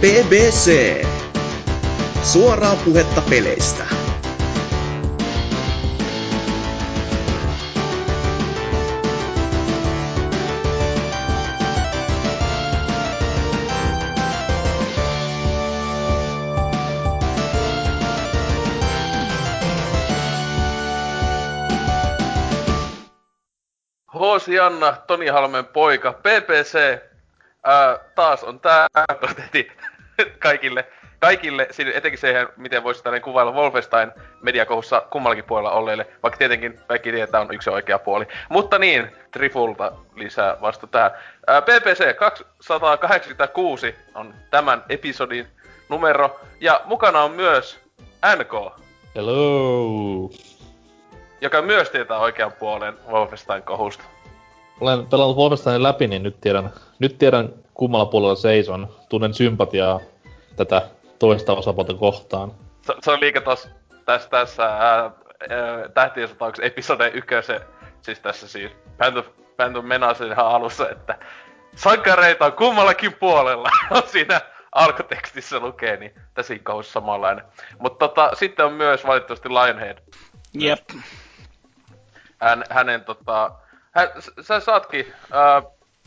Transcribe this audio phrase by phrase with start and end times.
[0.00, 1.04] BBC.
[2.22, 3.84] Suoraa puhetta peleistä.
[24.14, 26.98] Hosianna, Toni Halmen poika, PPC,
[27.64, 28.86] ää, taas on tää
[30.38, 30.86] kaikille,
[31.18, 37.12] kaikille, etenkin siihen, miten voisi tällainen kuvailla Wolfenstein mediakohussa kummallakin puolella olleille, vaikka tietenkin kaikki
[37.12, 38.26] tietää on yksi oikea puoli.
[38.48, 41.10] Mutta niin, Trifulta lisää vasta tähän.
[41.46, 45.46] Ää, PPC 286 on tämän episodin
[45.88, 47.78] numero, ja mukana on myös
[48.36, 48.72] NK.
[49.14, 50.30] Hello!
[51.40, 54.04] Joka myös tietää oikean puolen Wolfenstein-kohusta.
[54.80, 58.88] Olen pelannut Wolfensteinin läpi, niin nyt tiedän, nyt tiedän kummalla puolella seison.
[59.08, 60.00] Tunnen sympatiaa
[60.56, 60.82] tätä
[61.18, 62.52] toista osapuolta kohtaan.
[62.82, 63.68] Se, se on liikä tos,
[64.04, 65.10] tässä, tässä ää,
[65.94, 67.60] tähtien sotauksessa episode ykkösen,
[68.02, 69.24] siis tässä siis Phantom,
[69.56, 69.92] Phantom
[70.26, 71.18] ihan alussa, että
[71.76, 74.40] sankareita on kummallakin puolella, on siinä
[74.72, 77.44] alkutekstissä lukee, niin tässä kauhussa samanlainen.
[77.78, 79.98] Mutta tota, sitten on myös valitettavasti Lionhead.
[80.54, 80.90] Jep.
[82.40, 83.50] Hän, hänen tota,
[83.90, 84.08] hän,
[84.40, 85.62] sä saatkin ää,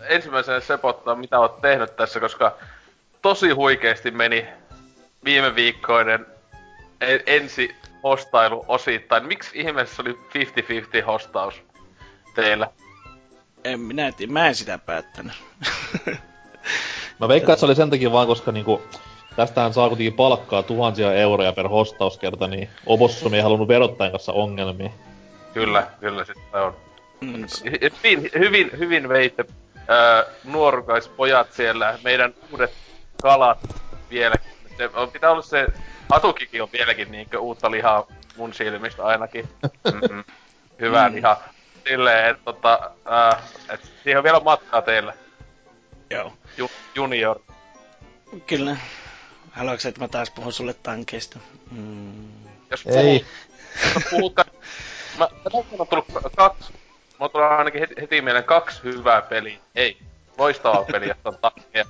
[0.08, 2.56] ensimmäisenä sepottaa, mitä oot tehnyt tässä, koska
[3.22, 4.46] tosi huikeesti meni
[5.24, 6.26] viime viikkoinen
[7.02, 9.26] en, ensi hostailu osittain.
[9.26, 10.12] Miksi ihmeessä oli
[11.02, 11.62] 50-50 hostaus
[12.36, 12.70] teillä?
[13.64, 15.34] En minä tiedä, mä en sitä päättänyt.
[17.20, 18.82] mä veikkaan, että se oli sen takia vaan, koska niinku,
[19.36, 24.90] tästähän saa kuitenkin palkkaa tuhansia euroja per hostauskerta, niin Obossumi ei halunnut verottajan kanssa ongelmia.
[25.54, 26.76] Kyllä, kyllä sitten on.
[27.22, 27.46] Mm.
[28.04, 29.46] Hyvin, hyvin, hyvin veitte
[30.44, 32.74] nuorukaispojat siellä, meidän uudet
[33.22, 33.60] kalat
[34.10, 34.36] vielä.
[34.78, 35.68] Se on, pitää olla se,
[36.10, 39.50] Atukikin on vieläkin niinkö uutta lihaa mun silmistä ainakin.
[39.64, 40.24] Mm-hmm.
[40.80, 41.16] Hyvää mm.
[41.16, 41.44] lihaa.
[41.88, 45.14] Silleen, että tota, äh, et siihen on vielä matkaa teille.
[46.10, 46.34] Joo.
[46.58, 47.40] Ju, junior.
[48.48, 48.78] Kyllä.
[49.52, 51.40] Haluatko että mä taas puhun sulle tankeista?
[51.72, 52.28] Mm.
[52.72, 53.26] Jos puhut, Ei.
[53.96, 54.46] Jos puhut, mä,
[55.18, 55.28] mä
[55.80, 56.06] on tullut
[56.36, 56.74] kaksi
[57.20, 59.58] Mulla tulee ainakin heti, heti mieleen kaksi hyvää peliä.
[59.76, 59.98] Ei,
[60.38, 61.86] loistavaa peliä, on tankkeja.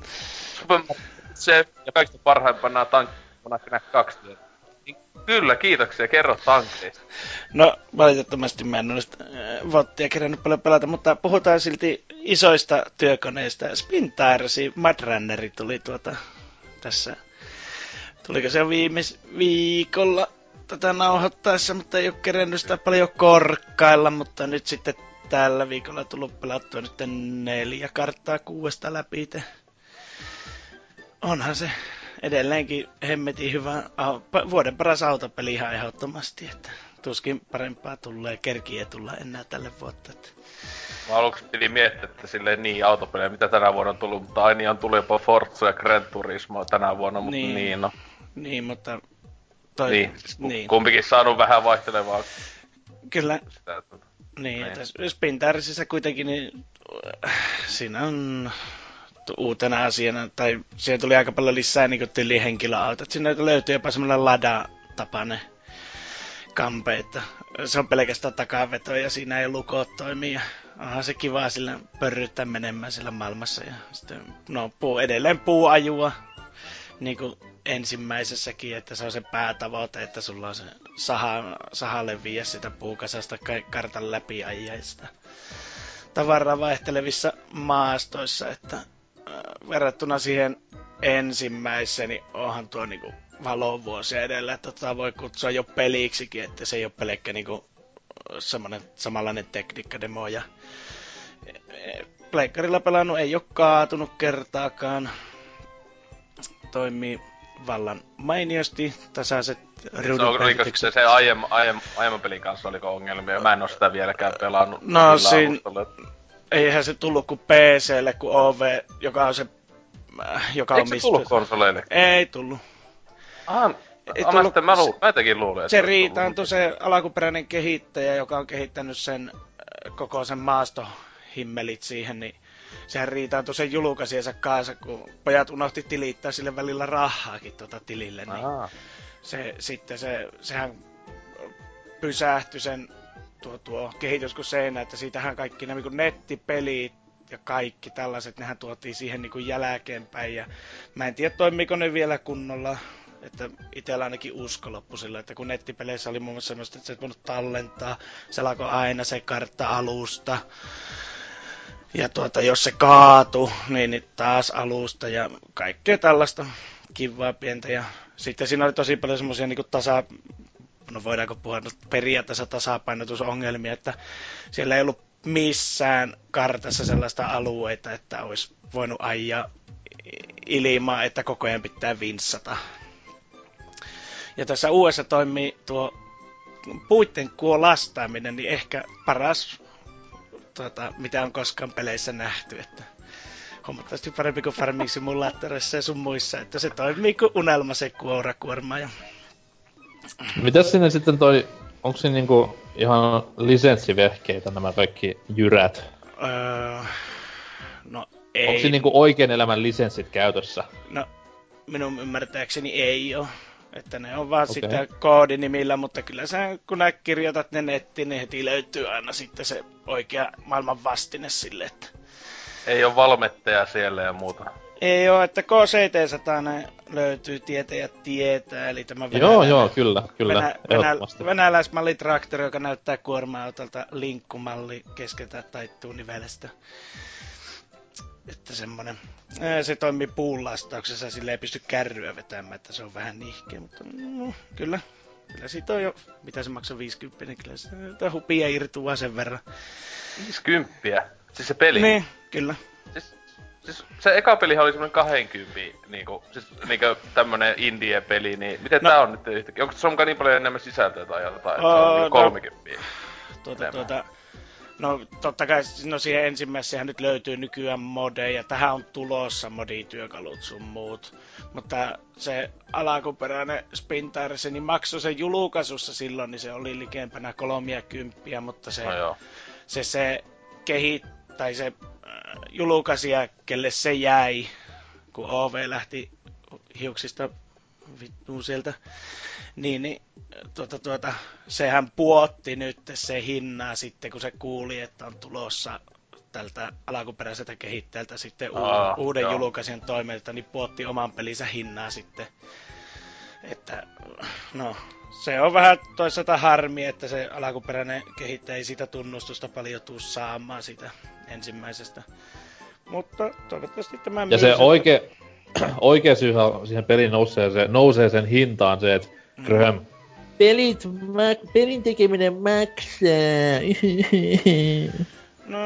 [1.34, 4.41] se ja kaikista parhaimpana tankkeja, kaksi tietä.
[4.85, 6.07] Niin, kyllä, kiitoksia.
[6.07, 7.01] Kerro tankkeista.
[7.53, 13.75] No, valitettavasti mä en ole äh, Vottia kerännyt paljon pelata, mutta puhutaan silti isoista työkoneista.
[13.75, 14.73] Spin Tiresi
[15.56, 16.16] tuli tuota
[16.81, 17.16] tässä.
[18.23, 19.01] Tuliko se viime
[19.38, 20.28] viikolla
[20.68, 24.94] tätä nauhoittaessa, mutta ei ole kerännyt sitä paljon korkkailla, mutta nyt sitten
[25.29, 26.94] tällä viikolla tullut pelattua nyt
[27.44, 29.29] neljä karttaa kuudesta läpi.
[31.22, 31.72] Onhan se
[32.22, 33.84] edelleenkin hemmetin hyvä,
[34.50, 36.69] vuoden paras autopeli ihan ehdottomasti, että
[37.01, 40.12] tuskin parempaa tulee, kerkiä tulla enää tälle vuotta.
[40.12, 40.29] Että.
[41.09, 44.72] Mä aluksi piti miettiä, että silleen niin autopelejä, mitä tänä vuonna on tullut, mutta aina
[44.72, 47.91] on tullut jopa Forza ja Gran Turismo tänä vuonna, mutta niin, niin no.
[48.35, 49.00] Niin, mutta...
[49.75, 50.68] Toi, niin, niin.
[50.68, 52.23] kumpikin saanut vähän vaihtelevaa.
[53.09, 53.39] Kyllä.
[53.50, 54.08] Sitä, tuota.
[54.44, 54.73] Niin, niin.
[54.73, 56.66] tässä Spintarissa kuitenkin, niin
[57.25, 57.33] äh,
[57.67, 58.51] siinä on
[59.38, 63.11] uutena asiana, tai siihen tuli aika paljon lisää niin tyli henkilöautot.
[63.11, 65.39] Sinne löytyy jopa semmoinen lada-tapainen
[66.53, 67.22] kampe, että
[67.66, 70.33] se on pelkästään takaveto ja siinä ei lukot toimi.
[70.33, 70.41] Ja
[70.79, 73.63] onhan se kiva sillä pörryttää menemään sillä maailmassa.
[73.63, 76.11] Ja sitten, no, puu, edelleen puuajua,
[76.99, 77.33] niin kuin
[77.65, 80.63] ensimmäisessäkin, että se on se päätavoite, että sulla on se
[80.95, 83.37] saha, saha leviä sitä puukasasta
[83.71, 85.07] kartan läpi ajaista
[86.13, 88.83] tavaraa vaihtelevissa maastoissa, että äh,
[89.69, 90.57] verrattuna siihen
[91.01, 96.75] ensimmäiseen, niin onhan tuo niinku valovuosia edellä, että tota voi kutsua jo peliksikin, että se
[96.77, 97.65] ei ole pelkkä niinku
[98.39, 100.41] semmoinen samanlainen tekniikkademo ja
[101.45, 101.53] e,
[102.31, 105.09] Pleikkarilla pelannut, ei ole kaatunut kertaakaan.
[106.71, 107.21] Toimii
[107.68, 113.39] vallan mainiosti, tasaiset se, se, se aiemman, aiemman, aiemman pelin kanssa oliko ongelmia?
[113.39, 114.81] Mä en ole sitä vieläkään pelannut.
[114.81, 115.59] No siinä,
[116.51, 118.62] eihän se tullut kuin PClle, kuin OV,
[119.00, 119.47] joka on se...
[120.21, 121.07] Äh, joka Eikö on se mistä...
[121.07, 121.83] tullut konsoleille?
[121.89, 122.57] Ei tullut.
[123.47, 123.71] Ah,
[124.15, 128.15] ei tullut, mä, sitten, mä, luul, mä tekin luulin, että se riitaantui se alkuperäinen kehittäjä,
[128.15, 129.31] joka on kehittänyt sen
[129.95, 132.36] koko sen maastohimmelit siihen, niin
[132.88, 138.45] sehän riitaantui sen julkaisijansa kanssa, kun pojat unohti tilittää sille välillä rahaakin tuota tilille, niin
[138.45, 138.69] Aha.
[139.21, 140.75] se, sitten se, sehän
[142.01, 142.89] pysähtyi sen
[143.42, 146.94] tuo, tuo kehitys kuin seinä, että siitähän kaikki nämä niin nettipelit
[147.30, 150.36] ja kaikki tällaiset, nehän tuotiin siihen niin kuin jälkeenpäin.
[150.36, 150.48] Ja
[150.95, 152.77] mä en tiedä, toimiko ne vielä kunnolla.
[153.22, 156.94] Että itsellä ainakin usko loppu sillä, että kun nettipeleissä oli muun muassa semmoista, että sä
[156.94, 157.98] et voinut tallentaa,
[158.30, 160.38] se alkoi aina se kartta alusta.
[161.94, 166.45] Ja tuota, jos se kaatu, niin, niin taas alusta ja kaikkea tällaista
[166.94, 167.71] kivaa pientä.
[167.71, 167.83] Ja
[168.15, 170.03] sitten siinä oli tosi paljon semmoisia niin tasa,
[170.91, 173.94] no voidaanko puhua periaatteessa tasapainotusongelmia, että
[174.51, 179.50] siellä ei ollut missään kartassa sellaista alueita, että olisi voinut ajaa
[180.45, 182.57] ilmaa, että koko ajan pitää vinssata.
[184.38, 185.94] Ja tässä uudessa toimii tuo
[186.88, 189.59] puitten kuolastaaminen, niin ehkä paras,
[190.59, 192.59] tuota, mitä on koskaan peleissä nähty.
[192.59, 192.83] Että
[193.67, 198.79] huomattavasti parempi kuin Farming Simulatorissa ja sun muissa, että se toimii kuin unelma se kuorakuorma.
[198.79, 198.89] Ja...
[200.41, 201.47] Mitäs sinne sitten toi,
[201.83, 205.83] onko se niinku ihan lisenssivehkeitä nämä kaikki jyrät?
[206.23, 206.83] Öö,
[207.85, 208.05] no
[208.35, 208.47] ei.
[208.47, 210.63] Onko se niinku oikean elämän lisenssit käytössä?
[210.89, 211.05] No
[211.67, 213.27] minun ymmärtääkseni ei ole.
[213.74, 214.54] Että ne on vaan okay.
[214.54, 219.45] sitten koodinimillä, mutta kyllä sä, kun nää kirjoitat ne nettiin, niin heti löytyy aina sitten
[219.45, 221.88] se oikea maailman vastine sille, että...
[222.68, 224.45] Ei ole valmetteja siellä ja muuta.
[224.81, 230.95] Ei ole, että K700 löytyy tietäjä tietää, eli tämä Joo, joo, kyllä, kyllä, venä, venä,
[231.25, 236.50] venäläismallitraktori, joka näyttää kuorma-autolta linkkumalli keskeltä taittuu nivelestä.
[238.31, 238.99] Että semmonen,
[239.61, 244.33] se toimii puunlastauksessa, sille ei pysty kärryä vetämään, että se on vähän nihkeä, mutta no,
[244.55, 244.79] kyllä,
[245.33, 247.69] kyllä siitä on jo, mitä se maksaa 50, niin kyllä se
[248.11, 249.39] hupia irtuaa sen verran.
[250.17, 251.09] 50?
[251.33, 251.81] Siis se peli?
[251.81, 252.55] Niin, kyllä.
[252.93, 253.15] Siis,
[253.63, 258.89] siis se eka peli oli semmonen 20, niinku, siis niinku tämmönen indie-peli, niin miten no.
[258.89, 259.63] tää on nyt yhtäkkiä?
[259.63, 262.71] Onko se on niin paljon enemmän sisältöä tai jotain, että oh, se on niinku 30?
[262.71, 262.77] No,
[263.43, 264.05] tuota, tuota,
[264.79, 268.43] No totta kai no siihen ensimmäiseen nyt löytyy nykyään modeja.
[268.43, 271.15] Tähän on tulossa modityökalut sun muut.
[271.53, 278.71] Mutta se alkuperäinen Spintarse, niin maksoi sen julkaisussa silloin, niin se oli likempänä 30, mutta
[278.71, 279.17] se, no
[279.67, 280.23] se, se
[280.65, 281.03] kehit,
[281.37, 282.13] tai se äh,
[282.51, 284.47] julkaisija, kelle se jäi,
[285.13, 286.11] kun OV lähti
[286.79, 287.29] hiuksista
[288.00, 288.74] vittuun sieltä,
[289.56, 290.01] niin, niin
[290.53, 291.13] tuota, tuota,
[291.47, 295.80] sehän puotti nyt se hinnaa sitten, kun se kuuli, että on tulossa
[296.31, 299.31] tältä alkuperäiseltä kehittäjältä sitten Aa, uuden joo.
[299.31, 302.27] julkaisen toimelta, niin puotti oman pelinsä hinnaa sitten.
[303.44, 303.88] Että,
[304.53, 304.75] no,
[305.24, 310.63] se on vähän toisaalta harmi, että se alkuperäinen kehittäjä ei sitä tunnustusta paljon tuu saamaan
[310.63, 310.91] sitä
[311.27, 312.03] ensimmäisestä.
[312.89, 315.00] Mutta toivottavasti tämä Ja se oikea,
[315.81, 316.34] oikea syy
[316.66, 319.07] siihen peliin nousee, se, nousee sen hintaan se, että
[319.38, 319.46] mm.
[319.46, 319.86] Graham,
[320.38, 321.24] pelit, mä,
[321.54, 323.60] pelin tekeminen maksaa.
[325.48, 325.60] no,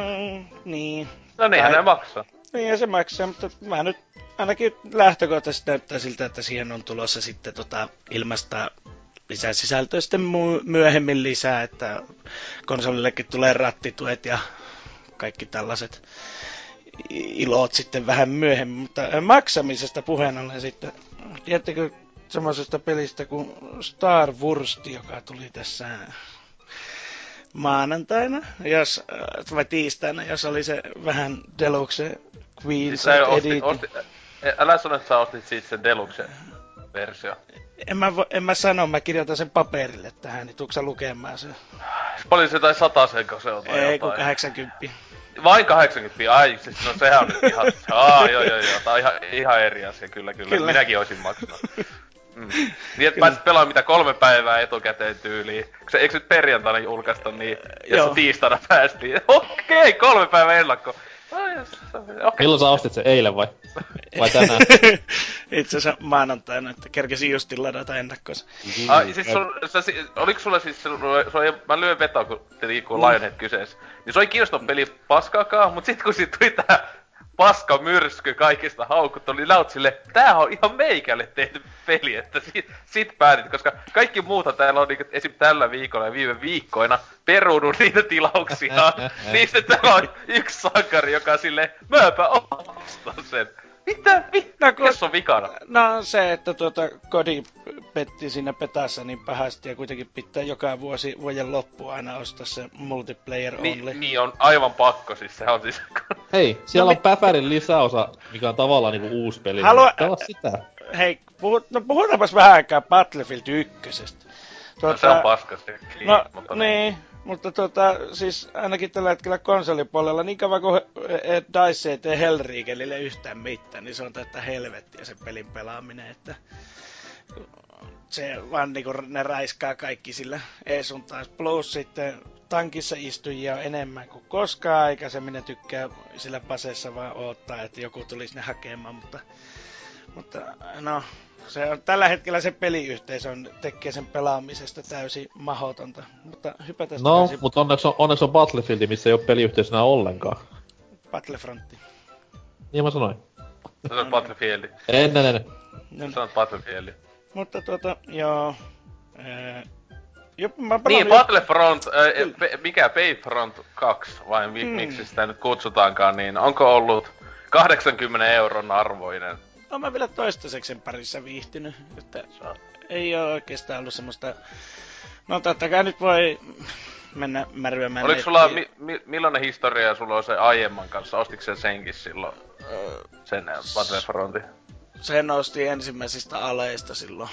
[0.65, 1.07] niin.
[1.37, 2.25] No niin, ne maksaa.
[2.53, 3.97] Niin, se maksaa, mutta mä nyt
[4.37, 8.71] ainakin lähtökohtaisesti näyttää siltä, että siihen on tulossa sitten tota ilmasta
[9.29, 10.21] lisää sisältöä sitten
[10.63, 12.01] myöhemmin lisää, että
[12.65, 14.39] konsolillekin tulee rattituet ja
[15.17, 16.03] kaikki tällaiset
[17.09, 20.91] ilot sitten vähän myöhemmin, mutta maksamisesta puheen ollen sitten,
[21.45, 21.89] tiedättekö
[22.27, 25.87] semmoisesta pelistä kuin Star Wars, joka tuli tässä
[27.53, 29.03] maanantaina, jos,
[29.55, 32.15] vai tiistaina, jos oli se vähän Deluxe
[32.65, 33.87] Queen siis osti, osti,
[34.57, 37.35] älä sano, että sä ostit siitä sen Deluxe-versio.
[37.87, 41.55] En mä, en mä sano, mä kirjoitan sen paperille tähän, niin tuuksa lukemaan sen?
[42.29, 42.73] Paljon se tai
[43.11, 44.75] sen, kun se on tai Ei, kun 80.
[45.43, 48.99] Vain 80, ai siis no sehän on nyt ihan, aa joo joo joo, tää on
[48.99, 50.65] ihan, ihan eri asia, kyllä kyllä, kyllä.
[50.65, 51.61] minäkin olisin maksanut.
[52.35, 52.47] Mm.
[52.97, 55.65] Niin et pääsit pelaamaan mitä kolme päivää etukäteen tyyliin.
[55.89, 59.15] Se, eikö nyt perjantaina julkaista, niin jos tiistaina päästiin.
[59.27, 60.95] Okei, okay, kolme päivää ennakko.
[62.03, 62.33] Okay.
[62.39, 63.47] Milloin sä ostit sen, eilen vai?
[64.19, 64.61] Vai tänään?
[65.51, 68.35] Itse asiassa maanantaina, että kerkesin justin ladata ennakkoon.
[68.87, 69.79] Ai, siis sul, sä,
[70.15, 70.97] oliko sulla siis, sul,
[71.31, 72.41] sul, mä lyön vetoa, kun,
[72.87, 73.77] kun Lionhead kyseessä.
[74.05, 76.87] Niin se oli kiinnostunut peli paskaakaan, mut sit kun siitä tuli tää
[77.37, 82.71] paska myrsky kaikista haukut oli laut sille, tää on ihan meikälle tehty peli, että sit,
[82.85, 85.33] sit päätit, koska kaikki muuta täällä on niinku, esim.
[85.33, 88.93] tällä viikolla ja viime viikkoina perunut niitä tilauksia.
[89.31, 93.49] niin sitten täällä on yksi sankari, joka sille, mäpä ostan sen.
[93.85, 94.23] Mitä?
[94.31, 94.67] Mitä?
[94.67, 95.49] No, Kes on vikana?
[95.67, 97.43] No se, että tuota kodi
[97.93, 102.69] petti siinä petässä niin pahasti ja kuitenkin pitää joka vuosi vuoden loppu aina ostaa se
[102.73, 103.63] multiplayer only.
[103.63, 105.81] Niin, niin on aivan pakko siis, se on siis...
[106.33, 109.61] Hei, siellä no, on mi- Päpärin lisäosa, mikä on tavallaan niinku uusi peli.
[109.61, 109.91] Halua...
[110.25, 110.51] sitä.
[110.97, 114.03] Hei, puhut, no puhutaanpas vähän aikaa Battlefield 1.
[114.79, 114.93] Tuota...
[114.93, 115.71] No, se on paskasti.
[116.05, 116.97] No, mutta niin.
[117.25, 120.81] Mutta tota, siis ainakin tällä hetkellä konsolipuolella, niin kauan kuin
[121.53, 126.35] DICE ei tee Hellriegelille yhtään mitään, niin se on tätä helvettiä se pelin pelaaminen, että
[128.09, 131.27] se vaan niinku ne räiskää kaikki sillä eesun taas.
[131.27, 135.33] Plus sitten tankissa istujia on enemmän kuin koskaan aikaisemmin.
[135.33, 139.19] Ne tykkää sillä pasessa vaan odottaa, että joku tulisi ne hakemaan, mutta,
[140.15, 140.39] mutta
[140.79, 141.03] no,
[141.47, 146.03] se on, tällä hetkellä se peliyhteisö on, tekee sen pelaamisesta täysin mahotonta.
[146.23, 150.37] Mutta hypätään No, mutta onneksi on, onneksi on Battlefield, missä ei ole peliyhteisönä ollenkaan.
[151.11, 151.77] Battlefrontti.
[152.71, 153.15] Niin mä sanoin.
[153.87, 154.69] Sanoit Battlefield.
[154.87, 155.45] Ennen, ennen.
[155.91, 156.93] No, Sanoit Battlefield.
[157.33, 158.55] Mutta tuota, joo...
[159.17, 159.63] Ää,
[160.37, 164.71] jo, mä niin, Battlefront, äh, mikä Bayfront 2, vai mi- hmm.
[164.71, 167.11] miksi sitä nyt kutsutaankaan, niin onko ollut
[167.49, 169.37] 80 euron arvoinen?
[169.73, 172.23] No mä vielä toistaiseksi sen parissa viihtynyt, että
[172.89, 174.35] ei ole oikeastaan ollut semmoista...
[175.27, 176.39] No totta kai nyt voi
[177.15, 181.17] mennä märväämään Oliko sulla, mi- mi- millainen historia sulla on se aiemman kanssa?
[181.17, 182.35] Ostitko sen senkin silloin,
[182.71, 184.43] öö, sen Battlefrontin?
[185.01, 187.29] Se nosti ensimmäisistä aleista silloin.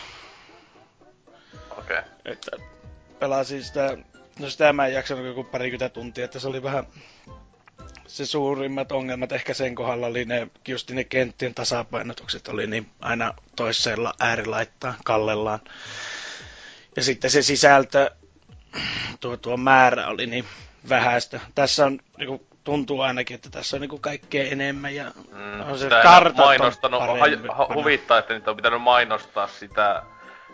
[1.70, 1.98] Okei.
[1.98, 2.02] Okay.
[2.24, 2.50] Että
[3.18, 3.98] pelasin sitä,
[4.38, 6.86] no sitä mä en jaksanut joku parikymmentä tuntia, että se oli vähän
[8.10, 13.34] se suurimmat ongelmat ehkä sen kohdalla oli ne, just ne kenttien tasapainotukset oli niin aina
[13.56, 15.60] toisella äärilaittaa kallellaan.
[16.96, 18.10] Ja sitten se sisältö,
[19.20, 20.44] tuo, tuo määrä oli niin
[20.88, 21.40] vähäistä.
[21.54, 25.88] Tässä on niin tuntuu ainakin, että tässä on niinku kaikkea enemmän ja mm, on se
[26.02, 27.18] kartat mainostanut, on
[27.56, 30.02] ha, huvittaa, että niitä on pitänyt mainostaa sitä,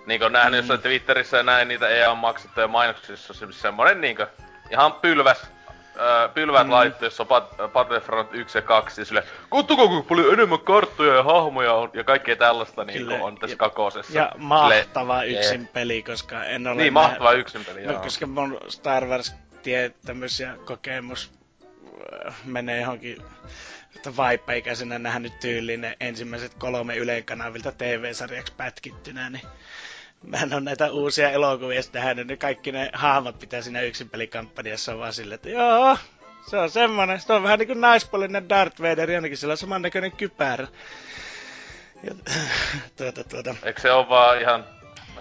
[0.06, 0.56] niin kuin nähnyt mm.
[0.56, 4.22] jossain Twitterissä ja näin niitä EA maksettuja mainoksissa, se semmonen niinku
[4.70, 5.55] ihan pylväs,
[6.00, 6.72] äh, pylvät mm.
[6.72, 11.74] on Bat- Battlefront 1 ja 2, ja sille, kattokaa kuinka paljon enemmän karttoja ja hahmoja
[11.74, 14.18] on, ja kaikkea tällaista niinku on tässä ja, kakosessa.
[14.18, 15.72] Ja mahtava sille, yksin yeah.
[15.72, 16.76] peli, koska en ole...
[16.76, 18.02] Niin, mahtava yksin peli, no, joo.
[18.02, 21.30] Koska mun Star Wars tietämys ja kokemus
[22.44, 23.22] menee johonkin
[23.96, 29.46] että vaippa-ikäisenä nähnyt tyyliin ne ensimmäiset kolme Ylen kanavilta TV-sarjaksi pätkittynä, niin
[30.22, 34.98] mä en ole näitä uusia elokuvia nähnyt, niin kaikki ne hahmot pitää siinä yksin pelikampanjassa
[34.98, 35.98] vaan silleen, että joo,
[36.50, 40.12] se on semmonen, se on vähän niin kuin naispuolinen Darth Vader, ainakin sillä on samannäköinen
[40.12, 40.66] kypärä.
[42.02, 42.14] Ja,
[42.96, 43.54] tuota, tuota.
[43.62, 44.64] Eikö se ole vaan ihan,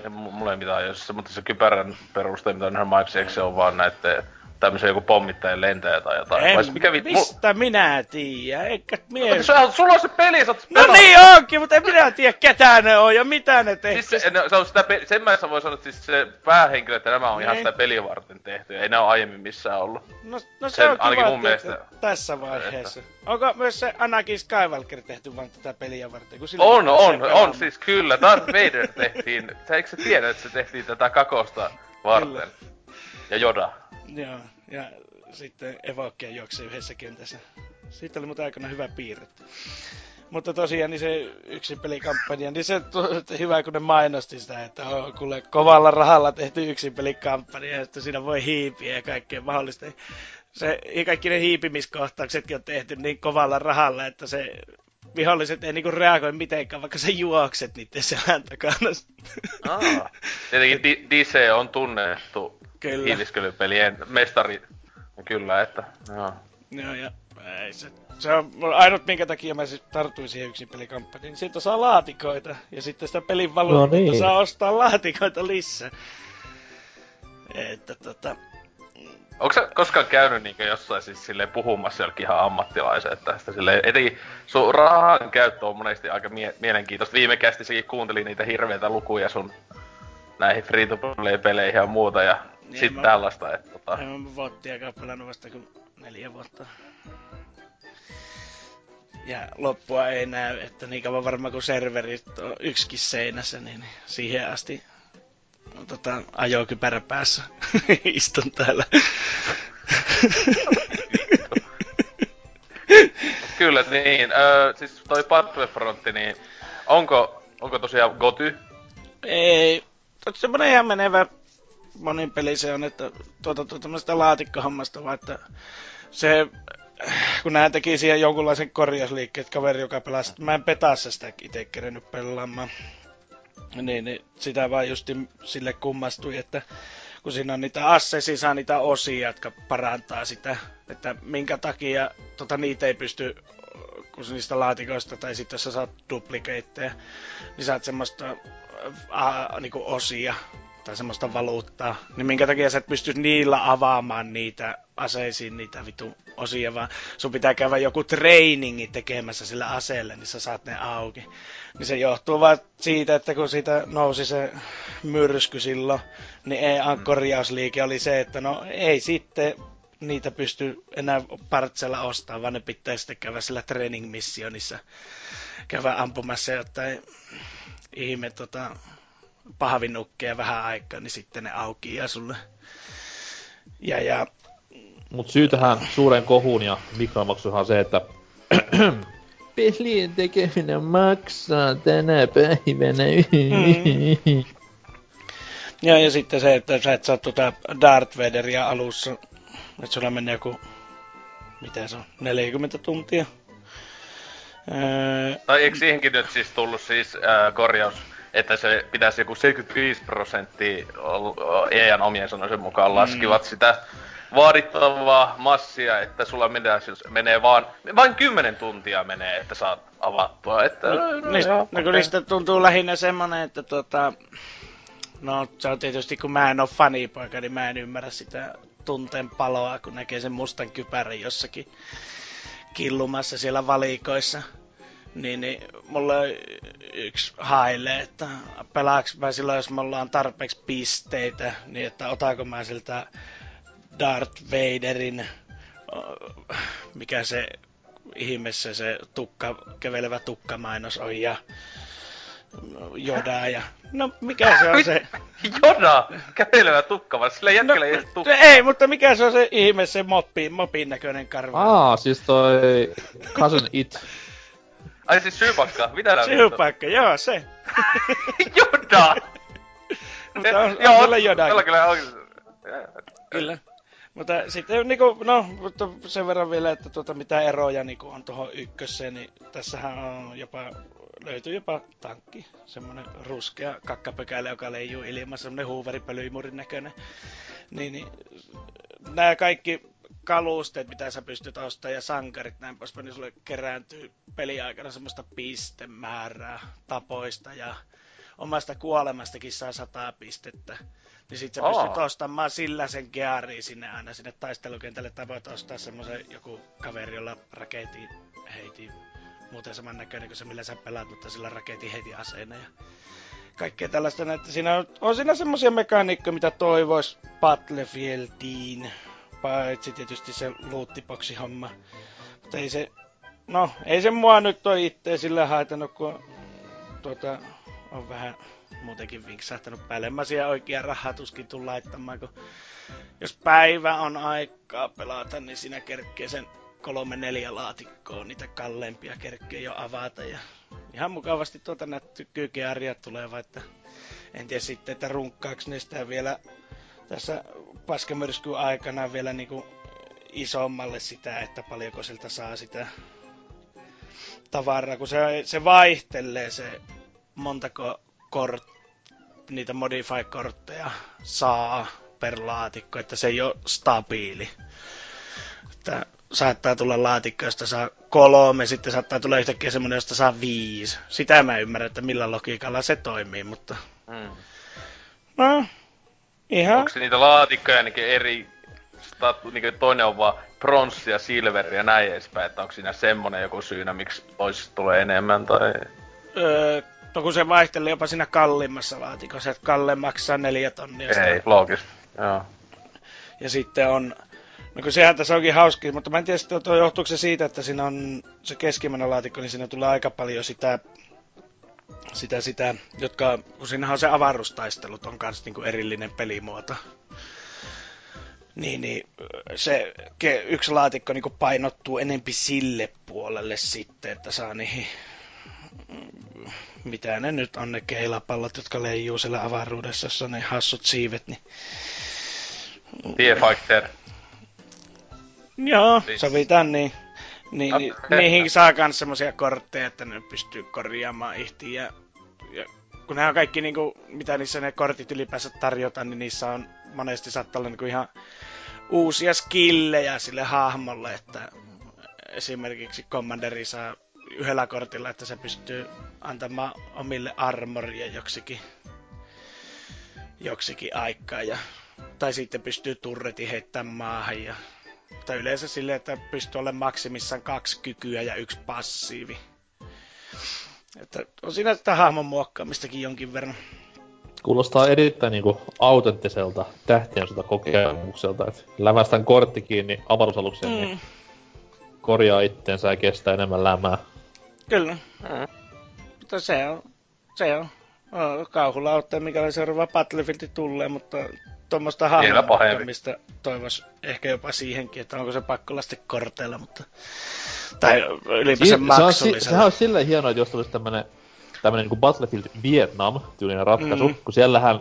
[0.10, 3.56] mulla ei mitään, jos mutta se kypärän perusteella, mitä on ihan mainitsi, eikö se ole
[3.56, 4.24] vaan näette
[4.66, 6.44] tämmöisen joku pommittajan lentäjä tai jotain.
[6.44, 7.60] En, Vais, mikä vi- mistä mul...
[7.60, 9.44] minä tiedä, eikä mie...
[9.44, 12.82] Sulla, sulla on se peli, sä oot No niin onkin, mutta en minä tiedä ketä
[12.82, 14.02] ne on ja mitä ne tekee.
[14.02, 16.98] Siis se, no, se on sitä, pe- sen mä voi sanoa, että siis se päähenkilö,
[16.98, 17.44] että nämä on niin.
[17.44, 20.04] ihan sitä peliä varten tehty, ei ne ole aiemmin missään ollut.
[20.24, 23.00] No, no se sen, on kiva, mun mielestä, tässä vaiheessa.
[23.00, 23.12] Että...
[23.26, 26.40] Onko myös se Anakin Skywalker tehty vain tätä peliä varten?
[26.40, 28.22] Kun on, on, on, on, siis kyllä.
[28.22, 31.72] Darth Vader tehtiin, sä eikö sä tiedä, että se tehtiin tätä kakosta
[32.04, 32.32] varten?
[32.32, 32.48] Kyllä.
[33.30, 33.72] Ja Joda.
[34.08, 34.40] Joo,
[34.72, 34.92] ja
[35.32, 37.38] sitten Evokia juoksi yhdessä kentässä.
[37.90, 39.28] Siitä oli muuten aikana hyvä piirre.
[40.30, 42.82] Mutta tosiaan niin se yksi pelikampanja, niin se
[43.40, 48.24] hyvä kun ne mainosti sitä, että on kuule kovalla rahalla tehty yksi pelikampanja, että siinä
[48.24, 49.86] voi hiipiä ja kaikkea mahdollista.
[50.52, 54.56] Se, ja kaikki ne hiipimiskohtauksetkin on tehty niin kovalla rahalla, että se
[55.16, 58.90] viholliset ei niinku reagoi mitenkään, vaikka sä juokset niiden selän takana.
[59.70, 60.10] Aa,
[60.52, 63.06] tietenkin DC on tunnettu Kyllä.
[63.06, 64.62] hiiliskelypelien mestari.
[65.26, 65.84] Kyllä, että
[66.16, 66.34] joo.
[66.72, 67.12] Joo, ja
[67.62, 71.22] ei se, se on ainut minkä takia mä siis tartuin siihen yksin pelikampanjaan.
[71.22, 74.20] Niin siitä saa laatikoita ja sitten sitä pelin valuutta no niin.
[74.20, 75.92] saa ostaa laatikoita lisää.
[77.56, 78.36] Että tota...
[79.40, 84.18] Onko sä koskaan käynyt niinku jossain siis silleen puhumassa jollekin ihan ammattilaisen tästä silleen, etenkin
[84.48, 87.14] sun rahan käyttö on monesti aika mie- mielenkiintoista.
[87.14, 89.52] Viime kästissäkin kuuntelin niitä hirveitä lukuja sun
[90.40, 92.38] näihin free-to-play-peleihin ja muuta, ja
[92.70, 93.98] niin, sit mä, tällaista, että tota...
[94.02, 95.68] En mä vuottiakaan pelannut vasta kuin
[95.98, 96.66] neljä vuotta.
[99.26, 104.48] Ja loppua ei näy, että niin kauan varmaan kun serverit on yksikin seinässä, niin siihen
[104.48, 104.84] asti
[105.88, 107.44] tota, ajokypärä päässä
[108.04, 108.86] istun täällä.
[113.58, 114.32] Kyllä, niin.
[114.32, 116.36] Öö, siis toi Battlefront, niin
[116.88, 118.58] onko, onko tosiaan Goty?
[119.24, 119.84] Ei,
[120.34, 121.26] semmonen ihan menevä
[122.00, 123.12] monin peli se on, että
[123.42, 125.40] tuota, tuota tämmöistä laatikkohommasta vaan, että
[126.12, 126.48] se,
[127.44, 132.12] kun nää teki siihen jonkunlaisen korjausliikkeen, kaveri, joka pelasi, mä en petassa sitä itse kerennyt
[132.12, 132.70] pelaamaan.
[133.76, 135.10] Niin, niin, sitä vaan just
[135.44, 136.62] sille kummastui, että
[137.24, 140.58] kun siinä on niitä assesi, saa niitä osia, jotka parantaa sitä,
[140.90, 143.36] että minkä takia tota, niitä ei pysty
[144.12, 146.92] kun niistä laatikoista, tai sitten jos sä saat duplikeitteja,
[147.58, 150.36] niin saat semmoista äh, niinku osia,
[150.86, 156.18] tai semmoista valuuttaa, niin minkä takia sä et pysty niillä avaamaan niitä aseisiin niitä vitu
[156.38, 161.24] osia, vaan sun pitää käydä joku trainingi tekemässä sillä aseelle, niin sä saat ne auki.
[161.78, 164.52] Niin se johtuu vaan siitä, että kun siitä nousi se
[165.04, 166.00] myrsky silloin,
[166.46, 169.54] niin EAN korjausliike oli se, että no ei sitten
[170.00, 174.80] niitä pysty enää partsella ostamaan, vaan ne pitää sitten käydä sillä training missionissa
[175.68, 177.02] käydä ampumassa jotain
[177.96, 178.76] ihme tota,
[179.60, 182.36] pahvinukkeja vähän aikaa, niin sitten ne auki ja sulle.
[183.80, 184.28] Ja, ja...
[185.10, 188.02] Mut syy tähän suureen kohuun ja mikromaksuhan on se, että
[189.56, 193.04] pelien tekeminen maksaa tänä päivänä.
[193.32, 194.44] Mm.
[195.82, 199.12] Ja, ja sitten se, että sä et saa tuota Darth Vaderia alussa,
[199.84, 200.60] että sulla menee joku,
[201.62, 203.26] mitä se on, 40 tuntia.
[204.72, 207.96] Öö, tai eikö siihenkin nyt siis tullut siis äh, korjaus,
[208.36, 210.86] että se pitäisi joku 75 prosenttia
[211.72, 212.96] EAN omien sanoisen mukaan mm.
[212.96, 213.48] laskivat mm.
[213.48, 213.78] sitä
[214.36, 220.64] vaadittavaa massia, että sulla menee, siis menee vaan, vain 10 tuntia menee, että saat avattua.
[220.64, 221.92] Että, no, no, niistä, joo, no, okay.
[221.92, 224.14] niistä tuntuu lähinnä semmonen, että tota,
[225.22, 229.30] no se on tietysti kun mä en ole fanipoika, niin mä en ymmärrä sitä tunteen
[229.30, 231.72] paloa, kun näkee sen mustan kypärän jossakin
[232.74, 234.42] killumassa siellä valikoissa.
[235.16, 236.14] Niin, niin mulla
[236.94, 238.28] yksi haile, että
[238.74, 243.08] pelaaks mä silloin, jos me ollaan tarpeeksi pisteitä, niin että otaanko mä siltä
[244.00, 245.28] Darth Vaderin,
[246.94, 247.48] mikä se
[248.16, 251.36] ihmeessä se tukka, kevelevä tukkamainos on ja
[252.96, 253.62] Jodaa ja...
[253.92, 255.08] No mikä se on se...
[255.64, 256.08] Joda!
[256.36, 258.36] Kävelevä tukka, vaan sillä no, ei tukka.
[258.36, 261.64] Ei, mutta mikä se on se ihme, se moppi, mopin näköinen karva?
[261.64, 262.60] Aa, siis toi...
[263.34, 264.00] Cousin It.
[265.06, 267.44] Ai siis syypakka, mitä nää Syypakka, joo se.
[268.58, 269.16] Joda!
[270.36, 271.48] mutta on, on joo, kyllä Joda.
[271.48, 271.98] Kyllä, kyllä on.
[273.30, 273.58] Kyllä.
[274.14, 278.50] Mutta sitten niinku, no, mutta sen verran vielä, että tuota, mitä eroja niinku on tuohon
[278.54, 280.72] ykköseen, niin tässähän on jopa
[281.26, 286.94] löytyy jopa tankki, semmonen ruskea kakkapökäile, joka leijuu ilmassa, semmonen huuveripölyimurin näköinen.
[287.72, 288.08] Niin, niin
[289.16, 289.95] nämä kaikki
[290.26, 296.60] kalusteet, mitä sä pystyt ostamaan ja sankarit näin poispäin, niin sulle kerääntyy peliaikana semmoista pistemäärää
[296.88, 297.76] tapoista ja
[298.38, 300.78] omasta kuolemastakin saa sataa pistettä.
[301.30, 301.84] Niin sit sä oh.
[301.84, 307.16] pystyt ostamaan sillä sen geariin sinne aina sinne taistelukentälle, tai voit ostaa semmoisen joku kaveri,
[307.16, 308.10] jolla raketin
[308.54, 308.92] heitin
[309.52, 312.66] muuten saman näköinen kuin se, millä sä pelaat, mutta sillä raketin heti aseena ja
[313.56, 314.34] kaikkea tällaista.
[314.34, 318.92] Että siinä on, on siinä semmoisia mekaniikkoja, mitä toivois Battlefieldiin,
[319.46, 321.70] paitsi tietysti se loottiboksi homma.
[322.42, 322.92] Mutta ei se,
[323.48, 326.24] no, ei se mua nyt ole itse sillä haitannut, kun
[327.02, 327.40] tuota,
[327.92, 328.36] on vähän
[328.84, 330.10] muutenkin vinksahtanut päälle.
[330.10, 332.30] Mä siellä oikea rahaa tuskin tuu laittamaan, kun
[333.22, 336.46] jos päivä on aikaa pelata, niin siinä kerkee sen
[336.82, 340.24] kolme neljä laatikkoa, niitä kalleimpia kerkkejä jo avata.
[340.24, 340.40] Ja
[340.94, 343.62] ihan mukavasti tuota näitä kyykearjat tulee, että
[344.34, 346.40] en tiedä sitten, että runkkaako ne sitä vielä
[347.10, 347.44] tässä
[347.88, 349.66] paskemyrskyn aikana vielä niinku
[350.34, 352.88] isommalle sitä, että paljonko siltä saa sitä
[354.52, 356.82] tavaraa, kun se, se vaihtelee se
[357.36, 358.64] montako kort,
[359.50, 360.92] niitä modify-kortteja
[361.24, 361.88] saa
[362.20, 364.50] per laatikko, että se ei ole stabiili.
[365.72, 370.98] Että saattaa tulla laatikko, josta saa kolme, sitten saattaa tulla yhtäkkiä semmoinen, josta saa viisi.
[371.10, 373.76] Sitä mä ymmärrän, että millä logiikalla se toimii, mutta...
[374.08, 374.30] Mm.
[375.38, 375.66] No,
[376.50, 376.78] ihan...
[376.78, 378.48] Onko niitä laatikkoja ainakin eri...
[379.52, 383.62] Niin toinen on vaan pronssi ja silveri ja näin edespäin, että onko siinä semmonen joku
[383.62, 385.74] syynä, miksi toisista tulee enemmän tai...
[386.38, 386.82] Öö,
[387.16, 391.10] no kun se vaihtelee jopa siinä kalliimmassa laatikossa, että Kalle maksaa neljä tonnia.
[391.10, 392.42] Ei, loogista, joo.
[393.42, 394.16] Ja sitten on
[394.76, 397.62] No kun sehän tässä onkin hauski, mutta mä en tiedä, että johtuuko se siitä, että
[397.62, 400.80] siinä on se keskimmäinen laatikko, niin siinä tulee aika paljon sitä,
[402.14, 406.76] sitä, sitä jotka, kun siinä on se avaruustaistelut, on myös niin erillinen pelimuoto.
[408.56, 409.10] Niin, niin
[409.56, 409.94] se
[410.48, 414.88] yksi laatikko niin painottuu enempi sille puolelle sitten, että saa niihin
[416.86, 421.40] mitä ne nyt on ne keilapallot, jotka leijuu siellä avaruudessa, jossa ne hassut siivet, niin...
[423.18, 423.88] TIE Fighter.
[425.58, 426.92] Joo, sovitaan niin.
[427.58, 431.90] Niin, niin, niihin saa myös semmoisia kortteja, että ne pystyy korjaamaan ihti ja,
[432.52, 432.66] ja
[433.08, 437.32] kun nämä on kaikki niinku, mitä niissä ne kortit ylipäänsä tarjotaan, niin niissä on monesti
[437.32, 438.08] saattaa olla niinku ihan
[438.90, 441.50] uusia skillejä sille hahmolle, että
[442.30, 443.96] esimerkiksi Commanderi saa
[444.32, 445.86] yhdellä kortilla, että se pystyy
[446.22, 448.60] antamaan omille armoria joksikin
[450.40, 451.44] joksikin aikaa.
[451.44, 451.58] Ja,
[452.20, 454.44] tai sitten pystyy turreti heittämään maahan.
[454.44, 454.56] Ja,
[455.26, 459.38] tai yleensä silleen, että pystyy olemaan maksimissaan kaksi kykyä ja yksi passiivi.
[461.02, 463.56] Että on siinä sitä hahmon muokkaamistakin jonkin verran.
[464.44, 470.88] Kuulostaa erittäin niinku autenttiselta tähtien sota kokemukselta, että lävästän kortti kiinni avaruusalukseen, niin mm.
[470.88, 471.00] niin
[472.02, 473.98] korjaa itteensä ja kestää enemmän lämää.
[474.70, 474.98] Kyllä.
[475.24, 475.48] Mm.
[476.20, 476.84] Mutta se on,
[477.36, 477.68] se on.
[478.52, 481.18] Kauhulla ottaa mikä seuraava Battlefield tulee, mutta
[481.70, 486.84] tuommoista hahmottamista toivois ehkä jopa siihenkin, että onko se pakko lasti korteilla, mutta...
[487.80, 489.40] Tai ylipäänsä maksullisella.
[489.40, 491.06] Se sehän on silleen hienoa, että jos tulisi tämmönen,
[491.62, 494.16] tämmönen niin kuin Battlefield Vietnam-tyylinen ratkaisu, mm.
[494.16, 494.80] kun siellähän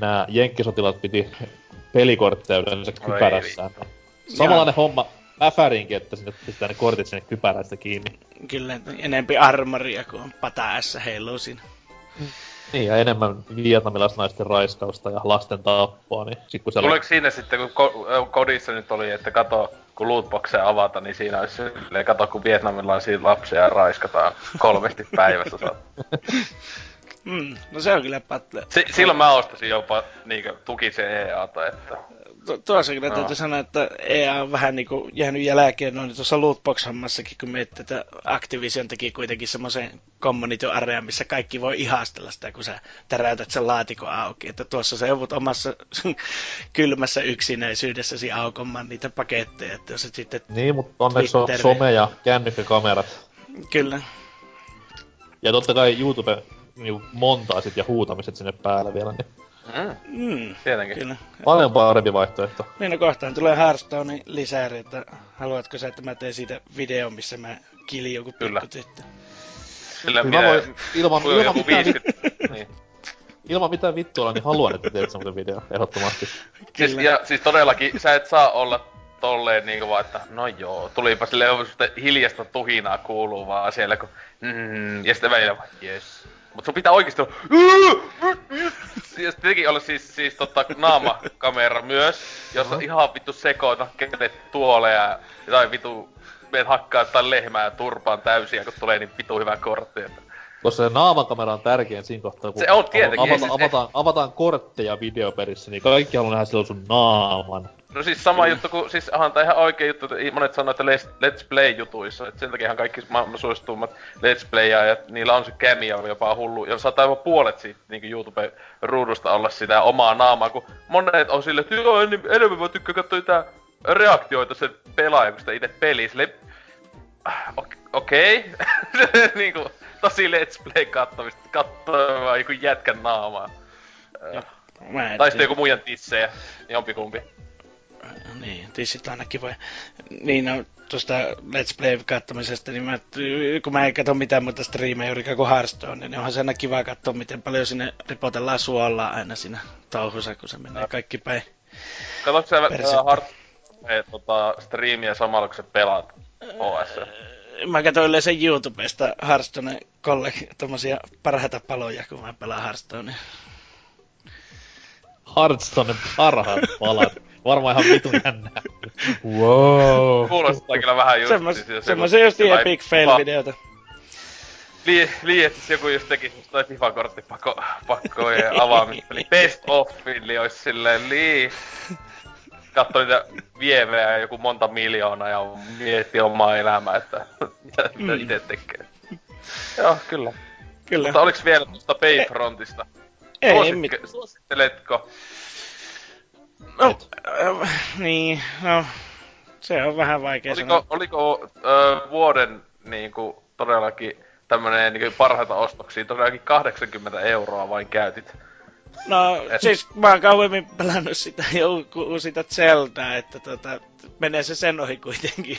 [0.00, 1.28] nämä jenkkisotilaat piti
[1.92, 3.70] pelikortteja yleensä kypärässään.
[4.28, 5.06] Samanlainen homma
[5.42, 8.18] Äfärinkin, että sinne pistää ne kortit sinne kypärästä kiinni.
[8.48, 11.60] Kyllä, enempi armoria kuin pata S heiluu siinä.
[12.72, 17.04] Niin, ja enemmän vietnamilaisnaisten raiskausta ja lasten tappoa, niin sit kun Tuleeko oli...
[17.04, 21.54] siinä sitten, kun ko- kodissa nyt oli, että kato, kun lootboxeja avata, niin siinä olisi
[21.54, 25.56] silleen, kato, kun vietnamilaisia lapsia raiskataan kolmesti päivässä.
[27.24, 28.20] mm, no se on kyllä.
[28.68, 31.96] Si- silloin mä ostasin jopa niinkö tukisen EAta, että
[32.64, 37.36] tuossa kyllä täytyy sanoa, että EA on vähän niin kuin jäänyt jälkeen noin tuossa lootbox-hommassakin,
[37.40, 42.64] kun miettii, että Activision teki kuitenkin semmoisen community area, missä kaikki voi ihastella sitä, kun
[42.64, 44.48] sä täräytät sen laatikon auki.
[44.48, 45.74] Että tuossa sä joudut omassa
[46.72, 50.40] kylmässä yksinäisyydessäsi aukomaan niitä paketteja, että jos et sitten...
[50.48, 53.30] Niin, mutta onneksi on some ja kännykkäkamerat.
[53.72, 54.02] Kyllä.
[55.42, 56.42] Ja totta kai YouTube
[56.76, 59.45] niin montaasit ja huutamiset sinne päälle vielä, niin
[60.06, 60.54] Mm.
[60.64, 60.98] Tietenkin.
[60.98, 61.16] Kyllä.
[61.44, 62.66] Paljon parempi vaihtoehto.
[62.78, 65.04] Niin no kohtaan tulee Hearthstone lisääri, että
[65.36, 69.02] haluatko sä, että mä teen siitä videon, missä mä kilin joku pikkutyttö?
[70.02, 71.84] Kyllä minä, mä voin, ilman, ilman, mitään,
[72.52, 72.68] niin.
[73.48, 76.28] ilman mitään vittua, niin haluan, että teet semmoisen video, ehdottomasti.
[76.76, 78.86] Siis, ja, siis todellakin, sä et saa olla
[79.20, 81.66] tolleen niinku vaan, että no joo, tulipa silleen
[82.02, 84.08] hiljasta tuhinaa kuuluu vaan siellä, kun
[84.40, 87.32] mm, ja sitten välillä vaan, yes, Mut sun pitää oikeesti olla...
[89.18, 92.20] Ja tietenkin olla siis, siis tota, naamakamera myös,
[92.54, 92.84] jossa uh-huh.
[92.84, 95.18] ihan vittu sekoita kädet tuoleja
[95.50, 96.08] tai vittu
[96.52, 100.00] meet hakkaa tai lehmää turpaan täysiä, kun tulee niin vittu hyvä kortti.
[100.62, 104.32] Koska se naamakamera on tärkein siinä kohtaa, kun se on tietenkin, avata, siis avataan, avataan
[104.32, 107.68] kortteja videoperissä, niin kaikki haluaa nähdä silloin sun naaman.
[107.96, 108.50] No siis sama mm.
[108.50, 112.40] juttu kuin, siis onhan tää ihan oikea juttu, että monet sanoo, että let's, play-jutuissa, että
[112.40, 117.04] sen takia kaikki maailman suosituimmat let's playajat, niillä on se cameo jopa hullu, ja saattaa
[117.04, 122.00] jopa puolet siitä niin YouTube-ruudusta olla sitä omaa naamaa, kun monet on sille, että joo,
[122.00, 123.44] enemmän mä tykkään katsoa tää
[123.84, 126.34] reaktioita se pelaaja, kun sitä itse peli, sille,
[127.92, 129.30] okei, okay.
[129.34, 133.50] niinku, tosi let's play kattomista, kattoo vaan joku jätkän naamaa.
[135.18, 136.32] tai sitten joku muijan tissejä,
[136.68, 137.22] jompikumpi
[138.40, 139.54] niin, tissit ainakin voi.
[140.10, 142.98] Niin, no, tuosta Let's Play katsomisesta, niin mä,
[143.64, 146.84] kun mä en katso mitään muuta striimejä juuri kuin Hearthstone, niin onhan se aina kiva
[146.84, 149.58] katsoa, miten paljon sinne ripotellaan suolaa aina siinä
[149.90, 151.42] touhussa, kun se menee kaikki päin.
[152.24, 156.12] Katsotko sä Hearthstone tota, striimiä samalla, kun sä pelaat
[156.58, 156.88] OS?
[157.66, 163.14] Mä katson yleensä YouTubesta Hearthstone kollegi, tommosia parhaita paloja, kun mä pelaan Hearthstonea.
[165.36, 167.12] Hearthstone parhaat palat.
[167.44, 168.62] Varmaan ihan vitun jännää.
[169.38, 170.28] wow.
[170.28, 171.28] Kuulostaa kyllä vähän just...
[171.28, 173.52] Semmos, siis, semmoisen just epic fail-videota.
[174.86, 179.06] Lii, lii, että siis joku just teki toi FIFA-kortti pakko, pakkojen avaamista.
[179.10, 179.90] Eli best of
[180.26, 181.50] niin olisi silleen lii.
[182.76, 183.24] Katso niitä
[183.58, 185.46] vievejä joku monta miljoonaa ja
[185.78, 187.26] mietti omaa elämää, että
[187.64, 188.20] mitä mm.
[188.20, 188.86] itse tekee.
[189.78, 190.32] Joo, kyllä.
[190.86, 191.08] Kyllä.
[191.08, 192.86] Mutta oliks vielä tuosta Bayfrontista?
[193.42, 193.92] Ei, Suositte, mit...
[194.04, 195.08] Suositteletko
[196.78, 196.98] No,
[197.62, 198.84] äh, niin, no,
[199.60, 200.86] se on vähän vaikea oliko, sanoa.
[200.90, 208.34] Oliko äh, vuoden niinku todellakin tämmönen niinku parhaita ostoksia, todellakin 80 euroa vain käytit?
[209.06, 209.60] No, Et...
[209.60, 213.80] siis mä oon kauemmin pelannut sitä joku sitä Zeldaa, että tota,
[214.18, 215.58] menee se sen ohi kuitenkin.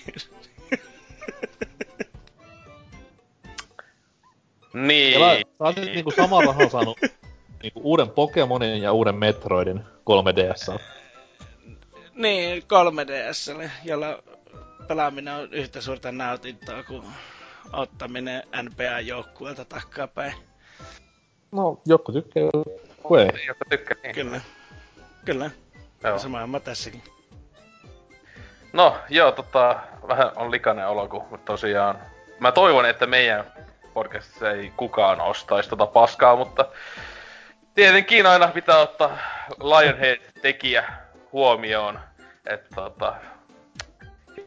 [4.74, 5.20] niin.
[5.58, 6.98] sä oot nyt niinku saman rahan saanut
[7.64, 10.80] niinku uuden Pokemonin ja uuden Metroidin 3DS.
[12.16, 14.24] Niin, 3DS, jolla
[14.88, 17.04] pelaaminen on yhtä suurta nautintoa kuin
[17.74, 20.34] ottaminen NBA-joukkueelta takkapäin.
[21.52, 22.44] No, joku tykkää,
[23.16, 23.46] ei.
[23.48, 24.16] Joku tykkää, niin.
[24.16, 24.42] Kyllä.
[25.26, 25.52] Kyllä.
[26.04, 26.20] Joo.
[26.20, 27.04] Sama homma tässäkin.
[28.74, 32.00] No, joo, tota, vähän on likainen olo, kun tosiaan...
[32.40, 33.46] Mä toivon, että meidän
[33.94, 36.66] podcastissa ei kukaan ostaisi tota paskaa, mutta
[37.76, 39.18] tietenkin aina pitää ottaa
[39.60, 40.84] Lionhead-tekijä
[41.32, 42.00] huomioon.
[42.46, 43.16] Että tota,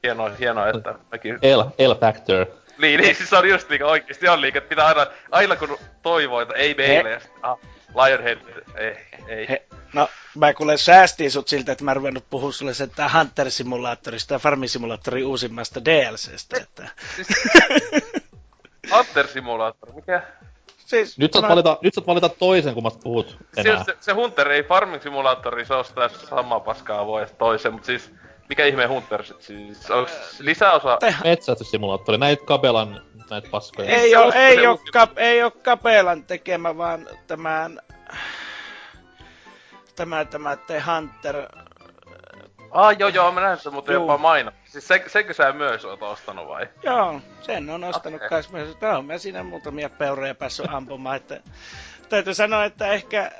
[0.02, 1.34] hienoa, hienoa, että mäkin...
[1.34, 2.46] L, L Factor.
[2.78, 6.40] Niin, niin, siis on just niinku oikeesti on liikaa, että pitää aina, aina kun toivoo,
[6.40, 7.58] että ei meille, ja ah,
[7.94, 8.38] Lionhead,
[8.76, 8.96] ei,
[9.28, 9.48] ei.
[9.48, 13.50] He, no, mä kuule säästin sut siltä, että mä ruvennut puhua sulle sen tää Hunter
[13.50, 16.88] Simulaattorista ja Farming Simulaattorin uusimmasta DLCstä, että...
[17.16, 17.28] Siis,
[18.96, 20.22] Hunter Simulaattori, mikä?
[20.76, 21.48] Siis, nyt, saat mä...
[21.48, 23.76] valita, nyt saat valita toisen, kun mä puhut enää.
[23.76, 27.86] Siis se, se Hunter ei Farming Simulaattori, se on sitä samaa paskaa voi toisen, mutta
[27.86, 28.10] siis
[28.50, 29.90] mikä ihme Hunter sit siis?
[29.90, 30.98] Onks lisäosa?
[31.24, 33.88] Metsästyssimulaattori, näitä Kabelan näitä paskoja.
[33.88, 37.80] Ei, oo, ei, oo, kap, ei oo Kapelan tekemä, vaan tämän...
[39.96, 41.46] Tämä, tämä The Hunter...
[42.70, 44.52] Ah, joo, joo, mä näen sen, mutta jopa maino.
[44.64, 46.66] Siis se, senkö sä myös oot ostanut vai?
[46.82, 48.28] Joo, sen on ostanut okay.
[48.28, 48.76] kans myös.
[48.76, 51.40] Tää on mä siinä muutamia peuroja päässyt ampumaan, että...
[52.08, 53.32] Täytyy sanoa, että ehkä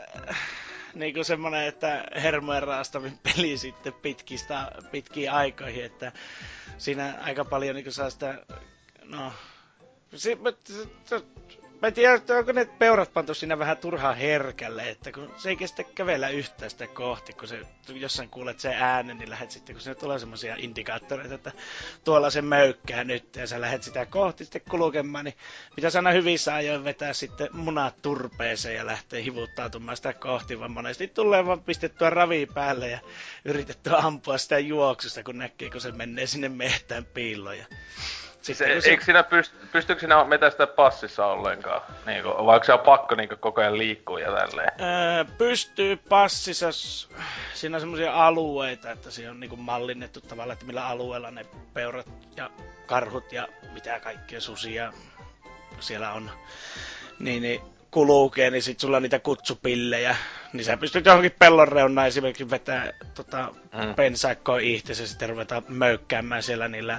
[0.95, 6.13] niinku semmonen, että hermojen raastavin peli sitten pitkistä, pitkiin aikoihin, että
[6.79, 8.39] siinä aika paljon niinku saa sitä,
[9.05, 9.33] no,
[10.17, 10.39] se,
[11.05, 11.23] se,
[11.83, 15.57] Mä en tiedä, onko ne peurat pantu siinä vähän turhaa herkälle, että kun se ei
[15.57, 19.81] kestä kävellä yhtään sitä kohti, kun se jossain kuulet sen äänen, niin lähdet sitten, kun
[19.83, 21.53] sinne tulee semmoisia indikaattoreita, että
[22.05, 25.35] tuolla se möykkää nyt, ja sä lähdet sitä kohti sitten kulkemaan, niin
[25.77, 31.09] pitäisi aina hyvissä ajoin vetää sitten munat turpeeseen ja lähteä hivuttautumaan sitä kohti, vaan monesti
[31.09, 32.99] tulee vaan pistettyä ravi päälle ja
[33.45, 37.57] yritettyä ampua sitä juoksusta, kun näkee, kun se menee sinne mehtään piiloon.
[38.43, 41.83] Sitten, se, eikö sinä pyst, pystyykö sinä metästä passissa ollenkaan?
[42.07, 44.73] Niin kuin, vai onko se pakko niin kuin, koko ajan liikkua ja tälleen?
[44.81, 46.67] Öö, pystyy passissa,
[47.55, 51.47] siinä on semmoisia alueita, että siinä on niin kuin mallinnettu tavallaan, että millä alueella ne
[51.75, 52.51] peurat ja
[52.87, 54.93] karhut ja mitä kaikkea susia
[55.81, 56.31] siellä on.
[57.19, 60.17] Niin, niin kulukee, niin sit sulla on niitä kutsupillejä,
[60.53, 63.95] niin sä pystyt johonkin pellon reunaan esimerkiksi vetää tota, mm.
[63.95, 66.99] pensaikkoa itse ja sitten ruveta möykkäämään siellä niillä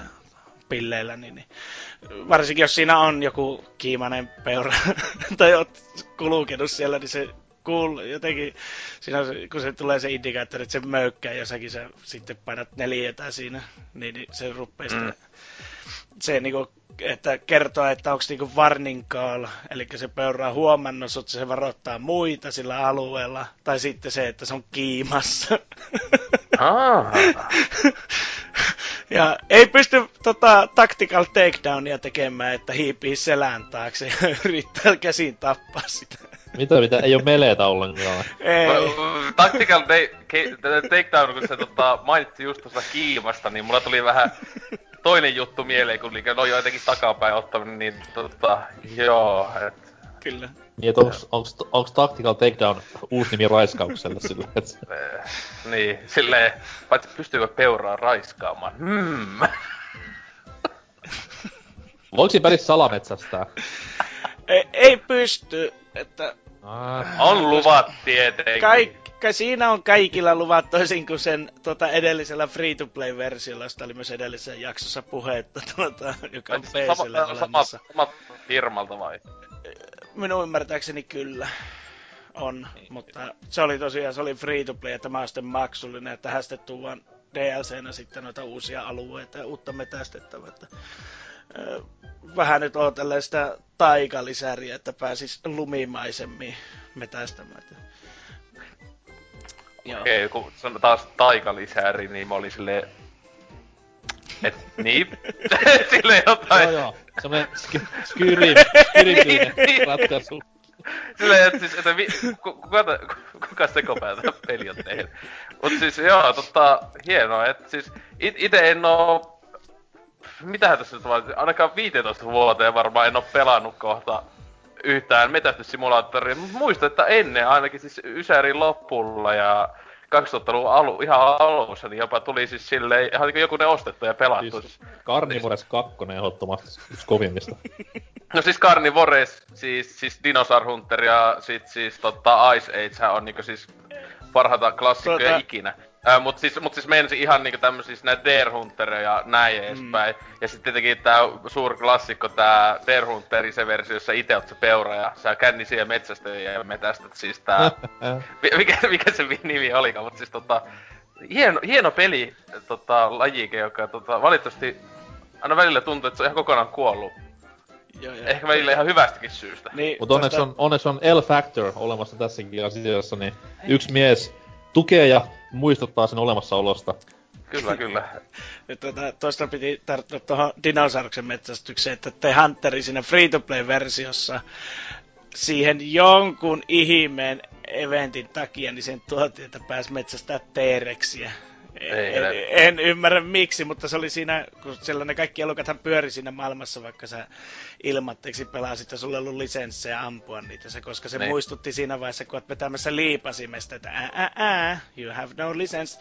[0.71, 1.47] pilleillä, niin, niin
[2.29, 4.73] varsinkin jos siinä on joku kiimainen peura
[5.37, 7.29] tai oot kulkenut siellä, niin se
[7.63, 8.53] kuul, jotenkin,
[8.99, 9.19] siinä,
[9.51, 13.61] kun se tulee se indikaattori, että se möykkää jossakin, sä sitten painat neljätä siinä,
[13.93, 15.13] niin, niin se rupeaa mm.
[16.21, 21.31] se niinku, että kertoo, että onko niinku warning call, eli se peura on huomannut, että
[21.31, 25.59] se varoittaa muita sillä alueella, tai sitten se, että se on kiimassa.
[26.59, 27.05] Ah.
[29.11, 34.13] Ja ei pysty tota, tactical takedownia tekemään, että hiipii selän taakse ja
[34.45, 36.15] yrittää käsin tappaa sitä.
[36.57, 36.99] Mitä, mitä?
[36.99, 38.25] Ei oo meleitä ollenkaan.
[38.39, 38.67] Ei.
[39.35, 39.81] Tactical
[40.89, 44.31] takedown, kun se tota, mainitsi just tuosta kiimasta, niin mulla tuli vähän
[45.03, 48.61] toinen juttu mieleen, kun no jotenkin takapäin ottaminen, niin tota,
[48.95, 49.90] joo, et
[50.23, 50.49] Kyllä.
[50.77, 52.81] Niin, että onks, onks, onks Tactical Takedown
[53.11, 54.79] uusi nimi raiskaukselle sille, et...
[54.89, 55.31] Eh,
[55.65, 56.53] niin, silleen,
[56.89, 58.73] paitsi pystyykö peuraa raiskaamaan?
[58.77, 59.39] Hmm.
[62.17, 63.45] Voiko siinä välissä salametsästää?
[64.47, 66.35] Ei, ei pysty, että...
[66.63, 68.61] Ah, on luvat tietenkin.
[68.61, 74.55] Kaikki, siinä on kaikilla luvat toisin kuin sen tota, edellisellä free-to-play-versiolla, josta oli myös edellisessä
[74.55, 78.07] jaksossa puhetta, tuota, joka on PCllä sama, sama, sama
[78.47, 79.19] firmalta vai?
[80.15, 81.47] Minun ymmärtääkseni kyllä
[82.33, 82.93] on, niin.
[82.93, 86.29] mutta se oli tosiaan, se oli free to play, että tämä on sitten maksullinen, että
[86.29, 87.01] tähän sitten tuodaan
[87.33, 90.47] DLCnä sitten noita uusia alueita ja uutta metästettävää.
[90.49, 90.67] Että,
[92.35, 96.55] vähän nyt odotelleen sitä taikalisäriä, että pääsis lumimaisemmin
[96.95, 97.63] metästämään.
[100.01, 102.87] Okei, okay, kun sanotaan taas taikalisäri, niin mä olin silleen,
[104.43, 105.19] et niin.
[105.89, 106.63] Sille jotain.
[106.63, 106.95] Joo joo.
[107.21, 108.55] Semmoinen sk- skyrim,
[108.89, 109.87] skyrityinen niin.
[109.87, 110.41] ratkaisu.
[111.17, 112.07] Silleen, että siis, että vi,
[112.41, 112.83] kuka,
[113.49, 115.09] kuka sekopäätä peli on tehnyt.
[115.63, 119.39] Mut siis joo, tota, hienoa, että siis it, ite en oo...
[120.41, 124.23] Mitähän tässä nyt vaan, ainakaan 15 vuoteen varmaan en oo pelannut kohta
[124.83, 129.69] yhtään metästyssimulaattoria, mutta muistan, että ennen ainakin siis Ysärin lopulla ja
[130.15, 134.13] 2000-luvun alu, ihan alussa, niin jopa tuli siis silleen, ihan niin joku ne ostettu ja
[134.13, 134.61] pelattu.
[134.61, 137.55] Siis Carnivores 2 ehdottomasti yksi kovimmista.
[138.33, 143.43] No siis Carnivores, siis, siis Dinosaur Hunter ja sit siis tota Ice Age on niinku
[143.43, 143.67] siis
[144.33, 145.37] parhaita klassikkoja tuota...
[145.37, 145.73] ikinä.
[146.07, 149.63] Äh, mut siis, mut siis menisi ihan niinku tämmösiä näitä Dare Hunteria ja näin mm.
[149.63, 150.15] edespäin.
[150.41, 154.55] Ja sitten tietenkin tää suur klassikko tää Dare Hunteri se versio, jossa ite oot se
[154.55, 157.71] peura ja sä kännisiä ja metsästä ja metästät siis tää...
[158.57, 160.61] mikä, mikä se nimi olikaan, mut siis tota...
[161.29, 162.35] Hieno, hieno peli,
[162.67, 164.77] tota, lajike, joka tota, valitettavasti
[165.41, 167.11] aina välillä tuntuu, että se on ihan kokonaan kuollut
[168.01, 168.25] Joo, joo.
[168.27, 169.69] Ehkä välillä ihan hyvästäkin syystä.
[169.73, 173.33] Niin, Mutta onneksi, on, onneksi on L-Factor olemassa tässäkin asiassa, niin
[173.67, 174.33] yksi mies
[174.73, 176.95] tukee ja muistuttaa sen olemassaolosta.
[177.49, 178.21] Kyllä, kyllä.
[178.79, 184.41] tuota, tuosta piti tarttua tuohon dinosauruksen metsästykseen, että te Hunteri siinä free-to-play-versiossa
[185.35, 191.31] siihen jonkun ihmeen eventin takia, niin sen tuotiin, että pääsi metsästää T-reksiä.
[191.79, 196.31] En, en, ymmärrä miksi, mutta se oli siinä, kun siellä ne kaikki elukathan pyöri siinä
[196.31, 197.27] maailmassa, vaikka sä
[197.83, 201.25] ilmatteeksi pelasit ja sulla ollut lisenssejä ampua niitä, se, koska se ne.
[201.25, 201.31] Niin.
[201.31, 205.99] muistutti siinä vaiheessa, kun oot vetämässä liipasimesta, että ää, ää, ää, you have no license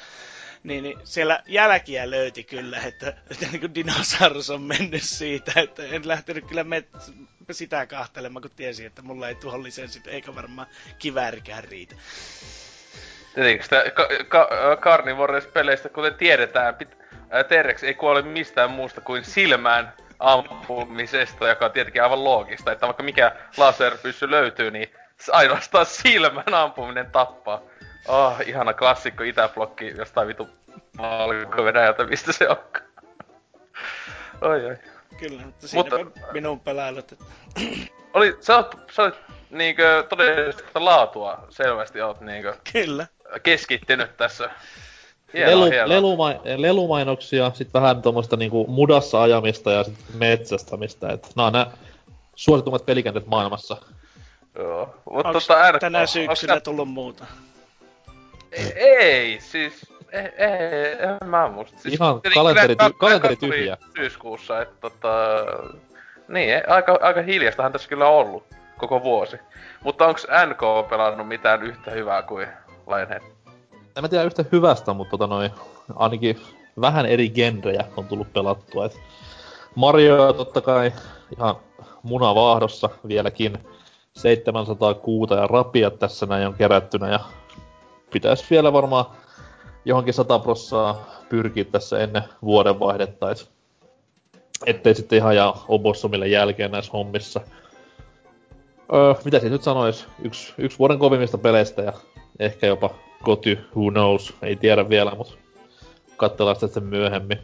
[0.65, 5.87] niin, niin siellä jälkiä löyti kyllä, että, että niin kuin dinosaurus on mennyt siitä, että
[5.87, 7.13] en lähtenyt kyllä met-
[7.51, 10.67] sitä kahtelemaan, kun tiesin, että mulla ei tuohon lisenssit, eikä varmaan
[10.99, 11.95] kiväärikään riitä.
[13.35, 17.01] Tietenkin sitä ka- ka- Carnivores-peleistä, kuten tiedetään, pit-
[17.49, 23.03] T-Rex ei kuole mistään muusta kuin silmään ampumisesta, joka on tietenkin aivan loogista, että vaikka
[23.03, 24.93] mikä laserpyssy löytyy, niin
[25.33, 27.61] ainoastaan silmän ampuminen tappaa.
[28.09, 30.49] Oh, ihana klassikko Itäblokki jostain vitu
[30.99, 32.85] valko Venäjältä, mistä se onkaan.
[34.41, 34.77] oi oi.
[35.19, 37.13] Kyllä, mutta siinä mutta, minun pelailut.
[37.13, 37.25] Että...
[38.13, 42.55] oli, sä oot, sä oot niinkö todellista laatua selvästi oot niinkö...
[42.73, 43.07] Kyllä.
[43.43, 44.51] Keskittynyt tässä.
[45.35, 45.89] Hienoa, Lelu, hienoa.
[45.89, 51.71] Leluma, lelumainoksia, sit vähän tuommoista niinku mudassa ajamista ja sit metsästämistä, et nää on nää
[52.35, 53.77] suositummat pelikentät maailmassa.
[54.59, 56.65] Joo, mutta tota Tänä syksynä onks...
[56.65, 57.27] tullut muuta?
[58.53, 59.93] Ei, ei siis...
[60.13, 61.79] Ei, ei, en mä muista.
[61.79, 63.77] Siis, Ihan kalenteri, ty- kalenteri tyhjä.
[63.97, 65.09] Syyskuussa, että tota...
[66.29, 68.45] Niin, aika, aika hiljastahan tässä kyllä on ollut
[68.77, 69.37] koko vuosi.
[69.85, 72.49] Mutta onks NK pelannut mitään yhtä hyvää kuin
[72.91, 73.23] Lionhead?
[73.97, 75.51] En mä tiedä yhtä hyvästä, mutta tota noin,
[75.97, 76.41] ainakin
[76.81, 78.87] vähän eri genrejä on tullut pelattua.
[78.87, 79.01] Et
[79.75, 80.93] Mario totta kai
[81.37, 81.57] ihan
[82.03, 83.59] munavaahdossa vieläkin.
[84.13, 87.21] 706 ja rapia tässä näin on kerättynä ja
[88.13, 89.05] pitäisi vielä varmaan
[89.85, 93.51] johonkin 100 prossaa pyrkiä tässä ennen vuodenvaihdetta, et,
[94.67, 97.41] ettei sitten ihan jää obossomille jälkeen näissä hommissa.
[98.95, 100.07] Öö, mitä siis nyt sanois?
[100.23, 101.93] Yksi, yksi vuoden kovimmista peleistä ja
[102.41, 102.91] ehkä jopa
[103.23, 105.35] koty, who knows, ei tiedä vielä, mutta
[106.17, 107.39] katsellaan sitä sitten myöhemmin.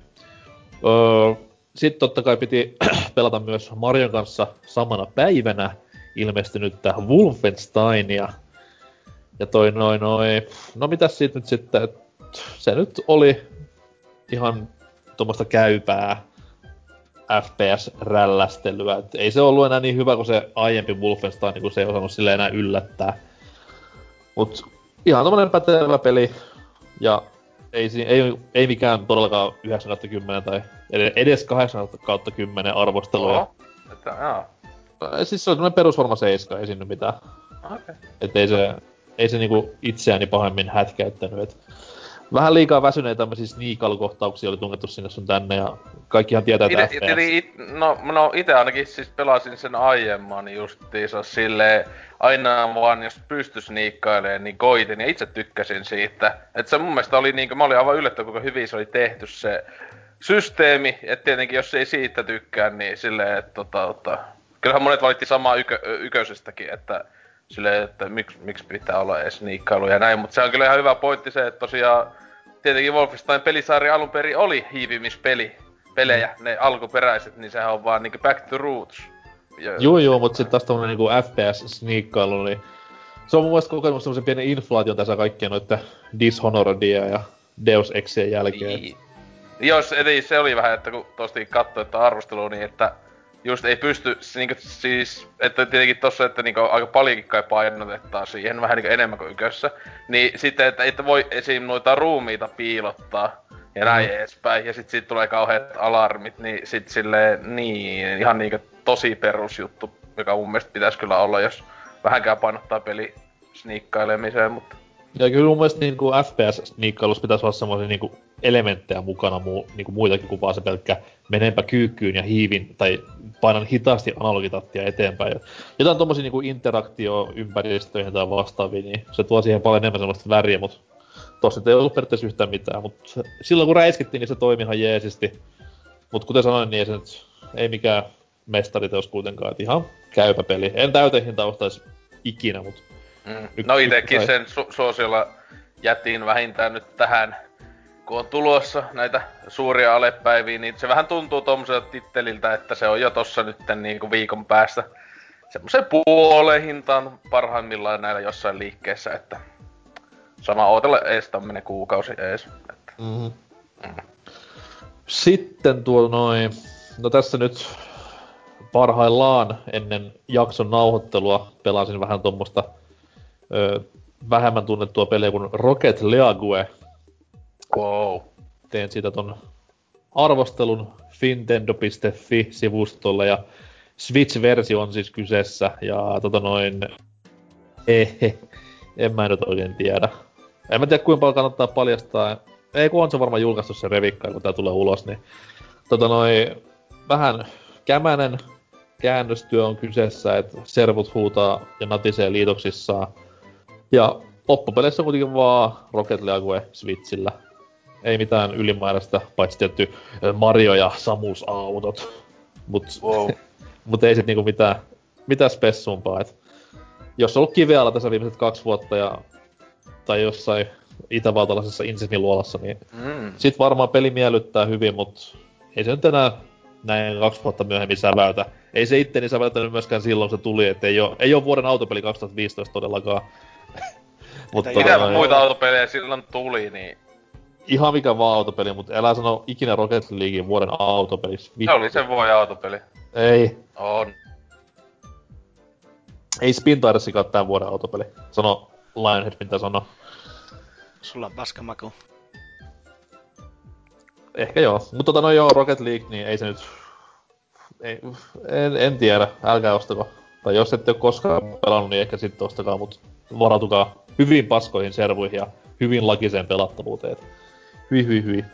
[0.85, 1.35] Öö,
[1.77, 2.77] sitten totta kai piti
[3.15, 5.77] pelata myös Marion kanssa samana päivänä
[6.17, 8.29] ilmestynyttä Wolfensteinia,
[9.39, 10.43] ja toi noin noin,
[10.75, 12.01] no mitäs siitä nyt sitten, että
[12.59, 13.43] se nyt oli
[14.33, 14.69] ihan
[15.17, 16.23] tuommoista käypää
[17.43, 18.99] FPS-rällästelyä.
[18.99, 21.87] Et ei se ollut enää niin hyvä kuin se aiempi Wolfenstein, niin kun se ei
[21.87, 23.19] osannut sille enää yllättää.
[24.35, 24.76] Mut
[25.07, 26.31] ihan tommonen pätevä peli.
[27.01, 27.23] Ja
[27.73, 30.63] ei, ei, ei mikään todellakaan 9 10 tai
[31.17, 33.33] edes 8 kautta 10 arvostelua.
[33.33, 33.55] Oho.
[33.93, 34.49] Että, jaa.
[35.25, 37.15] Siis se on perusforma 7, ei sinne mitään.
[37.65, 37.95] Okay.
[38.21, 38.75] Et ei se,
[39.19, 41.39] ei se niinku itseäni pahemmin hätkäyttänyt.
[41.39, 41.57] Et
[42.33, 45.77] vähän liikaa väsyneitä tämmöisiä sniikalukohtauksia oli tungettu sinne sun tänne ja
[46.09, 47.19] kaikkihan tietää, ite, FPS.
[47.19, 51.85] It, no, no ite ainakin siis pelasin sen aiemman justiinsa silleen,
[52.21, 56.39] aina vaan jos pysty sniikkailemaan, niin koitin ja itse tykkäsin siitä.
[56.55, 59.27] Että se mun mielestä oli niinku, mä olin aivan yllättynyt, kuinka hyvin se oli tehty
[59.27, 59.65] se
[60.21, 64.19] systeemi, että tietenkin jos ei siitä tykkää, niin silleen, että tota, tota,
[64.61, 67.05] kyllähän monet valitti samaa ykö, yköisestäkin, että
[67.51, 70.79] silleen, että miksi, miksi pitää olla edes niikkailu ja näin, mutta se on kyllä ihan
[70.79, 72.07] hyvä pointti se, että tosiaan
[72.63, 75.57] tietenkin Wolfenstein pelisarja alun perin oli hiivimispeli,
[75.95, 79.03] pelejä, ne alkuperäiset, niin sehän on vaan niinku back to roots.
[79.79, 82.61] Joo joo, mutta sitten taas tommonen niinku FPS-sniikkailu, niin
[83.27, 85.79] se on mun mielestä kokenut semmosen pienen inflaation tässä kaikkien noitten
[86.19, 87.21] Dishonoredia ja
[87.67, 88.81] Deus Exien jälkeen.
[88.81, 88.97] Niin.
[89.61, 92.93] Jos, eli se oli vähän, että kun tosti katsoi, että arvostelu, niin että
[93.47, 98.61] just ei pysty, niinku, siis, että tietenkin tossa, että niinku, aika paljonkin kai painotetaan siihen,
[98.61, 99.71] vähän niinku enemmän kuin ykössä.
[100.09, 101.63] Niin sitten, että, että voi esim.
[101.63, 104.17] noita ruumiita piilottaa ja näin mm.
[104.17, 109.97] edespäin, ja sit siitä tulee kauheat alarmit, niin sit silleen, niin, ihan niinku tosi perusjuttu,
[110.17, 111.65] joka mun mielestä pitäisi kyllä olla, jos
[112.05, 113.15] vähänkään painottaa peli
[113.55, 114.77] sniikkailemiseen, mutta...
[115.19, 118.11] Ja kyllä mun mielestä niin FPS-sniikkailussa pitäisi olla semmoisia niin
[118.43, 120.97] elementtejä mukana muu, niin kuin muitakin kuin vaan se pelkkä
[121.31, 123.01] menenpä kyykkyyn ja hiivin tai
[123.41, 125.41] painan hitaasti analogitattia eteenpäin.
[125.79, 130.77] Jotain tommosia niin interaktio-ympäristöihin tai vastaaviin, niin se tuo siihen paljon enemmän semmoista väriä, mutta
[131.41, 135.33] tossa ei ollut periaatteessa yhtään mitään, mutta silloin kun räiskittiin, niin se toimi ihan jeesisti.
[136.13, 138.03] Mutta kuten sanoin, niin ei se nyt, ei mikään
[138.47, 140.73] mestariteos kuitenkaan, että ihan käypä peli.
[140.75, 141.83] En täytehinta ostaisi
[142.25, 142.81] ikinä, mutta
[143.27, 143.65] Mm.
[143.67, 145.29] no itekin sen su- suosiolla
[145.83, 147.37] jätin vähintään nyt tähän
[148.07, 153.01] kun on tulossa näitä suuria alepäiviä, niin se vähän tuntuu tommoselta titteliltä, että se on
[153.01, 154.85] jo tossa nyt niin kuin viikon päästä
[155.51, 159.41] semmoisen puoleen hintaan parhaimmillaan näillä jossain liikkeessä, että
[160.43, 162.49] sama ootella ees tämmönen kuukausi ees.
[162.71, 162.93] Että.
[162.99, 163.33] Mm-hmm.
[163.87, 164.07] Mm.
[165.07, 166.51] Sitten tuo noin,
[166.99, 167.67] no tässä nyt
[168.73, 172.65] parhaillaan ennen jakson nauhoittelua pelasin vähän tuommoista
[174.31, 176.69] vähemmän tunnettua peliä kuin Rocket League.
[177.77, 178.21] Wow.
[178.71, 179.37] Teen siitä ton
[180.15, 183.39] arvostelun fintendo.fi-sivustolle ja
[183.97, 186.81] Switch-versio on siis kyseessä ja tota noin...
[187.87, 188.39] Ehe,
[188.97, 190.09] en mä nyt oikein tiedä.
[190.71, 192.37] En mä tiedä kuinka paljon kannattaa paljastaa.
[192.75, 195.19] Ei kun on se varmaan julkaistu se revikka, kun tää tulee ulos, niin
[195.89, 196.51] tota noin,
[197.09, 197.45] vähän
[197.85, 198.39] kämänen
[199.03, 203.07] käännöstyö on kyseessä, että servut huutaa ja natisee liitoksissaan.
[203.93, 207.33] Ja loppupeleissä on kuitenkin vaan Rocket League Switchillä.
[208.03, 209.93] Ei mitään ylimääräistä, paitsi tietty
[210.35, 212.25] Mario ja Samus autot.
[212.67, 213.31] Mut, wow.
[213.85, 214.77] mut ei sit niinku mitään,
[215.27, 216.21] mitään spessumpaa.
[216.21, 216.37] Et
[217.19, 219.19] jos on ollut kivealla tässä viimeiset kaksi vuotta ja,
[220.05, 220.67] tai jossain
[221.11, 223.33] itävaltalaisessa inseniluolassa, niin mm.
[223.37, 225.37] sit varmaan peli miellyttää hyvin, mut
[225.77, 226.33] ei se nyt enää
[226.85, 228.47] näin kaksi vuotta myöhemmin säväytä.
[228.75, 232.03] Ei se itteni säväytänyt myöskään silloin se tuli, että ei oo, ei oo vuoden autopeli
[232.03, 233.23] 2015 todellakaan.
[234.53, 236.99] mutta mitä tota, muita autopelejä silloin tuli, niin...
[237.67, 241.39] Ihan mikä vaan autopeli, mutta älä sano ikinä Rocket Leaguein vuoden autopeli.
[241.39, 242.81] Se oli sen vuoden autopeli.
[243.15, 243.59] Ei.
[243.77, 244.13] On.
[246.41, 248.05] Ei Spin Tiresikaan tämän vuoden autopeli.
[248.31, 249.87] Sano Lionhead, mitä sano.
[251.03, 251.93] Sulla on paskamaku.
[254.35, 254.79] Ehkä joo.
[254.79, 256.59] Mutta tota no joo, Rocket League, niin ei se nyt...
[257.81, 258.01] Ei,
[258.49, 260.09] en, en tiedä, älkää ostako.
[260.45, 262.99] Tai jos ette ole koskaan pelannut, niin ehkä sitten ostakaa, mutta
[263.39, 265.47] varautukaa hyvin paskoihin servuihin ja
[265.81, 267.17] hyvin lakiseen pelattavuuteen.
[267.91, 268.45] Hyi, hyi, hyi.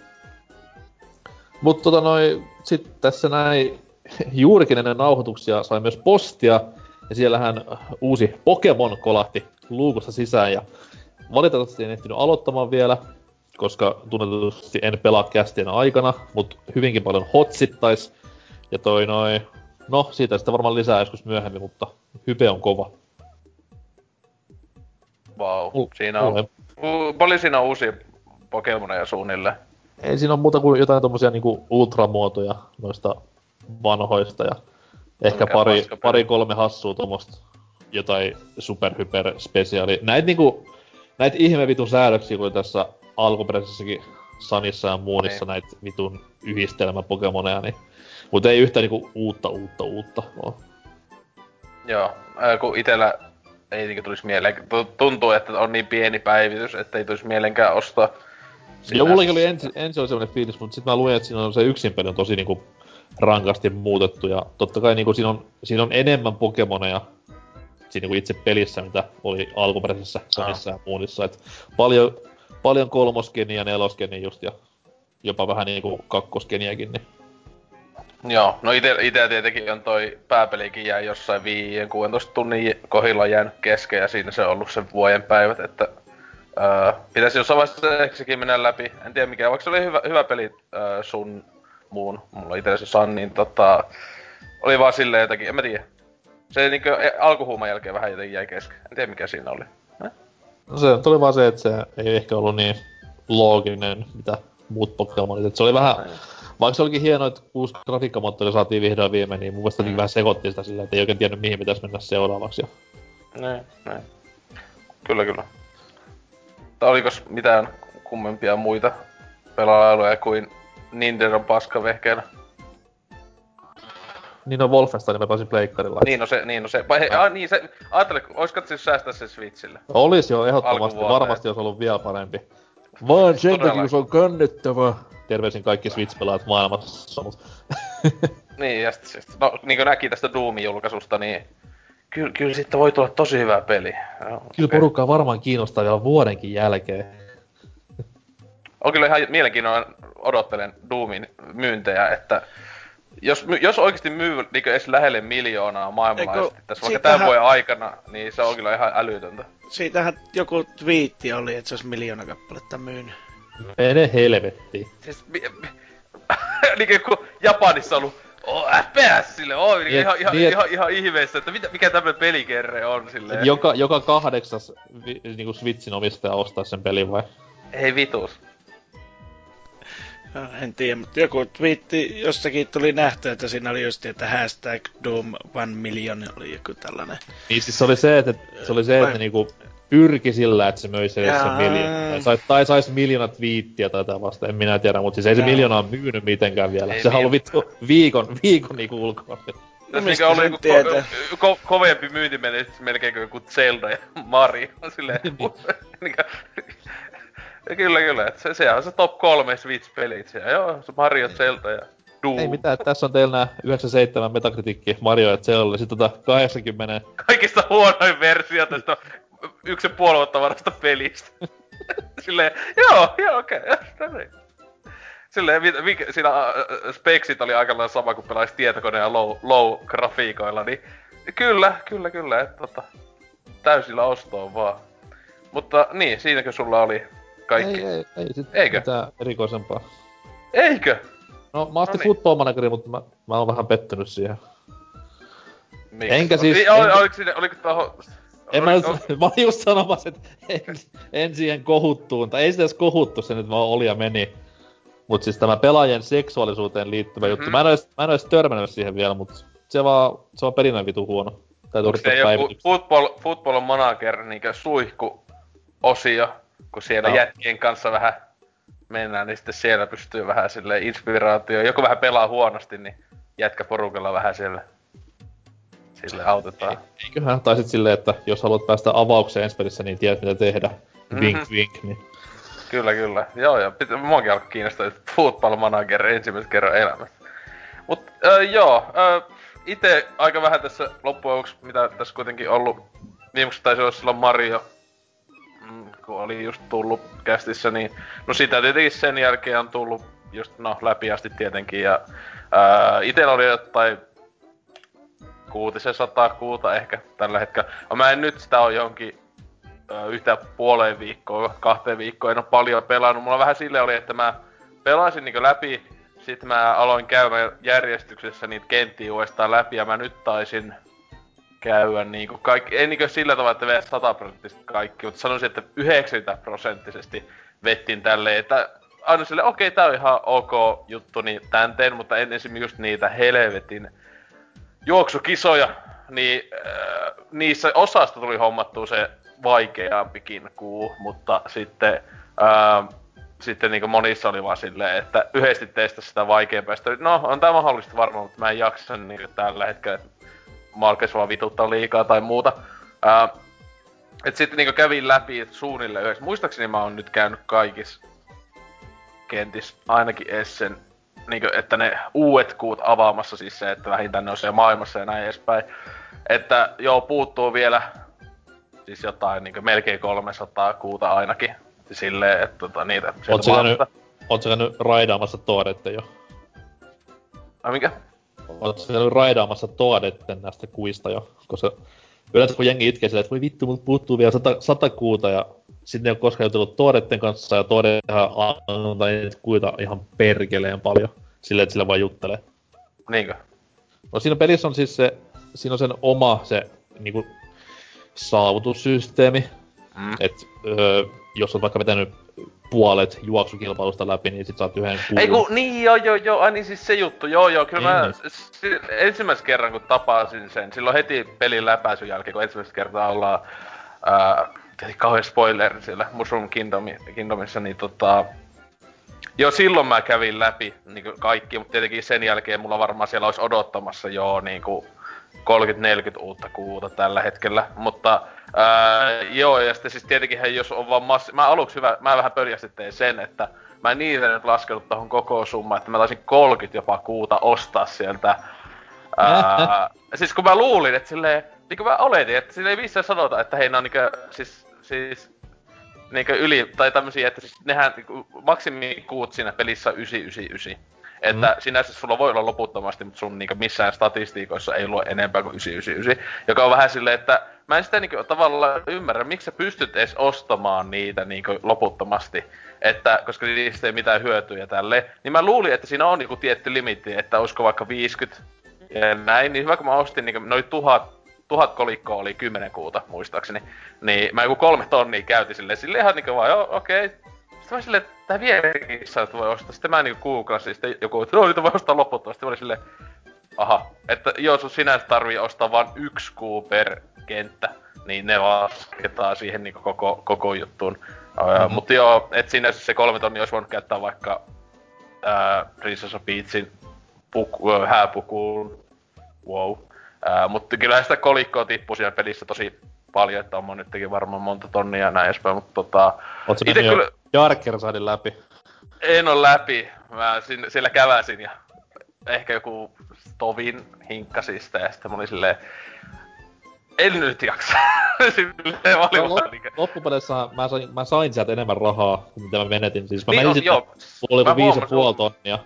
[1.63, 3.79] Mutta tota noin, sit tässä näin
[4.33, 6.61] juurikin ennen nauhoituksia sai myös postia,
[7.11, 7.65] ja siellähän
[8.01, 10.63] uusi Pokemon kolahti luukusta sisään, ja
[11.35, 12.97] valitettavasti en ehtinyt aloittamaan vielä,
[13.57, 18.13] koska tunnetusti en pelaa kästien aikana, mutta hyvinkin paljon hotsittais.
[18.71, 19.43] Ja toi noin,
[19.89, 21.87] no siitä sitten varmaan lisää joskus myöhemmin, mutta
[22.27, 22.91] hype on kova.
[25.39, 25.89] Vau, wow.
[25.95, 26.49] siinä on,
[27.19, 27.93] paljon siinä on uusia
[28.51, 29.57] Pokemoneja suunnilleen?
[30.03, 33.15] Ei siinä on muuta kuin jotain tommosia niinku ultramuotoja noista
[33.83, 34.53] vanhoista ja
[35.23, 37.39] ehkä pari, pari kolme hassua tuommoista
[37.93, 39.99] jotain superhyper spesiaali.
[40.03, 40.67] Näitä niinku,
[41.19, 44.03] näitä ihme vitun säädöksiä, kun tässä alkuperäisessäkin
[44.39, 45.49] Sanissa ja Muunissa niin.
[45.49, 47.75] näitä vitun yhdistelmä Pokemoneja, niin...
[48.31, 50.59] Mutta ei yhtä niinku uutta, uutta, uutta oo.
[51.87, 52.11] Joo,
[52.43, 53.19] äh, kun itellä
[53.73, 54.55] ei niinku tulisi mieleen,
[54.97, 58.09] tuntuu, että on niin pieni päivitys, että ei tulisi mielenkään ostaa.
[58.91, 61.53] Joo, mullakin oli ensi, ensi oli semmonen fiilis, mutta sitten mä luin, että siinä on
[61.53, 62.63] se yksin peli on tosi niinku
[63.21, 67.01] rankasti muutettu, ja totta kai niinku siinä on, siinä on enemmän Pokemoneja
[67.91, 71.39] siinä niinku itse pelissä, mitä oli alkuperäisessä Sonissa ja Moonissa, et
[71.77, 72.17] paljon
[72.63, 74.53] paljon kolmoskeniä ja neloskeniä just ja
[75.23, 77.07] jopa vähän niinku kakkoskeniäkin, niin
[78.25, 81.45] Joo, no ite, ite tietenkin on toi pääpelikin jäi jossain 5-16
[82.35, 85.89] tunnin kohdilla jäänyt kesken ja siinä se on ollut sen vuoden päivät, että
[86.61, 88.93] öö, pitäisi jossain vaiheessa sekin mennä läpi.
[89.07, 91.45] En tiedä mikä, vaikka se oli hyvä, hyvä peli öö, sun
[91.91, 93.85] muun, mulla itse se Sun, niin tota,
[94.63, 95.85] oli vaan silleen jotakin, en mä tiedä.
[96.51, 96.89] Se niinku
[97.21, 98.77] alkuhuuman jälkeen vähän jotenkin jäi kesken.
[98.77, 99.65] En tiedä mikä siinä oli.
[100.67, 102.77] No se tuli vaan se, että se ei ehkä ollut niin
[103.29, 105.47] looginen, mitä muut Pokemonit.
[105.47, 105.97] Et se oli vähän,
[106.63, 109.97] vaikka se olikin hienoa, että uusi grafiikkamoottori saatiin vihdoin viimein, niin mun mielestä mm.
[109.97, 112.63] vähän sekoitti sitä sillä, että ei oikein tiennyt mihin pitäisi mennä seuraavaksi.
[113.41, 114.03] Näin, näin.
[115.05, 115.45] Kyllä, kyllä.
[116.79, 117.69] Tai olikos mitään
[118.05, 118.93] kummempia muita
[119.57, 120.51] pelailuja kuin
[120.93, 122.23] Nintendon paskavehkeenä?
[124.47, 126.01] Niin on Wolfenstein, mä pääsin pleikkarilla.
[126.05, 126.85] Niin no se, niin no se.
[126.89, 128.21] Vai, he, ah, niin se, ajattele,
[128.55, 129.79] katsoisi säästää sen Switchille.
[129.95, 131.01] Olis jo, ehdottomasti.
[131.01, 132.41] Varmasti olisi ollut vielä parempi.
[133.09, 134.95] Vaan sen takia, kun se on kannettava.
[135.33, 137.39] Terveisin kaikki Switch-pelaajat maailmassa, mut...
[138.61, 141.43] niin, ja sit, sit, no, niin kuin näki tästä Doomin julkaisusta, niin
[142.11, 143.93] kyllä, kyllä sitten voi tulla tosi hyvä peli.
[144.21, 144.27] No,
[144.57, 144.81] kyllä okay.
[144.81, 147.07] porukkaa varmaan kiinnostaa vielä vuodenkin jälkeen.
[148.85, 152.43] on kyllä ihan mielenkiinnolla odottelen Doomin myyntejä, että
[153.23, 157.93] jos, jos oikeasti myy niin edes lähelle miljoonaa maailmanlaajuisesti Eikö, tässä vaikka tämän vuoden aikana,
[158.11, 159.45] niin se on kyllä ihan älytöntä.
[159.69, 163.15] Siitähän joku twiitti oli, että se olisi miljoona kappaletta myynyt.
[163.79, 164.89] Mene helvettiin.
[165.01, 165.69] Siis, mi, mi,
[166.87, 168.15] niin kuin Japanissa on ollut
[168.47, 172.21] oh, FPS sille, oh, niin, ihan, ihan, niin, ihan, ihan, ihmeessä, että mitä, mikä tämmönen
[172.21, 173.47] pelikerre on silleen.
[173.47, 174.73] Joka, joka kahdeksas
[175.07, 177.23] vi, niinku Switchin omistaja ostaa sen pelin vai?
[177.73, 178.41] Ei vitus.
[180.63, 185.35] en tiedä, mutta joku twiitti, jostakin tuli nähty, että siinä oli just, että hashtag Doom
[185.35, 187.19] 1 million oli joku tällainen.
[187.49, 188.35] Niin siis se oli se, että,
[188.67, 189.19] se oli se, että Vai...
[189.19, 189.49] niinku
[189.93, 192.25] pyrki sillä, että se möi se, se miljoona.
[192.25, 195.45] Tai, tai sais miljoona twiittiä tai tätä vasta, en minä tiedä, mutta siis ei se
[195.45, 196.95] miljoonaa myynyt mitenkään vielä.
[196.95, 199.39] Ei se haluaa vittu viikon, viikon niinku ulkoa.
[199.93, 204.69] No mikä oli joku ko- ko- kovempi myyntimenestys melkein kuin joku Zelda ja Mario.
[204.97, 206.15] Silleen, niin.
[207.77, 208.27] kyllä, kyllä.
[208.27, 210.29] Et se, se on se top kolme Switch-pelit.
[210.29, 211.83] Se, joo, se Mario, Zelda ja
[212.23, 212.39] Doom.
[212.39, 217.01] Ei mitään, tässä on teillä nää 97 metakritiikki Mario ja Zelda, sitten tota 80...
[217.27, 218.97] Kaikista huonoin versio tästä
[219.67, 221.31] yksi puoli vuotta vanhasta pelistä.
[222.25, 223.59] Silleen, joo, joo, okei,
[224.07, 224.29] okay.
[225.31, 230.81] Silleen, mikä, siinä uh, speksit oli aika sama kuin pelaisi tietokoneen low, low grafiikoilla, niin
[231.35, 232.83] kyllä, kyllä, kyllä, että tota,
[233.63, 234.77] täysillä ostoon vaan.
[235.53, 237.03] Mutta niin, siinäkö sulla oli
[237.47, 237.81] kaikki?
[237.81, 238.79] Ei, ei, ei sit Eikö?
[238.79, 239.81] mitään erikoisempaa.
[240.53, 240.97] Eikö?
[241.53, 242.15] No, mä ostin no niin.
[242.15, 244.37] Football Manageri, mutta mä, mä oon vähän pettynyt siihen.
[245.91, 246.15] Miksi?
[246.15, 246.57] Enkä siis...
[246.57, 246.95] Ei, enkä...
[246.95, 247.99] Oliko, siinä, oliko toho...
[248.53, 248.91] En mä, oliko...
[249.21, 250.77] mä olin just sanomassa, että en,
[251.13, 254.33] en siihen kohuttuun, tai ei sitä edes kohuttu se nyt vaan oli ja meni.
[255.09, 257.31] Mut siis tämä pelaajien seksuaalisuuteen liittyvä mm-hmm.
[257.31, 260.55] juttu, mä en, ois, mä en ois törmännyt siihen vielä, mut se vaan, se on
[260.55, 261.41] perinnön vitu huono.
[261.73, 265.23] Täytyy Onko se joku football, football manager niinkö suihku
[265.83, 266.29] osio,
[266.73, 267.15] kun siellä no.
[267.15, 268.13] jätkien kanssa vähän
[268.89, 271.63] mennään, niin sitten siellä pystyy vähän sille inspiraatio.
[271.63, 272.95] Joku vähän pelaa huonosti, niin
[273.39, 274.65] jätkä porukalla vähän siellä
[276.09, 276.79] sille autetaan.
[277.05, 280.69] Eiköhän, tai sit silleen, että jos haluat päästä avaukseen ensi pelissä, niin tiedät mitä tehdä.
[280.69, 281.21] Mm-hmm.
[281.21, 281.99] Wink, wink, niin.
[282.71, 283.27] Kyllä, kyllä.
[283.35, 287.15] Joo, ja pitä, muakin alkoi kiinnostaa, että football manager ensimmäisen kerran elämässä.
[287.87, 289.37] Mut äh, joo, äh,
[289.67, 292.77] itse aika vähän tässä loppujen mitä tässä kuitenkin ollut,
[293.35, 294.65] viimeksi taisi olla silloin Mario,
[295.71, 297.91] mm, kun oli just tullut kästissä, niin
[298.27, 302.01] no sitä tietenkin sen jälkeen on tullut just no läpi asti tietenkin, ja
[302.53, 303.99] ää, itellä oli jotain
[305.53, 307.71] kuutisen sataa kuuta ehkä tällä hetkellä.
[307.95, 309.19] Mä en nyt sitä ole jonkin
[310.11, 313.25] yhtä puoleen viikkoa, kahteen viikkoa, en ole paljon pelannut.
[313.25, 314.35] Mulla vähän sille oli, että mä
[314.83, 315.83] pelasin niin läpi,
[316.21, 320.75] sitten mä aloin käymään järjestyksessä niitä kenttiä uudestaan läpi, ja mä nyt taisin
[321.61, 325.63] käydä niinku kaikki, ei niinku sillä tavalla, että vedät 100 prosenttisesti kaikki, mutta sanoisin, että
[325.77, 327.29] 90 prosenttisesti
[327.65, 328.69] vettin tälleen, että
[329.03, 332.65] aina sille, okei, okay, tää on ihan ok juttu, niin tän teen, mutta en esimerkiksi
[332.65, 333.91] just niitä helvetin
[334.87, 335.69] juoksukisoja,
[336.11, 339.11] niin äh, niissä osasta tuli hommattua se
[339.43, 342.01] vaikeampikin kuu, mutta sitten,
[342.43, 342.89] äh,
[343.41, 346.75] sitten niin monissa oli vaan silleen, että yhdesti testasi sitä vaikeampaa.
[346.99, 350.09] no, on tämä mahdollista varmaan, mutta mä en jaksa niin tällä hetkellä, että
[350.77, 352.53] mä vaan vituttaa liikaa tai muuta.
[353.07, 353.31] Äh,
[354.25, 356.25] et sitten niin kävin läpi suunnilleen yhdessä.
[356.25, 358.07] Muistaakseni mä oon nyt käynyt kaikissa
[359.29, 360.77] kentissä, ainakin Essen
[361.31, 364.99] niin kuin, että ne uudet kuut avaamassa, siis se, että vähintään ne on siellä maailmassa
[364.99, 365.65] ja näin edespäin.
[366.29, 367.83] Että joo, puuttuu vielä
[368.87, 371.55] siis jotain niin melkein 300 kuuta ainakin.
[371.93, 373.81] Silleen, että tota, niitä Ootko käynyt,
[374.29, 376.01] ootko käynyt raidaamassa tuodetten jo?
[377.63, 377.91] Ai mikä?
[378.61, 381.29] Ootko käynyt raidaamassa tuodetten näistä kuista jo?
[381.47, 381.71] Koska
[382.35, 385.47] yleensä kun jengi itkee silleen, että voi vittu, mut puuttuu vielä sata, sata kuuta ja
[385.85, 388.31] sitten ne on koskaan jutellut Toodetten kanssa ja Toodetehan
[388.67, 389.09] antaa
[389.43, 391.09] kuita ihan perkeleen paljon.
[391.43, 392.39] Silleen, että sillä vaan juttelee.
[393.11, 393.35] Niinkö?
[394.13, 395.17] No siinä pelissä on siis se,
[395.55, 396.63] siinä on sen oma se
[396.99, 397.27] niinku
[398.15, 399.45] saavutussysteemi.
[399.97, 400.13] Mm.
[400.21, 400.33] Et
[400.67, 401.05] öö,
[401.35, 402.09] jos olet vaikka vetänyt
[402.71, 405.19] puolet juoksukilpailusta läpi, niin sit saat yhden kuun.
[405.19, 408.01] Ei kun, niin joo joo joo, ai niin siis se juttu, joo joo, kyllä niin,
[408.01, 408.31] mä niin.
[408.31, 413.41] S- ensimmäisen kerran kun tapasin sen, silloin heti pelin läpäisyn jälkeen, kun ensimmäistä kertaa ollaan
[414.07, 414.49] ää,
[414.97, 418.25] kauhean spoiler siellä Mushroom Kingdomi, Kingdomissa, niin tota...
[419.39, 423.41] Jo silloin mä kävin läpi niin kaikki, mutta tietenkin sen jälkeen mulla varmaan siellä olisi
[423.41, 424.63] odottamassa jo niin
[425.39, 425.43] 30-40
[426.19, 427.67] uutta kuuta tällä hetkellä.
[427.77, 428.23] Mutta
[428.57, 431.33] ää, joo, ja sitten siis tietenkin jos on vaan massi...
[431.33, 433.49] Mä aluksi hyvä, mä vähän pöljästi tein sen, että
[433.83, 437.87] mä en niitä nyt laskenut tuohon koko summaan, että mä taisin 30 jopa kuuta ostaa
[437.87, 438.37] sieltä.
[439.17, 443.05] Ää, siis kun mä luulin, että silleen, niin kuin mä oletin, että sille ei missään
[443.05, 445.33] sanota, että hei, ne on niinkö, siis siis
[446.11, 450.77] niinkö yli, tai tämmösiä, että siis nehän niinku, maksimikuut siinä pelissä on 999.
[451.23, 451.61] Että mm.
[451.61, 456.25] sinänsä sulla voi olla loputtomasti, mutta sun niinkö missään statistiikoissa ei lue enempää kuin 999.
[456.49, 460.15] Joka on vähän silleen, että mä en sitä niinkö tavallaan ymmärrä, miksi sä pystyt edes
[460.15, 462.45] ostamaan niitä niinkö loputtomasti.
[462.81, 465.11] Että, koska niistä ei mitään hyötyjä tälle.
[465.25, 468.43] Niin mä luulin, että siinä on niinku tietty limitti, että olisiko vaikka 50
[468.95, 469.53] ja näin.
[469.53, 473.63] Niin hyvä kun mä ostin niinkö noin tuhat tuhat kolikkoa oli kymmenen kuuta, muistaakseni.
[474.01, 477.32] Niin mä joku kolme tonnia käytin silleen, silleen ihan niinku vaan, joo, okei, okay,
[477.73, 479.73] Sitten mä silleen, että tää vieläkin että voi ostaa.
[479.73, 482.37] Sitten mä niinku googlasin, sitten joku, että no niitä voi ostaa loputtomasti.
[482.37, 482.81] Sitten mä olin silleen,
[483.57, 487.69] aha, että joo, sun sinänsä tarvii ostaa vain yksi kuu per kenttä.
[488.07, 490.99] Niin ne lasketaan siihen niinku koko, koko juttuun.
[491.03, 491.75] Mm-hmm.
[491.75, 494.43] mutta joo, et sinänsä se kolme tonni olisi voinut käyttää vaikka
[495.23, 496.73] ää, Princess of Peachin
[497.31, 498.85] puku, hääpukuun.
[499.49, 499.79] Wow.
[500.25, 502.81] Ää, mutta kyllä sitä kolikkoa tippuu siinä pelissä tosi
[503.13, 506.15] paljon, että on nytkin varmaan monta tonnia ja näin edespäin, mutta tota...
[506.49, 507.22] Ootko kyllä...
[507.33, 508.35] Jarkersadin läpi?
[509.01, 509.89] En ole läpi.
[510.11, 511.51] Mä sin, siellä käväsin ja
[512.27, 512.91] ehkä joku
[513.39, 515.57] Tovin hinkkasi sitä ja sitten mä olin silleen...
[516.99, 517.79] En nyt jaksa.
[518.35, 522.59] silleen mä olin no, lop- Loppupeleissä mä sain, mä sain sieltä enemmän rahaa, kuin mitä
[522.59, 523.09] mä menetin.
[523.09, 525.59] Siis mä niin menin on, sitten, mulla oli viisi puoli tonnia.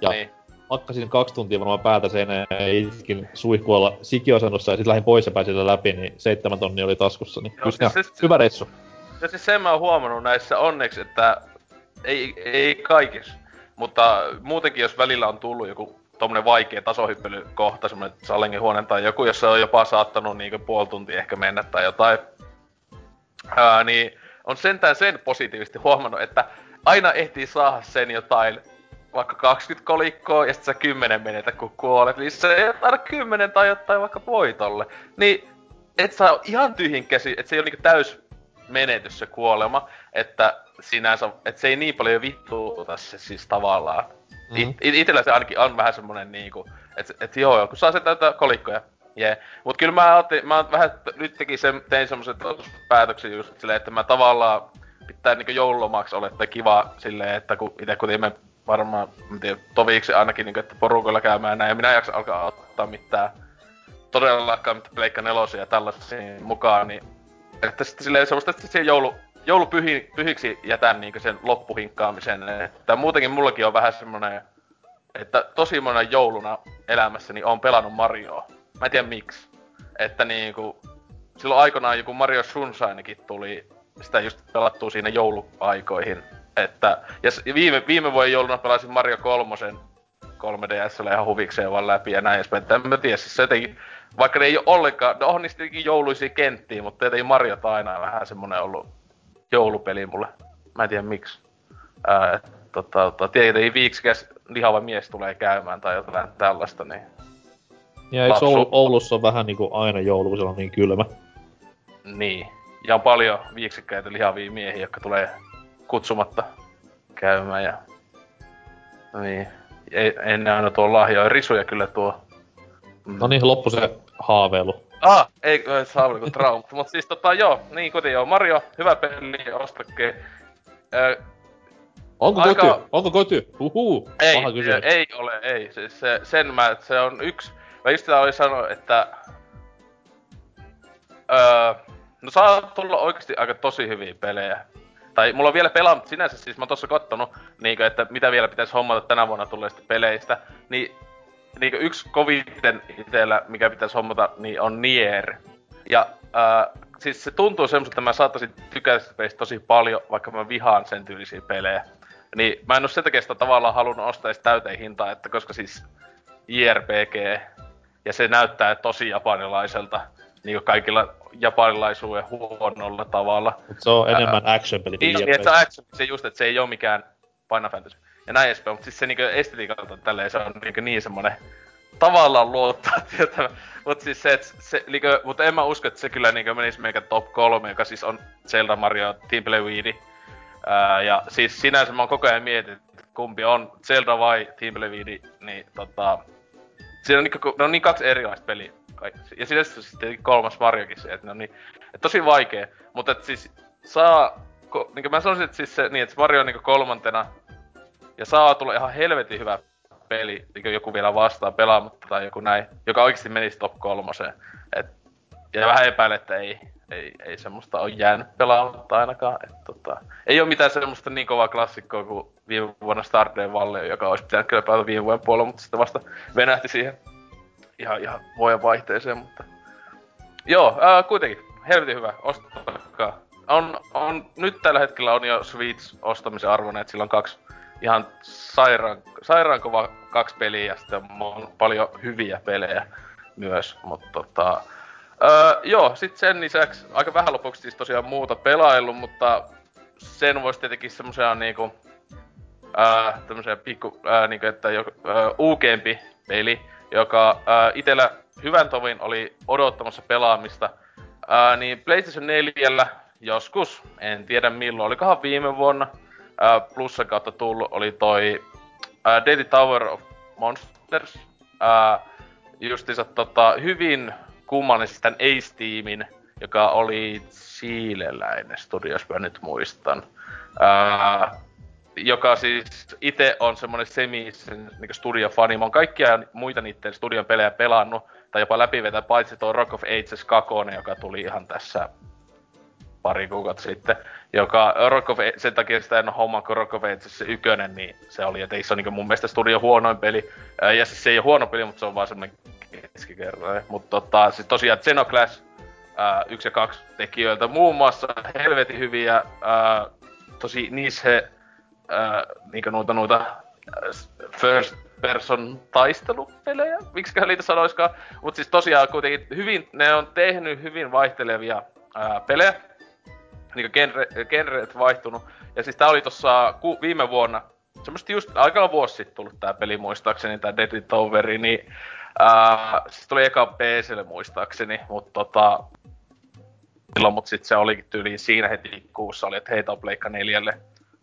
[0.00, 0.30] Ja niin
[0.70, 5.32] hakkasin kaksi tuntia varmaan päätä seinään ja itkin suihkualla sikiosennossa ja sitten lähdin pois ja
[5.32, 7.40] pääsin läpi, niin seitsemän tonnia oli taskussa.
[7.40, 8.68] Niin Joo, siis, siis, hyvä reissu.
[9.24, 11.40] Ja siis sen mä oon huomannut näissä onneksi, että
[12.04, 13.34] ei, ei kaikissa,
[13.76, 19.50] mutta muutenkin jos välillä on tullut joku tommonen vaikea tasohyppelykohta, semmonen salengihuone tai joku, jossa
[19.50, 22.18] on jopa saattanut niinku puoli tuntia ehkä mennä tai jotain,
[23.56, 26.44] ää, niin on sentään sen positiivisesti huomannut, että
[26.84, 28.60] aina ehtii saada sen jotain
[29.14, 33.52] vaikka 20 kolikkoa ja sitten sä 10 menetä kun kuolet, niin se ei aina 10
[33.52, 34.86] tai jotain vaikka voitolle.
[35.16, 35.48] Niin
[35.98, 38.23] et saa ihan tyhjin käsi, että se ei ole niinku täys
[38.68, 44.04] menetys se kuolema, että sinänsä, että se ei niin paljon vittuuta se siis tavallaan.
[44.50, 44.56] Mm.
[44.56, 48.00] It, it, itellä se ainakin on vähän semmonen niinku, että et joo, kun saa se
[48.00, 48.80] täyttää kolikkoja,
[49.16, 49.28] jee.
[49.28, 49.38] Yeah.
[49.64, 52.36] Mut kyllä mä, otin, mä vähän nyt tekin sen, tein semmoset
[52.88, 54.62] päätöksen just silleen, että mä tavallaan
[55.06, 58.30] pitää niinku joululomaksi olla, että kiva silleen, että kun itse kun mä
[58.66, 62.44] varmaan, mä tiedän, toviksi ainakin, niin, että porukoilla käymään näin, ja minä en jaksa alkaa
[62.44, 63.30] ottaa mitään
[64.10, 67.04] todellakaan mitään pleikka nelosia ja tällaisia mukaan, niin
[67.68, 69.14] että sitten silleen semmoista, että se joulu,
[69.46, 72.48] joulupyhi, pyhiksi jätän niin sen loppuhinkkaamisen.
[72.48, 74.42] Että muutenkin mullakin on vähän semmonen,
[75.14, 76.58] että tosi monen jouluna
[76.88, 78.46] elämässäni on pelannut Marioa.
[78.80, 79.48] Mä en tiedä miksi.
[79.98, 80.78] Että niinku,
[81.36, 83.68] silloin aikanaan joku Mario Sunshinekin tuli
[84.02, 86.22] sitä just pelattua siinä jouluaikoihin.
[86.56, 89.56] Että, ja viime, viime vuoden jouluna pelasin Mario 3
[90.44, 92.64] 3DS ihan huvikseen vaan läpi ja näin edespäin.
[92.70, 93.78] En mä tiedä, siis se jotenkin,
[94.18, 98.26] vaikka ne ei ole ollenkaan, no on niistä jouluisia kenttiä, mutta jotenkin Mario aina vähän
[98.26, 98.86] semmonen ollut
[99.52, 100.26] joulupeli mulle.
[100.78, 101.38] Mä en tiedä miksi.
[102.06, 102.40] Ää,
[102.72, 107.02] tota, tota, tietenkin viiksikäs lihava mies tulee käymään tai jotain tällaista, niin...
[108.12, 111.04] Ja eikö Oulu, Oulussa on vähän niinku aina joulu, kun se on niin kylmä?
[112.04, 112.46] Niin.
[112.86, 115.30] Ja on paljon viiksikkäitä lihavia miehiä, jotka tulee
[115.86, 116.44] kutsumatta
[117.14, 117.78] käymään ja...
[119.20, 119.46] Niin.
[119.90, 121.28] Ei, ennen aina tuo lahjoja.
[121.28, 122.14] Risuja kyllä tuo.
[123.06, 123.18] Mm.
[123.20, 124.84] No niin, loppu se haaveilu.
[125.00, 126.62] Ah, ei, ei haaveilu kuin trauma.
[126.72, 128.26] Mutta siis tota joo, niin kuten joo.
[128.26, 130.14] Mario, hyvä peli, ostakke.
[130.94, 131.22] Ö,
[132.20, 132.68] Onko aika...
[132.68, 132.88] koty?
[132.92, 133.48] Onko koty?
[133.58, 134.10] Huhuu.
[134.20, 134.36] Ei,
[134.82, 135.72] ei ole, ei.
[135.72, 137.52] Siis se, sen mä, se on yksi...
[137.84, 139.06] Mä just sitä olin sanonut, että...
[141.32, 141.74] Öö,
[142.22, 144.64] no saa tulla oikeasti aika tosi hyviä pelejä
[145.14, 148.48] tai mulla on vielä pelaamatta sinänsä, siis mä oon tossa kattonut, niin että mitä vielä
[148.48, 150.38] pitäisi hommata tänä vuonna tulleista peleistä,
[150.68, 150.94] niin
[151.60, 155.34] niin yksi koviten itsellä, mikä pitäisi hommata, niin on Nier.
[155.90, 160.48] Ja äh, siis se tuntuu semmoista, että mä saattaisin tykätä sitä tosi paljon, vaikka mä
[160.48, 161.84] vihaan sen tyylisiä pelejä.
[162.36, 165.52] Niin mä en oo sen takia sitä tavallaan halunnut ostaa edes täyteen hintaa, että koska
[165.52, 165.84] siis
[166.48, 167.14] JRPG,
[168.04, 170.00] ja se näyttää tosi japanilaiselta,
[170.44, 173.58] niin kuin kaikilla japanilaisuuden huonolla tavalla.
[173.68, 176.38] Mut se on enemmän Ää, action peli niin, niin, se on action, se just, että
[176.38, 177.04] se ei ole mikään
[177.48, 177.98] Final Fantasy.
[178.26, 181.32] Ja näin edespäin, mutta siis se niinku estetiikalta tälleen se on niinku niin semmonen
[181.98, 183.50] tavallaan luottaa tietä.
[183.84, 186.80] Mut siis se, että se, niinku, mutta en mä usko, että se kyllä niinku menisi
[186.80, 188.18] meikä top 3, joka siis on
[188.48, 189.94] Zelda, Mario, Timberlake
[190.66, 192.78] Ää, ja siis sinänsä mä oon koko ajan mietin,
[193.14, 196.18] kumpi on Zelda vai Timberlake niin tota...
[197.02, 199.20] Siinä on, niinku, ne on niin kaksi erilaista peliä kaikki.
[199.36, 201.50] Ja sitten siis tietenkin kolmas Mariokin se, että no niin,
[201.84, 202.66] että tosi vaikea.
[202.92, 203.52] Mutta että siis
[203.84, 207.26] saa, ko, niin mä sanoisin, että siis se, niin, että Mario on niin kolmantena,
[208.18, 209.58] ja saa tulla ihan helvetin hyvä
[210.08, 214.34] peli, niin joku vielä vastaa pelaamatta tai joku näin, joka oikeasti menisi top kolmoseen.
[214.76, 214.86] Et,
[215.54, 216.58] ja vähän epäilen, että ei,
[216.90, 219.36] ei, ei semmoista ole jäänyt pelaamatta ainakaan.
[219.44, 219.96] Et, tota,
[220.26, 224.46] ei ole mitään semmoista niin kovaa klassikkoa kuin viime vuonna Stardew Valley, joka olisi pitänyt
[224.46, 226.00] kyllä pelata viime vuoden puolella, mutta sitten vasta
[226.36, 226.98] venähti siihen
[227.78, 229.44] ihan, ihan vuoden vaihteeseen, mutta...
[230.46, 231.38] Joo, ää, kuitenkin,
[231.68, 233.18] helvetin hyvä, ostakaa.
[233.48, 237.38] On, on, nyt tällä hetkellä on jo Switch ostamisen arvoinen, että sillä on kaksi
[237.80, 242.86] ihan sairaan, sairaan kova kaksi peliä ja sitten on paljon hyviä pelejä
[243.36, 244.62] myös, mutta tota...
[245.22, 249.44] Öö, joo, sitten sen lisäksi aika vähän lopuksi siis tosiaan muuta pelaillut, mutta
[249.98, 251.74] sen voisi tietenkin semmosia niinku,
[253.28, 255.98] tämmösiä pikku, ää, niinku, että jo, ää, uukeempi
[256.28, 256.60] peli,
[256.90, 258.10] joka ää, itellä
[258.42, 260.70] hyvän tovin oli odottamassa pelaamista,
[261.28, 262.86] ää, niin PlayStation 4
[263.20, 265.86] joskus, en tiedä milloin, olikohan viime vuonna,
[266.40, 268.44] ää, plussan kautta tullut, oli toi
[269.04, 270.00] ää, Daily Tower of
[270.36, 271.18] Monsters,
[271.60, 272.00] ää,
[272.60, 274.12] justiinsa tota, hyvin
[274.46, 276.06] kummallisesti tämän Ace-tiimin,
[276.40, 280.02] joka oli siileläinen studio, jos mä nyt muistan.
[280.60, 281.40] Ää,
[281.96, 284.28] joka siis itse on semmonen semi
[284.80, 285.56] niin studio-fani.
[285.56, 289.82] Mä oon kaikkia muita niiden studion pelejä pelannut, tai jopa läpivetä, paitsi tuo Rock of
[289.82, 291.88] Ages 2, joka tuli ihan tässä
[293.04, 293.96] pari kuukautta sitten,
[294.32, 297.96] joka Rock of, sen takia sitä en homma, kun Rock of Ages se ykönen, niin
[298.08, 300.30] se oli, että se on niin mun mielestä studio huonoin peli.
[300.78, 302.32] Ja siis se ei ole huono peli, mutta se on vaan semmonen
[302.70, 303.62] keskikerroin.
[303.68, 305.44] Mutta tota, siis tosiaan Xenoclass
[305.96, 309.86] ää, yksi ja kaksi tekijöiltä muun muassa helvetin hyviä ää,
[310.38, 311.22] tosi niissä
[311.88, 313.26] ää, niinkö noita, noita
[314.36, 317.90] first person taistelupelejä, miksiköhän niitä sanoiskaan.
[318.22, 321.62] Mutta siis tosiaan kuitenkin hyvin, ne on tehnyt hyvin vaihtelevia
[321.94, 322.54] ää, pelejä.
[323.54, 325.22] Niinku genre, genret vaihtunut.
[325.56, 327.42] Ja siis tää oli tossa ku, viime vuonna,
[327.82, 331.72] semmoisesti just aika vuosi sitten tullut tää peli muistaakseni, tää Deadly Toweri, niin
[332.18, 335.60] ää, siis tuli eka PClle muistaakseni, mutta tota,
[336.94, 340.58] silloin, mutta sitten se olikin tyyliin siinä heti kuussa oli, että heitä on Pleikka neljälle.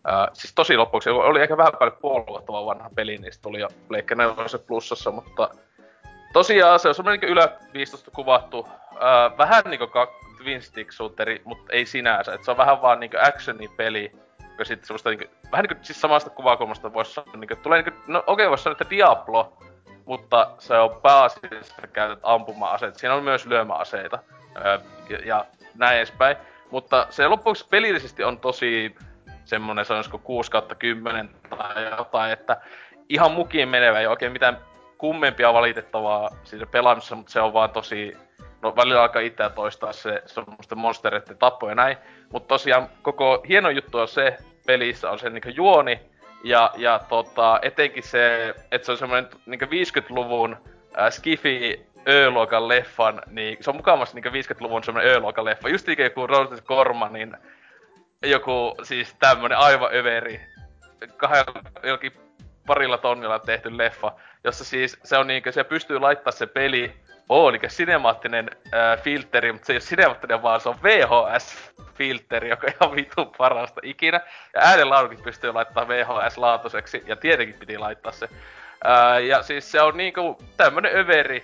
[0.08, 4.14] Uh, siis tosi loppuksi, oli ehkä vähän paljon puoluettava vanha peli, niin tuli jo Pleikka
[4.14, 4.34] 4
[4.66, 5.50] plussassa, mutta
[6.32, 8.68] tosiaan se on semmoinen niin ylä 15 kuvattu, uh,
[9.38, 9.86] vähän niinku
[10.42, 14.12] twin stick shooteri, mutta ei sinänsä, että se on vähän vaan niinku actioni peli,
[14.50, 18.18] joka sitten semmoista niinku, vähän niinku siis samasta kuvakulmasta voisi sanoa, niinku, tulee niinku, no
[18.18, 19.58] okei okay, voisi sanoa, että Diablo,
[20.04, 22.96] mutta se on pääasiassa käytät ampuma-aseet.
[22.96, 24.18] Siinä on myös lyömäaseita.
[24.56, 26.36] Uh, ja, ja näin edespäin.
[26.70, 28.96] Mutta se loppuksi pelillisesti on tosi
[29.44, 32.56] semmonen sanoisiko 6 kautta 10 tai jotain, että
[33.08, 34.58] ihan mukiin menevä, ei oikein mitään
[34.98, 38.16] kummempia valitettavaa siinä pelaamisessa, mutta se on vaan tosi,
[38.62, 41.96] no välillä alkaa itseä toistaa se semmoista monstereiden tappo ja näin,
[42.32, 44.36] mutta tosiaan koko hieno juttu on se
[44.66, 46.00] pelissä on se niinku juoni,
[46.44, 50.56] ja, ja tota, etenkin se, että se on semmoinen niinku 50-luvun
[50.98, 55.68] äh, skifi Ö-luokan leffan, niin se on mukavasti niin 50-luvun semmonen Ö-luokan leffa.
[55.68, 56.64] Just niin joku Roses
[57.10, 57.36] niin
[58.22, 60.40] joku siis tämmönen aivan överi,
[61.16, 61.60] kahdella
[62.66, 64.12] parilla tonnilla tehty leffa,
[64.44, 66.92] jossa siis se on niinkö, se pystyy laittaa se peli,
[67.28, 72.66] oo niinkö sinemaattinen äh, filteri, mutta se ei ole sinemaattinen vaan se on VHS-filteri, joka
[72.66, 74.20] on ihan vitun parasta ikinä.
[74.54, 78.28] Ja äänenlaudukin pystyy laittaa VHS-laatuiseksi, ja tietenkin piti laittaa se.
[78.86, 81.42] Äh, ja siis se on niinku tämmönen överi,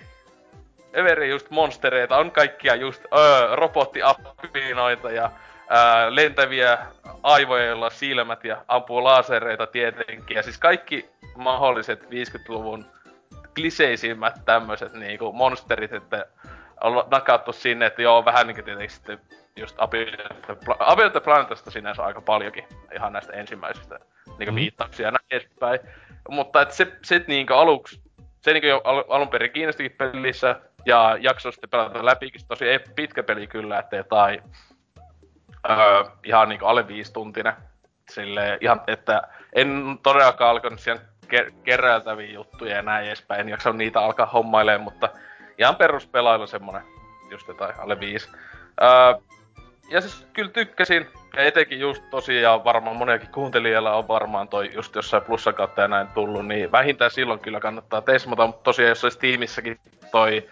[0.97, 5.31] överi just monstereita, on kaikkia just öö, robottiapinoita ja
[5.71, 6.77] öö, lentäviä
[7.23, 10.35] aivoja, joilla silmät ja ampuu lasereita tietenkin.
[10.35, 12.85] Ja siis kaikki mahdolliset 50-luvun
[13.55, 16.25] kliseisimmät tämmöiset niinku monsterit, että
[16.83, 19.19] on nakattu sinne, että joo, vähän niinku tietenkin sitten
[19.55, 19.75] just
[20.79, 22.63] Abiot the Planetasta sinänsä aika paljonkin,
[22.95, 23.99] ihan näistä ensimmäisistä
[24.37, 24.55] niinku mm.
[24.55, 25.79] viittauksia ja näin edespäin.
[26.29, 28.01] Mutta et se, se niinku aluksi,
[28.41, 32.79] se niinku jo al- alun perin kiinnostikin pelissä, ja jakso sitten pelata läpi, tosi ei
[32.79, 34.41] pitkä peli kyllä, että jotain
[35.69, 37.53] öö, ihan niinku alle viisi tuntinen.
[38.09, 39.21] Sille ihan, että
[39.53, 44.83] en todellakaan alkanut siellä ker- keräiltäviä juttuja ja näin edespäin, en jaksa niitä alkaa hommailemaan,
[44.83, 45.09] mutta
[45.57, 46.81] ihan peruspelailla semmonen
[47.31, 48.29] just jotain alle viisi.
[48.81, 49.21] Öö,
[49.89, 54.95] ja siis kyllä tykkäsin, ja etenkin just tosiaan varmaan moniakin kuuntelijalla on varmaan toi just
[54.95, 59.03] jossain plussan kautta ja näin tullut, niin vähintään silloin kyllä kannattaa tesmata, mutta tosiaan jos
[59.03, 59.79] olisi tiimissäkin
[60.11, 60.49] toi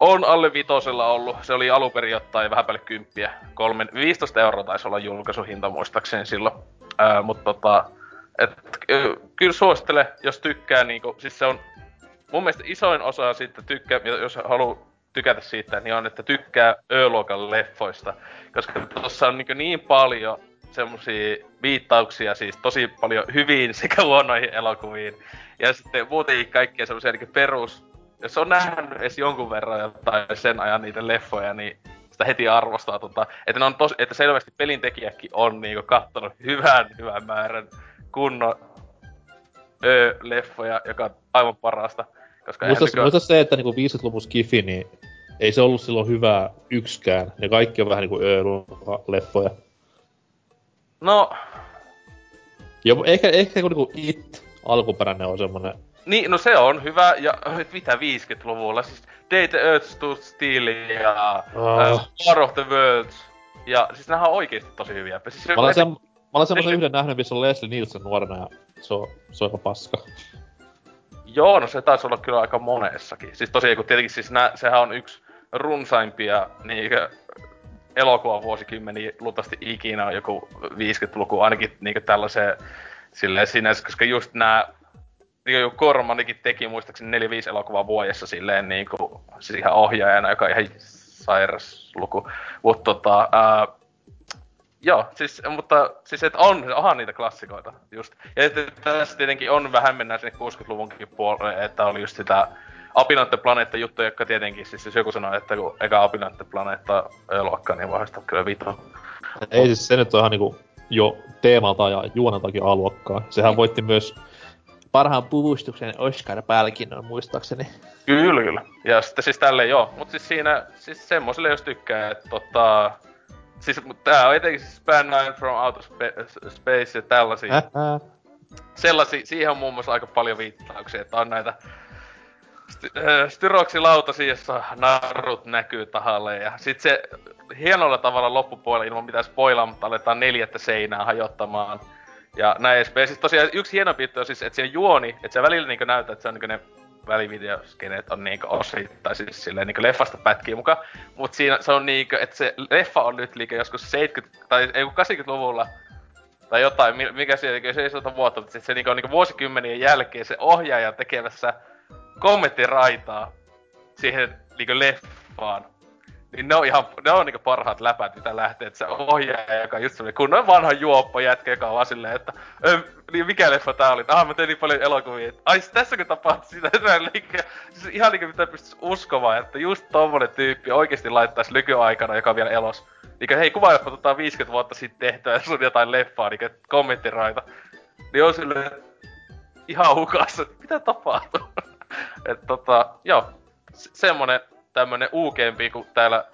[0.00, 1.36] on alle vitosella ollut.
[1.42, 3.30] Se oli alun jotain vähän päälle kymppiä.
[3.54, 6.54] Kolmen, 15 euroa taisi olla julkaisuhinta muistaakseni silloin.
[6.98, 7.84] Ää, mutta tota,
[8.40, 8.50] et,
[9.36, 11.60] kyllä suosittele, jos tykkää niinku, siis se on
[12.32, 14.78] mun mielestä isoin osa sitten tykkää, jos haluaa
[15.12, 18.14] tykätä siitä, niin on, että tykkää Ö-luokan leffoista.
[18.54, 20.38] Koska tuossa on niin, niin paljon
[20.70, 25.14] semmosia viittauksia, siis tosi paljon hyviin sekä huonoihin elokuviin.
[25.58, 27.90] Ja sitten muutenkin kaikkia semmosia niin perus
[28.22, 31.78] jos on nähnyt edes jonkun verran jotain sen ajan niitä leffoja, niin
[32.10, 36.86] sitä heti arvostaa, tota, että, ne on tos, että selvästi pelintekijäkin on niinku kattonut hyvän,
[36.98, 37.68] hyvän määrän
[38.12, 38.54] kunnon
[39.84, 42.04] ö-leffoja, joka on aivan parasta.
[42.46, 43.04] Koska muista, nykyään...
[43.04, 44.86] muista se, että niinku 50-luvun skifi, niin
[45.40, 47.32] ei se ollut silloin hyvää yksikään.
[47.38, 49.50] Ne kaikki on vähän niinku ö-leffoja.
[51.00, 51.30] No...
[52.84, 55.74] Jo, ehkä, ehkä niinku It alkuperäinen on semmonen
[56.06, 57.34] niin, no se on hyvä, ja
[57.72, 61.92] mitä 50-luvulla, siis Day the Earth Stood Still ja oh.
[61.92, 63.24] uh, War of the Worlds,
[63.66, 65.20] ja siis nämä on oikeesti tosi hyviä.
[65.28, 65.96] Siis mä, olen sen,
[66.32, 68.46] olen semmoisen yhden nähnyt, missä on Leslie Nielsen nuorena ja
[68.80, 69.98] se on, se on paska.
[71.24, 73.36] Joo, no se taisi olla kyllä aika monessakin.
[73.36, 75.22] Siis tosiaan, kun tietenkin siis nää, sehän on yksi
[75.52, 77.10] runsaimpia niinkö
[77.96, 82.56] elokuvan vuosikymmeniä luultavasti ikinä on joku 50-luku ainakin niinkö tällaiseen
[83.12, 84.72] silleen sinänsä, koska just nää
[85.46, 90.50] niin kuin Kormanikin teki muistaakseni 4-5 elokuvaa vuodessa silleen niinku, siis ihan ohjaajana, joka on
[90.50, 92.28] ihan sairas luku.
[92.62, 93.66] Mutta tota, ää,
[94.82, 98.14] Joo, siis, mutta siis et on, onhan niitä klassikoita just.
[98.36, 102.48] Ja että tässä tietenkin on vähän mennään sinne 60-luvunkin puolelle, että oli just sitä
[102.94, 107.10] Apinantte Planeetta juttu, joka tietenkin, siis jos joku sanoo, että kun eka Apinantte Planeetta
[107.42, 108.78] luokka, niin vahvistaa kyllä vito.
[109.50, 110.56] Ei siis se nyt on ihan niinku
[110.90, 113.22] jo teemalta ja juoneltakin A-luokkaa.
[113.30, 114.14] Sehän voitti myös
[114.92, 117.66] parhaan puvustuksen Oscar-palkinnon muistaakseni.
[118.06, 118.62] Kyllä, kyllä.
[118.84, 119.94] Ja sitten siis tälleen joo.
[119.96, 122.90] Mut siis siinä, siis semmoselle jos tykkää, että tota,
[123.60, 125.82] Siis tää on etenkin siis Span 9 from Outer
[126.48, 127.62] Space ja tällaisia.
[128.74, 131.54] Sellaisia, siihen on muun muassa aika paljon viittauksia, että on näitä
[132.70, 136.38] st- styroksilautasia, jossa narut näkyy tahalle.
[136.38, 137.02] Ja sit se
[137.58, 141.80] hienolla tavalla loppupuolella ilman mitään spoilaa, mutta aletaan neljättä seinää hajottamaan.
[142.36, 143.08] Ja näin edespäin.
[143.08, 146.12] Siis tosiaan yksi hieno piirto on siis, että siinä juoni, että se välillä niinku näyttää,
[146.12, 146.60] että se on niinku ne
[147.06, 150.78] välivideoskeneet on niinku osittain siis silleen niinku leffasta pätkiä mukaan.
[151.16, 154.84] Mut siinä se on niinku, että se leffa on nyt liikä joskus 70- tai ei
[154.84, 155.66] 80-luvulla
[156.50, 160.24] tai jotain, mikä se, se ei sota vuotta, mutta se niinku on niinku vuosikymmenien jälkeen
[160.24, 161.54] se ohjaaja tekemässä
[162.20, 163.32] kommenttiraitaa
[163.94, 165.64] siihen niinku leffaan
[166.36, 169.78] niin ne on ihan, ne on niinku parhaat läpät, mitä lähtee, että se ohjaaja, joka
[169.78, 172.32] just semmonen kunnon vanha juoppo jätkä, joka on vaan silleen, että
[173.12, 174.04] niin mikä leffa tää oli?
[174.08, 178.26] Ah, mä tein niin paljon elokuvia, että ai tässäkö tapahtui sitä, että siis ihan niinku
[178.26, 182.86] mitä pystyis uskomaan, että just tommonen tyyppi oikeesti laittaisi nykyaikana, joka on vielä elos.
[183.20, 187.42] Niin hei, kuvaileffa tota 50 vuotta sitten tehtyä, sun jotain leffaa, niin kommenttiraita.
[188.12, 188.70] Niin on silleen,
[189.68, 191.48] ihan hukassa, mitä tapahtuu?
[192.30, 193.30] että tota, joo,
[193.72, 194.40] semmonen
[194.72, 196.24] tämmönen uukempi, kun täällä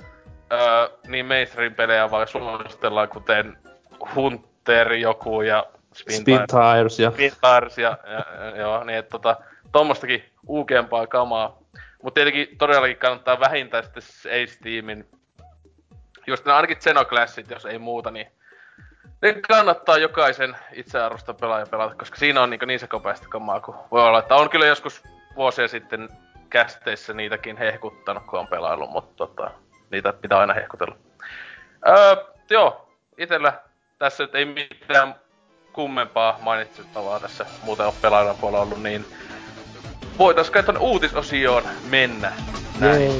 [0.53, 3.59] öö, niin mainstream-pelejä vaan suositellaan, kuten
[4.14, 7.11] Hunter joku ja Spin, Spin Tires ja...
[7.11, 9.37] Spin Tires ja, ja, ja joo, niin että tota,
[9.72, 11.59] tommostakin uukempaa kamaa.
[12.03, 14.03] Mut tietenkin todellakin kannattaa vähintään sitten
[14.43, 15.09] Ace-tiimin,
[16.26, 18.26] just ne ainakin Xenoclassit, jos ei muuta, niin
[19.22, 23.74] ne kannattaa jokaisen itsearvosta pelaaja pelata, koska siinä on niin, niin se kopeasti kamaa, kun
[23.91, 25.03] voi olla, että on kyllä joskus
[25.37, 26.09] vuosia sitten
[26.51, 29.51] kästeissä niitäkin hehkuttanut, kun on pelailu, mutta tota,
[29.91, 30.97] niitä pitää aina hehkutella.
[31.89, 32.17] Öö,
[32.51, 32.89] joo,
[33.19, 33.61] itellä
[33.99, 35.15] tässä ei mitään
[35.73, 39.07] kummempaa mainitsettavaa tässä muuten on pelaajan puolella ollut, niin
[40.19, 42.33] voitais kai ton uutisosioon mennä.
[42.81, 43.13] Näin.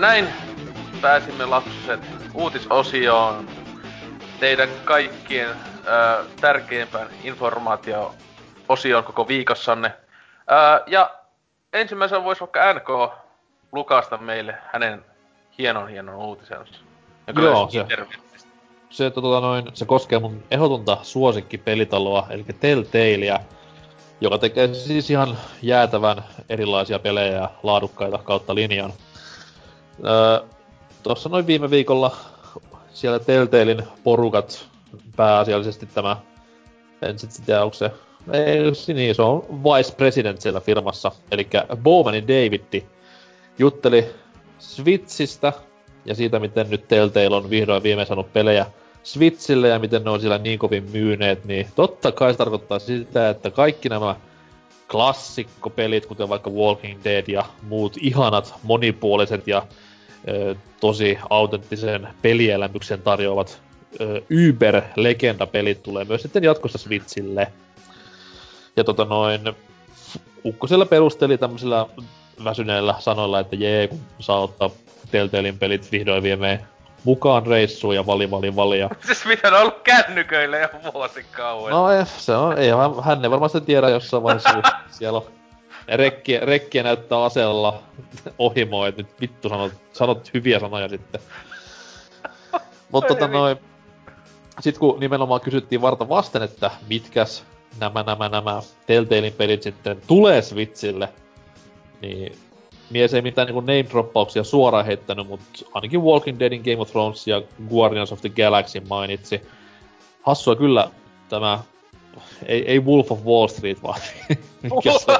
[0.00, 0.28] Näin
[1.00, 2.00] pääsimme lapsuset
[2.34, 3.48] uutisosioon.
[4.40, 9.92] Teidän kaikkien ö, tärkeimpään informaatio-osioon koko viikossanne.
[10.50, 11.10] Ö, ja
[11.72, 13.12] ensimmäisenä voisi vaikka NK
[13.72, 15.04] lukasta meille hänen
[15.58, 16.74] hienon hienon uutisensa.
[17.42, 17.86] Joo, se,
[18.90, 23.40] se, tota noin, se koskee mun ehdotonta suosikkipelitaloa, eli Telltalea,
[24.20, 28.92] joka tekee siis ihan jäätävän erilaisia pelejä ja laadukkaita kautta linjan.
[30.04, 30.48] Öö,
[31.02, 32.16] Tuossa noin viime viikolla
[32.92, 34.68] siellä Telltalein porukat
[35.16, 36.16] pääasiallisesti tämä,
[37.02, 37.90] en sit tiedä onko se,
[38.32, 41.48] ei niin, se on vice president siellä firmassa, eli
[41.82, 42.86] Bowmanin Davitti
[43.58, 44.06] jutteli
[44.58, 45.52] Switchistä
[46.04, 48.66] ja siitä, miten nyt Telltale on vihdoin viimein saanut pelejä
[49.02, 53.30] Switchille ja miten ne on siellä niin kovin myyneet, niin totta kai se tarkoittaa sitä,
[53.30, 54.16] että kaikki nämä
[54.90, 59.66] klassikkopelit, kuten vaikka Walking Dead ja muut ihanat, monipuoliset ja
[60.80, 63.62] tosi autenttisen pelielämyksen tarjoavat
[64.48, 67.52] Uber-legenda-pelit tulee myös sitten jatkossa Switchille.
[68.76, 69.40] Ja tota noin,
[70.44, 71.86] Ukko siellä perusteli tämmöisillä
[72.44, 74.70] väsyneillä sanoilla, että jee, kun saa ottaa
[75.10, 76.60] Telltalein pelit vihdoin viemeen
[77.04, 78.90] mukaan reissuun ja vali vali valia.
[79.06, 81.70] siis mitä on ollut kännyköille jo vuosikauan.
[81.70, 82.70] No ei, se on, ei
[83.02, 85.26] hän ei varmasti tiedä jossain vaiheessa siellä on
[85.96, 87.82] rekkiä, rekkiä näyttää aseella
[88.38, 91.20] ohimoa, että nyt vittu sanot, sanot hyviä sanoja sitten.
[92.92, 93.56] Mutta tota noin,
[94.60, 97.44] sit kun nimenomaan kysyttiin varta vasten, että mitkäs
[97.80, 101.08] nämä, nämä, nämä Telltalein pelit sitten tulee Switchille,
[102.00, 102.38] niin
[102.90, 107.42] mies ei mitään niinku name-droppauksia suoraan heittänyt, mutta ainakin Walking Deadin Game of Thrones ja
[107.68, 109.42] Guardians of the Galaxy mainitsi.
[110.22, 110.90] Hassua kyllä
[111.28, 111.58] tämä,
[112.46, 114.00] ei, ei Wolf of Wall Street vaan,
[114.62, 115.18] mikä se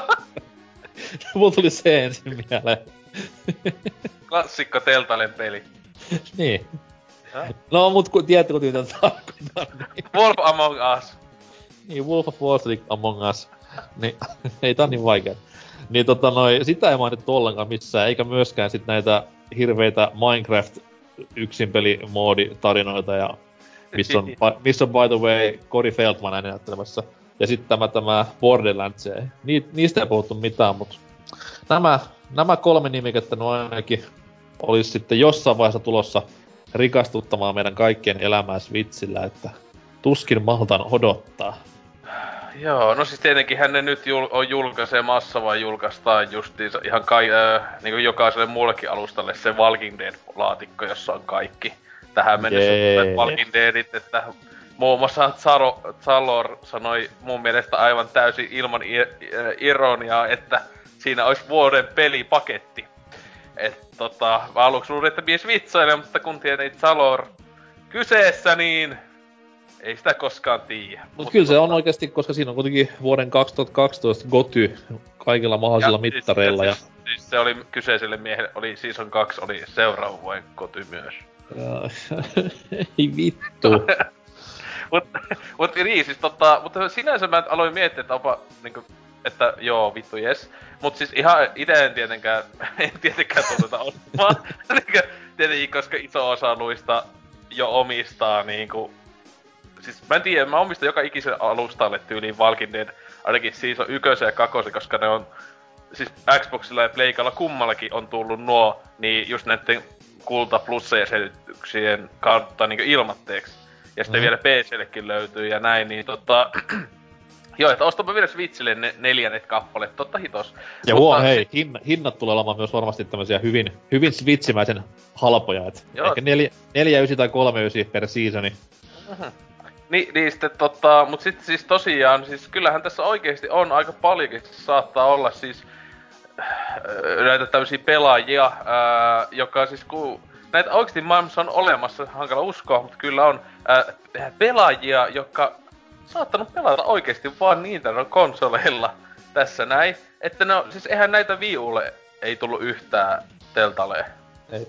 [1.35, 2.79] Mulla tuli se ensin mieleen.
[4.29, 5.63] Klassikko Teltalen peli.
[6.37, 6.67] niin.
[7.35, 7.55] Ja?
[7.71, 9.89] No, mut kun tiedätkö, kun tarkoitan.
[9.95, 10.05] Niin.
[10.15, 11.13] Wolf Among Us.
[11.89, 13.49] Niin, Wolf of Wall Street Among Us.
[13.97, 14.17] Niin,
[14.63, 15.35] ei tää niin vaikea.
[15.91, 19.27] Niin tota noi, sitä ei mainittu ollenkaan missään, eikä myöskään sit näitä
[19.57, 20.79] hirveitä Minecraft
[21.37, 23.37] yksinpelimooditarinoita ja
[23.97, 24.27] missä on,
[24.65, 27.03] missä on by the way Cory Feldman ääninäyttelemässä.
[27.41, 29.09] Ja sitten tämä, tämä Borderlands,
[29.45, 30.97] Ni, niistä ei puhuttu mitään, mutta
[31.69, 31.99] nämä,
[32.31, 34.05] nämä kolme nimikettä no ainakin
[34.63, 36.23] olisi sitten jossain vaiheessa tulossa
[36.75, 39.51] rikastuttamaan meidän kaikkien elämää Switchillä, että
[40.03, 41.57] tuskin maltan odottaa.
[42.61, 47.31] Joo, no siis tietenkin hän ne nyt jul- on julkaisemassa vai julkaistaan justiinsa ihan kai,
[47.31, 51.73] äh, niin kuin jokaiselle muullekin alustalle se Walking Dead-laatikko, jossa on kaikki.
[52.15, 52.73] Tähän mennessä.
[53.17, 54.23] Walking Deadit, että
[54.81, 58.83] muun muassa Zaro, Zalor sanoi mun mielestä aivan täysin ilman
[59.59, 60.61] ironiaa, että
[60.99, 62.85] siinä olisi vuoden pelipaketti.
[63.57, 67.27] Et tota, mä aluksi luulin, että mies vitsailee, mutta kun tiedät Zalor
[67.89, 68.97] kyseessä, niin
[69.81, 71.01] ei sitä koskaan tiedä.
[71.05, 74.77] Mut, Mut kyllä se on oikeasti, koska siinä on kuitenkin vuoden 2012 Goty
[75.19, 76.63] kaikilla mahdollisilla ja, siis- mittareilla.
[76.63, 77.05] Siis, ja...
[77.05, 81.15] siis, se oli kyseiselle miehelle, oli Season 2, oli seuraavan vuoden Goty myös.
[82.99, 83.69] ei vittu.
[84.93, 85.05] mut,
[85.59, 88.85] mut niin, siis tota, mutta sinänsä mä aloin miettiä, että onpa niinku,
[89.25, 90.51] että joo, vittu jes.
[90.83, 92.43] Mut siis ihan ite en tietenkään,
[92.79, 94.37] en tietenkään tuota ostamaan.
[95.37, 97.05] tietenkin, koska iso osa luista
[97.51, 98.91] jo omistaa niinku
[99.81, 102.89] siis mä en tiedä, mä omistan joka ikisen alustalle tyyliin Walking Dead,
[103.25, 105.27] ainakin siis on ykösen ja kakosen, koska ne on,
[105.93, 109.83] siis Xboxilla ja Playkalla kummallakin on tullut nuo, niin just näiden
[110.25, 113.60] kulta plussajäsenyksien kautta niin ilmatteeksi.
[113.97, 114.23] Ja sitten mm.
[114.23, 116.51] vielä PCllekin löytyy ja näin, niin tota...
[117.59, 120.55] Joo, että ostapa vielä Switchille ne neljännet kappaleet, totta hitos.
[120.87, 124.85] Ja Mutta, hei, hin, hinnat tulee olemaan myös varmasti tämmöisiä hyvin, hyvin Switchimäisen
[125.15, 126.07] halpoja, et Joo.
[126.07, 128.53] ehkä 4, 4, 9 tai 3, 9 per seasoni.
[129.09, 129.33] Mm-hmm.
[129.91, 134.43] Niin, niin sitten tota, mut sitten siis tosiaan, siis kyllähän tässä oikeesti on aika paljonkin
[134.51, 135.65] saattaa olla siis
[136.41, 136.47] äh,
[137.25, 140.21] näitä tämmöisiä pelaajia, ää, joka siis ku,
[140.53, 143.85] näitä oikeesti maailmassa on olemassa, hankala uskoa, mutta kyllä on ää,
[144.39, 145.53] pelaajia, jotka
[146.07, 148.95] saattanut pelata oikeesti vaan Nintendo konsoleilla
[149.35, 149.97] tässä näin.
[150.21, 153.23] Että no, siis eihän näitä viulle ei tullut yhtään
[153.55, 154.05] teltaleen.
[154.53, 154.67] Ei.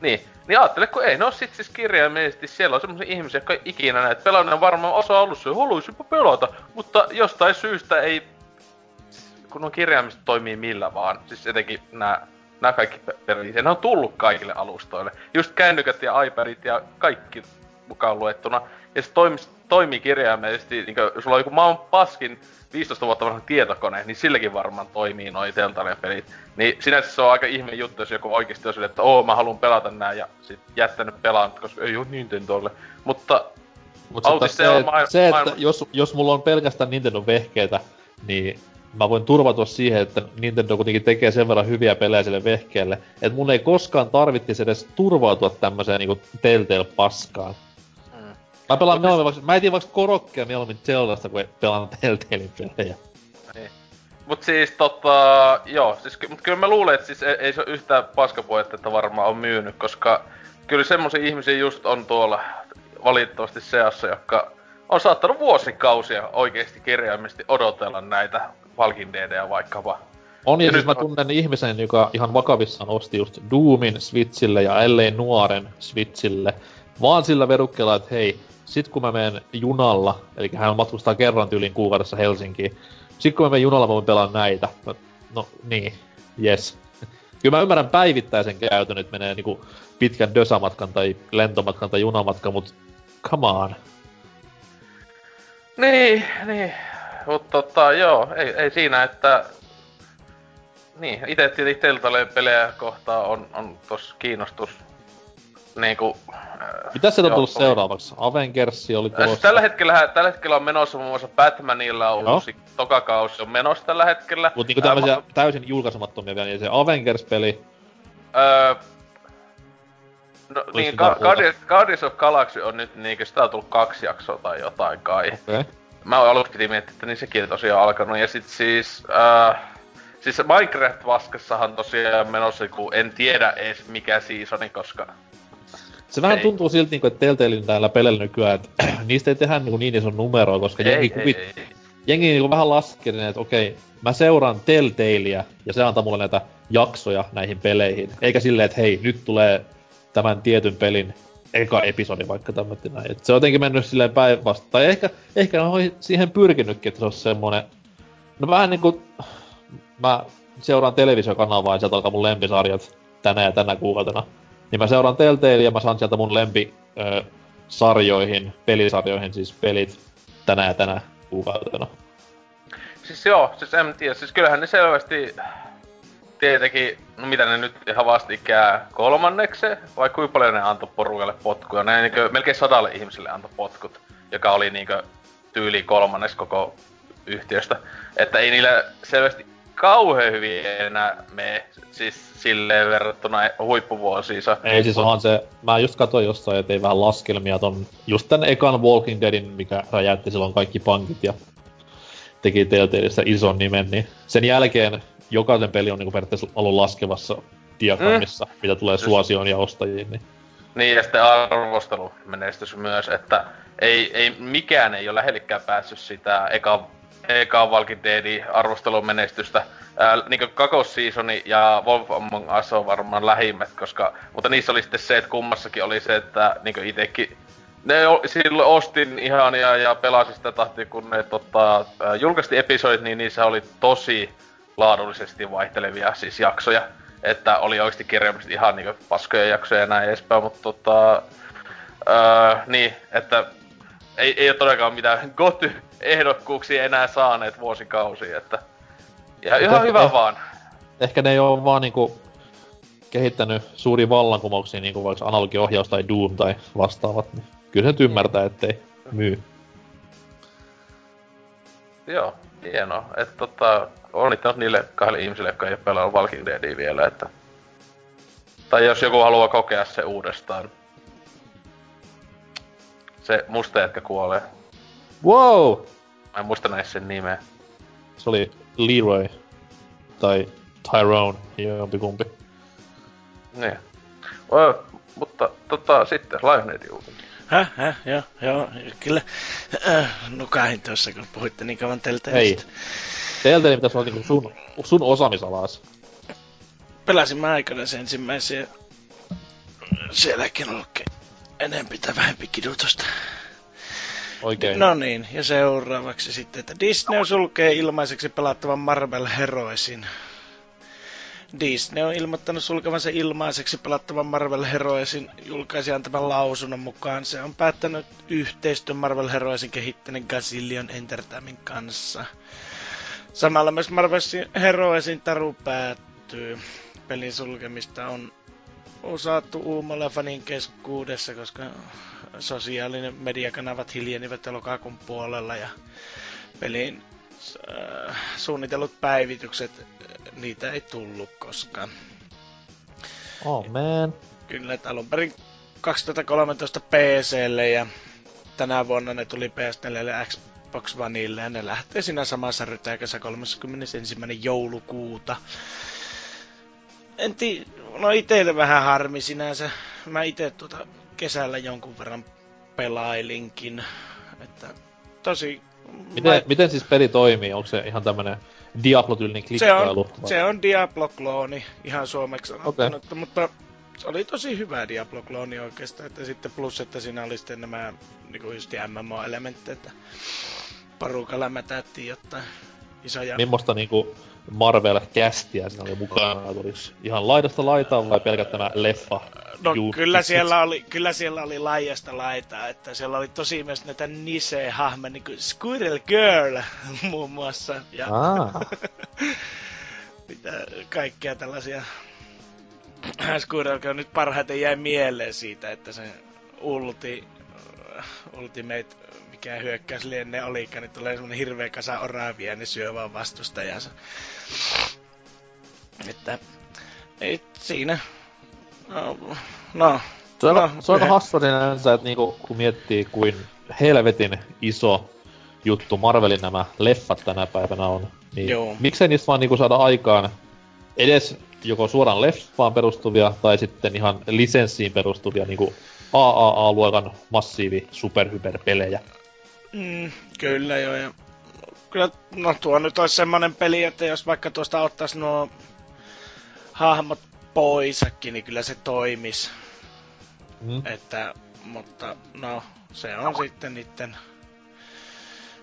[0.00, 3.54] Niin, niin ajattele, kun ei ne oo sit siis kirjaimellisesti, siellä on semmosia ihmisiä, jotka
[3.64, 8.22] ikinä näet pelannut, varmaan osa ollut se, haluaisipa pelata, mutta jostain syystä ei,
[9.50, 12.26] kun on kirjaimista toimii millä vaan, siis etenkin nämä
[12.64, 15.12] nämä kaikki pelit, ne on tullut kaikille alustoille.
[15.34, 17.42] Just kännykät ja iPadit ja kaikki
[17.88, 18.62] mukaan luettuna.
[18.94, 19.38] Ja se toimii,
[19.68, 22.40] toimii kirjaimellisesti, niin kuin, sulla on joku maan paskin
[22.72, 26.24] 15 vuotta vanha tietokone, niin silläkin varmaan toimii noi Teltaren pelit.
[26.56, 29.58] Niin sinänsä se on aika ihme juttu, jos joku oikeesti on että oo mä haluan
[29.58, 32.70] pelata nää ja sit jättänyt pelaamatta, koska ei oo Nintendolle.
[33.04, 33.44] Mutta
[34.10, 35.54] Mut se, se, on maailma, se, että maailma...
[35.56, 37.80] jos, jos mulla on pelkästään Nintendo-vehkeitä,
[38.26, 38.60] niin
[38.96, 43.36] mä voin turvautua siihen, että Nintendo kuitenkin tekee sen verran hyviä pelejä sille vehkeelle, että
[43.36, 47.54] mun ei koskaan tarvittisi edes turvautua tämmöiseen niinku Telltale-paskaan.
[48.68, 52.94] Mä pelaan mieluummin vaikka, mä etin vaikka korokkia mieluummin Zeldasta, kun pelaan Telltalein pelejä.
[53.54, 53.70] Niin.
[54.26, 57.70] Mut siis tota, joo, siis mut kyllä mä luulen, että siis ei, ei se ole
[57.70, 60.24] yhtään paskapuetta, että varmaan on myynyt, koska
[60.66, 62.40] kyllä semmoisia ihmisiä just on tuolla
[63.04, 64.50] valitettavasti seassa, jotka
[64.88, 68.40] on saattanut vuosikausia oikeesti kirjaimisesti odotella näitä
[68.78, 69.98] Walking Deadia vaikkapa.
[70.46, 74.82] On, ja, ja siis mä tunnen ihmisen, joka ihan vakavissaan osti just Doomin Switchille ja
[74.82, 76.54] ellei nuoren Switchille,
[77.00, 81.74] vaan sillä verukkeella, että hei, sit kun mä menen junalla, eli hän matkustaa kerran tyyliin
[81.74, 82.76] kuukaudessa Helsinkiin,
[83.18, 84.68] sit kun mä menen junalla, mä voin pelaa näitä.
[84.86, 84.96] No,
[85.34, 85.92] no niin,
[86.44, 86.78] yes.
[87.42, 89.64] Kyllä mä ymmärrän päivittäisen käytön, että menee niinku
[89.98, 92.74] pitkän dösamatkan tai lentomatkan tai junamatkan, mut
[93.30, 93.74] come on.
[95.76, 96.72] Niin, niin.
[97.26, 99.44] Mutta tota, joo, ei, ei siinä, että...
[100.98, 104.70] Niin, itse tietenkin Teltaleen pelejä kohtaa on, on tos kiinnostus
[105.76, 106.16] niinku...
[106.94, 108.14] Mitä sieltä on tullut seuraavaksi?
[108.18, 109.26] Avengers oli tulossa.
[109.26, 113.84] Siis tällä hetkellä, tällä hetkellä on menossa muun muassa Batmanilla on uusi tokakausi on menossa
[113.84, 114.52] tällä hetkellä.
[114.54, 117.64] Mut niinku tämmösiä ma- täysin julkaisemattomia vielä, niin se Avengers-peli.
[118.36, 118.74] Öö,
[120.48, 124.60] No niin, Guardians, Guardians of Galaxy on nyt niinkö sitä on tullut kaksi jaksoa tai
[124.60, 125.32] jotain kai.
[125.48, 125.64] Okay.
[126.04, 128.18] Mä aluksi piti miettiä, että niin sekin on tosiaan alkanut.
[128.18, 129.02] Ja sit siis...
[129.50, 129.60] Äh,
[130.20, 135.06] siis Minecraft-vaskassahan tosiaan menossa, kun en tiedä edes mikä seasoni, koska...
[136.08, 136.42] Se vähän ei.
[136.42, 138.68] tuntuu siltä, niinku, että Telltalein täällä pelellä nykyään, että
[139.08, 141.38] niistä ei tehdä niin, niin iso numeroa, koska ei, jengi, kuvit...
[141.38, 141.64] ei, ei.
[142.06, 146.40] jengi niin vähän laskee, että okei, mä seuraan Telltaleia ja se antaa mulle näitä
[146.70, 148.10] jaksoja näihin peleihin.
[148.22, 149.64] Eikä silleen, että hei, nyt tulee
[150.12, 151.14] tämän tietyn pelin
[151.54, 153.10] eka episodi vaikka tämmöinen näin.
[153.10, 154.70] Et se on jotenkin mennyt silleen päinvastoin.
[154.70, 157.62] Tai ehkä, ehkä on siihen pyrkinytkin, että se on semmonen...
[158.38, 159.02] No vähän niinku...
[159.98, 160.24] Mä
[160.60, 164.22] seuraan televisiokanavaa ja sieltä alkaa mun lempisarjat tänä ja tänä kuukautena.
[164.70, 167.24] Niin mä seuraan Telltale ja mä saan sieltä mun lempi ö,
[167.68, 169.98] sarjoihin, pelisarjoihin siis pelit
[170.46, 171.00] tänä ja tänä
[171.30, 171.86] kuukautena.
[173.02, 175.36] Siis joo, siis en tiedä, siis kyllähän ne selvästi
[176.44, 179.66] tietenkin, no mitä ne nyt ihan vastikää kolmanneksi,
[179.96, 181.84] vai kuinka paljon ne antoi porukalle potkuja?
[181.84, 184.00] Ne niinkö, melkein sadalle ihmiselle antoi potkut,
[184.32, 185.02] joka oli niinkö
[185.52, 186.74] tyyli kolmanneksi koko
[187.26, 187.76] yhtiöstä.
[188.16, 194.56] Että ei niillä selvästi kauhean hyvin enää me siis silleen verrattuna huippuvuosiinsa.
[194.64, 198.44] Ei siis onhan se, mä just katsoin jostain, että ei vähän laskelmia ton, just tän
[198.44, 201.34] ekan Walking Deadin, mikä räjäytti silloin kaikki pankit ja
[202.42, 207.36] teki Telltaleista ison nimen, niin sen jälkeen jokaisen peli on niinku periaatteessa ollut laskevassa
[207.80, 208.50] diagrammissa, mm.
[208.62, 210.10] mitä tulee siis- suosioon ja ostajiin.
[210.10, 210.22] Niin.
[210.74, 213.44] niin, ja sitten arvostelumenestys myös, että
[213.78, 216.86] ei, ei, mikään ei ole lähellekään päässyt sitä eka,
[217.28, 219.64] eka Walking Deadin arvostelun menestystä.
[219.96, 225.00] Ää, niin kakosseasoni ja Wolf Among Us on varmaan lähimmät, koska, mutta niissä oli sitten
[225.00, 227.36] se, että kummassakin oli se, että niin itekin
[227.84, 227.94] ne
[228.26, 231.84] silloin ostin ihania ja pelasin sitä tahtia, kun ne tota,
[232.20, 234.30] julkaisti episodit, niin niissä oli tosi
[234.76, 236.82] laadullisesti vaihtelevia siis jaksoja.
[237.22, 241.22] Että oli oikeasti kirjaimisesti ihan niinku paskoja jaksoja ja näin edespäin, mutta tota...
[242.08, 243.46] Öö, niin, että
[244.16, 248.58] ei, ei ole todellakaan mitään goty-ehdokkuuksia enää saaneet vuosikausia, että...
[249.42, 250.36] Ja ihan hyvä eh, vaan.
[251.00, 252.18] Ehkä ne ei ole vaan niinku
[253.10, 258.82] kehittänyt suuria vallankumouksia, niinku vaikka analogiohjaus tai Doom tai vastaavat, niin kyllä se ymmärtää, ettei
[259.12, 259.42] myy.
[262.06, 263.04] Joo, hienoa.
[263.16, 267.28] Että tota, onnittelut niille kahdelle ihmisille, jotka ei ole pelannut Walking Deadia vielä, että...
[268.70, 270.70] Tai jos joku haluaa kokea se uudestaan.
[273.22, 274.42] Se musta jätkä kuolee.
[275.24, 275.78] Wow!
[276.32, 277.38] Mä en muista näissä sen nimeä.
[278.16, 279.28] Se oli Leroy.
[280.20, 280.48] Tai
[280.90, 282.24] Tyrone, jompikumpi.
[283.54, 283.78] Niin.
[284.48, 284.74] Oh,
[285.14, 287.23] mutta tota, sitten Lionheadin uutinen.
[287.46, 288.68] Häh, häh, joo, joo,
[289.00, 289.20] kyllä
[289.88, 292.62] äh, nukahin tuossa, kun puhuitte niin kauan Telltaleista.
[292.62, 292.72] Hei,
[293.42, 294.52] Telltale pitäisi olla niinku sun,
[294.84, 295.82] sun osaamisalas.
[297.04, 298.66] Pelasin mä aikana sen ensimmäisiä.
[300.10, 300.84] Sielläkin on
[301.60, 303.04] enempi tai vähempi kidutusta.
[304.42, 304.78] Oikein.
[304.78, 310.06] No niin, ja seuraavaksi sitten, että Disney sulkee ilmaiseksi pelattavan Marvel Heroesin
[311.60, 317.24] Disney on ilmoittanut sulkevansa ilmaiseksi pelattavan Marvel Heroesin julkaisijan tämän lausunnon mukaan.
[317.24, 322.24] Se on päättänyt yhteistyön Marvel Heroesin kehittäneen Gazillion Entertainment kanssa.
[323.32, 324.20] Samalla myös Marvel
[324.60, 326.58] Heroesin taru päättyy.
[327.08, 328.32] Pelin sulkemista on
[329.02, 331.62] osattu uumalla fanin keskuudessa, koska
[332.38, 335.68] sosiaalinen mediakanavat hiljenivät lokakuun puolella ja
[336.60, 337.02] pelin
[338.36, 339.86] suunnitellut päivitykset
[340.36, 341.88] niitä ei tullut koskaan.
[343.44, 344.14] Oh man.
[344.48, 345.34] Kyllä, että alun perin
[345.80, 347.86] 2013 PClle ja
[348.56, 354.16] tänä vuonna ne tuli PS4 ja Xbox Oneille ja ne lähtee siinä samassa rytäkässä 31.
[354.42, 355.36] joulukuuta.
[357.18, 357.66] En tii,
[357.98, 359.70] no itelle vähän harmi sinänsä.
[360.06, 360.86] Mä itse tuota
[361.16, 362.24] kesällä jonkun verran
[362.76, 363.84] pelailinkin.
[364.40, 364.74] Että
[365.22, 365.60] tosi...
[366.14, 366.42] Miten, mä...
[366.46, 367.52] miten siis peli toimii?
[367.52, 368.36] Onko se ihan tämmönen
[368.82, 370.04] Diablo-tyylinen klikkailu.
[370.04, 373.18] Se on, se on Diablo-klooni, ihan suomeksi sanottuna, okay.
[373.18, 373.48] mutta
[373.98, 377.92] se oli tosi hyvä Diablo-klooni oikeastaan, että sitten plus, että siinä oli sitten nämä
[378.30, 379.90] niinku just MMO-elementit, että
[380.98, 382.44] porukalla mätättiin jotain
[383.04, 383.36] isoja...
[383.36, 384.14] Mimmosta niinku
[384.50, 386.54] Marvel-kästiä siinä oli mukana?
[386.54, 389.20] Tulis ihan laidasta laitaan vai pelkät tämä leffa?
[389.62, 394.06] No kyllä siellä, oli, kyllä siellä oli laajasta laitaa, että siellä oli tosi myös näitä
[394.06, 396.58] nise-hahmoja, niin kuin Squirrel Girl
[397.10, 397.74] muun muassa.
[397.92, 398.06] Ja
[400.28, 401.82] mitä kaikkea tällaisia
[403.38, 406.02] Squirrel nyt parhaiten jäi mieleen siitä, että se
[406.60, 407.24] ulti,
[408.32, 408.96] Ultimate,
[409.44, 413.90] mikä hyökkäys lienne olikaan, niin tulee semmonen hirveä kasa oravia ja ne syö vaan vastustajansa.
[416.08, 416.38] Että
[417.20, 417.98] ei siinä.
[418.88, 419.18] No,
[419.74, 420.00] no
[420.40, 423.34] se on, no, se on hassu sinänsä, että niinku, kun miettii kuin
[423.80, 425.10] helvetin iso
[425.64, 428.76] juttu Marvelin nämä leffat tänä päivänä on, niin Joo.
[428.80, 430.30] miksei niistä vaan niinku saada aikaan
[430.96, 435.74] edes joko suoraan leffaan perustuvia tai sitten ihan lisenssiin perustuvia niinku
[436.12, 439.00] AAA-luokan massiivi superhyperpelejä.
[439.74, 441.14] Mm, kyllä joo, ja
[441.90, 445.50] kyllä no tuo nyt olisi semmonen peli, että jos vaikka tuosta ottaisi nuo
[446.72, 447.20] hahmot
[447.54, 449.50] poisakin, niin kyllä se toimis.
[450.60, 450.82] Mm.
[450.86, 451.34] Että,
[451.64, 454.16] mutta no, se on sitten niitten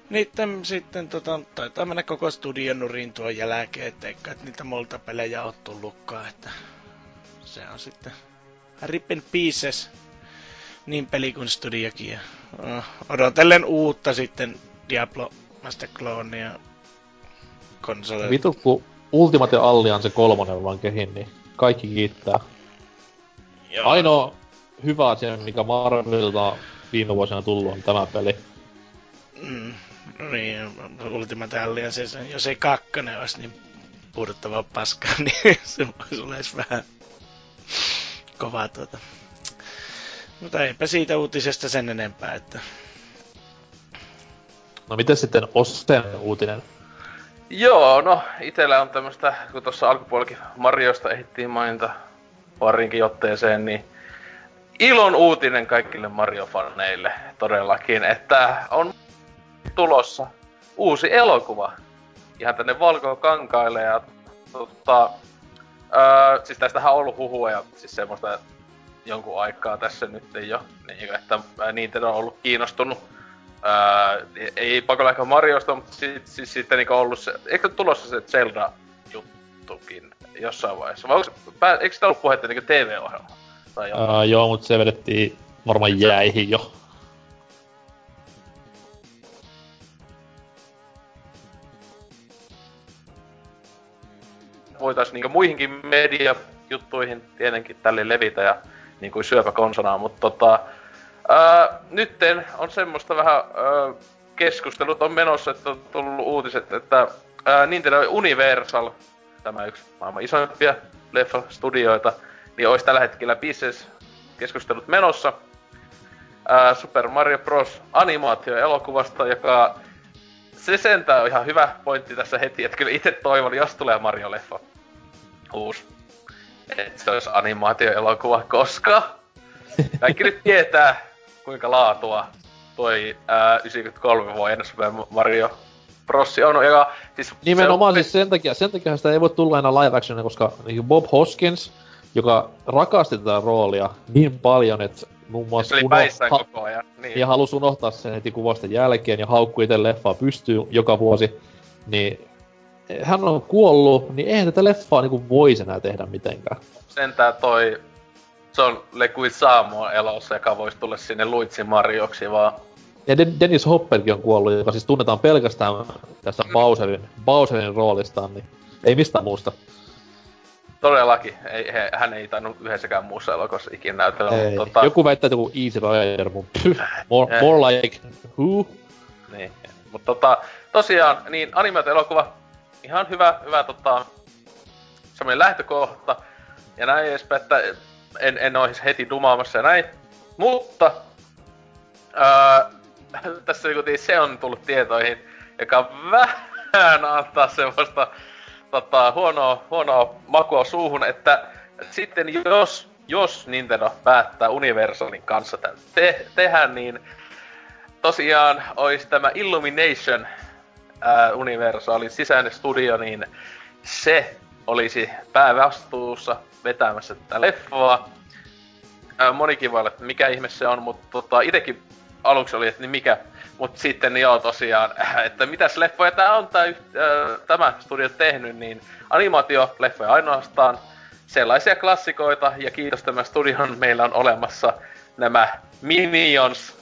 [0.10, 5.44] niitten sitten tota, taitaa mennä koko studion nurin tuon jälkeen, ettei että niitä multa pelejä
[5.44, 6.50] ole tullutkaan, että
[7.46, 8.12] se on sitten
[8.82, 9.90] rip in pieces,
[10.86, 12.10] niin peli kuin studiokin.
[12.10, 12.20] Ja,
[12.78, 14.56] uh, odotellen uutta sitten
[14.90, 15.30] Diablo
[15.64, 16.52] Master Clonea
[17.82, 18.30] konsolille.
[18.30, 22.40] Vitu, kun Ultimate Alliance kolmonen vaan kehin, niin kaikki kiittää.
[23.70, 23.90] Joo.
[23.90, 24.34] Ainoa
[24.84, 26.58] hyvä asia, mikä Marvelilta
[26.94, 28.36] viime vuosina tullut, on tämä peli.
[29.42, 29.74] Mm,
[30.32, 30.58] niin,
[31.12, 33.54] Ultimate Alliance, jos ei kakkonen olisi niin
[34.12, 35.12] pudottava paskaa,
[35.44, 36.84] niin se voisi olla edes vähän
[38.38, 38.98] kovaa tuota.
[40.42, 42.60] Mutta eipä siitä uutisesta sen enempää, että...
[44.90, 46.64] No miten sitten Osten uutinen?
[47.50, 51.90] Joo, no itellä on tämmöstä, kun tuossa alkupuolikin Mariosta ehittiin mainita
[52.60, 53.86] parinkin otteeseen, niin
[54.80, 58.94] ilon uutinen kaikille Mario-faneille todellakin, että on
[59.76, 60.28] tulossa
[60.78, 61.74] uusi elokuva
[62.40, 64.02] ihan tänne Valkokankaille ja
[64.52, 65.10] tota,
[65.96, 68.40] öö, siis tästähän on ollut huhua ja siis semmoista
[69.06, 71.40] jonkun aikaa tässä nyt jo, niin, että
[71.74, 72.98] Nintendo on ollut kiinnostunut
[73.66, 74.26] Öö,
[74.56, 77.34] ei pakolla ehkä Mariosta, mutta sit, siis sitten niinku ollut se...
[77.46, 81.08] Eikö tulossa se Zelda-juttukin jossain vaiheessa?
[81.08, 83.28] Vai onko, pää, eikö sitä ollut puhetta niinku TV-ohjelma?
[83.76, 85.38] Tai uh, joo, mutta se vedettiin
[85.68, 86.72] varmaan jäihin jo.
[94.80, 98.56] Voitais niinku muihinkin media-juttuihin tietenkin tälle levitä ja
[99.02, 100.60] niinku syöpäkonsonaa, mutta tota,
[101.30, 103.94] Ää, nytten on semmoista vähän ää,
[104.36, 107.08] keskustelut on menossa, että on tullut uutiset, että
[107.46, 108.92] ää, Nintendo Universal,
[109.44, 110.76] tämä yksi maailman isoimpia
[111.12, 112.14] leffa-studioita,
[112.58, 113.88] niin olisi tällä hetkellä business
[114.38, 115.34] keskustelut menossa.
[116.48, 117.82] Ää, Super Mario Bros.
[117.94, 119.76] animaatio-elokuvasta, joka
[120.58, 124.60] se sentään on ihan hyvä pointti tässä heti, että kyllä itse toivon, jos tulee Mario-leffa
[125.54, 125.88] uusi,
[126.78, 129.16] että se olisi animaatioelokuva, koska
[130.00, 131.02] kaikki nyt tietää,
[131.46, 132.28] kuinka laatua
[132.76, 135.52] toi ää, 93 vuoden Super Mario
[136.08, 136.40] Bros.
[136.48, 137.34] on, joka siis...
[137.46, 137.94] Nimenomaan on...
[137.96, 141.06] siis sen takia, sen takia sitä ei voi tulla enää live actionia, koska niin Bob
[141.12, 141.72] Hoskins,
[142.16, 145.96] joka rakasti tätä roolia niin paljon, että muun muassa se uno...
[146.30, 146.86] koko ajan.
[147.02, 147.20] Niin.
[147.20, 151.40] Ja halusi unohtaa sen heti kuvasta jälkeen ja haukkui itse leffaa pystyy joka vuosi.
[151.88, 152.31] Niin
[153.04, 156.62] hän on kuollut, niin eihän tätä leffaa niinku voisi enää tehdä mitenkään.
[156.88, 157.82] Sentään toi
[158.58, 162.54] John Leguizamo elossa, joka voisi tulla sinne Luitsin Marioksi vaan.
[163.08, 165.74] Ja Den- Dennis Hopperkin on kuollut, joka siis tunnetaan pelkästään
[166.22, 166.52] tästä mm.
[166.52, 168.44] Bowserin, Bowserin roolistaan, niin
[168.84, 169.52] ei mistään muusta.
[170.82, 171.34] Todellakin.
[171.52, 174.32] Ei, he, hän ei tainnut yhdessäkään muussa elokuvassa ikinä näytellä.
[174.32, 174.56] Ei.
[174.56, 174.84] Tota...
[174.84, 176.60] Joku väittää, että joku Easy Rider, mutta
[177.10, 178.00] more, more like
[178.38, 178.68] who?
[179.38, 179.52] Niin.
[179.92, 180.38] Mutta tota,
[180.72, 182.34] tosiaan, niin animaatio-elokuva,
[182.84, 184.06] ihan hyvä, hyvä tota,
[185.14, 186.16] semmoinen lähtökohta.
[186.78, 187.64] Ja näin edespäin, että
[188.20, 189.86] en, en olisi heti dumaamassa ja näin.
[190.38, 190.92] Mutta
[192.14, 192.70] ää,
[193.46, 195.28] tässä kuitenkin se on tullut tietoihin,
[195.60, 198.08] joka vähän antaa semmoista
[198.72, 201.48] tota, huonoa, huonoa makua suuhun, että
[201.92, 205.58] sitten jos, jos Nintendo päättää Universalin kanssa
[205.96, 207.00] te- tehdä, niin
[208.02, 210.28] tosiaan olisi tämä Illumination
[211.02, 213.26] ää, Universalin sisäinen studio, niin
[213.84, 214.36] se
[214.68, 218.10] olisi päävastuussa vetämässä tätä leffaa.
[219.18, 221.84] Ää, monikin voi olla, että mikä ihme se on, mutta tota, itekin
[222.24, 223.18] aluksi oli, että niin mikä.
[223.58, 224.92] Mutta sitten joo tosiaan,
[225.26, 226.74] että mitäs leffoja tää on tää, ää,
[227.48, 230.78] tämä studio tehnyt, niin animaatioleffoja ainoastaan.
[231.28, 234.74] Sellaisia klassikoita, ja kiitos tämän studion, meillä on olemassa
[235.18, 235.48] nämä
[235.82, 236.78] Minions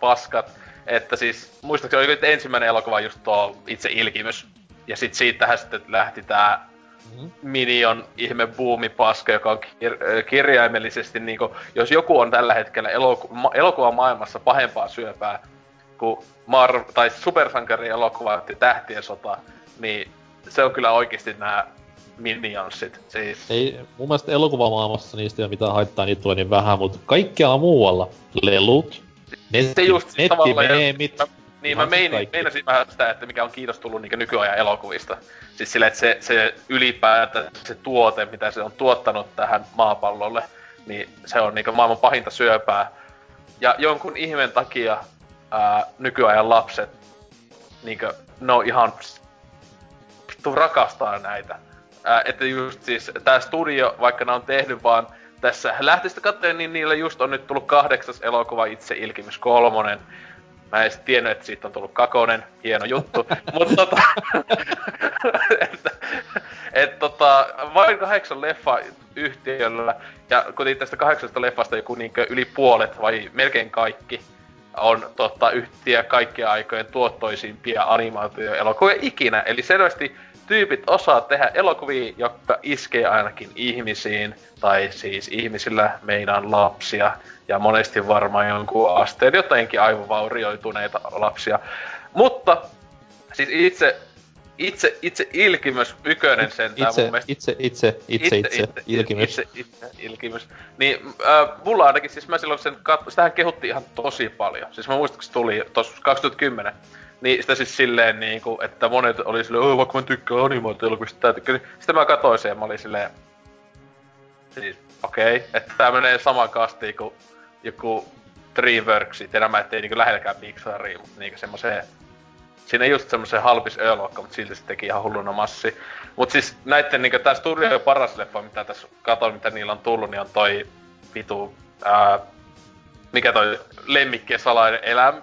[0.00, 0.57] paskat.
[0.88, 4.46] Että siis, muistaakseni oli ensimmäinen elokuva just tuo itse ilkimys.
[4.86, 6.68] Ja sit siitähän sitten lähti tää
[7.10, 7.30] mm-hmm.
[7.42, 13.50] Minion ihme buumipaska, joka on kir- kirjaimellisesti niinku, jos joku on tällä hetkellä eloku- ma-
[13.54, 15.46] elokuvan maailmassa pahempaa syöpää
[15.98, 19.38] kuin Mar- tai supersankari elokuva Tähtien sota,
[19.80, 20.10] niin
[20.48, 21.66] se on kyllä oikeasti nämä
[22.18, 23.00] Minionsit.
[23.08, 23.50] Siis.
[23.50, 27.58] Ei, mun mielestä elokuvamaailmassa niistä ei ole mitään haittaa, niitä tulee niin vähän, mutta kaikkialla
[27.58, 28.08] muualla,
[28.42, 29.02] lelut,
[29.52, 31.22] netti, just nettimeemit,
[31.62, 35.16] niin, mä mein, meinasin vähän sitä, että mikä on kiitos tullut niin nykyajan elokuvista.
[35.56, 40.42] Siis sillä, että se, se ylipäätään se tuote, mitä se on tuottanut tähän maapallolle,
[40.86, 42.90] niin se on niin maailman pahinta syöpää.
[43.60, 44.98] Ja jonkun ihmeen takia
[45.50, 46.90] ää, nykyajan lapset,
[47.82, 48.92] niin kuin, ne on ihan
[50.28, 51.58] vittu rakastaa näitä.
[52.04, 55.06] Ää, että just siis tää studio, vaikka ne on tehnyt vaan
[55.40, 59.98] tässä lähtistä katsoen, niin niillä just on nyt tullut kahdeksas elokuva itse Ilkimys kolmonen.
[60.72, 62.44] Mä en edes tiennyt, että siitä on tullut kakonen.
[62.64, 63.26] Hieno juttu.
[63.54, 64.02] Mutta tota...
[65.72, 65.90] että,
[66.72, 68.78] et, tota, vain kahdeksan leffa
[69.16, 69.94] yhtiöllä.
[70.30, 74.20] Ja kun tästä kahdeksasta leffasta joku niinkö yli puolet vai melkein kaikki
[74.76, 79.40] on tota, yhtiö kaikkien aikojen tuottoisimpia animaatioelokuvia ikinä.
[79.40, 80.16] Eli selvästi
[80.48, 87.12] tyypit osaa tehdä elokuvia, jotka iskee ainakin ihmisiin, tai siis ihmisillä meidän lapsia,
[87.48, 91.58] ja monesti varmaan jonkun asteen jotenkin aivovaurioituneita lapsia.
[92.14, 92.62] Mutta
[93.32, 93.96] siis itse
[94.58, 97.32] itse, itse Ilkimys Ykönen sen itse, mun mielestä...
[97.32, 99.38] Itse, itse, itse, itse, itse, Ilkimys.
[99.38, 100.48] Itse, itse, Ilkimys.
[100.78, 104.74] Niin äh, mulla ainakin, siis mä silloin sen katso, sitähän kehuttiin ihan tosi paljon.
[104.74, 106.72] Siis mä muistan, se tuli tuossa 2010.
[107.20, 111.56] Niin sitä siis silleen niinku, että monet oli silleen, vaikka mä tykkään animaatio-elokuvista, tää tykkää,
[111.56, 113.10] niin sitten mä katsoin sen ja mä olin silleen,
[114.50, 117.14] siis okei, okay, että tää menee samaan kastiin kuin
[117.62, 118.08] joku
[118.56, 121.84] Dreamworks, ja nämä ettei niinku lähelläkään Pixaria, mutta niinku semmoseen
[122.68, 125.76] siinä just semmoisen halpis öölokka, mutta silti se teki ihan hulluna massi.
[126.16, 130.10] Mut siis näitten niinku tää studio paras leffa, mitä tässä katon, mitä niillä on tullut,
[130.10, 130.66] niin on toi
[131.14, 131.54] vitu,
[131.84, 132.18] ää,
[133.12, 135.22] mikä toi lemmikkien salainen elämä,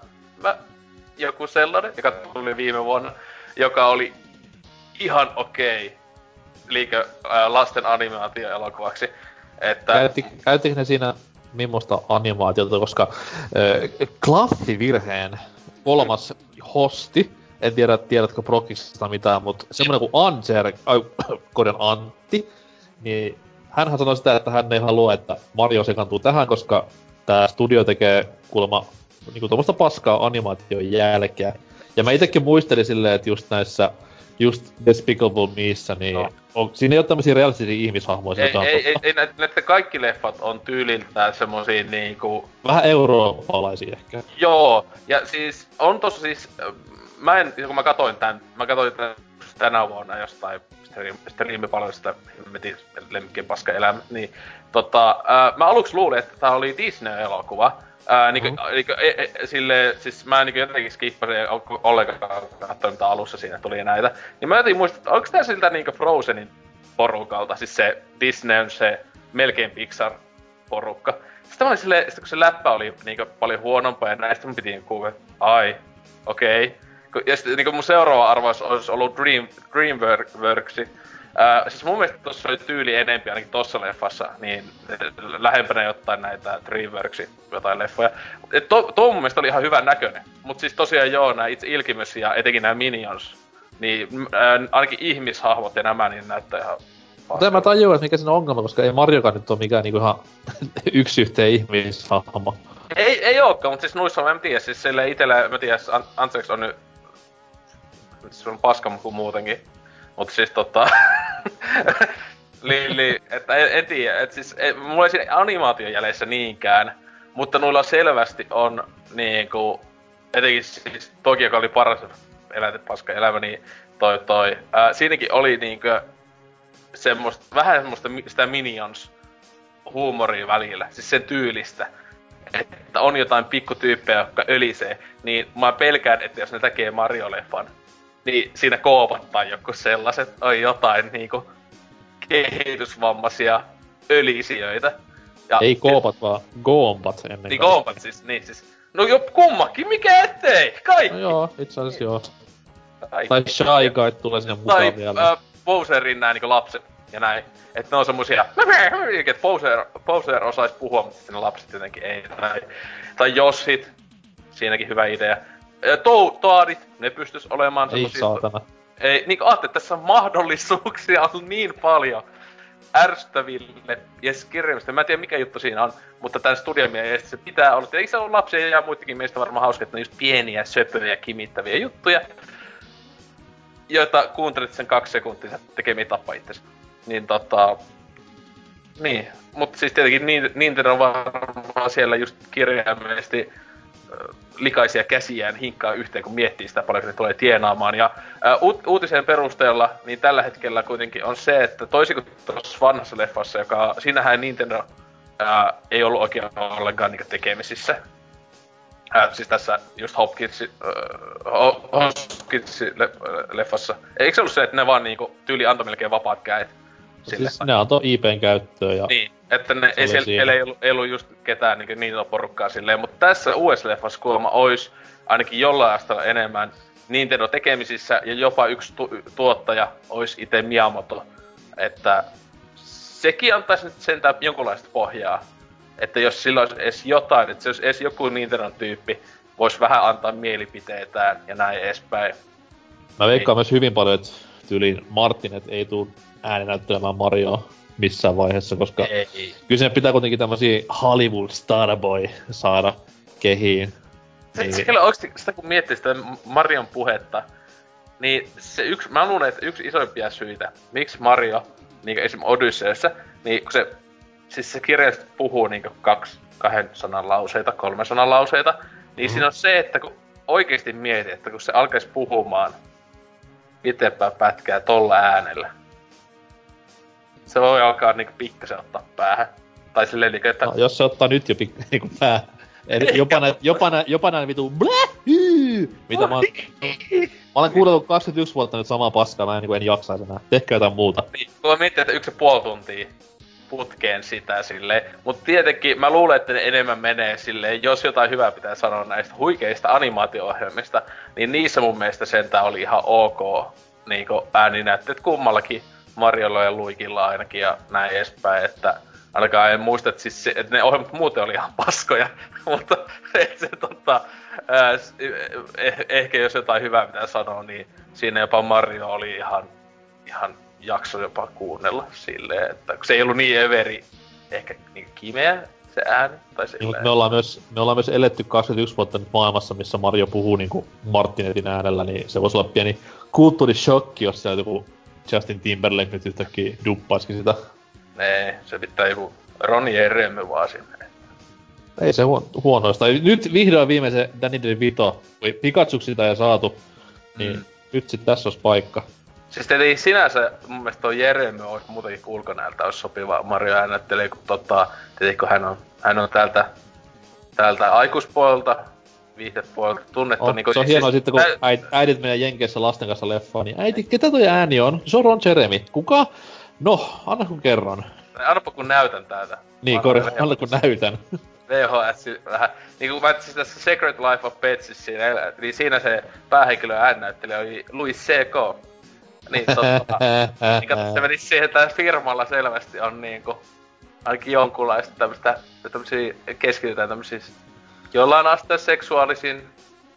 [1.18, 3.12] joku sellainen, joka tuli viime vuonna,
[3.56, 4.14] joka oli
[5.00, 5.98] ihan okei
[6.66, 7.04] okay,
[7.48, 9.10] lasten animaatioelokuvaksi.
[9.62, 10.10] Että...
[10.44, 11.14] Käytti, ne siinä
[11.54, 15.40] millaista animaatiota, koska äh, klaffivirheen
[15.84, 16.34] kolmas
[16.76, 17.32] hosti,
[17.62, 20.74] en tiedä, tiedätkö Prokiksesta mitään, mutta semmoinen kuin Anser, äh,
[21.54, 22.50] koden Antti,
[23.02, 23.40] niin
[23.70, 26.86] hänhän sanoi sitä, että hän ei halua, että Mario sekantuu tähän, koska
[27.26, 28.86] tämä studio tekee kuulemma
[29.34, 31.54] niinku tuommoista paskaa animaation jälkeä.
[31.96, 33.92] Ja mä itekin muistelin silleen, että just näissä
[34.40, 36.30] just Despicable Meissa, niin no.
[36.56, 38.46] on, siinä ei ole tämmösiä realistisia ihmishahmoja.
[38.46, 42.50] Ei, ei, ei, ei, näitä kaikki leffat on tyyliltään semmosia niinku...
[42.68, 44.24] Vähän eurooppalaisia ehkä.
[44.38, 46.50] Joo, ja siis on tossa siis...
[47.18, 49.16] Mä en, kun mä katoin tän, mä katoin tän
[49.58, 50.62] tänä vuonna jostain
[51.28, 52.16] striimipalvelusta
[52.46, 52.78] hemmetin
[53.10, 54.34] lemmikkien paska elämä, niin
[54.72, 57.78] tota, ää, mä aluksi luulin, että tää oli Disney-elokuva,
[58.08, 58.76] Ää, niinku, mm-hmm.
[58.76, 61.36] niinku, e, e, sille, siis mä niinku jotenkin skippasin
[61.84, 62.20] ollenkaan
[62.60, 64.12] katsoin mitä alussa siinä tuli näitä.
[64.42, 66.50] Niin mä jotenkin muistin, että onko tää siltä niinku Frozenin
[66.98, 69.00] porukalta, siis se Disney on se
[69.34, 70.12] melkein Pixar
[70.70, 71.18] porukka.
[71.44, 74.56] Sitten mä olin silleen, sit kun se läppä oli niinku paljon huonompaa ja näistä mun
[74.56, 75.08] piti niinku,
[75.40, 75.76] ai,
[76.26, 76.66] okei.
[76.66, 77.24] Okay.
[77.26, 80.78] Ja sitten niinku mun seuraava arvaus olisi ollut Dream, Dreamworks,
[81.40, 84.64] Äh, siis mun mielestä tossa oli tyyli enempi ainakin tossa leffassa, niin
[85.38, 88.10] lähempänä jotain näitä Dreamworksin jotain leffoja.
[88.54, 90.22] Et to, to mun mielestä oli ihan hyvän näköinen.
[90.44, 93.36] Mut siis tosiaan joo, nää itse Ilkimys ja etenkin nämä Minions,
[93.80, 96.78] niin äh, ainakin ihmishahmot ja nämä, niin näyttää ihan
[97.28, 99.98] mutta mä tajua, että mikä siinä on ongelma, koska ei Marjokaan nyt ole mikään niinku
[99.98, 100.20] ihan
[100.94, 102.56] yksi yhteen ihmishahmo.
[102.96, 105.80] Ei, ei ookaan, mutta siis nuissa mä en tiedä, siis sille itellä, mä tiedän,
[106.18, 106.76] Antseks on nyt,
[108.32, 109.62] se on paska kuin muutenkin.
[110.18, 110.88] Mut siis tota...
[112.62, 116.96] Lili, että en, en tiedä, et siis, et, mulla ei siinä animaation jäljessä niinkään,
[117.34, 118.84] mutta noilla selvästi on
[119.14, 119.82] niinku,
[120.34, 122.00] etenkin siis toki, joka oli paras
[122.54, 123.64] eläinten paska elämä, niin
[124.00, 125.88] toi toi, ää, siinäkin oli niinku
[126.94, 129.12] semmoista, vähän semmoista sitä Minions
[129.94, 131.88] huumoria välillä, siis sen tyylistä.
[132.54, 137.68] Että on jotain pikkutyyppejä, jotka ölisee, niin mä pelkään, että jos ne tekee Mario-leffan,
[138.26, 141.52] niin siinä koopattaa joku sellaiset, on jotain niinku
[142.30, 143.62] kehitysvammaisia
[144.12, 144.92] ölisijöitä.
[145.50, 148.76] Ja, Ei koopat, et, vaan goompat ennen Niin goompat siis, niin siis.
[148.94, 151.14] No jo kummakin, mikä ettei, kaikki!
[151.14, 152.22] No joo, itse asiassa joo.
[153.12, 153.30] Kaikki.
[153.30, 155.14] Tai Shy Guy tulee sinne mukaan tai, vielä.
[155.14, 156.82] Tai äh, Bowserin nää niinku lapset
[157.12, 157.44] ja näin.
[157.76, 158.46] Että ne on semmosia,
[159.26, 162.24] että Bowser, Bowser osais puhua, mutta sitten lapset jotenkin ei.
[162.42, 162.62] Tai,
[163.18, 163.92] tai Joshit,
[164.52, 165.38] siinäkin hyvä idea
[166.04, 168.62] to- toadit, ne pystys olemaan Ei saatana.
[169.00, 172.24] ei, niin kuin että tässä mahdollisuuksia on niin paljon
[172.96, 174.92] ärsyttäville ja kirjallisesti.
[174.92, 177.88] Mä en tiedä mikä juttu siinä on, mutta tämän studion mielestä se pitää olla.
[177.94, 181.78] Eikö se ole lapsia ja muitakin meistä varmaan hauska, että ne just pieniä, söpöjä, kimittäviä
[181.78, 182.22] juttuja,
[183.90, 186.62] joita kuuntelet sen kaksi sekuntia tekemiä tappa itsesi.
[187.06, 187.78] Niin tota...
[189.00, 190.26] Niin, mutta siis tietenkin
[190.56, 193.54] Nintendo on varmaan siellä just kirjaimellisesti
[194.58, 197.96] likaisia käsiään hinkkaa yhteen, kun miettii sitä paljon, ne tulee tienaamaan.
[197.96, 198.10] Ja
[198.42, 203.18] ää, uut, uutisen perusteella, niin tällä hetkellä kuitenkin on se, että toisin kuin tuossa vanhassa
[203.18, 204.84] leffassa, joka, siinähän Nintendo
[205.40, 208.02] ää, ei ollut oikein ollenkaan niin tekemisissä.
[209.14, 210.64] Ää, siis tässä just Hopkins,
[211.94, 213.10] Hopkins le,
[213.52, 213.96] leffassa.
[214.20, 216.85] Eikö se ollut se, että ne vaan niinku tyyli antoi melkein vapaat käet?
[217.28, 219.06] Siis ne antoi IPn käyttöön ja...
[219.06, 223.00] Niin, että ne, ei, siellä, ei, ollut, ei ollut just ketään niin, niin porukkaa silleen,
[223.00, 224.92] mutta tässä US-leffassa kuulemma olisi
[225.26, 226.72] ainakin jollain astalla enemmän
[227.10, 231.24] Nintendo tekemisissä ja jopa yksi tu- tuottaja olisi itse Miyamoto.
[231.78, 232.24] Että
[232.76, 235.46] sekin antaisi nyt sentään jonkunlaista pohjaa.
[236.00, 239.20] Että jos sillä olisi edes jotain, että se olisi edes joku Nintendo tyyppi,
[239.60, 242.36] voisi vähän antaa mielipiteitään ja näin edespäin.
[243.20, 243.58] Mä veikkaan niin.
[243.58, 244.30] myös hyvin paljon, että
[244.68, 246.08] tyyliin Martinet ei tule
[246.46, 249.56] ääninäyttelemään Marioa missään vaiheessa, koska ei.
[249.68, 252.94] kyllä sinne pitää kuitenkin tämmösiä Hollywood Starboy saada
[253.40, 253.94] kehiin.
[254.54, 254.74] Se, niin.
[254.74, 256.16] Siellä oikeesti, sitä kun miettii sitä
[256.46, 257.44] Marion puhetta,
[258.20, 261.64] niin se yksi, mä luulen, että yksi isoimpia syitä, miksi Mario,
[262.04, 263.12] niin esimerkiksi Odysseessa,
[263.44, 263.88] niin kun se,
[264.50, 268.74] siis se kirjallisesti puhuu niin kaksi, kahden sanan lauseita, kolme sanan lauseita,
[269.18, 269.34] niin mm.
[269.34, 270.14] siinä on se, että kun
[270.48, 272.74] oikeasti mietit, että kun se alkaisi puhumaan
[273.82, 275.72] pitempää pätkää tolla äänellä,
[277.46, 279.48] se voi alkaa niinku pikkasen ottaa päähän.
[279.94, 280.66] Tai silleen niinku, että...
[280.66, 282.48] No, jos se ottaa nyt jo pik- niinku päähän.
[282.88, 286.44] Eli jopa näin, jopa näin, jopa näin vitu blähyy, mitä mä oon...
[286.82, 290.40] Mä olen kuunnellut 21 vuotta nyt samaa paskaa, mä en, niin en jaksaisi enää.
[290.50, 291.24] Tehkää jotain muuta.
[291.34, 293.08] Niin, kun mä mietin, että yksi ja puoli tuntia
[293.70, 295.02] putkeen sitä silleen.
[295.24, 299.36] Mut tietenkin mä luulen, että ne enemmän menee silleen, jos jotain hyvää pitää sanoa näistä
[299.38, 301.02] huikeista animaatio-ohjelmista,
[301.36, 303.68] niin niissä mun mielestä sentään oli ihan ok
[304.10, 305.82] niinku ääninäytteet kummallakin
[306.16, 309.00] Mariolla ja Luikilla ainakin ja näin edespäin, että
[309.34, 312.30] ainakaan en muista, että, siis se, että ne ohjelmat muuten oli ihan paskoja,
[312.66, 312.98] mutta
[313.56, 314.22] se tota,
[314.68, 314.92] ää,
[315.78, 319.64] eh, ehkä jos jotain hyvää pitää sanoa, niin siinä jopa Mario oli ihan,
[320.28, 324.04] ihan jakso jopa kuunnella silleen, että se ei ollut niin everi,
[324.52, 326.36] ehkä niin kimeä se ääni.
[326.56, 330.28] Tai niin, me, ollaan myös, me ollaan myös eletty 21 vuotta nyt maailmassa, missä Mario
[330.28, 333.00] puhuu niin kuin Martinetin äänellä, niin se voisi olla pieni
[333.32, 334.86] kulttuurishokki, jos siellä joku
[335.32, 337.54] Justin Timberlake nyt yhtäkkiä duppaisikin sitä.
[338.16, 340.96] Nee, se pitää joku Roni Eremme vaan sinne.
[342.02, 343.06] Ei se huon, huonoista.
[343.08, 345.22] Nyt vihdoin viimeisen Danny DeVito,
[345.62, 346.76] Pikachu sitä ei saatu,
[347.38, 347.66] niin mm.
[347.94, 349.04] nyt sit tässä olisi paikka.
[349.50, 354.40] Siis eli sinänsä mun mielestä tuo Jeremy olisi muutenkin ulkonäöltä olisi sopiva Mario äänettelee, kun
[354.48, 354.88] tota,
[355.20, 356.70] tietenkin hän on, hän on täältä,
[357.56, 358.86] täältä aikuispuolelta
[359.38, 360.46] viihdepuolelta tunnettu.
[360.46, 363.66] On, niin se on siis hienoa sitten, kun äid, äidit menee Jenkeissä lasten kanssa leffaan,
[363.66, 365.02] niin äiti, ketä toi ääni on?
[365.06, 365.80] Se on Ron Jeremy.
[365.92, 366.26] Kuka?
[366.80, 368.06] No, anna kun kerran.
[368.40, 369.58] Annapa kun näytän täältä.
[369.82, 371.18] Niin, korjaa, anna kun näytän.
[371.70, 372.70] VHS vähän.
[373.00, 375.24] Niin kuin mä siis tässä Secret Life of Pets, siinä,
[375.62, 378.78] niin siinä se päähenkilö äännäyttelijä oli Louis C.K.
[379.50, 380.18] Niin totta.
[380.80, 383.58] niin katso, se meni siihen, että firmalla selvästi on niinku
[384.26, 385.60] ainakin jonkunlaista tämmöstä,
[385.92, 387.40] tämmösiä keskitytään tämmösiä
[388.16, 389.62] jollain asteella seksuaalisiin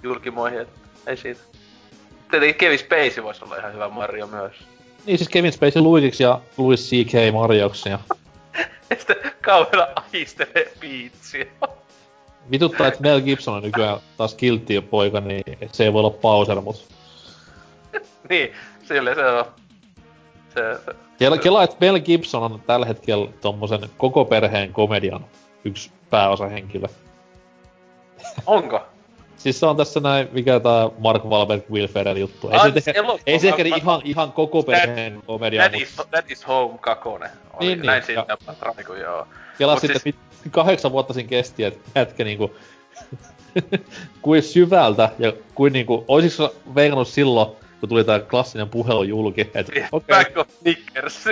[0.02, 1.40] julkimoihin, että ei siitä.
[2.30, 4.52] Tietenkin Kevin Spacey voisi olla ihan hyvä Mario myös.
[5.06, 7.34] Niin siis Kevin Spacey Luisiksi ja Louis C.K.
[7.34, 7.98] Marioksi ja...
[8.98, 11.46] sitten kauheena ahistelee piitsiä.
[12.50, 16.60] Vituttaa, että Mel Gibson on nykyään taas kiltti poika, niin se ei voi olla Bowser,
[16.60, 16.88] mut...
[18.30, 18.52] niin,
[18.84, 19.44] sille se on.
[20.54, 25.24] Se, se, Kela, kela, että Mel Gibson on tällä hetkellä tommosen koko perheen komedian
[25.64, 26.86] yksi pääosahenkilö.
[28.46, 28.80] Onko?
[29.38, 32.50] Siis se on tässä näin, mikä tää Mark Wahlberg Will Ferrell juttu.
[32.50, 35.68] Ei, se, ehkä, ei se ehkä mä, ihan, ihan koko perheen komedia.
[35.68, 37.30] That, is, that is Home kakone.
[37.52, 38.24] Oli niin, näin niin, siinä
[38.76, 39.26] niinku joo.
[39.58, 40.14] Kela Mut sitten siis...
[40.50, 42.54] kahdeksan vuotta siinä kesti, että jätkä niinku...
[44.22, 46.04] kuin syvältä ja kuin niinku...
[46.08, 47.48] Oisitko veikannut silloin,
[47.80, 49.84] kun tuli tää klassinen puhelu julki, että okei.
[49.92, 50.24] Okay.
[50.24, 51.24] Back of Nickers.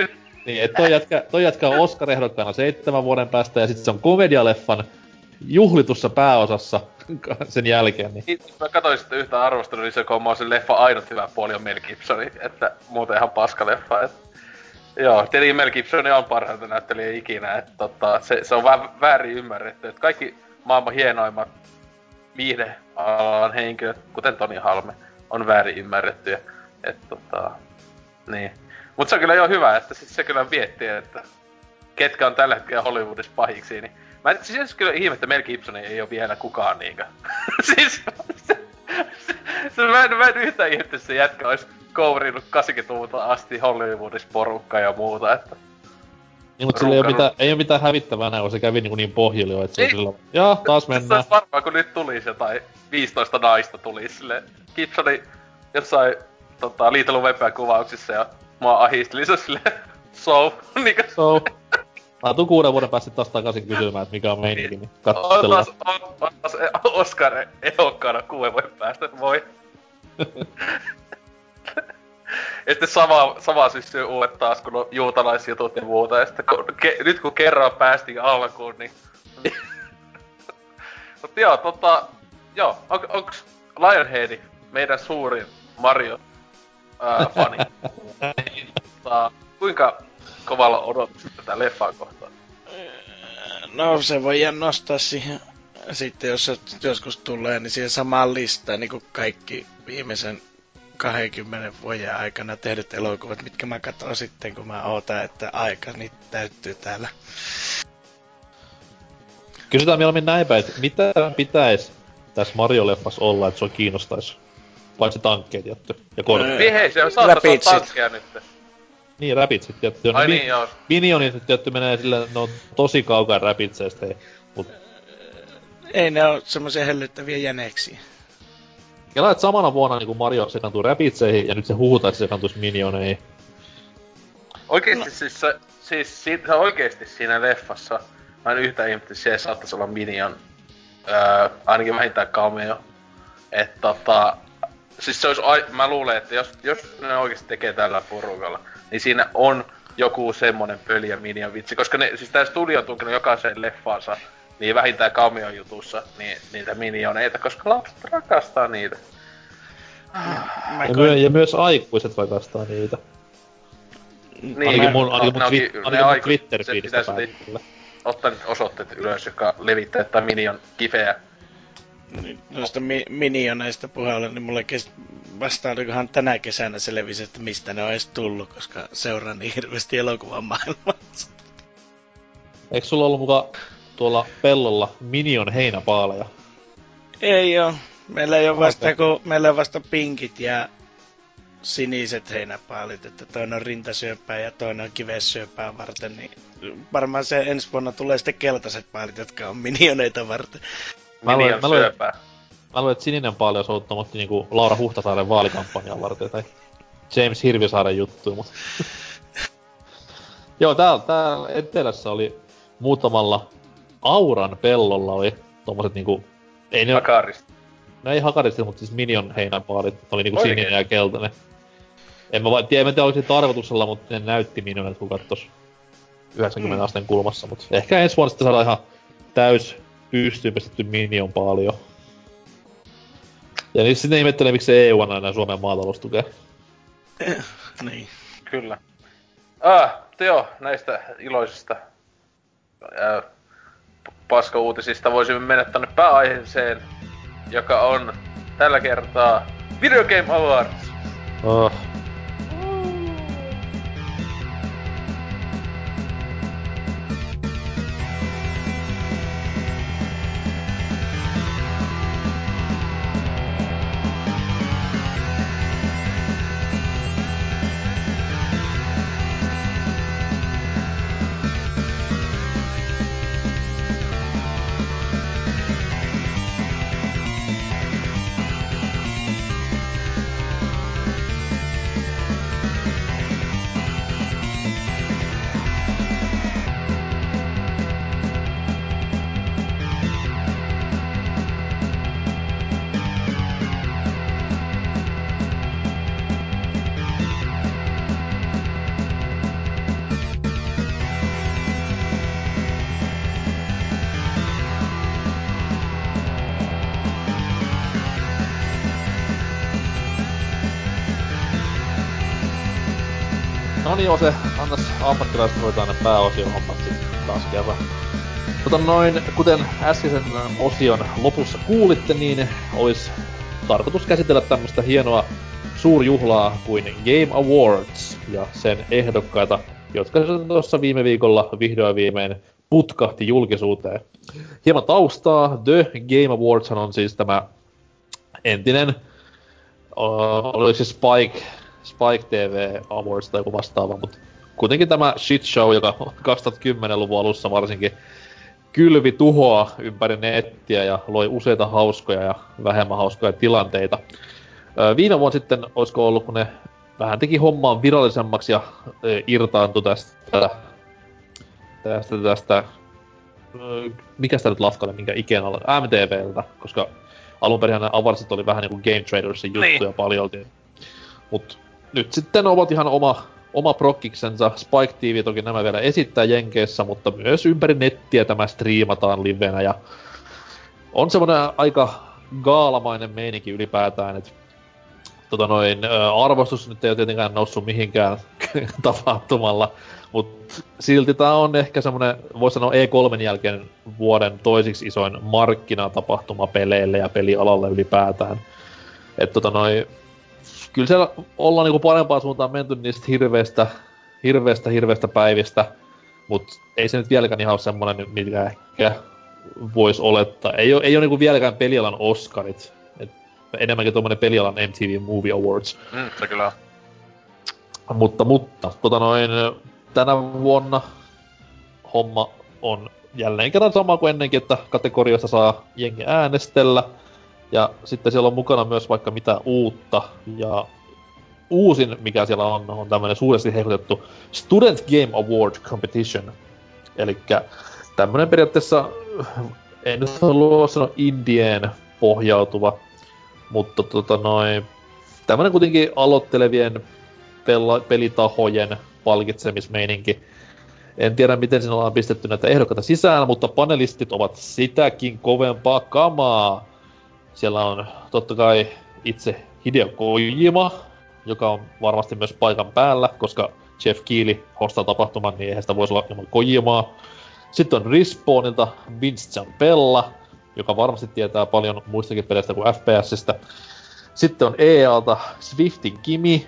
[0.45, 3.99] Niin, että toi jätkä, toi jätkä on Oscar-ehdokkaana seitsemän vuoden päästä ja sitten se on
[3.99, 4.83] komedialeffan
[5.41, 6.81] juhlitussa pääosassa
[7.49, 8.13] sen jälkeen.
[8.13, 8.23] Niin.
[8.27, 11.61] Itse mä katsoin sitten yhtä arvostelua, niin se kun se leffa ainut hyvä puoli on
[11.61, 14.01] Mel Gibsoni, että muuten ihan paska leffa.
[14.01, 14.11] Et...
[14.99, 19.37] Joo, tietenkin Mel Gibson on parhaita näyttelijä ikinä, että tota, se, se, on vähän väärin
[19.37, 21.47] ymmärretty, että kaikki maailman hienoimmat
[22.37, 24.93] viihdealan henkilöt, kuten Toni Halme,
[25.29, 26.37] on väärin ymmärretty.
[26.83, 27.51] Et tota,
[28.27, 28.51] niin.
[28.97, 31.23] Mut se on kyllä jo hyvä, että siis se kyllä viettii, että
[31.95, 33.91] ketkä on tällä hetkellä Hollywoodissa pahiksi, niin
[34.27, 37.05] Mä en, siis kyllä ihme, että Mel Gibson ei ole vielä kukaan niinkö.
[37.75, 38.01] siis
[38.47, 38.57] se,
[39.27, 39.35] se,
[39.75, 44.27] se, mä, en, mä en yhtään ihme, että se jätkä olisi kourinut 80-luvulta asti Hollywoodissa
[44.33, 45.55] porukkaa ja muuta, että...
[46.57, 48.97] Niin, mutta sillä ei ole, mitään, ei ole mitään hävittävää näin, kun se kävi niin,
[48.97, 50.13] niin pohjille, että se on sillä...
[50.33, 51.23] Joo, taas mennään.
[51.23, 52.59] Se varmaan, kun nyt tulisi jotain
[52.91, 54.43] 15 naista tuli sille
[54.75, 55.23] Gibsoni
[55.73, 56.15] jossain
[56.59, 57.23] tota, liitelun
[57.55, 58.25] kuvauksissa ja
[58.59, 59.61] mua ahisteli se sille
[60.13, 61.03] so, niinkö?
[61.15, 61.43] So.
[62.27, 65.65] Mä tuun kuuden vuoden päästä taas takaisin kysymään, että mikä on meininki, niin katsellaan.
[66.19, 69.43] Taas, taas Oscar ehokkaana kuuden vuoden päästä, voi.
[72.67, 76.19] ja sitten sama, sama syssy uudet taas, kun on juutalaisjutut ja muuta.
[76.19, 78.91] Ja sitten kun, ke, nyt kun kerran päästiin alkuun, niin...
[81.21, 82.07] Mutta joo, tota...
[82.55, 83.45] Joo, on, onks
[83.79, 84.39] Lionhead
[84.71, 85.45] meidän suurin
[85.77, 86.19] Mario
[86.99, 87.57] ää, fani?
[89.03, 89.97] tota, kuinka
[90.45, 92.31] kovalla odotuksella tätä leffaa kohtaan?
[93.73, 95.39] No se voi nostaa siihen
[95.91, 100.41] sitten, jos se joskus tulee, niin siihen samaan listaan niin kuin kaikki viimeisen
[100.97, 106.15] 20 vuoden aikana tehdyt elokuvat, mitkä mä katson sitten, kun mä ootan, että aika niitä
[106.31, 107.07] täyttyy täällä.
[109.69, 111.91] Kysytään mieluummin näin päin, että mitä pitäisi
[112.35, 114.37] tässä Mario-leffassa olla, että se on kiinnostaisi?
[114.97, 116.23] Paitsi tankkeet jätty ja.
[116.57, 118.23] Niin hei, se on saattaa tankkeja nyt.
[119.19, 120.11] Niin, Rapidsit tietty.
[120.13, 120.67] Ai niin, joo.
[120.89, 124.05] Minionit tietty menee sille, no tosi kaukaa Rapidseista,
[124.55, 124.67] mut...
[125.93, 127.97] Ei ne oo semmosia hellyttäviä jäneksiä.
[129.13, 132.59] Kela, että samana vuonna niin Mario sekantuu Rapitseihin ja nyt se huutaa, että se sekantuisi
[132.59, 133.17] Minioneihin.
[134.69, 135.11] Oikeesti no.
[135.11, 137.99] siis se, siis siitä, oikeesti siinä leffassa,
[138.45, 140.35] mä en yhtään ihmettä, että se saattaisi olla Minion,
[141.07, 142.79] öö, ainakin vähintään cameo.
[143.51, 144.37] Että tota,
[144.99, 148.59] siis se olisi, mä luulen, että jos, jos ne oikeesti tekee tällä porukalla,
[148.97, 149.65] siinä on
[149.97, 154.17] joku semmonen pöliä Minion vitsi, koska ne, siis tää studio on tunkenut jokaiseen leffaansa,
[154.59, 158.97] niin vähintään Camion jutussa, niin niitä minioneita, koska lapset rakastaa niitä.
[160.87, 162.97] Ja, myö, ja myös aikuiset rakastaa niitä.
[164.41, 167.03] Niin, ainakin mun, ainakin mun, no, twi- no, ainakin mun Twitter-feedistä.
[168.05, 171.15] Ottaa nyt osoitteet ylös, joka levittää tätä Minion kifeä.
[172.21, 174.91] Niin, noista mi- minioneista puheella, niin mulle kes-
[175.39, 179.97] vasta olikohan tänä kesänä selvisi, että mistä ne on edes tullut, koska seuraan niin hirveästi
[179.97, 181.29] elokuvan maailmassa.
[182.71, 183.43] Eikö sulla ollut mukaan
[183.95, 186.25] tuolla pellolla Minion heinäpaaleja?
[187.21, 187.73] Ei oo.
[188.07, 190.69] Meillä ei ole vasta, kun meillä on vasta pinkit ja
[191.61, 196.31] siniset heinäpaalit, että toinen on rintasyöpää ja toinen on kivessyöpää varten, niin
[196.93, 200.61] varmaan se ensi vuonna tulee sitten keltaiset paalit, jotka on minioneita varten.
[201.21, 201.93] Mä luulen, mä luulen,
[202.73, 206.43] mä luulen, että sininen olisi ollut niinku Laura Huhtasaaren vaalikampanjan varten tai
[207.15, 208.51] James Hirvisaaren juttu, mutta...
[210.59, 212.39] Joo, täällä, täällä etelässä oli
[212.79, 213.49] muutamalla
[214.01, 215.35] Auran pellolla oli
[215.65, 216.23] tommoset niinku...
[216.71, 216.93] Ei ne...
[216.93, 217.53] Hakarista.
[218.03, 220.57] No ei hakarista, mutta siis Minion heinäpaalit oli niinku Oikein.
[220.57, 221.31] sininen ja keltainen.
[222.31, 225.47] En mä, vaan, tiedä, en tiedä, oliko se tarkoituksella, mutta ne näytti Minionet, kun kattos
[226.35, 226.83] 90 mm.
[226.83, 228.77] asteen kulmassa, mutta ehkä ensi vuonna sitten saadaan ihan
[229.33, 229.75] täys
[230.11, 231.73] pystyyn pistetty Minion paljon.
[233.73, 236.23] Ja niin sitten ihmettelee, miksi EU on aina Suomen maataloustukea.
[237.89, 238.07] niin.
[238.45, 238.77] Kyllä.
[239.61, 241.75] Ah, Teo, näistä iloisista
[242.97, 243.23] ää,
[244.27, 246.81] paska-uutisista voisimme mennä tänne pääaiheeseen,
[247.51, 248.13] joka on
[248.57, 249.47] tällä kertaa
[249.81, 250.91] Video Game Awards.
[251.43, 251.86] Oh.
[315.37, 317.77] Ammattilaiset hoitaa ne pääosion hommat sitten taas kerran.
[318.63, 320.23] Mutta noin, kuten äskeisen
[320.59, 323.11] osion lopussa kuulitte, niin olisi
[323.67, 325.25] tarkoitus käsitellä tämmöistä hienoa
[325.75, 329.59] suurjuhlaa kuin Game Awards ja sen ehdokkaita,
[329.93, 332.35] jotka tuossa viime viikolla vihdoin viimein
[332.69, 334.01] putkahti julkisuuteen.
[334.65, 335.61] Hieman taustaa.
[335.63, 337.43] The Game Awards on siis tämä
[338.45, 338.95] entinen,
[339.95, 341.43] oliko se Spike,
[341.83, 344.17] Spike TV Awards tai joku vastaava, mutta
[344.57, 347.91] kuitenkin tämä shit show, joka 2010-luvun alussa varsinkin
[348.73, 353.99] kylvi tuhoa ympäri nettiä ja loi useita hauskoja ja vähemmän hauskoja tilanteita.
[354.97, 356.47] Viime vuonna sitten, olisiko ollut, kun ne
[356.99, 358.61] vähän teki hommaa virallisemmaksi ja
[359.27, 360.49] irtaantui tästä,
[361.83, 362.63] tästä, tästä
[364.17, 366.87] mikä sitä nyt lafkalle, minkä ikinä olla, MTVltä, koska
[367.41, 369.93] alun perin ne avarsit oli vähän niinku Game Tradersin juttuja niin.
[369.93, 370.47] paljolti.
[371.31, 371.59] Mut
[371.93, 374.51] nyt sitten ovat ihan oma oma prokkiksensa.
[374.55, 379.75] Spike TV toki nämä vielä esittää Jenkeissä, mutta myös ympäri nettiä tämä striimataan livenä ja
[380.93, 382.03] on semmoinen aika
[382.41, 384.29] gaalamainen meininki ylipäätään, että
[385.29, 385.81] tota noin,
[386.23, 388.17] arvostus nyt ei ole tietenkään noussut mihinkään
[388.83, 389.71] tapahtumalla,
[390.11, 393.69] mutta silti tämä on ehkä semmoinen, voisi sanoa E3 jälkeen
[393.99, 398.41] vuoden toisiksi isoin markkinatapahtuma peleille ja pelialalle ylipäätään.
[399.17, 399.85] Että tota noin,
[400.73, 403.67] kyllä siellä ollaan niinku parempaan suuntaan menty niistä hirveistä,
[404.23, 405.71] hirveistä, hirveistä päivistä,
[406.27, 408.95] mutta ei se nyt vieläkään ihan ole semmoinen, mikä ehkä
[409.75, 410.51] voisi olettaa.
[410.51, 413.09] Ei ole, ei ole niinku vieläkään pelialan Oscarit, et
[413.59, 415.77] enemmänkin tuommoinen pelialan MTV Movie Awards.
[415.91, 416.51] Mm, se kyllä
[417.93, 419.31] Mutta, mutta, tota noin,
[419.93, 420.81] tänä vuonna
[421.93, 422.29] homma
[422.61, 426.83] on jälleen kerran sama kuin ennenkin, että kategoriasta saa jengi äänestellä–
[427.51, 430.01] ja sitten siellä on mukana myös vaikka mitä uutta.
[430.37, 430.65] Ja
[431.49, 436.31] uusin, mikä siellä on, on tämmöinen suuresti hehkutettu Student Game Award Competition.
[436.97, 437.17] Eli
[437.95, 438.89] tämmöinen periaatteessa,
[439.83, 442.77] en nyt halua sanoa Indien pohjautuva,
[443.49, 444.65] mutta tota noin,
[445.27, 446.75] tämmöinen kuitenkin aloittelevien
[447.43, 450.19] pel- pelitahojen palkitsemismeininki.
[450.97, 456.67] En tiedä, miten siinä ollaan pistetty näitä ehdokkaita sisään, mutta panelistit ovat sitäkin kovempaa kamaa.
[457.37, 458.67] Siellä on totta kai
[459.05, 460.71] itse Hideo Kojima,
[461.25, 463.49] joka on varmasti myös paikan päällä, koska
[463.85, 466.93] Jeff Keely hostaa tapahtuman, niin eihän sitä voisi olla ilman Kojimaa.
[467.51, 468.67] Sitten on Respawnilta
[469.01, 470.11] Vince Pella,
[470.55, 473.35] joka varmasti tietää paljon muistakin peleistä kuin FPSistä.
[474.13, 476.47] Sitten on EAlta Swiftin Kimi.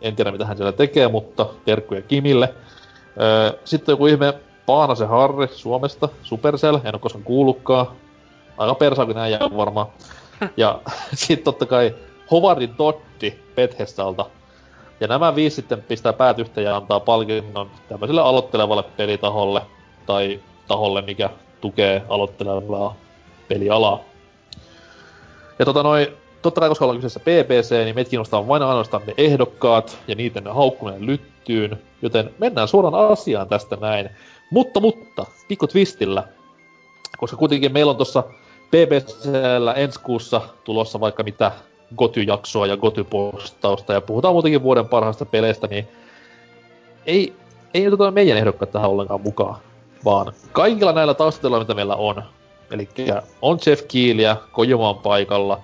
[0.00, 2.54] En tiedä mitä hän siellä tekee, mutta terkkuja Kimille.
[3.64, 4.34] Sitten joku ihme
[4.66, 7.86] Paanasen Harri Suomesta, Supercell, en ole koskaan kuullutkaan
[8.60, 9.86] aika persaakin näin varmaan.
[10.56, 10.80] Ja
[11.14, 11.94] sitten totta kai
[12.30, 14.26] Hovardin Totti Bethesdalta.
[15.00, 19.62] Ja nämä viisi sitten pistää päät yhteen ja antaa palkinnon tämmöiselle aloittelevalle pelitaholle
[20.06, 21.30] tai taholle, mikä
[21.60, 22.96] tukee aloittelevaa
[23.48, 24.00] pelialaa.
[25.58, 26.06] Ja tota noin,
[26.42, 30.46] totta kai koska ollaan kyseessä PPC, niin meitä kiinnostaa vain ainoastaan ne ehdokkaat ja niiden
[30.46, 34.10] haukkuminen lyttyyn, joten mennään suoraan asiaan tästä näin.
[34.50, 36.24] Mutta, mutta, pikku twistillä,
[37.18, 38.24] koska kuitenkin meillä on tuossa
[38.70, 41.52] BBCllä ensi kuussa tulossa vaikka mitä
[41.96, 45.88] Goty-jaksoa ja Goty-postausta ja puhutaan muutenkin vuoden parhaista peleistä, niin
[47.06, 47.34] ei,
[47.74, 49.56] ei tota meidän ehdokkaat tähän ollenkaan mukaan,
[50.04, 52.22] vaan kaikilla näillä taustalla, mitä meillä on,
[52.70, 52.88] eli
[53.42, 55.60] on Jeff Keelyä, Kojima on paikalla,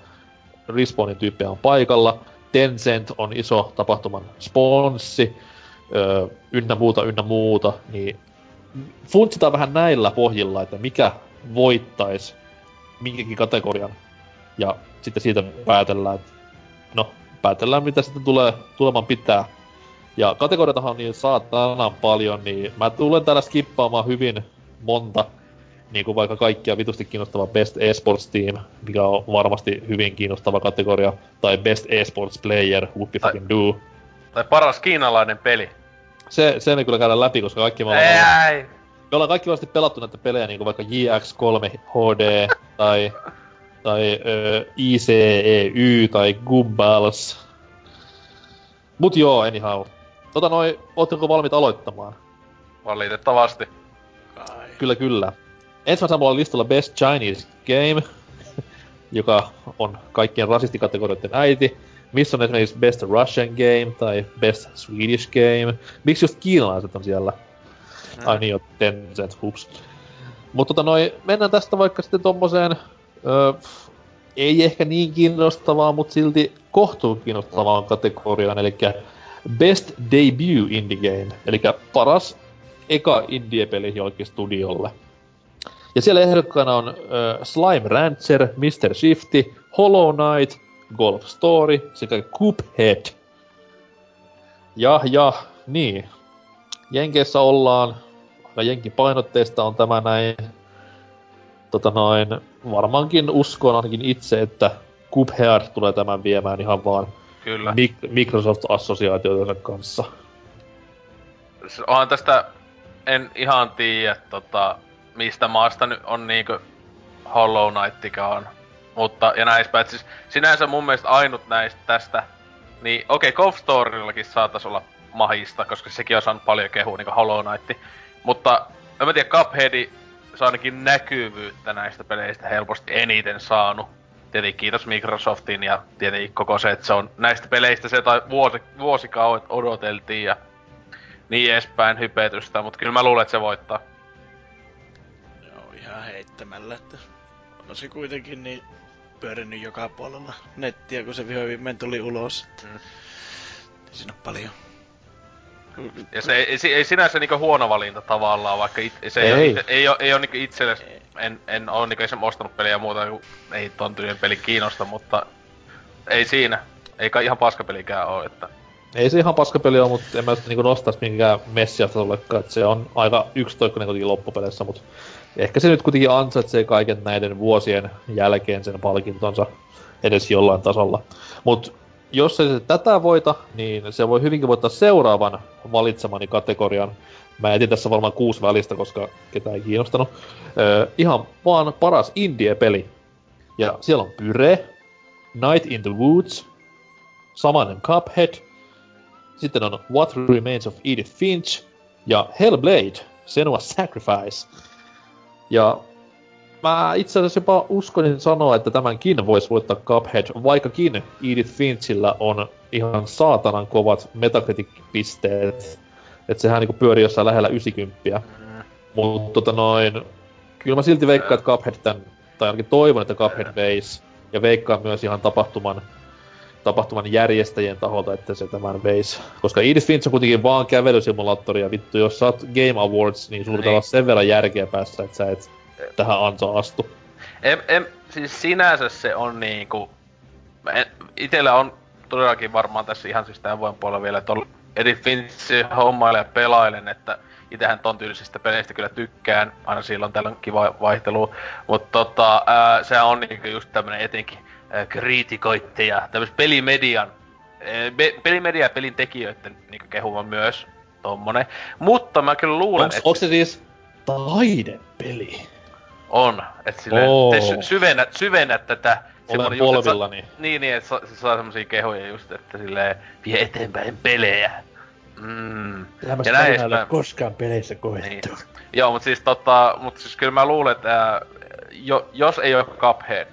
[0.69, 2.19] Respawnin tyyppejä on paikalla,
[2.53, 5.37] Tencent on iso tapahtuman sponssi,
[5.95, 8.16] öö, ynnä muuta, ynnä muuta, niin
[9.09, 11.12] funtsitaan vähän näillä pohjilla, että mikä
[11.55, 12.35] voittaisi
[13.01, 13.90] minkäkin kategorian.
[14.59, 16.32] Ja sitten siitä päätellään, että
[16.94, 17.10] no,
[17.43, 19.44] päätellään mitä sitten tulee tulemaan pitää.
[20.16, 24.44] Ja kategoriatahan on niin saatana paljon, niin mä tulen täällä skippaamaan hyvin
[24.82, 25.24] monta,
[25.90, 28.56] niin kuin vaikka kaikkia vitusti kiinnostava Best Esports Team,
[28.86, 33.77] mikä on varmasti hyvin kiinnostava kategoria, tai Best Esports Player, whoopi fucking do.
[34.35, 35.70] Tai paras kiinalainen peli.
[36.28, 38.55] Se, se me kyllä käydään läpi, koska kaikki me ollaan...
[38.55, 38.66] Ei,
[39.11, 43.12] me ollaan kaikki varmasti pelattu näitä pelejä, niin kuin vaikka JX3 HD, tai,
[43.83, 47.39] tai ö, ICEY, tai Gubbals.
[48.99, 49.87] Mut joo, anyhow.
[50.33, 52.15] Tota noin, ootteko valmiit aloittamaan?
[52.85, 53.65] Valitettavasti.
[54.35, 54.69] Kai.
[54.78, 55.33] Kyllä, kyllä.
[55.87, 58.03] Ensimmäisenä mulla on listalla Best Chinese Game,
[59.12, 61.77] joka on kaikkien rasistikategorioiden äiti.
[62.12, 65.78] Missä on esimerkiksi Best Russian Game tai Best Swedish Game.
[66.05, 67.33] Miksi just kiinalaiset on siellä?
[68.16, 68.23] Mm.
[68.27, 69.69] Ai niin, jo Tencent, hups.
[70.53, 72.77] Mutta tota noin, mennään tästä vaikka sitten tommoseen,
[73.27, 73.53] öö,
[74.37, 78.74] ei ehkä niin kiinnostavaa, mutta silti kohtuu kiinnostavaan kategoriaan, eli
[79.59, 81.61] Best Debut Indie Game, eli
[81.93, 82.37] paras
[82.89, 84.91] eka indie-peli jollekin studiolle.
[85.95, 86.95] Ja siellä ehdokkaana on äh,
[87.43, 88.95] Slime Rancher, Mr.
[88.95, 90.61] Shifty, Hollow Knight,
[90.97, 93.07] Golf Story sekä Cuphead.
[94.77, 95.33] Ja, ja,
[95.66, 96.09] niin.
[96.90, 97.96] Jenkeissä ollaan,
[98.56, 100.36] ja Jenkin painotteista on tämä näin,
[101.70, 102.28] tota noin,
[102.70, 104.70] varmaankin uskon ainakin itse, että
[105.14, 107.06] Cuphead tulee tämän viemään ihan vaan
[107.44, 107.74] Kyllä.
[108.08, 110.04] Microsoft-assosiaatioiden kanssa.
[111.86, 112.44] Onhan tästä,
[113.06, 114.78] en ihan tiedä, tota,
[115.14, 116.52] mistä maasta nyt on niinku
[117.34, 118.48] Hollow Knightikaan.
[118.94, 122.22] Mutta, ja näistä et siis sinänsä mun mielestä ainut näistä tästä,
[122.82, 124.82] niin okei, okay, Golf Storyillakin saatais olla
[125.16, 127.82] mahista, koska sekin on saanut paljon kehua, niinku Hollow Knight.
[128.22, 128.66] Mutta,
[129.01, 129.88] en mä tiedä, Cuphead
[130.34, 133.88] se ainakin näkyvyyttä näistä peleistä helposti eniten saanut.
[134.32, 138.59] Tietenkin kiitos Microsoftin ja tietenkin koko se, että se on näistä peleistä se tai vuosi,
[138.78, 140.36] vuosikaudet odoteltiin ja
[141.28, 143.80] niin edespäin hypetystä, mutta kyllä mä luulen, että se voittaa.
[145.43, 146.97] Joo, ihan heittämällä, että
[147.68, 148.62] on se kuitenkin niin
[149.20, 152.47] pyörinyt joka puolella nettiä, kun se vihoin tuli ulos.
[152.51, 152.80] Että mm.
[153.93, 154.65] Siinä ole paljon.
[156.12, 159.53] Ja se ei, ei, ei sinänsä niinku huono valinta tavallaan, vaikka it, se ei, ei,
[159.53, 160.77] ole, ei, ole, ei ole niinku itselle,
[161.19, 163.20] en, en ole niinku esimerkiksi ostanut peliä ja muuta, kun
[163.53, 165.27] ei ton tyylinen peli kiinnosta, mutta
[166.11, 166.62] ei siinä.
[166.98, 168.48] Eikä ihan paskapelikään oo, että...
[168.94, 172.65] Ei se ihan paskapeli ole, mutta en mä niinku nostais minkään messiasta tullekaan, että se
[172.65, 174.81] on aika yksitoikkoinen kuitenkin loppupeleissä, mutta
[175.36, 179.47] ehkä se nyt kuitenkin ansaitsee kaiken näiden vuosien jälkeen sen palkintonsa
[180.03, 181.03] edes jollain tasolla.
[181.44, 181.74] Mut
[182.12, 185.39] jos se tätä voita, niin se voi hyvinkin voittaa seuraavan
[185.73, 186.93] valitsemani kategorian.
[187.39, 190.09] Mä etin tässä varmaan kuusi välistä, koska ketään ei kiinnostanut.
[190.59, 192.87] Öö, ihan vaan paras indie-peli.
[193.59, 194.66] Ja siellä on Pyre,
[195.35, 196.47] Night in the Woods,
[197.35, 198.35] samainen Cuphead,
[199.37, 201.65] sitten on What Remains of Edith Finch
[202.07, 202.93] ja Hellblade,
[203.27, 204.49] Senua Sacrifice.
[205.51, 205.78] Ja
[206.66, 211.02] mä itse asiassa jopa uskonin sanoa, että tämänkin voisi voittaa Cuphead, vaikkakin
[211.32, 215.78] Edith Finchillä on ihan saatanan kovat Metacritic-pisteet.
[216.28, 218.22] Että sehän niinku pyörii jossain lähellä 90.
[218.38, 218.62] Mm.
[218.94, 220.02] Mutta tota noin,
[220.59, 221.97] kyllä mä silti veikkaan, että Cuphead tän,
[222.38, 224.01] tai ainakin toivon, että Cuphead veisi.
[224.32, 225.82] Ja veikkaan myös ihan tapahtuman,
[226.64, 229.18] tapahtuman järjestäjien taholta, että se tämän veisi.
[229.43, 233.44] Koska Edith Finch on kuitenkin vaan kävelysimulaattori, ja vittu, jos sä oot Game Awards, niin
[233.44, 235.51] sulla olla sen verran järkeä päässä, että sä et
[235.97, 236.90] tähän ansa astu.
[237.43, 239.90] En, en, siis sinänsä se on niinku...
[240.73, 240.86] En,
[241.16, 241.73] itellä on
[242.09, 244.47] todellakin varmaan tässä ihan siis tämän vuoden puolella vielä, että on
[244.77, 247.19] Edith Finch hommailen ja pelailen, että
[247.51, 251.35] itähän ton tyylisistä peleistä kyllä tykkään, aina silloin tällöin kiva vaihtelu,
[251.66, 254.39] mutta tota, ää, se on niinku just tämmönen etenkin
[254.70, 257.12] ää, kriitikoitte ja tämmöis pelimedian,
[257.61, 260.66] ää, be, pelimedia ja pelin tekijöiden niinku kehuma myös
[261.03, 261.47] tommonen.
[261.78, 263.09] Mutta mä kyllä luulen, Onks, että...
[263.09, 263.62] Onko se siis
[264.05, 265.56] taidepeli?
[266.09, 267.35] On, että silleen, oh.
[267.35, 270.23] te sy- syvennät, syvennät tätä Olen polvillani.
[270.23, 274.51] Sa- niin, niin, että sa- se saa semmosia kehoja just, että silleen vie eteenpäin pelejä.
[275.20, 275.81] Mm.
[276.24, 278.09] ja näin ei ole koskaan peleissä koettu.
[278.09, 278.23] Niin.
[278.73, 281.20] Joo, mutta siis tota, mutta siis kyllä mä luulen, että
[281.70, 283.27] jo, jos ei ole Cuphead,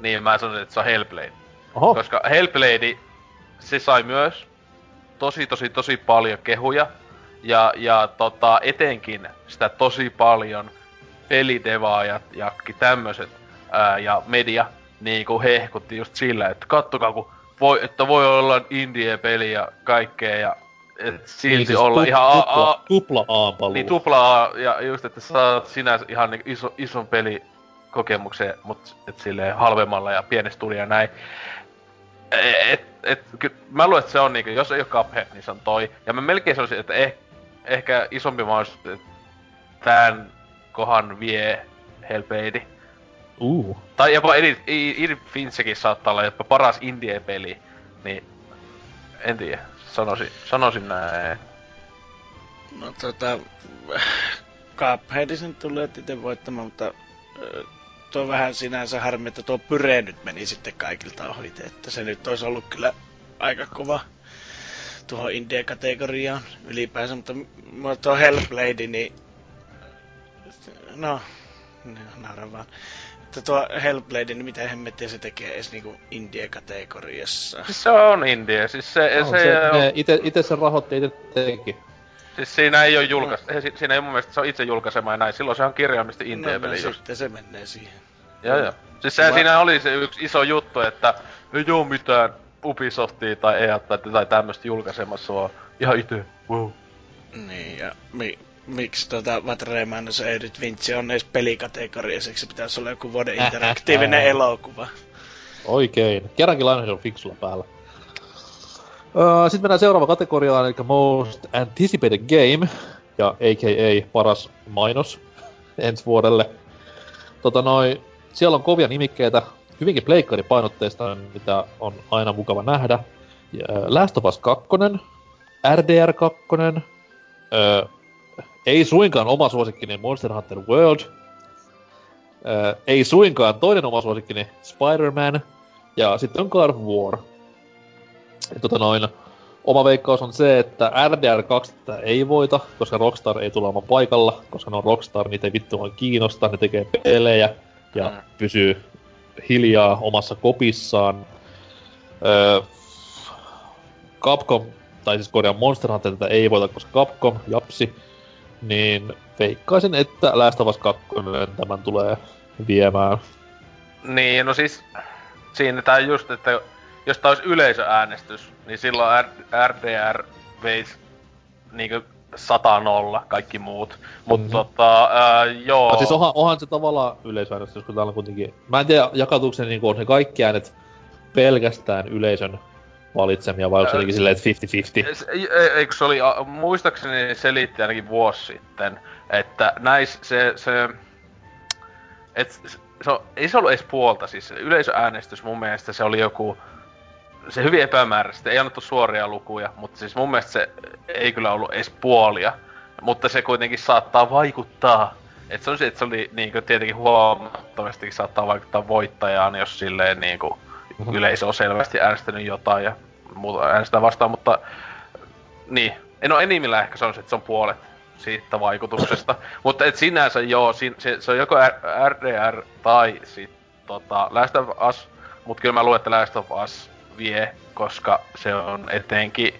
[0.00, 1.32] niin mä sanon, että se on Hellblade.
[1.74, 1.94] Oho.
[1.94, 2.98] Koska Hellblade,
[3.58, 4.46] se sai myös
[5.18, 6.86] tosi tosi tosi paljon kehuja.
[7.42, 10.70] Ja, ja tota, etenkin sitä tosi paljon
[11.28, 13.28] pelidevaajat ja tämmöiset
[13.72, 14.66] ää, ja media
[15.00, 17.30] niinku hehkutti just sillä, että kattokaa kun
[17.60, 20.56] voi, että voi olla indie-peli ja kaikkea ja
[20.98, 24.82] et silti niin, siis olla tu- ihan tupla, a, tupla A Niin tupla A, ja
[24.82, 27.42] just että saat sinä ihan niin iso, ison peli
[27.90, 31.08] kokemuksen, mut et silleen halvemmalla ja pienessä tuli ja näin.
[32.30, 35.42] E, et, et, ky, mä luulen, että se on niinku, jos ei ole Cuphead, niin
[35.42, 35.90] se on toi.
[36.06, 37.14] Ja mä melkein sanoisin, että eh,
[37.64, 39.06] ehkä isompi mahdollisuus, että
[39.84, 40.32] tän
[40.74, 41.66] kohan vie
[42.10, 42.66] Hellblade.
[43.40, 43.76] Uh.
[43.96, 44.60] Tai jopa Edith,
[44.98, 47.58] Edith Finchkin saattaa olla jopa paras indie-peli.
[48.04, 48.24] Niin,
[49.20, 49.58] en tiedä.
[49.92, 51.38] Sanoisin, sanoisin näin.
[52.80, 53.38] No tota,
[54.76, 56.94] Cupheadin sen tulee itse voittamaan, mutta
[58.10, 62.26] tuo vähän sinänsä harmi, että tuo Pyre nyt meni sitten kaikilta ohi, että se nyt
[62.26, 62.92] olisi ollut kyllä
[63.38, 64.00] aika kova
[65.06, 67.32] tuohon indie-kategoriaan ylipäänsä, mutta
[68.02, 69.12] tuo Hellblade, niin
[70.96, 71.20] no,
[72.16, 72.66] nauran vaan.
[73.22, 77.64] Että tuo Hellblade, niin mitä hemmettiä se tekee edes niinku indie-kategoriassa?
[77.64, 79.20] Siis se on indie, siis se...
[79.20, 79.92] No, se, se on...
[79.94, 81.76] ite, ite sen rahoitti, ite teki.
[82.36, 83.60] Siis siinä ei oo julkaista, no.
[83.74, 86.80] siinä ei mun mielestä se on itse julkaisema ja näin, silloin se on kirjaimisesti indie-peli
[86.80, 88.00] no, no, sitten se menee siihen.
[88.42, 88.72] Joo joo.
[89.00, 89.34] Siis se, Mä...
[89.34, 91.14] siinä oli se yksi iso juttu, että
[91.52, 95.50] ei oo mitään Ubisoftia tai EA tai, tai tämmöstä julkaisemassa, vaan
[95.80, 96.70] ihan itse, wow.
[97.46, 102.90] Niin, ja mi, miksi tota What Remains Edith Vinci on edes pelikategoriassa, se pitäisi olla
[102.90, 104.86] joku vuoden interaktiivinen elokuva.
[105.64, 106.30] Oikein.
[106.36, 107.64] Kerrankin Lionhead on fiksulla päällä.
[109.14, 112.68] Uh, Sitten mennään seuraava kategoriaan, eli Most Anticipated Game,
[113.18, 114.06] ja a.k.a.
[114.12, 115.20] paras mainos
[115.78, 116.50] ensi vuodelle.
[117.42, 118.00] Tota noin,
[118.32, 119.42] siellä on kovia nimikkeitä,
[119.80, 122.98] hyvinkin pleikkaripainotteista, mitä on aina mukava nähdä.
[123.86, 124.68] Last of Us 2,
[125.76, 126.38] RDR 2,
[127.52, 127.84] öö,
[128.66, 131.00] ei suinkaan oma suosikkini Monster Hunter World,
[132.46, 135.40] öö, ei suinkaan toinen oma suosikkini Spider-Man,
[135.96, 137.18] ja sitten on God of War.
[138.54, 139.08] Ja tota noin,
[139.64, 144.42] oma veikkaus on se, että RDR 2 ei voita, koska Rockstar ei tule olemaan paikalla,
[144.50, 147.54] koska ne on Rockstar, niitä ei vittu kiinnosta, ne tekee pelejä
[147.94, 148.16] ja mm.
[148.38, 148.84] pysyy
[149.48, 151.26] hiljaa omassa kopissaan.
[152.26, 152.60] Öö,
[154.20, 154.62] Capcom,
[155.04, 157.94] tai siis korjaan Monster Hunter tätä ei voita, koska Capcom, japsi,
[158.68, 161.02] niin veikkaisin, että Last of Us 2
[161.56, 162.16] tämän tulee
[162.66, 163.18] viemään.
[164.04, 164.84] Niin, no siis
[165.52, 166.60] siinä tää just, että
[167.06, 169.24] jos tää olisi yleisöäänestys, niin silloin
[169.68, 170.24] RDR
[170.62, 170.96] veisi
[171.72, 172.02] niinkö
[172.36, 173.98] 100 nolla kaikki muut.
[174.26, 174.52] Mutta mm-hmm.
[174.52, 175.92] tota, ää, joo.
[175.92, 178.54] No siis onhan, onhan se tavallaan yleisöäänestys, kun täällä on kuitenkin...
[178.68, 180.74] Mä en tiedä, jakautuuko se niinku, on ne kaikki äänet
[181.34, 182.58] pelkästään yleisön
[183.16, 185.30] valitsemia, vai onko se jotenkin silleen, että 50-50?
[185.74, 189.00] Eikö se oli, muistaakseni selitti ainakin vuosi sitten,
[189.30, 190.88] että näis se, se
[192.34, 192.60] et,
[193.02, 196.58] se on, ei se ollut edes puolta, siis yleisöäänestys mun mielestä se oli joku,
[197.48, 200.68] se hyvin epämääräistä, ei annettu suoria lukuja, mutta siis mun mielestä se
[201.08, 202.52] ei kyllä ollut edes puolia,
[203.02, 205.14] mutta se kuitenkin saattaa vaikuttaa.
[205.50, 210.20] että se on se, että se oli niinku tietenkin huomattavasti saattaa vaikuttaa voittajaan, jos silleen
[210.20, 210.58] niinku
[210.98, 211.14] mm-hmm.
[211.14, 212.96] yleisö on selvästi äänestänyt jotain ja
[213.34, 214.58] muuta äänestää vastaan, mutta
[215.70, 215.92] niin.
[216.28, 217.76] No enimmillä ehkä se on että se on puolet
[218.16, 219.34] siitä vaikutuksesta.
[219.64, 221.56] mutta et sinänsä joo, sin, se, se, on joko
[222.08, 223.50] RDR tai sit
[223.86, 225.08] tota Last of Us,
[225.44, 229.54] mutta kyllä mä luulen, että Last of Us vie, koska se on etenkin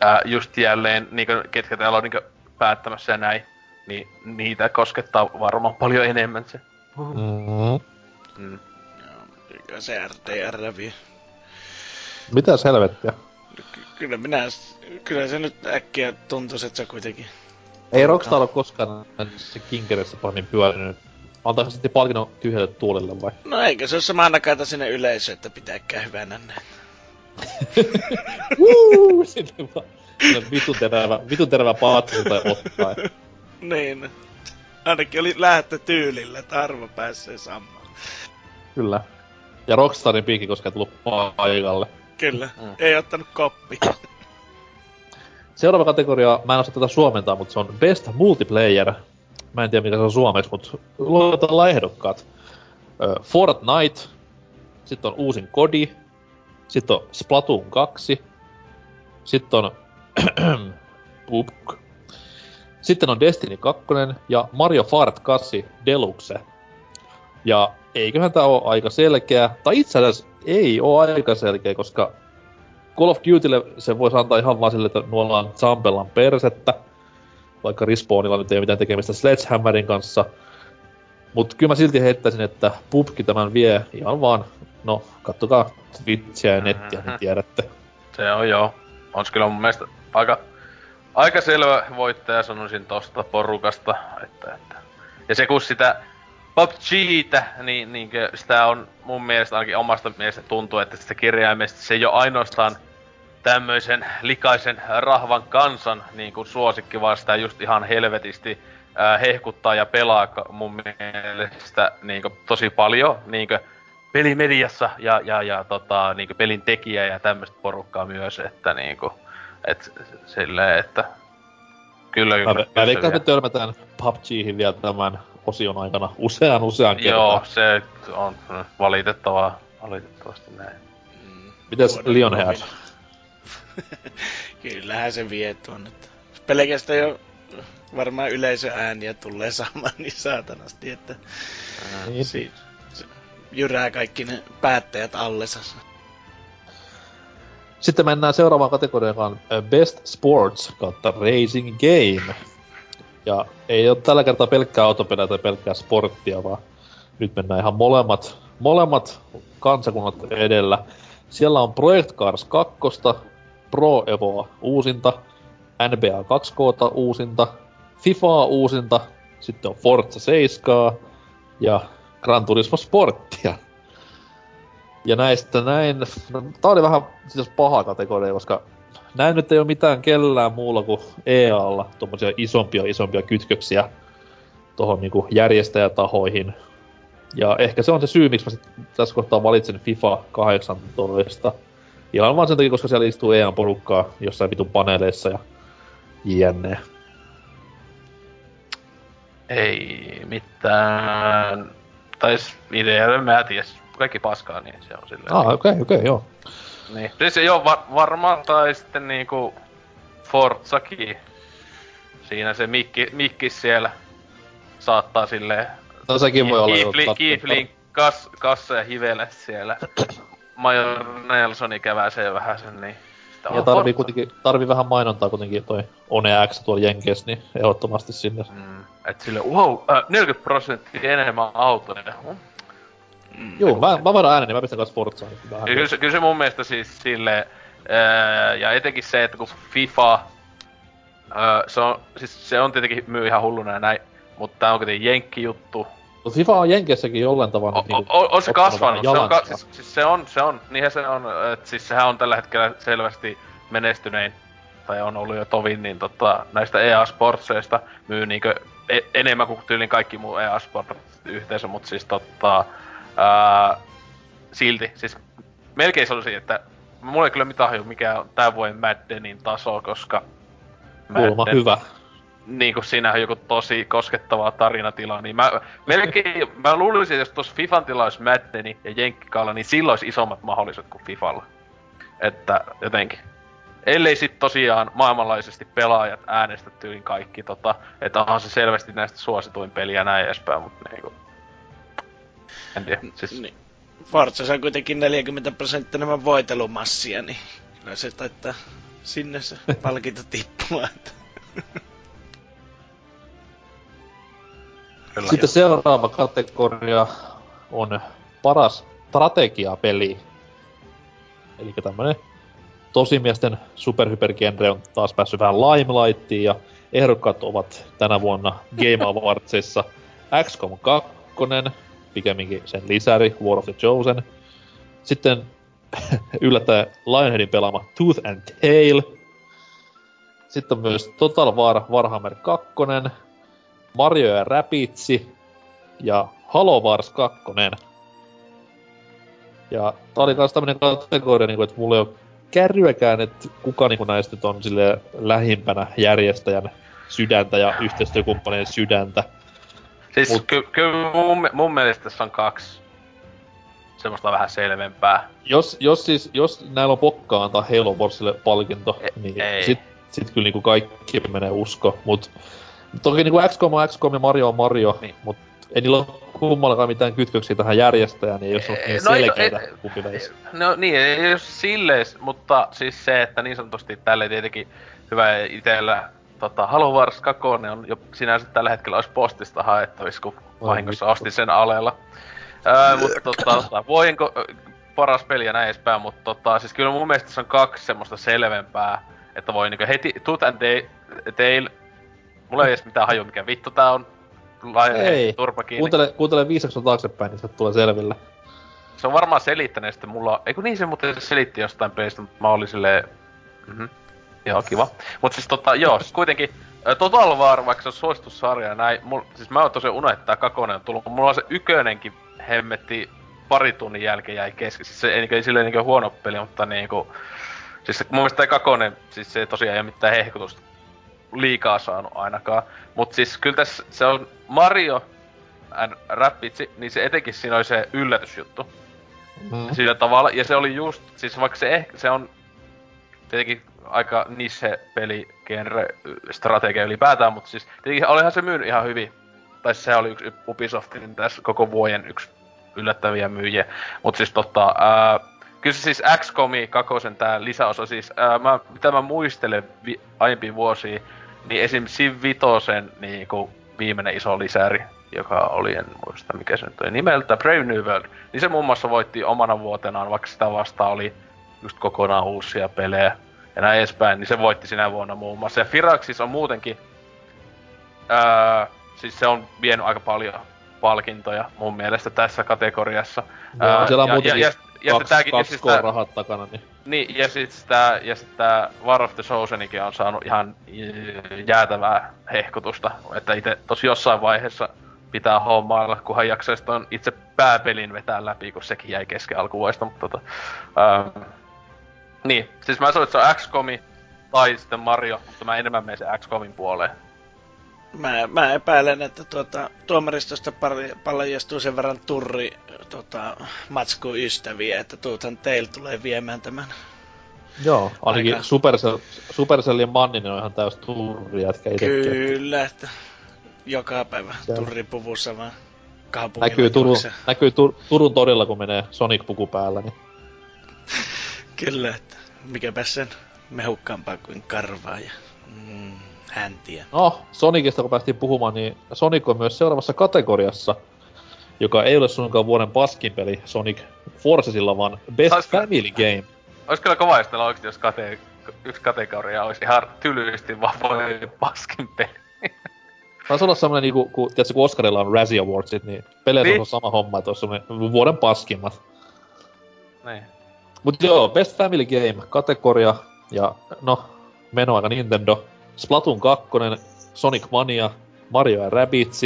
[0.00, 2.22] ää, just jälleen, niin kuin, ketkä täällä on niin
[2.58, 3.42] päättämässä ja näin,
[3.86, 6.60] niin niitä koskettaa varmaan paljon enemmän se.
[6.96, 7.80] Mm-hmm.
[8.38, 8.58] Mm.
[9.68, 10.92] Joo, se RDR vie.
[12.34, 13.12] Mitä helvettiä?
[13.56, 14.42] Ky- kyllä minä,
[15.04, 17.26] kyllä se nyt äkkiä tuntuu, että se kuitenkin...
[17.92, 19.06] Ei Rockstar ole koskaan
[19.36, 20.96] se Kinkerissä pahin pyörinyt.
[21.44, 23.32] Antaako sitten palkinnon tyhjälle tuolelle vai?
[23.44, 26.62] No eikö se ole sama nakata sinne yleisö, että pitääkään hyvänä näin.
[29.24, 29.86] Sitten vaan
[30.50, 32.94] vitun terävä, vitun terävä paatsi tai ottaa.
[33.60, 34.10] niin.
[34.84, 37.86] Ainakin oli lähtö tyylillä, että arvo pääsee samaan.
[38.74, 39.00] Kyllä.
[39.66, 40.90] Ja Rockstarin piikki koska ei tullut
[41.36, 41.86] paikalle.
[42.18, 42.74] Kyllä, mm.
[42.78, 43.78] ei ottanut koppi.
[45.54, 48.92] Seuraava kategoria, mä en osaa tätä suomentaa, mutta se on Best Multiplayer.
[49.52, 52.26] Mä en tiedä mitä se on suomeksi, mutta luetellaan ehdokkaat.
[53.22, 54.00] Fortnite,
[54.84, 55.88] sitten on uusin Kodi,
[56.68, 58.22] sitten on Splatoon 2,
[59.24, 59.70] sitten on
[61.28, 61.80] Pupk.
[62.82, 63.84] Sitten on Destiny 2
[64.28, 66.40] ja Mario Kart 8 Deluxe.
[67.44, 72.12] Ja eiköhän tää oo aika selkeä, tai itse asiassa ei oo aika selkeä, koska
[72.98, 76.74] Call of Dutylle se voisi antaa ihan vaan sille, että nuollaan Zampellan persettä,
[77.64, 80.24] vaikka Respawnilla nyt ei ole mitään tekemistä Sledgehammerin kanssa.
[81.34, 84.44] Mut kyllä mä silti heittäisin, että pubki tämän vie ihan vaan,
[84.84, 85.70] no kattokaa
[86.04, 87.68] Twitchiä ja nettiä, niin tiedätte.
[88.16, 88.74] Se on joo.
[89.14, 90.38] On kyllä mun mielestä aika,
[91.14, 94.76] aika selvä voittaja sanoisin tosta porukasta, että, että.
[95.28, 95.96] Ja se kun sitä
[96.56, 101.94] PUBGtä, niin, niin sitä on mun mielestä ainakin omasta mielestä tuntuu, että sitä kirjaimesti se
[101.94, 102.76] ei ole ainoastaan
[103.42, 108.58] tämmöisen likaisen rahvan kansan niin kuin suosikki, vaan sitä just ihan helvetisti
[108.94, 113.60] ää, hehkuttaa ja pelaa mun mielestä niin kuin, tosi paljon niin kuin,
[114.12, 118.96] pelimediassa ja, ja, ja tota, niin kuin, pelin tekijä ja tämmöistä porukkaa myös, että niin
[118.96, 119.12] kuin,
[119.66, 119.92] et,
[120.26, 121.04] silleen, että
[122.10, 122.54] kyllä, kyllä.
[122.54, 127.32] Mä, mä veikkaan, että törmätään PUBGihin vielä tämän osion aikana usean usean kertaan.
[127.32, 127.82] Joo, se
[128.12, 128.36] on
[128.78, 130.76] valitettavaa, valitettavasti näin.
[131.24, 132.56] Mm, Mitäs Lionhead?
[134.62, 135.90] Kyllähän se vie tuonne.
[136.46, 137.20] Pelkästään jo
[137.96, 141.14] varmaan yleisöääniä tulee saamaan niin saatanasti, että
[142.06, 142.24] niin.
[142.24, 142.50] si-
[143.52, 145.60] jyrää kaikki ne päättäjät allessa.
[147.80, 149.40] Sitten mennään seuraavaan kategoriaan,
[149.70, 152.34] Best Sports kautta Racing Game.
[153.26, 156.58] Ja ei ole tällä kertaa pelkkää autopeliä tai pelkkää sporttia, vaan
[157.18, 159.20] nyt mennään ihan molemmat, molemmat
[159.60, 160.84] kansakunnat edellä.
[161.30, 162.78] Siellä on Project Cars 2,
[163.70, 165.12] Pro Evoa uusinta,
[165.88, 167.46] NBA 2K uusinta,
[167.98, 169.00] FIFA uusinta,
[169.40, 170.92] sitten on Forza 7
[171.60, 171.80] ja
[172.22, 173.58] Gran Turismo Sporttia.
[175.04, 175.98] Ja näistä näin,
[176.30, 178.62] no, tää oli vähän siis paha kategoria, koska
[179.14, 183.88] näin nyt ei ole mitään kellään muulla kuin EAlla tuommoisia isompia isompia kytköksiä
[184.76, 186.54] tuohon niinku järjestäjätahoihin.
[187.34, 191.52] Ja ehkä se on se syy, miksi mä sit tässä kohtaa valitsen FIFA 18.
[192.12, 195.38] Ihan vaan sen takia, koska siellä istuu EAN porukkaa jossain vitun paneeleissa ja
[196.24, 196.78] jne.
[199.48, 201.70] Ei mitään.
[202.18, 202.36] Tai
[202.72, 203.64] idea, mä en tiedä.
[203.98, 205.32] Kaikki paskaa, niin se on silleen.
[205.32, 206.24] Ah, okei, okay, okei, okay, joo.
[206.94, 207.10] Niin.
[207.18, 209.54] Siis joo, va- varmaan tai sitten niinku
[210.22, 211.16] Forzakin.
[212.28, 213.90] Siinä se mikki, mikki siellä
[214.78, 215.66] saattaa silleen...
[216.08, 219.76] No sekin voi olla Kiifli, Kiiflin kas, kassa ja hivele siellä.
[220.56, 222.96] Major Nelsoni käväsee vähän sen, niin...
[223.54, 228.44] Ja tarvii kuitenkin, tarvii vähän mainontaa kuitenkin toi One X tuolla Jenkes, niin ehdottomasti sinne.
[228.50, 232.14] Mm, et sille, wow, äh, 40 prosenttia enemmän autoja.
[233.36, 233.52] Mm.
[233.58, 235.32] Joo, mä, mä varan äänen, niin mä pistän kanssa Forzaan.
[235.64, 237.48] Kyllä, se, kyllä se mun mielestä siis sille
[237.88, 240.20] ää, ja etenkin se, että kun FIFA,
[241.34, 243.98] ää, se on, siis se on tietenkin myy ihan hulluna ja näin,
[244.38, 245.86] mutta tää on kuitenkin jenkki-juttu.
[246.24, 249.42] No FIFA on Jenkessäkin jollain tavalla o, niinku on, on se kasvanut, se on, ka,
[249.44, 251.22] siis, siis, se on, se on, niinhän se on,
[251.52, 253.38] että siis sehän on tällä hetkellä selvästi
[253.70, 254.32] menestynein,
[254.86, 258.54] tai on ollut jo tovin, niin tota, näistä EA Sportseista myy niinkö
[258.88, 260.86] e, enemmän kuin tyylin kaikki muu EA Sport
[261.24, 262.64] yhteisö, mutta siis tota,
[263.16, 263.76] ää,
[264.52, 265.18] silti, siis
[265.74, 266.60] melkein sanoisin, että
[267.00, 270.22] mulla ei kyllä mitään haju, mikä on tämän vuoden Maddenin taso, koska
[271.08, 271.78] Madden, hyvä.
[272.46, 275.50] Niin kuin siinä on joku tosi koskettava tarinatila, niin mä
[275.86, 280.08] melkein, mä luulisin, että jos tuossa Fifan tila olisi Maddeni ja Jenkkikaalla, niin silloin olisi
[280.08, 281.44] isommat mahdollisuudet kuin Fifalla.
[282.20, 283.18] Että jotenkin.
[283.86, 289.70] Ellei sit tosiaan maailmanlaisesti pelaajat äänestä tyyliin kaikki, tota, että onhan se selvästi näistä suosituin
[289.70, 291.12] peliä näin edespäin, mutta niinku...
[292.78, 293.40] En tiedä, siis...
[293.40, 293.54] Niin.
[294.04, 297.36] Forza on kuitenkin 40 prosenttia enemmän voitelumassia, niin
[297.80, 298.54] kyllä se taitaa
[299.02, 300.88] sinne se palkinto tippua.
[305.14, 305.52] Kyllä Sitten jo.
[305.52, 307.06] seuraava kategoria
[307.72, 308.00] on
[308.42, 310.18] paras strategiapeli.
[311.58, 312.16] Eli tämmönen
[312.92, 316.54] tosimiesten superhypergenre on taas päässyt vähän limelightiin ja
[316.92, 319.84] ehdokkaat ovat tänä vuonna Game Awardsissa
[320.44, 321.10] XCOM 2,
[322.16, 324.22] pikemminkin sen lisäri, War of the Chosen.
[325.02, 325.42] Sitten
[326.40, 329.02] yllättäen Lionheadin pelaama Tooth and Tail.
[330.48, 332.66] Sitten on myös Total War Warhammer 2,
[333.94, 335.28] Mario ja Rapitsi
[336.02, 337.38] ja Halo Wars 2.
[339.70, 342.14] Ja tää oli kans tämmönen kategoria, niinku, että mulla ei oo
[342.50, 346.70] kärryäkään, että kuka niinku näistä on sille lähimpänä järjestäjän
[347.08, 349.24] sydäntä ja yhteistyökumppanien sydäntä.
[350.16, 350.44] Siis Mut...
[350.46, 352.80] kyllä ky- mun, mun mielestä tässä on kaksi
[353.96, 355.28] semmoista vähän selvempää.
[355.44, 359.62] Jos, jos siis, jos näillä on pokkaa antaa Halo Warsille palkinto, e- niin ei.
[359.62, 359.78] sit,
[360.10, 361.98] sit kyllä niinku kaikki menee usko.
[362.04, 362.30] Mut
[363.02, 365.14] toki niinku XCOM on XCOM ja Mario on Mario, niin.
[365.24, 365.36] mut
[365.74, 369.58] ei niillä ole kummallakaan mitään kytköksiä tähän järjestäjään, niin ei jos on niin no, selkeitä
[369.58, 370.32] no, kumpi veisi.
[370.52, 374.68] No niin, ei jos silleen, mutta siis se, että niin sanotusti tälle tietenkin
[375.10, 380.34] hyvä itellä tota, Halo Wars 2 on jo sinänsä tällä hetkellä olisi postista haettavissa, kun
[380.60, 381.96] vahingossa ostin sen alella.
[382.66, 384.32] Öö, mutta tota, tota, voinko
[384.96, 388.16] paras peli ja näin edespäin, mutta tota, siis kyllä mun mielestä se on kaksi semmoista
[388.16, 389.02] selvempää,
[389.34, 390.86] että voi niinku heti Tooth and
[391.36, 391.68] Tail,
[392.50, 394.06] mulla ei edes mitään haju mikä vittu tää on,
[394.62, 395.80] Lai, ei, turpa kiinni.
[395.80, 398.14] Kuuntele, kuuntele viisaksi taaksepäin, niin se tulee selville.
[398.96, 402.48] Se on varmaan selittänyt sitten mulla, eikö niin se muuten selitti jostain pelistä, mutta mä
[402.48, 403.08] olin silleen,
[403.66, 403.88] mm-hmm.
[404.46, 404.88] Joo, kiva.
[405.22, 406.50] Mut siis tota, joo, siis kuitenkin
[406.98, 410.36] Total War, vaikka se on suositussarja ja näin, mul, siis mä oon tosiaan unohtanut, että
[410.36, 412.12] kakonen on tullut, mulla on se ykönenkin
[412.48, 413.10] hemmetti
[413.48, 414.86] pari tunnin jälkeen jäi kesken.
[414.86, 417.12] Siis se ei, niin, ei silleen niin huono peli, mutta niinku...
[417.84, 420.60] Siis mun mielestä tämä kakonen, siis se tosiaan ei ole mitään hehkutusta
[421.32, 422.62] liikaa saanut ainakaan.
[422.94, 425.02] Mut siis kyllä tässä se on Mario
[425.70, 428.72] and Rapidsi, niin se etenkin siinä oli se yllätysjuttu.
[429.50, 429.74] Mm.
[429.74, 432.28] Sillä tavalla, ja se oli just, siis vaikka se ehkä, se on
[433.28, 435.88] tietenkin aika niche-peli, genre,
[436.30, 439.12] strategia ylipäätään, mutta siis tietenkin olihan se myynyt ihan hyvin.
[439.62, 442.30] Tai se oli yksi Ubisoftin tässä koko vuoden yksi
[442.76, 443.64] yllättäviä myyjiä.
[444.02, 445.20] Mutta siis tota, ää,
[445.60, 450.54] kyllä se siis XCOMi kakosen tää lisäosa, siis ää, mä, mitä mä muistelen vi- aiempia
[450.54, 451.00] vuosia,
[451.48, 451.84] niin esim.
[451.84, 453.28] Civ Vitosen niin
[453.78, 454.82] viimeinen iso lisäri,
[455.12, 458.64] joka oli, en muista mikä se nyt oli nimeltä, Brave New World, niin se muun
[458.64, 461.12] muassa voitti omana vuotenaan, vaikka sitä vastaan oli
[461.62, 463.16] just kokonaan uusia pelejä
[463.56, 465.60] ja näin edespäin, niin se voitti sinä vuonna muun muassa.
[465.60, 466.78] Ja Firaxis on muutenkin,
[468.08, 468.66] ää,
[468.96, 470.34] siis se on vienyt aika paljon
[470.80, 473.22] palkintoja mun mielestä tässä kategoriassa.
[473.60, 474.52] Joo, ää, ja, ja, ja, ja,
[474.82, 476.62] ja kaksi, tääkin, kaksi siis rahat takana, niin...
[476.84, 480.54] Niin, ja sit tää, ja sit tää War of the Chosenikin on saanut ihan
[481.46, 484.68] jäätävää hehkutusta, että itse tosi jossain vaiheessa
[485.10, 490.08] pitää hommailla, kunhan jaksaisi ton itse pääpelin vetää läpi, kun sekin jäi kesken alkuvuodesta, mutta
[490.08, 490.20] tota...
[490.76, 491.04] Ää,
[492.28, 493.82] niin, siis mä sanoin, että se on XCOMi
[494.30, 496.90] tai sitten Mario, mutta mä enemmän menen sen XCOMin puoleen.
[497.92, 500.52] Mä, mä epäilen, että tuota, tuomaristosta
[501.04, 502.52] paljastuu sen verran turri
[502.90, 503.36] tota,
[503.68, 506.64] matsku ystäviä, että tuuthan teillä tulee viemään tämän.
[507.64, 508.44] Joo, ainakin Aika...
[508.44, 508.98] Supercell,
[509.30, 511.42] Supercellin Manninen on ihan täys turri.
[511.78, 512.88] Kyllä, että
[513.66, 515.52] joka päivä turripuvussa vaan
[516.40, 516.96] Näkyy, Turun,
[517.26, 519.92] näkyy Tur, Turun torilla, kun menee Sonic-puku päällä, niin...
[521.56, 523.08] Kyllä, että mikäpä sen
[523.50, 525.10] mehukkaampaa kuin karvaa ja
[525.46, 525.92] mm,
[526.30, 526.84] häntiä.
[526.92, 530.74] No, Sonicista kun päästiin puhumaan, niin Sonic on myös seuraavassa kategoriassa,
[531.60, 533.78] joka ei ole suinkaan vuoden paskin peli Sonic
[534.18, 536.24] Forcesilla, vaan Best Sais Family Game.
[536.68, 538.18] Olisi kyllä kova jos oikeesti, jos kate,
[538.64, 542.10] yksi kategoria olisi ihan tylysti vaan vuoden paskin peli.
[543.28, 546.60] Taisi olla semmonen niinku, kun, tiedätkö, kun Oscarilla on Razzie Awardsit, niin peleissä niin.
[546.60, 548.82] on sama homma, että olisi semmonen vuoden paskimmat.
[550.04, 550.22] Niin.
[550.86, 552.94] Mut joo, Best Family Game, kategoria,
[553.30, 554.04] ja no,
[554.52, 555.44] menoaika Nintendo,
[555.76, 556.48] Splatoon 2,
[557.14, 557.90] Sonic Mania,
[558.30, 559.20] Mario ja Rabbids,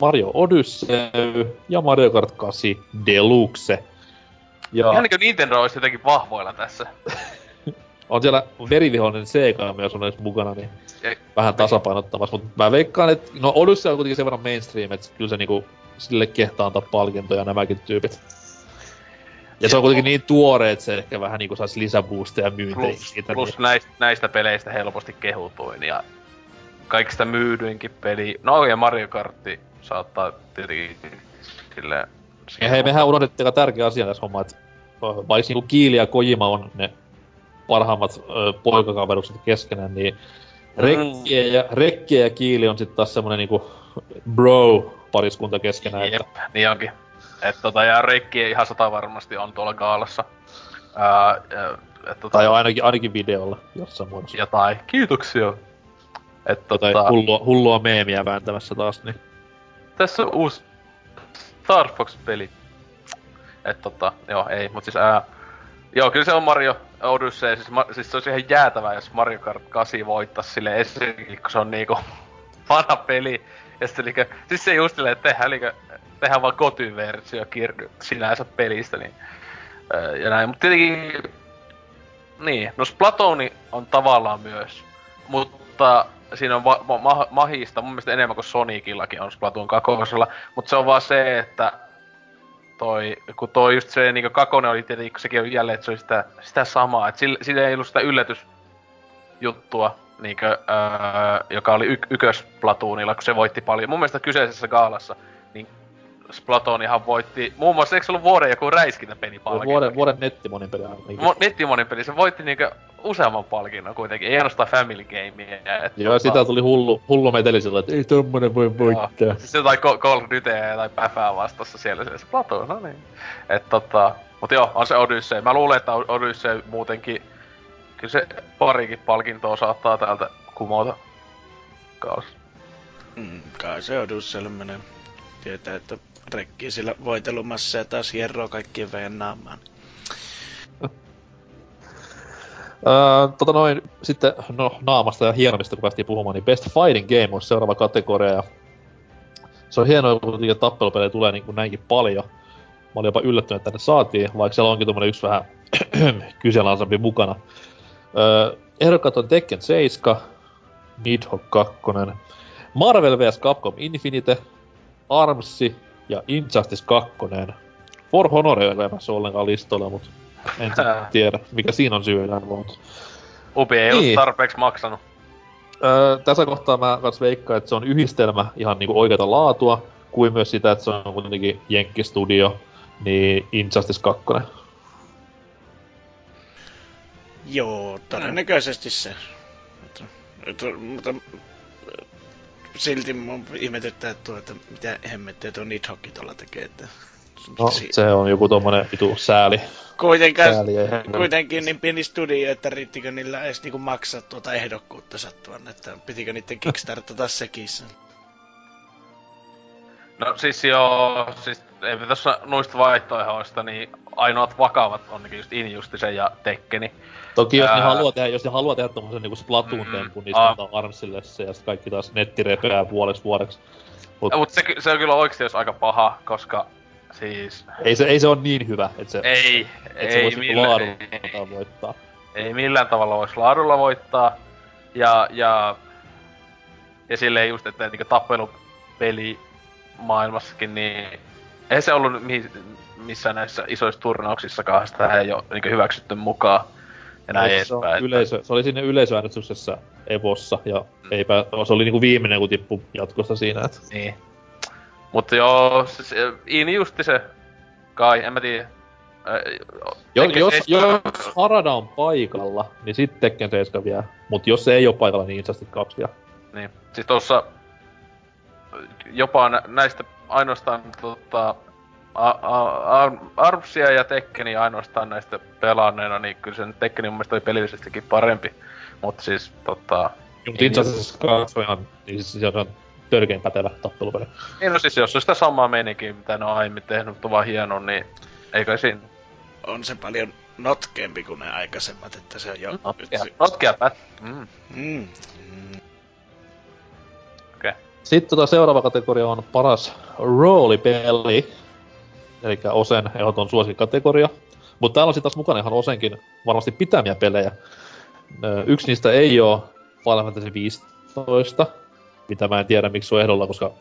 [0.00, 2.70] Mario Odyssey ja Mario Kart 8
[3.06, 3.84] Deluxe.
[4.72, 4.90] Ja...
[4.90, 6.86] Ihan niin Nintendo olisi jotenkin vahvoilla tässä.
[8.08, 10.68] on siellä verivihollinen Sega myös on edes mukana, niin
[11.02, 12.36] ja, vähän tasapainottamassa.
[12.36, 15.64] Mutta mä veikkaan, että no Odyssey on kuitenkin sen verran mainstream, että kyllä se niinku
[15.98, 18.20] sille kehtaa antaa palkintoja nämäkin tyypit.
[19.60, 23.10] Ja se on kuitenkin niin tuore, että se ehkä vähän niinku saisi lisäboosteja myynteitä plus,
[23.10, 23.32] siitä.
[23.32, 23.62] Plus niin.
[23.62, 26.04] näistä, näistä peleistä helposti kehutuin ja
[26.88, 28.40] kaikista myydyinkin peli.
[28.42, 30.96] No ja Mario Kartti saattaa tietenkin
[31.74, 32.08] silleen...
[32.60, 34.56] Ja hei, mehän unohdettiin tärkeä asia tässä homma, että
[35.02, 36.92] vaikka niinku Kiili ja Kojima on ne
[37.66, 40.82] parhaimmat ö, poikakaverukset keskenään, niin mm.
[40.82, 43.70] Rekkiä ja, Rekkiä ja Kiili on sitten taas semmonen niinku
[44.34, 46.12] bro-pariskunta keskenään.
[46.12, 46.50] Jep, että...
[46.54, 46.90] niin onkin.
[47.42, 50.24] Et tota, ja Rekki ihan sata varmasti on tuolla kaalassa.
[50.96, 51.36] Ää,
[52.10, 54.36] et, tota, tai ainakin, ainakin videolla jossain muodossa.
[54.36, 54.78] Jotain.
[54.86, 55.52] Kiitoksia.
[56.46, 59.20] Et, tota, tai hullua, hullua meemiä vääntämässä taas, niin.
[59.96, 60.62] Tässä on uusi
[61.64, 62.50] Star Fox-peli.
[63.64, 65.22] Et tota, joo, ei, mut siis ää,
[65.96, 67.56] Joo, kyllä se on Mario Odyssey.
[67.56, 71.50] Siis, ma, siis se olisi ihan jäätävää, jos Mario Kart 8 voittaisi sille esimerkiksi, kun
[71.50, 71.98] se on niinku
[72.68, 73.44] vanha peli.
[73.80, 75.72] Ja sitten elikö, siis se just silleen, että tehdään, elikö,
[76.20, 79.14] tehdään vaan kotyversio kir- sinänsä pelistä, niin
[80.22, 80.48] ja näin.
[80.48, 81.22] Mutta tietenkin,
[82.38, 84.84] niin, no Splatoni on tavallaan myös,
[85.28, 90.68] mutta siinä on va- ma- mahista mun mielestä enemmän kuin Sonicillakin on Splatoon kakosella, mutta
[90.68, 91.72] se on vaan se, että
[92.78, 95.90] toi, kun toi just se niinku kakone oli tietenkin, kun sekin on jälleen, että se
[95.90, 100.56] oli sitä, sitä samaa, että sillä, sillä ei ollut sitä yllätysjuttua, niinkö, öö,
[101.50, 103.90] joka oli y- ykkös Platoonilla, kun se voitti paljon.
[103.90, 105.16] Mun mielestä kyseisessä gaalassa,
[106.26, 109.72] niin Splatoonihan voitti, muun muassa, eikö se ollut vuoden joku räiskintäpeli palkinto?
[109.72, 112.70] Vuoden, vuoden nettimoninpeli Mo- nettimoninpeli, se voitti niinkö
[113.02, 115.58] useamman palkinnon kuitenkin, ei ainoastaan Family Gamea.
[115.96, 116.18] Joo, tota...
[116.18, 119.10] sitä tuli hullu, hullu meteli sillä, että ei tommonen voi voittaa.
[119.20, 119.34] Joo.
[119.38, 120.40] Siis jotain Call of Duty
[120.76, 122.96] tai Päfää vastassa siellä, se Splatoon, no niin.
[123.48, 125.40] Et tota, mut joo, on se Odyssey.
[125.40, 127.22] Mä luulen, että Odyssey muutenkin,
[127.96, 128.26] kyllä se
[128.58, 130.96] parikin palkintoa saattaa täältä kumota
[131.98, 132.24] kaus.
[133.16, 134.76] Mm, kai se Odysseylle menee.
[135.46, 135.98] Tietää, että
[136.34, 139.58] rekkii sillä voitelumassa ja taas hieroo kaikkien väen naamaan.
[142.86, 147.34] Öö, tota noin, sitten no, naamasta ja hienomista kun päästiin puhumaan, niin Best Fighting Game
[147.34, 148.32] on seuraava kategoria.
[148.32, 148.42] Ja
[149.70, 152.24] se on hienoa, kun tappelupelejä tulee niin kuin näinkin paljon.
[152.24, 155.44] Mä olin jopa yllättynyt, että ne saatiin, vaikka siellä onkin tommonen yksi vähän
[156.42, 157.34] kyseenalaisempi mukana.
[158.18, 160.16] Öö, ehdokkaat on Tekken 7,
[161.04, 161.74] Nidhogg 2,
[162.74, 163.40] Marvel vs.
[163.40, 164.38] Capcom Infinite,
[165.08, 165.76] Armsi
[166.08, 167.10] ja Injustice 2.
[168.10, 170.08] For Honor ei ole ollenkaan listoilla, mutta
[170.60, 170.72] en
[171.12, 172.72] tiedä, mikä siinä on syynä, mutta...
[173.56, 174.14] Ubi ei niin.
[174.14, 175.00] tarpeeksi maksanut.
[175.84, 180.32] Öö, tässä kohtaa mä kans veikkaan, että se on yhdistelmä ihan niinku oikeata laatua, kuin
[180.32, 182.56] myös sitä, että se on kuitenkin Jenkki-studio,
[183.04, 184.24] niin Injustice 2.
[187.46, 189.14] Joo, todennäköisesti se.
[189.82, 190.04] Mutta,
[190.78, 191.14] mutta
[192.76, 196.88] silti mun ihmetyttää tuo, että mitä hemmettiä tuo Nidhoggi tuolla tekee, että
[197.58, 199.60] No, si- se on joku tommonen vitu sääli.
[199.98, 200.44] Kuitenkin,
[201.16, 206.32] kuitenkin niin pieni studio, että riittikö niillä edes niinku maksaa tuota ehdokkuutta sattuvan, että pitikö
[206.32, 207.86] niiden kickstartata sekin sen.
[210.18, 216.16] No siis joo, siis ei tässä noista vaihtoehdoista, niin ainoat vakavat on niin just Injustisen
[216.16, 216.92] ja Tekkeni.
[217.36, 217.76] Toki jos Ää...
[217.76, 221.22] ne haluaa tehdä, jos ne haluaa tehdä tommosen niinku Splatoon-tempun, mm, niin sitten antaa Armsille
[221.22, 223.58] se ja sitten kaikki taas netti repeää puoleksi vuodeksi.
[224.20, 226.66] Mut, Mut se, se, on kyllä oikeesti jos aika paha, koska
[227.12, 227.64] siis...
[227.84, 231.50] Ei se, ei se on niin hyvä, että se, ei, et se ei millään, ei,
[231.50, 231.94] voittaa.
[232.34, 234.36] Ei millään tavalla voisi laadulla voittaa.
[234.94, 235.76] Ja, ja,
[237.08, 239.38] ja silleen just, että niinku tappelupeli
[239.98, 241.20] maailmassakin, niin
[241.70, 242.50] ei se ollut mi-
[242.96, 246.64] missään näissä isoissa turnauksissakaan sitä ei ole niin hyväksytty mukaan.
[247.28, 251.08] Ja näin se, edespäin, yleisö, se oli sinne yleisöäänestyksessä Evossa ja mm.
[251.10, 253.64] eipä, se oli niinku viimeinen kun tippu jatkosta siinä.
[253.64, 253.78] Että...
[253.92, 254.14] Niin.
[255.12, 257.20] Mutta joo, se, se, Iini justi se
[257.94, 258.68] kai, en mä tiedä.
[260.14, 261.00] Jo, jos, jos
[261.36, 264.04] Harada on paikalla, niin sitten Tekken 7 vielä.
[264.28, 266.12] Mut jos se ei ole paikalla, niin Injustice 2 vielä.
[266.52, 266.70] Niin.
[266.92, 267.44] Siis tossa
[269.12, 271.54] jopa näistä ainoastaan tota,
[273.36, 278.54] Armsia ja Tekkeni ainoastaan näistä pelaanneena, niin kyllä sen Tekkeni mun mielestä oli pelillisestikin parempi.
[279.02, 280.10] Mutta siis tota...
[280.46, 281.18] Mutta itse asiassa
[281.56, 282.66] on ihan, niin siis se on
[283.10, 284.26] törkein pätevä tappelupeli.
[284.60, 287.46] Niin no siis jos on sitä samaa meininkiä, mitä ne on aiemmin tehnyt, mutta vaan
[287.46, 288.04] hieno, niin
[288.52, 289.00] eikö siinä...
[289.66, 292.78] On se paljon notkeampi kuin ne aikaisemmat, että se on jo...
[292.84, 293.96] Notkea, notkea pät.
[294.20, 294.48] Mm.
[294.74, 295.08] Mm.
[295.36, 295.80] mm.
[297.56, 297.72] Okay.
[298.02, 301.52] Sitten tota seuraava kategoria on paras roolipeli.
[302.42, 304.28] Eli Osen ehdoton suosikategoria.
[304.80, 307.52] Mutta täällä on sitten taas mukana ihan Osenkin varmasti pitämiä pelejä.
[308.66, 309.60] Yksi niistä ei ole
[310.04, 311.66] Final Fantasy 15,
[312.28, 313.72] mitä mä en tiedä miksi se on ehdolla, koska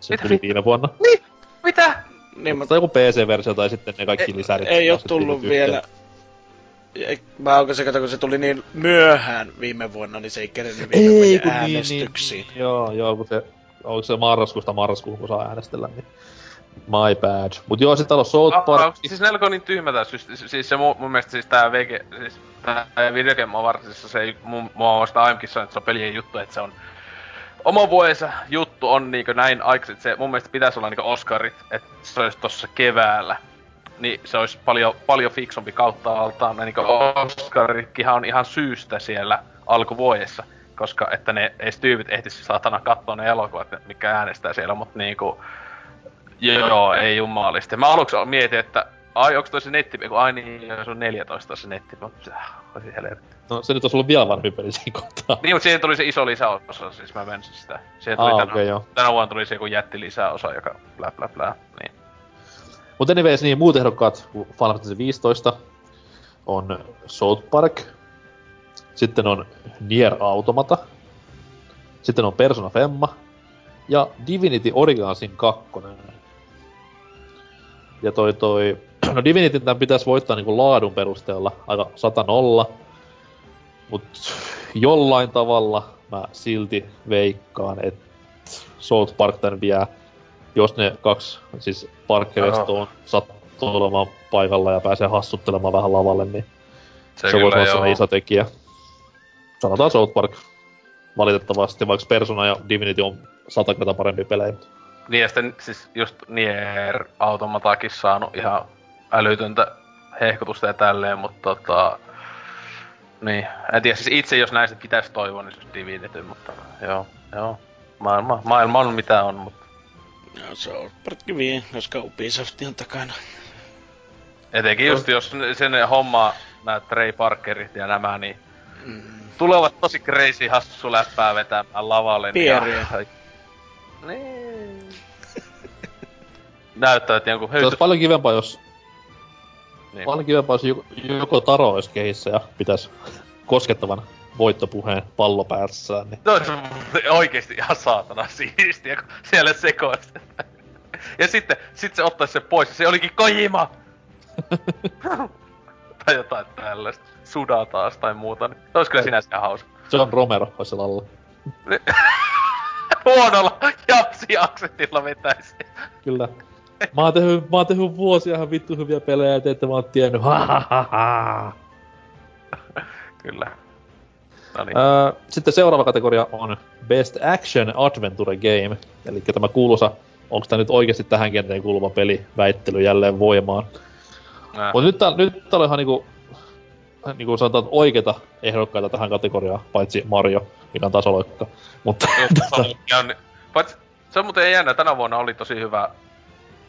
[0.00, 0.28] se mitä?
[0.28, 0.88] tuli viime vuonna.
[1.02, 1.18] Niin?
[1.62, 2.02] Mitä?
[2.36, 2.74] Niin, mutta...
[2.74, 4.68] Joku PC-versio tai sitten ne kaikki ei, lisärit.
[4.68, 5.82] Ei oo tullut vielä.
[6.94, 10.90] Ei, mä onko se, kun se tuli niin myöhään viime vuonna, niin se ei kerennyt
[10.90, 12.40] viime vuonna niin, äänestyksiin.
[12.40, 13.44] Niin, niin, joo, joo, kun se,
[13.84, 16.04] onko se marraskuusta marraskuun, kun saa äänestellä, niin
[16.86, 17.52] My bad.
[17.68, 18.82] Mut joo, sit täällä on South Park.
[18.82, 21.72] Ah, siis näillä on niin tyhmä tää siis, siis se mun, mun mielestä siis tää
[21.72, 25.78] VG, siis tää Video Game Awardsissa se ei, mun, mua vasta aiemmin sanonut, että se
[25.78, 26.72] on pelien juttu, että se on
[27.64, 31.88] oma vuodensa juttu on niinkö näin aikaisin, se mun mielestä pitäisi olla niinkö Oscarit, että
[32.02, 33.36] se olisi tossa keväällä.
[33.98, 36.56] Niin se olisi paljon, paljon fiksumpi kautta altaan.
[36.56, 36.82] Niinkö
[37.14, 40.44] Oscaritkihan on ihan syystä siellä alkuvuodessa,
[40.76, 45.40] koska että ne edes tyypit ehtis saatana katsoa ne elokuvat, mikä äänestää siellä, mutta niinku
[46.42, 47.76] Joo, ei jumalista.
[47.76, 51.56] Mä aluksi mietin, että ai onks toi se netti, kun ai niin, se on 14
[51.56, 52.30] se netti, mutta
[52.74, 53.36] olisi helvetti.
[53.50, 55.38] No se nyt olisi ollut vielä vanhempi peli siinä kohtaa.
[55.42, 57.80] Niin, mutta siihen tuli se iso lisäosa, siis mä mensin sitä.
[57.98, 58.86] Siihen tuli Aa, tänä, okay, joo.
[58.94, 61.92] tänä vuonna tuli se joku jätti lisäosa, joka blä blä blä, niin.
[62.98, 65.52] Mut anyways, niin muut ehdokkaat Final Fantasy 15
[66.46, 67.80] on South Park,
[68.94, 69.46] sitten on
[69.80, 70.78] Nier Automata,
[72.02, 73.14] sitten on Persona Femma
[73.88, 75.64] ja Divinity Originalsin 2.
[78.02, 78.76] Ja toi toi...
[79.14, 82.24] No Divinity tämän pitäisi voittaa niinku laadun perusteella aika 100
[83.90, 84.02] Mut
[84.74, 88.04] jollain tavalla mä silti veikkaan, että
[88.78, 89.86] South Park tän vie,
[90.54, 96.24] jos ne kaksi, siis Parker ja Stone sattuu olemaan paikalla ja pääsee hassuttelemaan vähän lavalle,
[96.24, 96.44] niin
[97.16, 98.46] se, se voisi olla iso tekijä.
[99.58, 100.32] Sanotaan South Park
[101.18, 103.18] valitettavasti, vaikka Persona ja Divinity on
[103.48, 104.52] sata kertaa parempi pelejä.
[105.08, 108.64] Niin ja sitten siis just Nier Automatakin saanut ihan
[109.12, 109.72] älytöntä
[110.20, 111.98] hehkutusta ja tälleen, mutta tota...
[113.20, 117.06] Niin, en tiedä, siis itse jos näistä pitäisi toivoa, niin se olisi Divinity, mutta joo,
[117.34, 117.60] joo.
[117.98, 119.66] Maailma, maailma on mitä on, mutta...
[120.48, 120.90] No se on
[121.36, 123.12] vie, koska Ubisoft on takana.
[124.52, 126.34] Etenkin just jos sen homma
[126.64, 128.36] nämä Trey Parkerit ja nämä, niin
[128.84, 129.02] mm.
[129.38, 132.32] tulevat tosi crazy hassu läppää vetämään lavalle.
[132.32, 132.86] Pieriä.
[132.92, 133.04] Ja,
[134.06, 134.91] niin.
[136.76, 138.60] Näyttää, että jonkun Se olisi paljon kivempaa, jos...
[139.92, 140.04] Niin.
[140.04, 142.90] Paljon kivempaa, jos joko Taro olisi kehissä ja pitäisi
[143.46, 144.02] koskettavan
[144.38, 146.10] voittopuheen pallo päässään.
[146.10, 146.20] Niin.
[146.24, 146.62] No se on
[147.10, 150.10] oikeesti ihan saatana siistiä, kun siellä sekoisi.
[151.18, 153.70] Ja sitten, sitten se ottaisi sen pois ja se olikin Kojima!
[156.04, 157.04] tai jotain tällaista.
[157.24, 158.48] Sudaa taas tai muuta.
[158.48, 158.60] Niin.
[158.72, 159.70] Se olisi kyllä sinänsä hauska.
[159.92, 161.02] John Romero olisi lalla.
[163.04, 163.58] huonolla
[163.88, 165.54] japsi-aksentilla vetäisi.
[166.04, 166.28] Kyllä.
[166.96, 169.84] Mä oon tehnyt, mä oon tehnyt vuosia ihan vittu hyviä pelejä, että ette mä oon
[169.84, 170.22] tiennyt.
[173.22, 173.52] Kyllä.
[174.58, 174.76] Noniin.
[174.76, 176.56] Öö, sitten seuraava kategoria on
[176.88, 178.76] Best Action Adventure Game.
[179.06, 179.92] Eli tämä kuuluisa,
[180.30, 183.64] onko tämä nyt oikeasti tähän kenteen kuuluva peli, väittely jälleen voimaan.
[184.72, 186.04] Mutta nyt, tää, nyt täällä on ihan niinku,
[187.16, 191.46] niinku sanotaan oikeita ehdokkaita tähän kategoriaan, paitsi Mario, mikä on tasoloikka.
[191.84, 192.08] Mutta...
[192.98, 193.14] on,
[193.52, 193.76] paitsi,
[194.10, 195.88] se on muuten jännä, tänä vuonna oli tosi hyvä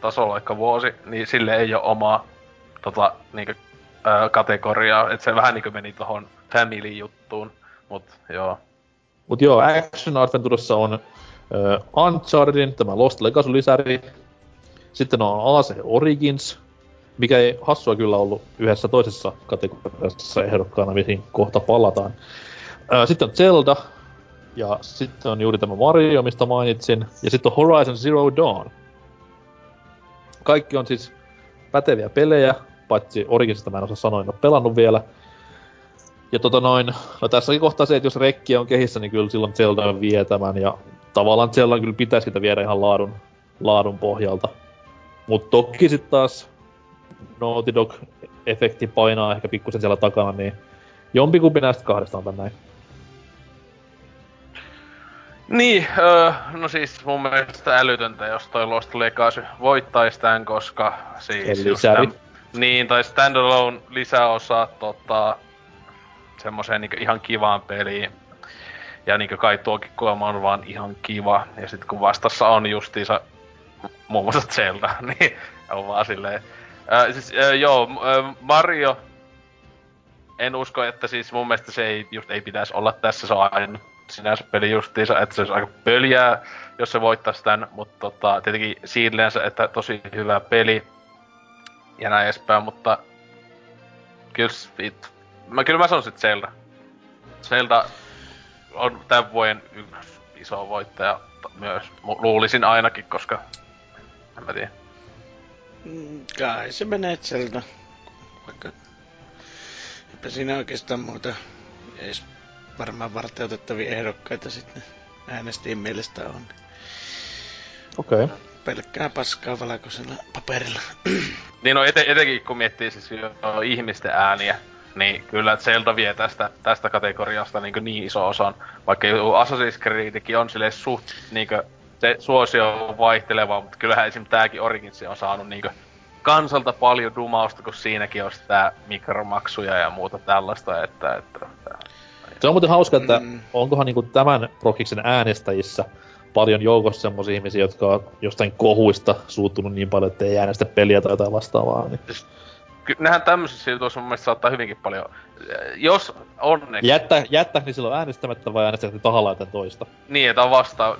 [0.00, 2.24] tasoloikka-vuosi, niin sille ei ole omaa
[2.82, 3.54] tota, niinkö,
[4.06, 5.12] ö, kategoriaa.
[5.12, 7.52] Että se vähän niinkö meni tohon family-juttuun.
[7.88, 8.58] Mut joo.
[9.28, 14.00] Mut joo, Action Adventuressa on uh, Unchartedin, tämä Lost Legacy-lisäri.
[14.92, 16.58] Sitten on AC Origins,
[17.18, 22.10] mikä ei hassua kyllä ollut yhdessä toisessa kategoriassa ehdokkaana, mihin kohta palataan.
[22.80, 23.76] Uh, sitten on Zelda,
[24.56, 28.70] ja sitten on juuri tämä Mario, mistä mainitsin, ja sitten on Horizon Zero Dawn.
[30.44, 31.12] Kaikki on siis
[31.72, 32.54] päteviä pelejä,
[32.88, 35.02] paitsi Originsista mä en osaa sanoa, en ole pelannut vielä.
[36.32, 36.86] Ja tota noin,
[37.22, 40.56] no tässäkin kohtaa se, että jos rekki on kehissä, niin kyllä silloin Zelda vie tämän,
[40.56, 40.78] ja
[41.14, 43.14] tavallaan Zelda kyllä pitäisi sitä viedä ihan laadun,
[43.60, 44.48] laadun pohjalta.
[45.26, 46.48] Mutta toki sitten taas
[47.40, 50.52] Naughty Dog-efekti painaa ehkä pikkusen siellä takana, niin
[51.14, 52.52] jompikumpi näistä kahdesta on näin.
[55.48, 61.64] Niin, öö, no siis mun mielestä älytöntä, jos toi Lost Legacy voittaisi tämän, koska siis
[61.64, 62.12] just tämän,
[62.52, 65.36] Niin, tai standalone lisäosa tota,
[66.36, 68.12] semmoiseen niinku ihan kivaan peliin.
[69.06, 71.46] Ja niinku kai tuokin kuolema on vaan ihan kiva.
[71.56, 73.20] Ja sit kun vastassa on justiinsa
[74.08, 75.36] muun muassa Zelda, niin
[75.70, 76.42] on vaan silleen...
[76.88, 78.98] Ää, siis, ää, joo, ää, Mario...
[80.38, 83.52] En usko, että siis mun mielestä se ei, just ei pitäisi olla tässä, se on
[83.52, 83.78] aina
[84.10, 86.42] sinänsä peli justiinsa, että se olisi aika pöljää,
[86.78, 90.82] jos se voittaisi tän, mutta tota, tietenkin siilleensä, että tosi hyvä peli
[91.98, 92.98] ja näin edespäin, mutta
[94.32, 95.12] kyllä, it,
[95.48, 96.52] mä, kyllä mä sanoisin, että Zelda.
[97.42, 97.84] Zelda
[98.74, 101.20] on tämän vuoden yksi iso voittaja
[101.58, 103.40] myös, luulisin ainakin, koska
[104.38, 104.70] en mä tiedä.
[105.84, 107.62] Mm, kai se menee Zelda,
[108.46, 108.68] vaikka
[110.10, 111.34] eipä siinä oikeastaan muuta
[111.98, 112.22] edes
[112.78, 114.82] varmaan varteutettavia ehdokkaita sitten
[115.28, 116.42] äänestäjien mielestä on.
[117.98, 118.24] Okei.
[118.24, 118.36] Okay.
[118.64, 120.80] Pelkkää paskaa valkoisella paperilla.
[121.62, 124.56] niin no ete, etenkin kun miettii siis jo ihmisten ääniä,
[124.94, 128.54] niin kyllä Zelda vie tästä, tästä kategoriasta niin, niin iso osan.
[128.86, 131.60] Vaikka Assassin's Creedkin on sille suht niin kuin,
[131.98, 134.26] se suosio on vaihteleva, mutta kyllähän esim.
[134.26, 135.74] tääkin Origins on saanut niin kuin,
[136.22, 141.46] kansalta paljon dumausta, kun siinäkin on sitä mikromaksuja ja muuta tällaista, että, että
[142.40, 143.40] se on muuten hauska, että mm.
[143.52, 145.84] onkohan niinku tämän prokiksen äänestäjissä
[146.34, 151.00] paljon joukossa semmoisia ihmisiä, jotka on jostain kohuista suuttunut niin paljon, että ei äänestä peliä
[151.00, 151.88] tai jotain vastaavaa.
[151.88, 152.00] Niin.
[152.06, 152.26] Siis,
[152.98, 155.04] nehän tämmöisissä jutuissa mun mielestä saattaa hyvinkin paljon,
[155.76, 156.88] jos onneksi...
[156.88, 159.86] Jättä, jättä niin silloin äänestämättä vai äänestä tahallaan jotain toista?
[160.08, 160.96] Niin, että on vastaan.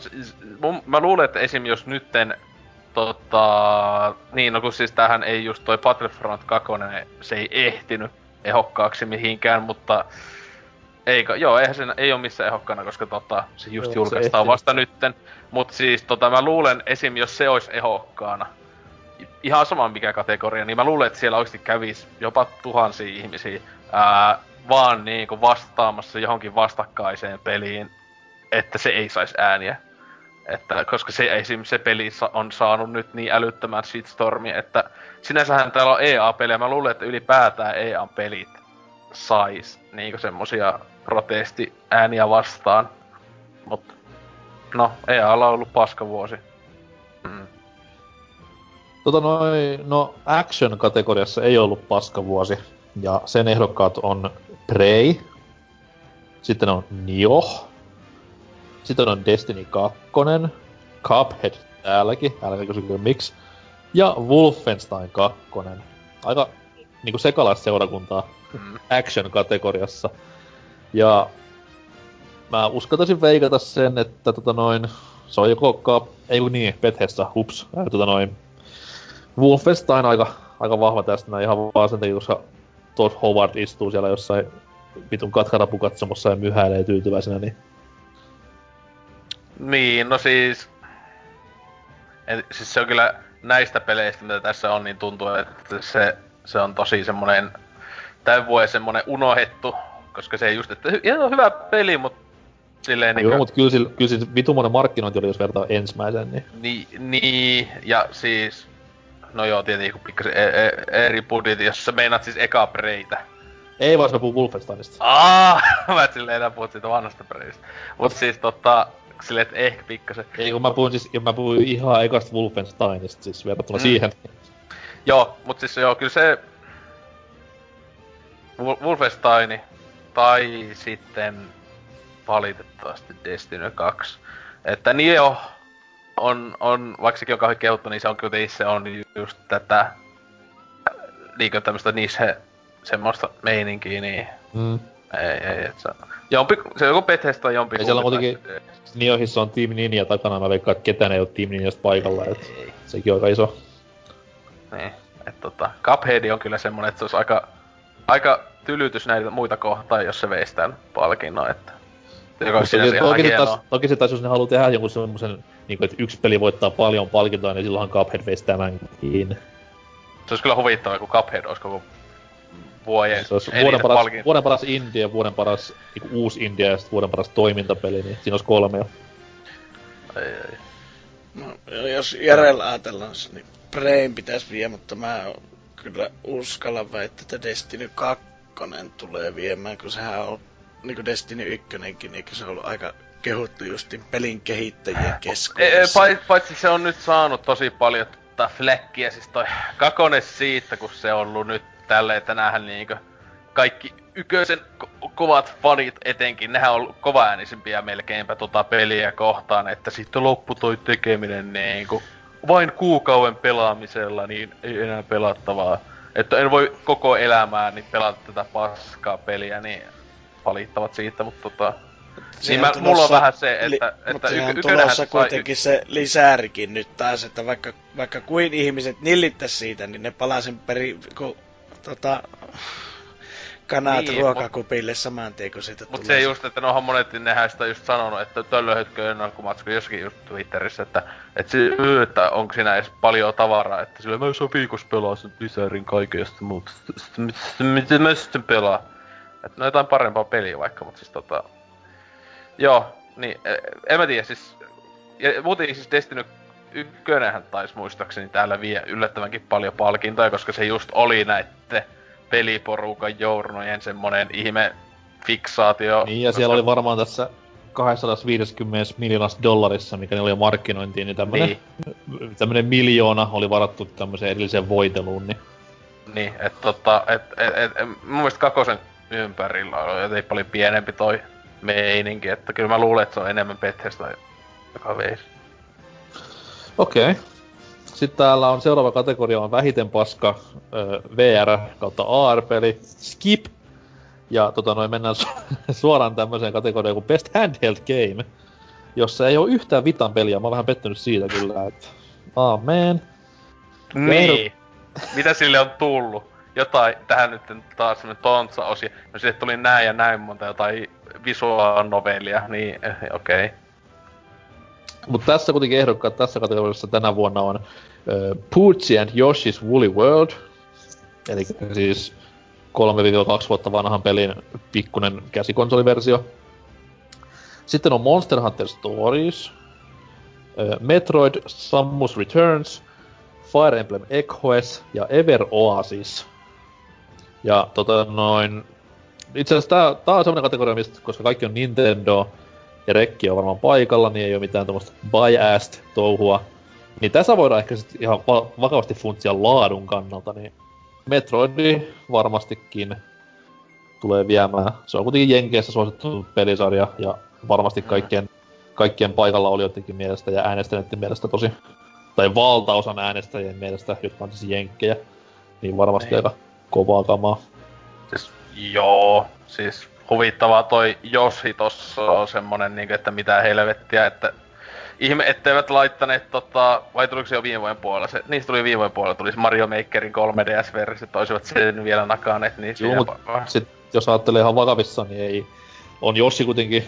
[0.61, 1.67] Mun, mä luulen, että esim.
[1.67, 2.35] jos nytten
[2.95, 4.15] tota...
[4.33, 6.73] Niin, no kun siis tähän ei just toi Battlefront 2,
[7.21, 8.11] se ei ehtinyt
[8.45, 10.05] ehokkaaksi mihinkään, mutta
[11.07, 11.37] Eikö?
[11.37, 14.73] Joo, eihän sen, ei ole missään ehokkana, koska tota, se just Joo, julkaistaan se vasta
[14.73, 15.15] nytten.
[15.51, 17.17] Mut siis tota, mä luulen esim.
[17.17, 18.47] jos se olisi ehokkaana,
[19.43, 23.61] ihan sama mikä kategoria, niin mä luulen, että siellä oikeasti kävisi jopa tuhansia ihmisiä
[23.93, 27.91] ää, vaan niinku vastaamassa johonkin vastakkaiseen peliin,
[28.53, 29.77] että se ei saisi ääniä.
[30.49, 31.65] Että, koska se esim.
[31.65, 34.85] se peli on saanut nyt niin älyttömän shitstormi, että
[35.23, 36.59] sinänsähän täällä on EA-pelejä.
[36.59, 38.64] Mä luulen, että ylipäätään EA-pelit
[39.15, 42.89] sais niinku semmosia protesti-ääniä vastaan.
[43.67, 43.95] Mut
[44.75, 46.35] no, ei olla ollut paska vuosi.
[47.23, 47.47] Mm.
[49.05, 52.59] Tota noin, no action-kategoriassa ei ollut paska vuosi.
[53.01, 54.31] Ja sen ehdokkaat on
[54.67, 55.15] Prey.
[56.43, 57.69] Sitten on Nioh.
[58.85, 59.99] Sitten on Destiny 2.
[61.03, 63.33] Cuphead täälläkin, älkää kysykö miksi.
[63.95, 65.39] Ja Wolfenstein 2.
[66.25, 66.49] Aika
[67.05, 68.75] niinku sekalaisseurakuntaa mm.
[68.91, 70.11] action-kategoriassa.
[70.93, 71.29] Ja
[72.51, 74.89] mä uskaltaisin veikata sen, että tota noin,
[75.27, 78.37] se on joko ka- ei kun niin, Bethesda, hups, ää, tota noin,
[79.39, 82.41] Wolfenstein aika, aika vahva tästä näin ihan vaan sen takia, koska
[82.95, 84.47] Todd Howard istuu siellä jossain
[85.11, 85.33] vitun
[85.81, 87.57] katsomossa ja myhäilee tyytyväisenä, niin...
[89.59, 90.69] Niin, no siis...
[92.27, 96.61] En, siis se on kyllä näistä peleistä, mitä tässä on, niin tuntuu, että se, se
[96.61, 97.51] on tosi semmonen
[98.25, 99.75] tämän vuoden semmonen unohettu
[100.15, 102.19] koska se ei just, että ihan hyvä peli, mutta
[102.83, 106.45] silleen Joo, niin mutta kyllä, sillä, kyllä siis vitumonen markkinointi oli, jos vertaa ensimmäisen, niin...
[106.61, 108.67] Niin, niin ja siis...
[109.33, 113.21] No joo, tietenkin kun pikkasen e- e- eri budjetti, jos sä meinaat siis eka preitä.
[113.81, 114.97] Ei vaan, mä puhun Wolfensteinista.
[115.01, 115.61] Aa,
[115.95, 117.67] mä et silleen enää puhut siitä vanhasta preistä.
[117.99, 118.87] Mut siis tota,
[119.23, 120.25] silleen, että ehkä pikkasen.
[120.39, 123.83] Ei, kun mä puhun siis, mä puhun ihan ekasta Wolfensteinista, siis verrattuna mm.
[123.83, 124.13] siihen.
[125.07, 126.39] Joo, mut siis joo, kyllä se...
[128.59, 129.61] Wolfenstein,
[130.15, 131.47] tai sitten
[132.29, 134.19] valitettavasti Destiny 2.
[134.65, 135.37] Että Nio
[136.17, 139.91] on, on, vaikka sekin on kauhean kehuttu, niin se on kyllä itse on just tätä
[141.39, 142.37] niinkö tämmöstä niche
[142.83, 144.75] semmoista meininkiä, niin mm.
[145.21, 145.89] ei, ei, et se,
[146.31, 147.77] jompi, se on joku Bethesda jompi.
[147.79, 148.39] Ja siellä on kuitenkin,
[148.95, 152.53] Niohissa on Team Ninja takana, mä veikkaan, että ketään ei ole Team Ninjasta paikalla, et
[152.87, 153.57] sekin on aika iso.
[154.75, 154.91] Niin,
[155.27, 157.49] et tota, Cuphead on kyllä semmonen, että se olisi aika,
[158.07, 161.73] aika tylytys näitä muita kohtaan, jos se veisi tämän palkinnon, että
[162.41, 165.45] joka on toki, toki, se taas, toki se taas, jos ne haluaa tehdä jonkun semmosen,
[165.69, 169.39] niin kuin, että yksi peli voittaa paljon palkintoa, niin silloinhan Cuphead veisi tämänkin.
[170.27, 171.83] Se olisi kyllä huvittavaa, kun Cuphead olisi koko
[172.87, 176.93] vuoden, se olisi vuoden paras, vuoden paras India, vuoden paras niin uusi India ja sitten
[176.93, 178.87] vuoden paras toimintapeli, niin siinä olisi kolme jo.
[180.17, 180.59] Ei, ei.
[181.35, 183.45] No, jos järjellä ajatellaan, niin
[183.75, 185.25] Brain pitäisi vie, mutta mä
[185.77, 188.25] kyllä uskallan väittää, että Destiny 2
[188.97, 190.41] tulee viemään, kun sehän on
[190.83, 196.07] niin kuin Destiny 1, niin se on ollut aika kehuttu justin pelin kehittäjien keskuudessa.
[196.09, 199.45] E, paitsi se on nyt saanut tosi paljon tota fläkkiä, siis toi
[199.77, 202.97] kakone siitä, kun se on ollut nyt tälleen, että näähän niinkö
[203.53, 209.91] kaikki yköisen ko- kovat fanit etenkin, nehän on ollut kovaäänisimpiä melkeinpä tota peliä kohtaan, että
[209.91, 212.03] sitten loppu toi tekeminen niinku
[212.49, 215.79] vain kuukauden pelaamisella, niin ei enää pelattavaa.
[216.15, 219.83] Että en voi koko elämää niin pelata tätä paskaa peliä, niin
[220.45, 221.73] valittavat siitä, mutta tota...
[222.49, 223.71] Niin mä, tulossa, mulla on vähän se, että...
[223.71, 228.55] Li, että mutta y- tulossa kuitenkin y- se lisäärikin nyt taas, että vaikka, vaikka kuin
[228.55, 231.37] ihmiset nillittäisi siitä, niin ne palaa sen peri, kun
[231.83, 232.23] tota,
[233.67, 237.51] kanat niin, ruokakupille mut, saman tien, kun siitä Mut se just, että nohan monet nehän
[237.51, 241.03] sitä just sanonut, että töllöhytkö ennakkomatsku jossakin just Twitterissä, että,
[241.37, 241.71] että, se,
[242.03, 246.37] että onko siinä edes paljon tavaraa, että sillä mä on viikossa pelaa sen lisärin kaikesta
[246.41, 246.71] muuta,
[247.59, 248.83] miten mä sitten pelaa.
[249.45, 251.45] Että no jotain parempaa peliä vaikka, mutta siis tota...
[252.59, 253.55] Joo, niin, e,
[253.89, 254.57] en mä tiedä, siis...
[255.19, 256.25] Ja muuten siis Destiny
[256.73, 261.87] ykkönenhän taisi muistaakseni täällä vie yllättävänkin paljon palkintoja, koska se just oli näitte
[262.31, 264.73] peliporukan journojen semmonen ihme
[265.27, 266.05] fiksaatio.
[266.05, 266.55] Niin, ja siellä koska...
[266.55, 267.31] oli varmaan tässä
[267.73, 272.37] 250 miljoonassa dollarissa, mikä ne oli markkinointiin, niin tämmönen, niin.
[272.37, 275.39] tämmönen miljoona oli varattu tämmöiseen edelliseen voiteluun, niin...
[276.15, 278.79] Niin, että tota, et, et, et, et, mun mielestä kakosen
[279.11, 281.21] ympärillä on jotenkin paljon pienempi toi
[281.63, 284.11] meininki, että kyllä mä luulen, että se on enemmän Bethesda,
[284.75, 285.23] joka veisi.
[286.79, 287.11] Okei.
[287.11, 287.23] Okay.
[287.85, 290.35] Sitten täällä on seuraava kategoria on vähiten paska
[291.17, 293.47] VR kautta AR-peli, Skip.
[294.31, 298.25] Ja tota noin mennään su- suoraan tämmöiseen kategoriaan kuin Best Handheld Game,
[298.97, 300.41] jossa ei ole yhtään vitan peliä.
[300.41, 301.87] Mä oon vähän pettynyt siitä kyllä, että
[302.37, 303.03] amen.
[303.95, 304.53] Niin.
[305.17, 306.25] Mitä sille on tullut?
[306.57, 307.43] Jotain, tähän nyt
[307.77, 308.91] taas semmonen tontsa-osia.
[309.13, 310.91] No sille tuli näin ja näin monta jotain
[311.25, 313.45] visual novelia, niin eh, okei.
[313.45, 313.64] Okay.
[315.07, 320.31] Mutta tässä kuitenkin ehdokkaat tässä kategoriassa tänä vuonna on uh, Poochie and Yoshi's Woolly World.
[321.29, 322.13] Eli siis
[323.45, 324.35] 3-2 vuotta vanhan pelin
[324.73, 326.25] pikkunen käsikonsoliversio.
[327.67, 332.83] Sitten on Monster Hunter Stories, uh, Metroid Samus Returns,
[333.53, 336.27] Fire Emblem Echoes ja Ever Oasis.
[337.45, 338.65] Ja tota noin...
[339.35, 342.29] Itse asiassa tää, tää on semmonen kategoria, mistä, koska kaikki on Nintendo,
[342.87, 346.43] ja rekki on varmaan paikalla, niin ei ole mitään tämmöistä biased touhua.
[347.01, 350.53] Niin tässä voidaan ehkä sit ihan va- vakavasti funtsia laadun kannalta, niin
[351.07, 351.83] Metroidi
[352.13, 352.97] varmastikin
[354.01, 354.73] tulee viemään.
[354.87, 357.15] Se on kuitenkin Jenkeissä suosittu pelisarja ja
[357.49, 358.29] varmasti kaikkien,
[358.75, 361.51] kaikkien paikalla olijoidenkin mielestä ja äänestäneiden mielestä tosi,
[362.17, 364.97] tai valtaosan äänestäjien mielestä, jotka on siis Jenkkejä,
[365.63, 366.13] niin varmasti Ei.
[366.13, 366.27] Niin.
[366.27, 366.37] aika
[366.71, 367.41] kovaa kamaa.
[368.11, 374.33] Siis, joo, siis huvittavaa toi Joshi tossa on semmonen niinku, että mitä helvettiä, että
[375.01, 378.09] ihme etteivät laittaneet tota, vai tuliko se jo viime vuoden puolella?
[378.09, 382.59] Se, niistä tuli viime vuoden puolella, tulisi Mario Makerin 3DS-versio, että olisivat sen vielä nakaneet,
[382.59, 383.09] niin Joo, mut
[383.47, 385.47] sit, jos ajattelee ihan vakavissa, niin ei,
[386.01, 386.85] on Joshi kuitenkin,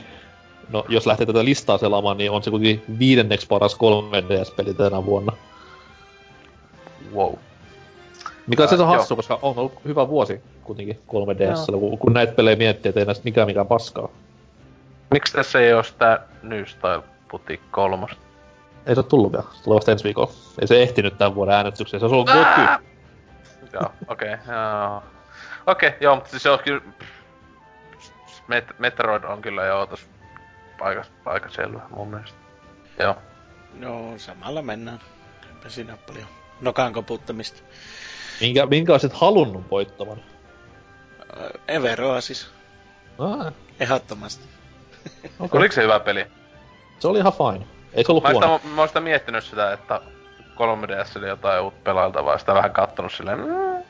[0.68, 5.32] no jos lähtee tätä listaa selaamaan, niin on se kuitenkin viidenneksi paras 3DS-peli tänä vuonna.
[7.14, 7.34] Wow.
[8.46, 9.16] Mikä on se hassu, joo.
[9.16, 13.24] koska on ollut hyvä vuosi kuitenkin 3DS, kun, kun näitä pelejä miettii, että ei näistä
[13.24, 14.08] mikään mikään paskaa.
[15.10, 18.06] Miksi tässä ei oo sitä New Style Boutique 3?
[18.86, 20.32] Ei se oo tullut vielä, se tulee vasta ensi viikolla.
[20.60, 22.84] Ei se ehtinyt tämän vuoden äänestykseen, se on ollut goty.
[23.72, 25.02] joo, okei, okay, joo.
[25.66, 26.80] Okei, okay, joo, mutta siis se on kyllä...
[28.48, 30.06] Met- Metroid on kyllä joo tos
[30.80, 32.38] aika, aika selvä mun mielestä.
[32.98, 33.16] Joo.
[33.80, 35.00] Joo, samalla mennään.
[35.48, 36.26] Eipä siinä paljon
[36.60, 37.62] nokan koputtamista.
[38.40, 40.22] Minkä, minkä olisit halunnut voittavan?
[41.68, 42.48] Everoa siis.
[43.18, 43.52] Ah.
[43.80, 44.44] Ehdottomasti.
[45.38, 45.58] Okay.
[45.58, 46.26] Oliko se hyvä peli?
[46.98, 47.66] Se oli ihan fine.
[47.92, 48.58] Ei se ollut mä, huono.
[48.58, 50.00] sitä, mä oon sitä miettinyt sitä, että
[50.54, 53.82] 3DS oli jotain uutta pelailtavaa, sitä vähän kattonut silleen, mm,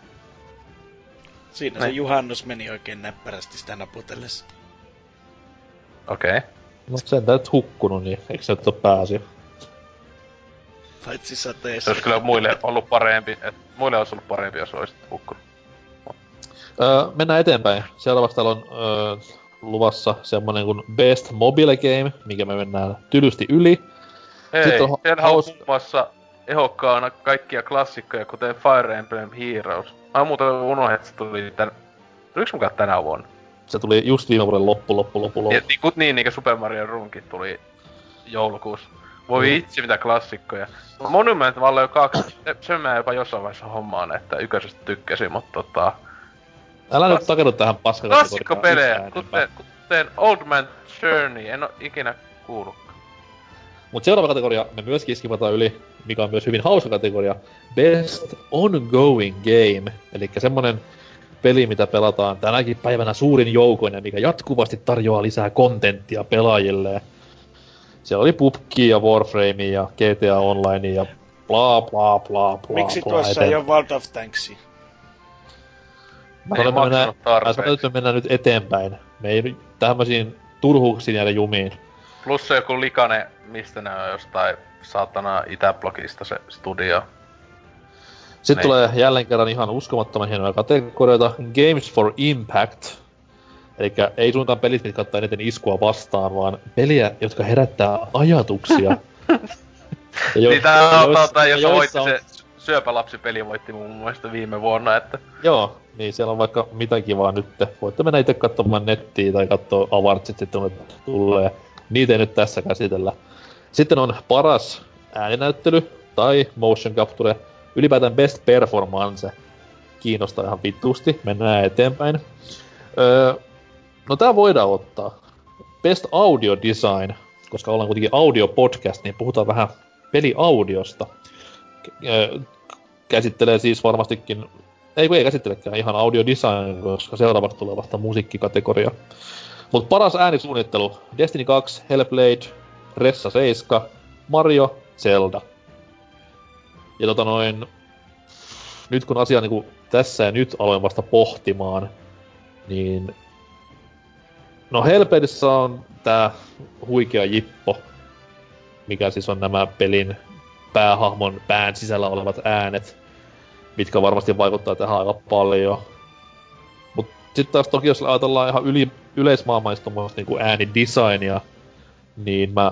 [1.53, 1.97] Siinä se Näin.
[1.97, 4.45] juhannus meni oikein näppärästi sitä naputellessa.
[6.09, 6.37] okei.
[6.37, 6.51] Okay.
[6.91, 9.21] No sen täyt hukkunut, niin eikö se nyt oo pääasia?
[11.05, 11.91] Paitsi Se sateessa.
[11.91, 15.43] olisi kyllä muille ollut parempi, että muille olisi ollut parempi, jos olisit hukkunut.
[16.81, 17.85] Öö, mennään eteenpäin.
[17.97, 19.17] Seuraavaksi täällä on öö,
[19.63, 23.81] luvassa semmonen kuin Best Mobile Game, mikä me mennään tylysti yli.
[24.53, 26.11] Hei, Sitten on siellä haus- on muun muassa
[26.47, 29.95] ehokkaana kaikkia klassikkoja, kuten Fire Emblem Heroes.
[30.15, 31.71] Mä muuten unohdin, että se tuli tän...
[32.35, 33.29] Tuliko mukaan tänä vuonna?
[33.67, 35.51] Se tuli just viime vuoden loppu, loppu, loppu, loppu.
[35.59, 37.61] Niin, niin, kuin- niin, niin kuin Super Mario Runkin tuli
[38.27, 38.89] joulukuussa.
[39.29, 39.51] Voi Mm.
[39.55, 40.67] vitsi, mitä klassikkoja.
[41.09, 45.93] Monument Valley 2, se- sen mä jopa jossain vaiheessa hommaan, että ykkösestä tykkäsin, mutta tota...
[46.93, 49.47] Älä nyt Klass- takerru tähän paskakategoriaan Klassikkopelejä, yhtään enempää.
[49.47, 50.69] kuten, kuten Old Man
[51.03, 52.15] Journey, en oo ikinä
[52.47, 52.75] kuullut.
[53.93, 57.35] Mut seuraava kategoria me myös skipataan yli, mikä on myös hyvin hauska kategoria.
[57.75, 59.93] Best Ongoing Game.
[60.13, 60.81] Eli semmonen
[61.43, 67.03] peli, mitä pelataan tänäkin päivänä suurin joukoin ja mikä jatkuvasti tarjoaa lisää kontenttia pelaajille.
[68.07, 71.07] Siellä oli PUBG ja Warframe ja GTA Online ja
[71.49, 73.49] bla bla bla bla Miksi bla tuossa eteen.
[73.49, 74.57] ei ole World of Tanksia?
[76.45, 77.09] Mä sanon, että mennään,
[77.45, 78.97] mä sanon, että me mennään nyt eteenpäin.
[79.21, 81.73] Me ei nyt tämmösiin turhuuksiin jäädä jumiin.
[82.25, 87.03] Plus se joku likane, mistä ne on jostain saatana Itäblogista se studio.
[88.43, 88.63] Sitten Niin.
[88.63, 91.33] tulee jälleen kerran ihan uskomattoman hienoja kategorioita.
[91.39, 93.06] Games for Impact.
[93.79, 98.91] Eli ei suinkaan pelit, mitkä ottaa eniten iskua vastaan, vaan peliä, jotka herättää ajatuksia.
[98.91, 98.97] ja
[100.43, 102.21] jo- Niitä on, joissa- tota, jos voitti se
[102.59, 107.47] syöpälapsipeli voitti mun mielestä viime vuonna, että Joo, niin siellä on vaikka mitä kivaa nyt.
[107.83, 110.73] Voitte mennä itse katsomaan nettiin tai katsoa avartsit sitten, kun
[111.05, 111.51] tulee.
[111.91, 113.13] Niitä ei nyt tässä käsitellä.
[113.73, 114.83] Sitten on paras
[115.15, 117.37] ääninäyttely tai motion capture.
[117.77, 119.31] Ylipäätään best performance.
[120.01, 121.21] Kiinnostaa ihan vittuusti.
[121.25, 122.21] Mennään eteenpäin.
[122.99, 123.35] Öö,
[124.09, 125.21] no tää voidaan ottaa.
[125.83, 127.15] Best audio design.
[127.51, 129.69] Koska ollaan kuitenkin audio podcast, niin puhutaan vähän
[130.13, 131.07] peliaudiosta.
[133.09, 134.45] Käsittelee siis varmastikin
[134.97, 138.91] ei kun ei käsittelekään ihan audio design, koska seuraavaksi tulee vasta musiikkikategoria.
[139.73, 142.47] Mut paras äänisuunnittelu, Destiny 2, Hellblade,
[142.97, 143.81] Ressa 7,
[144.29, 145.41] Mario, Zelda.
[146.99, 147.67] Ja tota noin,
[148.91, 151.91] nyt kun asia niinku tässä ja nyt aloin vasta pohtimaan,
[152.69, 153.15] niin
[154.71, 156.31] no Hellbladessa on tää
[156.87, 157.79] huikea jippo,
[158.87, 160.17] mikä siis on nämä pelin
[160.73, 162.97] päähahmon pään sisällä olevat äänet,
[163.77, 165.79] mitkä varmasti vaikuttaa tähän aika paljon.
[166.95, 171.41] Mut sitten taas toki jos ajatellaan ihan yli, yleismaailmaista niinku äänidesignia,
[172.17, 172.71] niin mä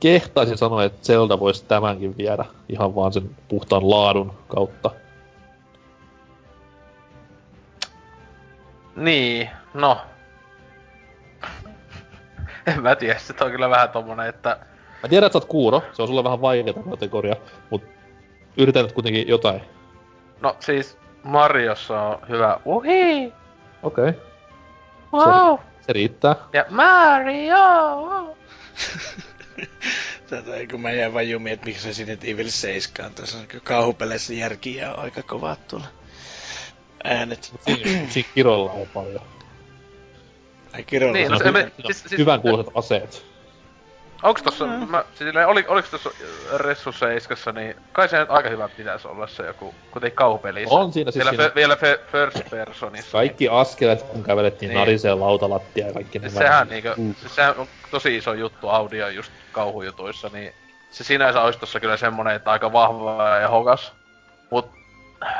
[0.00, 4.90] kehtaisin sanoa, että Zelda voisi tämänkin viedä ihan vaan sen puhtaan laadun kautta.
[9.00, 10.00] niin, no.
[12.70, 14.58] En mä tiedä, se on kyllä vähän tommonen, että
[15.02, 17.36] Mä tiedän, että sä oot kuuro, se on sulle vähän vaikeeta kategoria,
[17.70, 17.82] mut
[18.56, 19.62] yritän nyt kuitenkin jotain.
[20.40, 23.32] no siis Mariossa on hyvä uhi,
[23.82, 24.12] Okei, okay.
[25.12, 26.36] wow, se riittää.
[26.52, 28.36] ja Mario!
[30.30, 34.34] Tätä ei kun mä jäin vaan jumiin, että miksi Resident Evil 7 on tässä kauhupeleissä
[34.34, 35.86] järkiä on aika kovat tuolla
[37.04, 37.52] äänet.
[37.60, 39.39] Siinä, siinä kiroilla on paljon.
[40.74, 43.26] Ai Kirolla Niin, no on se- hyvä, me- siis- siis- hyvän kuuloiset aseet.
[44.22, 46.10] Onks tossa, mä, siis oli, oliks tossa
[46.56, 50.74] Ressu Seiskassa, niin kai se nyt aika hyvä pitäisi olla se joku, kuten kauhupelissä.
[50.74, 53.12] On siinä siis vielä, siinä- Fe, vielä fe, first personissa.
[53.18, 54.74] Kaikki askeleet, kun kävelettiin Niin.
[54.76, 54.78] niin.
[54.80, 56.46] narisee lautalattia ja kaikki Siis nämä.
[56.46, 57.14] sehän niinkö, Mm.
[57.14, 60.54] siis sehän on tosi iso juttu audio just kauhujutuissa, niin
[60.90, 63.92] se sinänsä olisi tossa kyllä semmonen, että aika vahva ja hokas.
[64.50, 64.70] Mut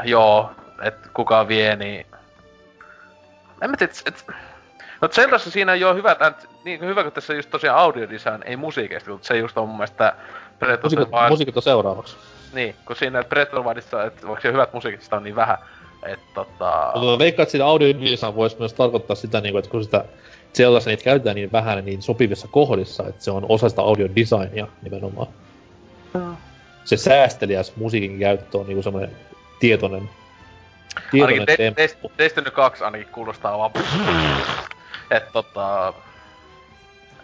[0.05, 0.51] joo,
[0.83, 2.07] et kuka vie, niin...
[3.63, 4.37] En mä tiedä, et, et...
[5.01, 8.57] No Zeldassa siinä ei oo hyvät äänet, niin hyvä kuin tässä just tosiaan audiodesign, ei
[8.57, 10.15] musiikeista, mutta se just on mun mielestä
[10.59, 12.17] Breath of the Musiikit, Wild- musiikit on seuraavaksi.
[12.53, 15.37] Niin, kun siinä Breath of the Wildissa, että vaikka se hyvät musiikit sitä on niin
[15.37, 15.59] vähän,
[16.07, 16.93] että tota...
[16.95, 20.05] Mutta veikkaan, että siinä audio design voisi myös tarkoittaa sitä, niin kuin, että kun sitä
[20.55, 24.67] Zeldassa niitä käytetään niin vähän niin sopivissa kohdissa, että se on osa sitä audio designia
[24.83, 25.27] nimenomaan.
[26.85, 29.17] Se säästeliäs musiikin käyttö on niinku semmoinen
[29.61, 30.11] tietoinen,
[31.11, 32.13] tietoinen Ainakin temppu.
[32.19, 33.71] Destiny 2 ainakin kuulostaa vaan...
[35.11, 35.95] Et tota...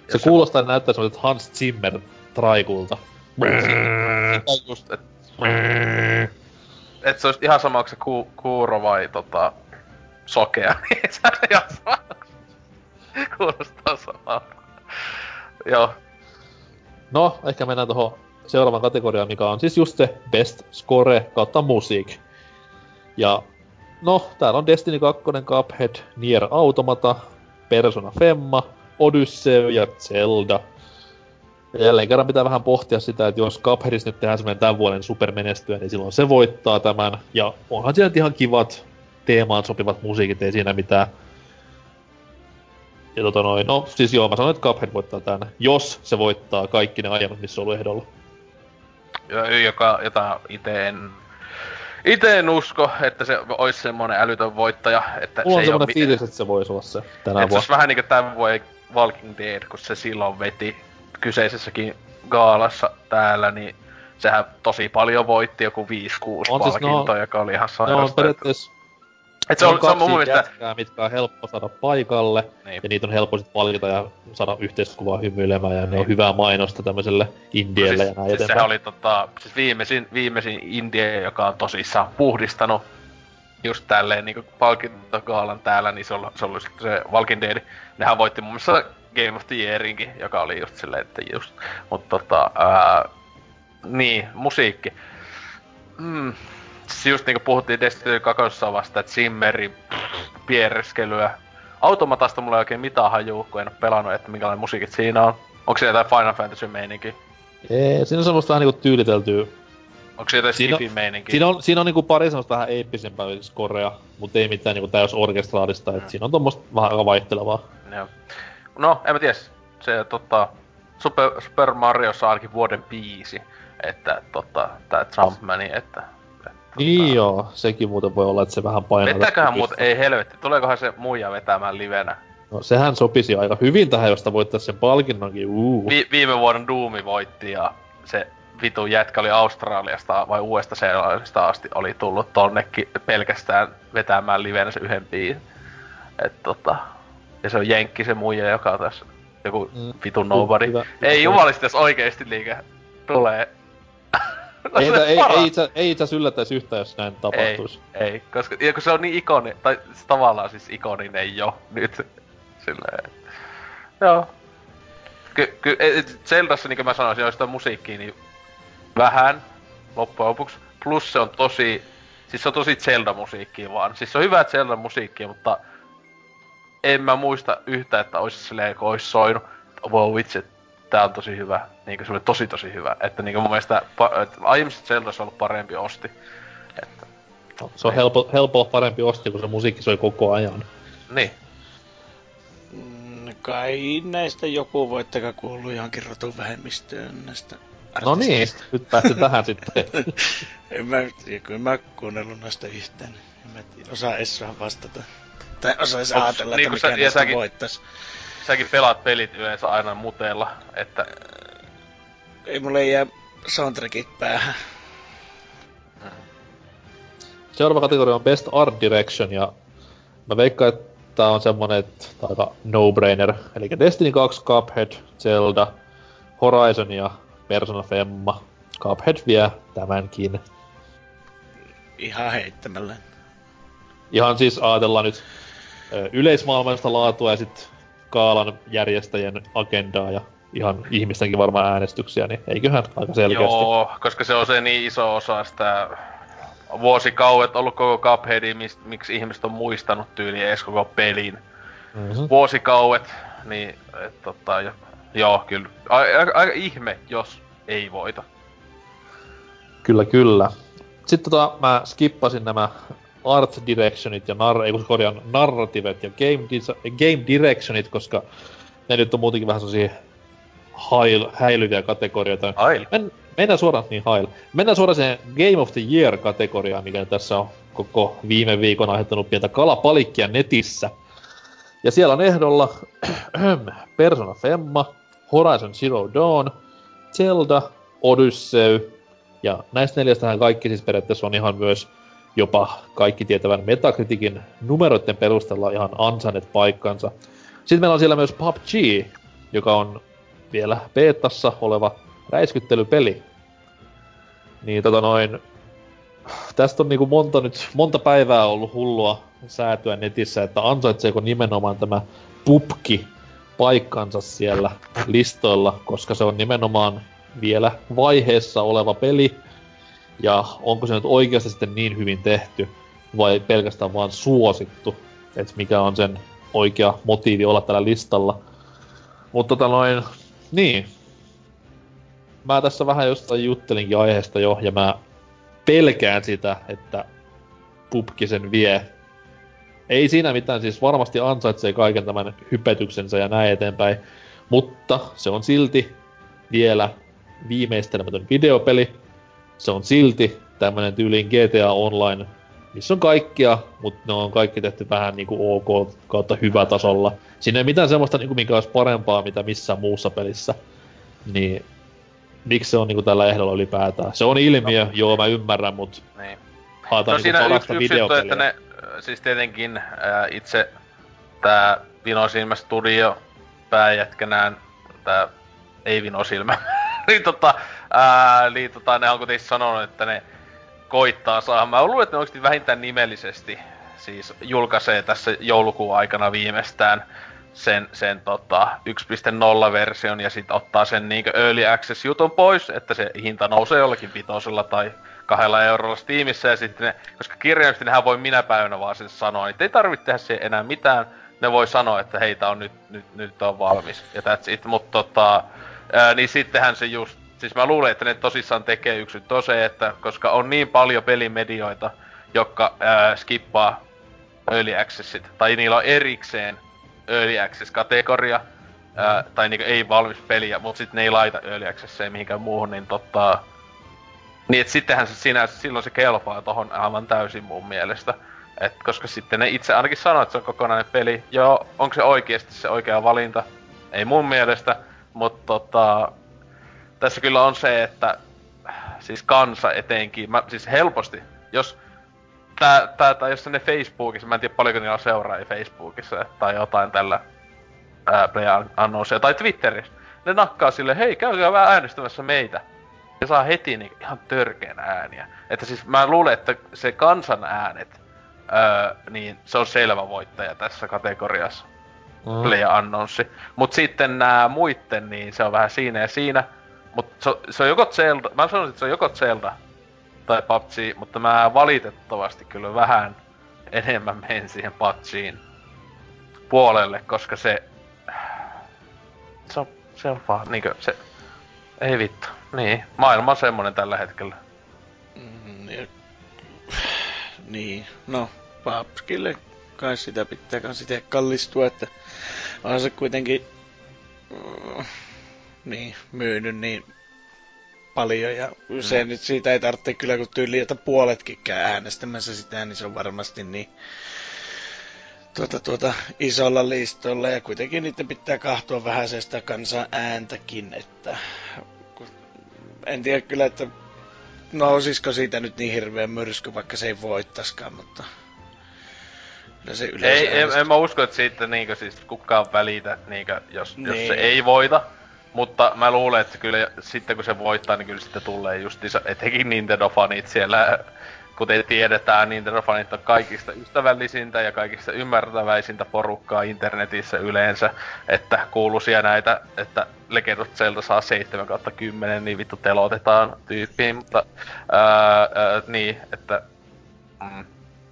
[0.08, 2.00] Se kuulostaa ja näyttää semmoiselta Hans Zimmer
[2.34, 2.98] traikulta.
[4.68, 5.00] Just, et...
[7.02, 9.52] Et se olisi ihan sama, onko se ku, kuuro vai tota...
[10.26, 11.98] Sokea, niin se on ihan sama.
[13.36, 14.56] Kuulostaa samalta.
[15.66, 15.94] Joo.
[17.10, 18.14] No, ehkä mennään tuohon
[18.46, 22.18] seuraavaan kategoriaan, mikä on siis just se Best Score kautta Music.
[23.16, 23.42] Ja
[24.02, 27.16] no, täällä on Destiny 2, Cuphead, Nier Automata,
[27.68, 28.62] Persona Femma,
[28.98, 30.60] Odyssey ja Zelda.
[31.72, 35.02] Ja jälleen kerran pitää vähän pohtia sitä, että jos Cupheadissa nyt tehdään semmoinen tämän vuoden
[35.02, 37.18] supermenestyä, niin silloin se voittaa tämän.
[37.34, 38.84] Ja onhan siellä ihan kivat
[39.24, 41.06] teemaan sopivat musiikit, ei siinä mitään.
[43.16, 46.66] Ja tota noin, no siis joo, mä sanoin, että Cuphead voittaa tän, jos se voittaa
[46.66, 48.04] kaikki ne aiemmat, missä on ollut ehdolla.
[49.64, 51.10] Joka, jota ite en
[52.06, 55.02] Ite en usko, että se olisi semmonen älytön voittaja.
[55.20, 57.50] Että Mulla se on semmonen mi- fiilis, että se voisi olla se tänä että se
[57.50, 57.66] vuonna.
[57.76, 58.60] vähän niinku tämän vuoden
[58.94, 60.76] Walking Dead, kun se silloin veti
[61.20, 61.94] kyseisessäkin
[62.28, 63.74] gaalassa täällä, niin
[64.18, 65.88] sehän tosi paljon voitti joku 5-6
[66.50, 68.04] On siis palkintoa, no- joka oli ihan sairasta.
[68.04, 68.72] että- periaatteessa
[69.50, 70.34] et se on, se on mun mielestä...
[70.36, 72.80] jätkää, mitkä on helppo saada paikalle, Niin.
[72.82, 76.08] ja niitä on helppo sit palkita ja saada yhteiskuvaa hymyilemään, ja ne on Niin.
[76.08, 78.46] hyvää mainosta tämmöiselle indielle siis, ja näin siis eteenpäin.
[78.58, 82.82] sehän oli tota, siis viimeisin, viimeisin Indie, joka on tosissaan puhdistanut
[83.64, 87.62] just tälleen niinku palkintogaalan täällä, niin se on, se on se Walking Dead.
[87.98, 91.54] Nehän voitti muun muassa Game of the Yearinkin, joka oli just silleen, että just,
[91.90, 93.08] mutta tota, ää,
[93.84, 94.92] niin, musiikki.
[95.98, 96.32] Mm,
[97.06, 98.42] just niinku puhuttiin Destiny 2
[98.72, 99.72] vasta, että Simmeri,
[100.46, 101.30] piereskelyä.
[101.80, 105.34] Automatasta mulla ei oikein mitään hajuu, kun en oo pelannut, että minkälainen musiikit siinä on.
[105.66, 107.14] Onko se jotain Final Fantasy meininki?
[107.70, 109.44] Ei, siinä on semmoista vähän niinku tyyliteltyä.
[110.18, 111.30] Onko se jotain Siinä on- skifi meininki?
[111.32, 115.14] Siinä on, siinä on niinku pari semmoista vähän eeppisempää skorea, mutta ei mitään niinku täys
[115.14, 115.98] orkestraalista, Mm.
[115.98, 117.62] et siinä on tommoista vähän aika vaihtelevaa.
[117.96, 118.06] Joo.
[118.78, 119.34] No, en mä tiedä.
[119.80, 120.48] Se tota...
[120.98, 123.42] Super, Super Mariossa ainakin vuoden biisi.
[123.82, 126.02] Että tota, tää Jumpmani, että...
[126.78, 129.14] Niin tota, joo, sekin muuten voi olla, että se vähän painaa.
[129.14, 132.16] Vetäköhän tästä muuten, ei helvetti, tuleekohan se muija vetämään livenä?
[132.50, 135.88] No sehän sopisi aika hyvin tähän, josta voittais sen palkinnonkin, uu.
[135.88, 137.72] Vi- viime vuoden Doomi voitti ja
[138.04, 138.26] se
[138.62, 144.80] vitu jätkä oli Australiasta vai Uudesta Seelannista asti oli tullut tonnekin pelkästään vetämään livenä se
[144.80, 145.42] yhden biisin.
[146.24, 146.76] Et tota,
[147.42, 149.04] ja se on Jenkki se muija, joka on tässä
[149.44, 149.92] joku Mm.
[150.04, 150.66] vitu nobody.
[150.66, 152.56] Hyvä- ei jumalista, jos oikeesti liike
[153.06, 153.48] tulee.
[154.80, 155.36] Ei, Se ei, paras.
[155.36, 157.78] ei, itse, ei itse yllättäisi yhtään, jos näin tapahtuisi.
[157.94, 162.06] Ei, ei, koska ja kun se on niin ikoni, tai tavallaan siis ikoninen jo nyt.
[162.64, 163.10] Silleen.
[164.00, 164.26] Joo.
[165.34, 165.76] Ky, ky,
[166.24, 168.14] Zeldassa, niin kuin mä sanoisin, on sitä musiikkia niin
[168.96, 169.42] vähän
[169.96, 170.56] loppujen lopuksi.
[170.84, 171.82] Plus se on tosi,
[172.28, 173.96] siis se on tosi Zelda-musiikkia vaan.
[173.96, 175.58] Siis se on hyvää Zelda-musiikkia, mutta
[176.84, 179.42] en mä muista yhtä, että olisi silleen, kun olisi soinut.
[179.90, 180.44] Wow, vitsi,
[180.90, 181.66] tää on tosi hyvä.
[181.86, 182.96] Niinku se oli tosi tosi hyvä.
[183.00, 186.10] Että niinku mun mielestä, pa- et aiemmissa Zeldassa on ollut parempi osti.
[186.82, 187.06] Että,
[187.60, 190.64] No, se on helppo, helppo parempi osti, kun se musiikki soi koko ajan.
[191.10, 191.30] niin.
[192.72, 197.56] Mm, Kai näistä joku voittakaa kuuluu johonkin rotuvähemmistöön näistä
[198.04, 199.84] No niin, nyt päästy tähän sitten.
[200.70, 200.96] En mä,
[201.42, 203.14] kyllä mä kuunnellut noista yhtään.
[203.44, 203.60] En mä
[203.92, 205.02] osaa edes vastata.
[205.60, 207.80] Tai osais Onks ajatella, että sä- mikä ja näistä säkin- voittais.
[208.46, 211.06] Säkin pelaat pelit yleensä aina muteella, että
[212.46, 213.06] Ei mulle jää
[213.46, 214.54] soundtrackit päähän.
[217.52, 219.52] Seuraava kategoria on Best Art Direction, ja
[220.26, 223.34] mä veikkaan, että tää on semmonen, että tää on aika no-brainer.
[223.56, 225.66] Eli Destiny 2, Cuphead, Zelda,
[226.40, 227.10] Horizon ja
[227.48, 228.44] Persona Femma.
[228.80, 230.40] Cuphead vie tämänkin.
[231.98, 232.96] Ihan heittämällä.
[234.12, 235.22] Ihan siis ajatellaan nyt
[236.12, 237.75] yleismaailmallista laatua ja sit
[238.16, 240.20] Kaalan järjestäjien agendaa ja
[240.52, 243.44] ihan ihmistenkin varmaan äänestyksiä, niin eiköhän aika selkeästi.
[243.44, 245.88] joo, koska se on se niin iso osa sitä
[246.80, 251.38] vuosikauet ollut koko Cupheadia, mist, miksi ihmiset on muistanut tyyliin edes koko pelin.
[251.94, 252.28] Mm-hmm.
[252.30, 253.14] Vuosikauet,
[253.44, 253.74] niin
[254.06, 254.72] et, tota, jo,
[255.14, 255.68] joo, kyllä.
[255.88, 258.22] Aika, aika ihme, jos ei voita.
[259.82, 260.50] Kyllä, kyllä.
[261.06, 262.68] Sitten tota, mä skippasin nämä
[263.26, 268.22] art directionit ja nar- ei kun korjaan narrativet ja game, disa- game directionit, koska
[268.88, 269.88] ne nyt on muutenkin vähän sellaisia
[270.72, 272.52] hail, häilyviä kategorioita.
[272.56, 272.86] Ail.
[272.92, 274.26] Men, mennään suoraan, niin hail.
[274.52, 279.48] Mennään suoraan siihen Game of the Year-kategoriaan, mikä tässä on koko viime viikon aiheuttanut pientä
[279.48, 280.90] kalapalikkia netissä.
[281.84, 282.74] Ja siellä on ehdolla
[283.96, 284.94] Persona Femma,
[285.32, 286.50] Horizon Zero Dawn,
[287.12, 287.62] Zelda,
[288.02, 288.92] Odyssey,
[289.42, 291.88] ja näistä neljästähän kaikki siis periaatteessa on ihan myös
[292.36, 297.10] jopa kaikki tietävän Metacriticin numeroiden perusteella ihan ansainneet paikkansa.
[297.58, 299.06] Sitten meillä on siellä myös PUBG,
[299.52, 300.00] joka on
[300.52, 301.94] vielä beetassa oleva
[302.30, 303.22] räiskyttelypeli.
[304.62, 305.38] Niin tota noin,
[306.56, 312.02] tästä on niinku monta nyt, monta päivää ollut hullua säätyä netissä, että ansaitseeko nimenomaan tämä
[312.44, 313.06] pupki
[313.58, 314.70] paikkansa siellä
[315.06, 317.00] listoilla, koska se on nimenomaan
[317.40, 319.34] vielä vaiheessa oleva peli,
[320.22, 322.68] ja onko se nyt oikeasti sitten niin hyvin tehty,
[323.16, 324.96] vai pelkästään vaan suosittu,
[325.36, 326.18] että mikä on sen
[326.54, 328.40] oikea motiivi olla tällä listalla.
[329.32, 330.02] Mutta tota noin,
[330.52, 330.86] niin.
[332.44, 334.94] Mä tässä vähän jostain juttelinkin aiheesta jo, ja mä
[335.64, 337.04] pelkään sitä, että
[337.90, 338.82] pubki sen vie.
[339.88, 343.96] Ei siinä mitään, siis varmasti ansaitsee kaiken tämän hypetyksensä ja näin eteenpäin,
[344.48, 345.92] mutta se on silti
[346.52, 346.90] vielä
[347.48, 348.90] viimeistelemätön videopeli.
[349.58, 352.26] Se on silti tämmönen tyyliin GTA Online,
[352.74, 357.12] missä on kaikkia, mutta ne on kaikki tehty vähän niinku ok kautta hyvä tasolla.
[357.40, 360.54] Siinä ei mitään semmoista niinku, mikä olisi parempaa, mitä missään muussa pelissä.
[361.32, 361.64] Niin
[362.44, 364.14] miksi se on niinku tällä ehdolla ylipäätään?
[364.14, 364.90] Se on ilmiö, no.
[364.94, 366.38] joo mä ymmärrän, mut niin.
[366.82, 368.54] haetaan no, niinku siinä yksi, yksi juttu, että ne,
[369.00, 370.68] siis tietenkin ää, itse
[371.42, 373.18] tää Vinosilmä Studio
[373.70, 374.56] pääjätkänään,
[375.04, 375.28] tää
[375.84, 376.58] ei Vinosilmä,
[377.06, 377.54] niin tota,
[377.90, 380.22] ää, niin tota, ne on kuitenkin sanonut, että ne
[380.88, 381.66] koittaa saada.
[381.66, 383.58] Mä luulen, että ne oikeasti vähintään nimellisesti
[383.96, 387.04] siis julkaisee tässä joulukuun aikana viimeistään
[387.52, 393.48] sen, sen tota 1.0-version ja sitten ottaa sen niinkö Early Access-jutun pois, että se hinta
[393.48, 394.92] nousee jollakin vitosella tai
[395.26, 399.46] kahdella eurolla Steamissa ja sitten ne, koska kirjaimisesti nehän voi minä päivänä vaan sen sanoa,
[399.46, 401.06] niin ei tarvitse tehdä siihen enää mitään.
[401.40, 404.90] Ne voi sanoa, että heitä on nyt, nyt, nyt on valmis ja that's it, mutta
[404.90, 405.44] tota,
[405.92, 409.64] ää, niin sittenhän se just Siis mä luulen, että ne tosissaan tekee yksi on se,
[409.64, 411.90] että koska on niin paljon pelimedioita,
[412.34, 413.84] jotka ää, skippaa
[414.50, 416.58] Early Accessit, tai niillä on erikseen
[417.08, 418.40] Early Access-kategoria,
[418.96, 422.70] ää, tai niinku ei valmis peliä, mutta sitten ne ei laita Early Accessia mihinkään muuhun,
[422.70, 423.38] niin tota...
[424.48, 428.14] Niin et sittenhän se sinä, silloin se kelpaa tohon aivan täysin mun mielestä.
[428.60, 431.22] Et koska sitten ne itse ainakin sanoo, että se on kokonainen peli.
[431.30, 433.42] Joo, onko se oikeasti se oikea valinta?
[433.92, 434.76] Ei mun mielestä,
[435.16, 436.12] mutta tota,
[437.00, 438.18] tässä kyllä on se, että
[439.00, 441.22] siis kansa etenkin, mä, siis helposti,
[441.52, 441.78] jos
[442.58, 446.54] tää, tää, tai jos ne Facebookissa, mä en tiedä paljonko niillä on seuraajia Facebookissa tai
[446.54, 447.20] jotain tällä
[448.06, 448.44] ää, Play
[449.20, 449.92] tai Twitterissä,
[450.26, 452.60] ne nakkaa sille, hei käykää vähän äänestämässä meitä.
[453.20, 455.28] Ja saa heti niin, ihan törkeän ääniä.
[455.50, 458.00] Että siis mä luulen, että se kansan äänet,
[458.52, 461.66] öö, niin se on selvä voittaja tässä kategoriassa.
[462.26, 462.42] Mm.
[462.42, 463.26] Play Unknownsi.
[463.56, 466.44] Mut sitten nämä muitten, niin se on vähän siinä ja siinä.
[466.94, 469.52] Mut se, se on joko Zelda, mä sanoisin, että se on joko Zelda
[470.26, 473.16] tai PUBG, mutta mä valitettavasti kyllä vähän
[473.72, 475.38] enemmän menen siihen PUBGin
[476.48, 477.62] puolelle, koska se...
[479.50, 480.96] Se on, se on vaan niinkö se...
[481.80, 482.28] Ei vittu.
[482.52, 484.36] Niin, maailma on semmonen tällä hetkellä.
[485.14, 485.86] Mm, ja...
[487.48, 488.30] Niin, no,
[488.64, 489.36] PUBGille
[489.76, 491.86] kai sitä pitää kans itse kallistua, että
[492.64, 493.44] on se kuitenkin
[494.30, 494.84] mm,
[495.64, 496.84] niin, myynyt niin
[497.94, 498.80] paljon ja mm.
[498.82, 502.86] se nyt siitä ei tarvitse kyllä kun tyyli, että puoletkin käy äänestämässä sitä, niin se
[502.86, 503.68] on varmasti niin
[505.34, 511.16] tuota, tuota, isolla listolla ja kuitenkin niiden pitää kahtua vähän sitä kansan ääntäkin, että
[512.86, 513.66] en tiedä kyllä, että
[514.52, 518.04] nousisiko siitä nyt niin hirveän myrsky, vaikka se ei voittaskaan, mutta
[519.72, 523.86] se ei, en, en, mä usko, että siitä niinkö siis kukaan välitä, niinkö, jos, niin.
[523.86, 524.24] jos se niin.
[524.24, 524.82] ei voita.
[525.32, 529.50] Mutta mä luulen, että kyllä sitten kun se voittaa, niin kyllä sitten tulee justiinsa etenkin
[529.50, 530.78] Nintendo-fanit siellä
[531.36, 537.70] kuten tiedetään, Nintendo-fanit on kaikista ystävällisintä ja kaikista ymmärtäväisintä porukkaa internetissä yleensä,
[538.08, 543.96] että kuuluisia näitä, että Legend of Zelda saa 7 kautta 10, niin vittu telotetaan tyyppiin,
[543.96, 544.24] mutta
[544.72, 546.42] ää, ää, niin, että
[547.22, 547.44] mm,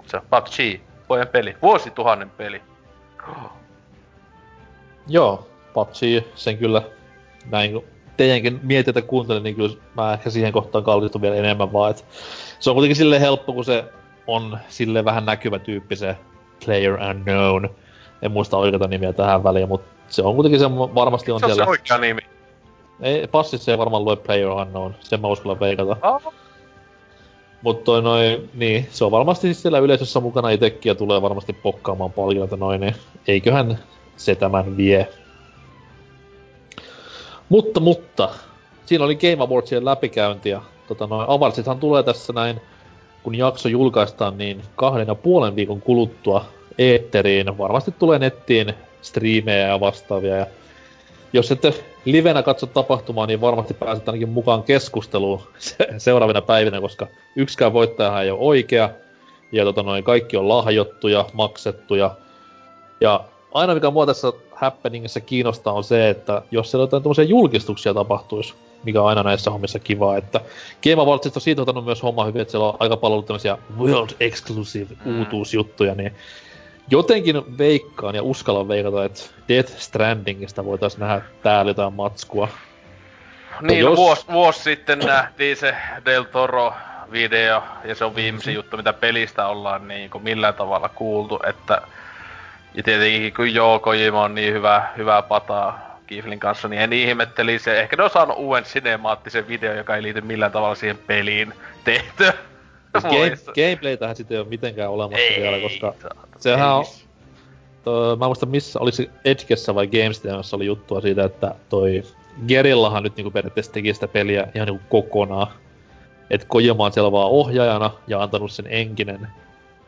[0.06, 2.62] se on PUBG, pojan peli, vuosituhannen peli.
[3.28, 3.50] Oh.
[5.07, 6.83] Joo, PUBG, sen kyllä
[7.50, 7.84] näin kun
[8.16, 12.02] teidänkin mietitä kuuntelin, niin kyllä mä ehkä siihen kohtaan kallistun vielä enemmän vaan, että
[12.60, 13.84] se on kuitenkin sille helppo, kun se
[14.26, 16.16] on sille vähän näkyvä tyyppi se
[16.65, 17.68] Player Unknown.
[18.23, 21.50] En muista oikeata nimiä tähän väliin, mutta se on kuitenkin se varmasti on, se on
[21.50, 21.65] siellä...
[21.65, 22.20] Se oikea nimi.
[23.00, 25.97] Ei, passissa ei varmaan lue Player Unknown, sen mä uskalla veikata.
[26.02, 26.34] Oh.
[27.64, 32.12] Mutta noin, niin, se on varmasti siis siellä yleisössä mukana itekin ja tulee varmasti pokkaamaan
[32.12, 32.94] paljon, että noin, niin
[33.28, 33.78] eiköhän
[34.16, 35.08] se tämän vie.
[37.48, 38.28] Mutta, mutta,
[38.86, 42.60] siinä oli Game Awardsien läpikäynti ja tota noin, avarsithan tulee tässä näin,
[43.22, 46.44] kun jakso julkaistaan, niin kahden ja puolen viikon kuluttua
[46.78, 47.58] eetteriin.
[47.58, 50.36] Varmasti tulee nettiin striimejä ja vastaavia.
[50.36, 50.46] Ja
[51.34, 55.42] jos ette livenä katso tapahtumaa, niin varmasti pääset ainakin mukaan keskusteluun
[55.98, 57.06] seuraavina päivinä, koska
[57.36, 58.90] yksikään voittajahan ei ole oikea.
[59.52, 62.16] Ja tota noin, kaikki on lahjottuja, maksettuja.
[63.00, 67.94] Ja aina mikä mua tässä happeningissa kiinnostaa on se, että jos siellä jotain tämmöisiä julkistuksia
[67.94, 68.54] tapahtuisi,
[68.84, 70.40] mikä on aina näissä hommissa kivaa, että
[70.82, 73.58] Game Awardsista on siitä ottanut myös homma hyvin, että siellä on aika paljon ollut tämmöisiä
[73.78, 75.18] world exclusive mm.
[75.18, 76.12] uutuusjuttuja, niin
[76.90, 82.48] jotenkin veikkaan ja uskallan veikata, että Death Strandingista voitaisiin nähdä täällä jotain matskua.
[83.60, 83.96] Niin, jos...
[83.96, 86.74] vuosi, vuosi sitten nähtiin se Del Toro
[87.12, 88.56] video, ja se on viimeisin mm-hmm.
[88.56, 91.82] juttu, mitä pelistä ollaan niin kuin millään tavalla kuultu, että
[92.74, 97.58] ja tietenkin kun joo, Kojima on niin hyvä, hyvää pataa Kiflin kanssa, niin en ihmetteli
[97.58, 97.80] se.
[97.80, 101.54] Ehkä ne on saanut uuden sinemaattisen video, joka ei liity millään tavalla siihen peliin
[101.84, 102.32] tehtyä.
[103.02, 105.94] Game, gameplaytähän sitten ei ole mitenkään olemassa ei, vielä, koska
[106.39, 106.84] sehän on...
[107.84, 112.02] To, mä muistan missä, oli se Edgessä vai Gamestamissa oli juttua siitä, että toi
[112.48, 115.47] Gerillahan nyt niinku periaatteessa teki sitä peliä ihan niinku kokonaan.
[116.31, 119.28] Et Kojima on siellä vaan ohjaajana ja antanut sen enkinen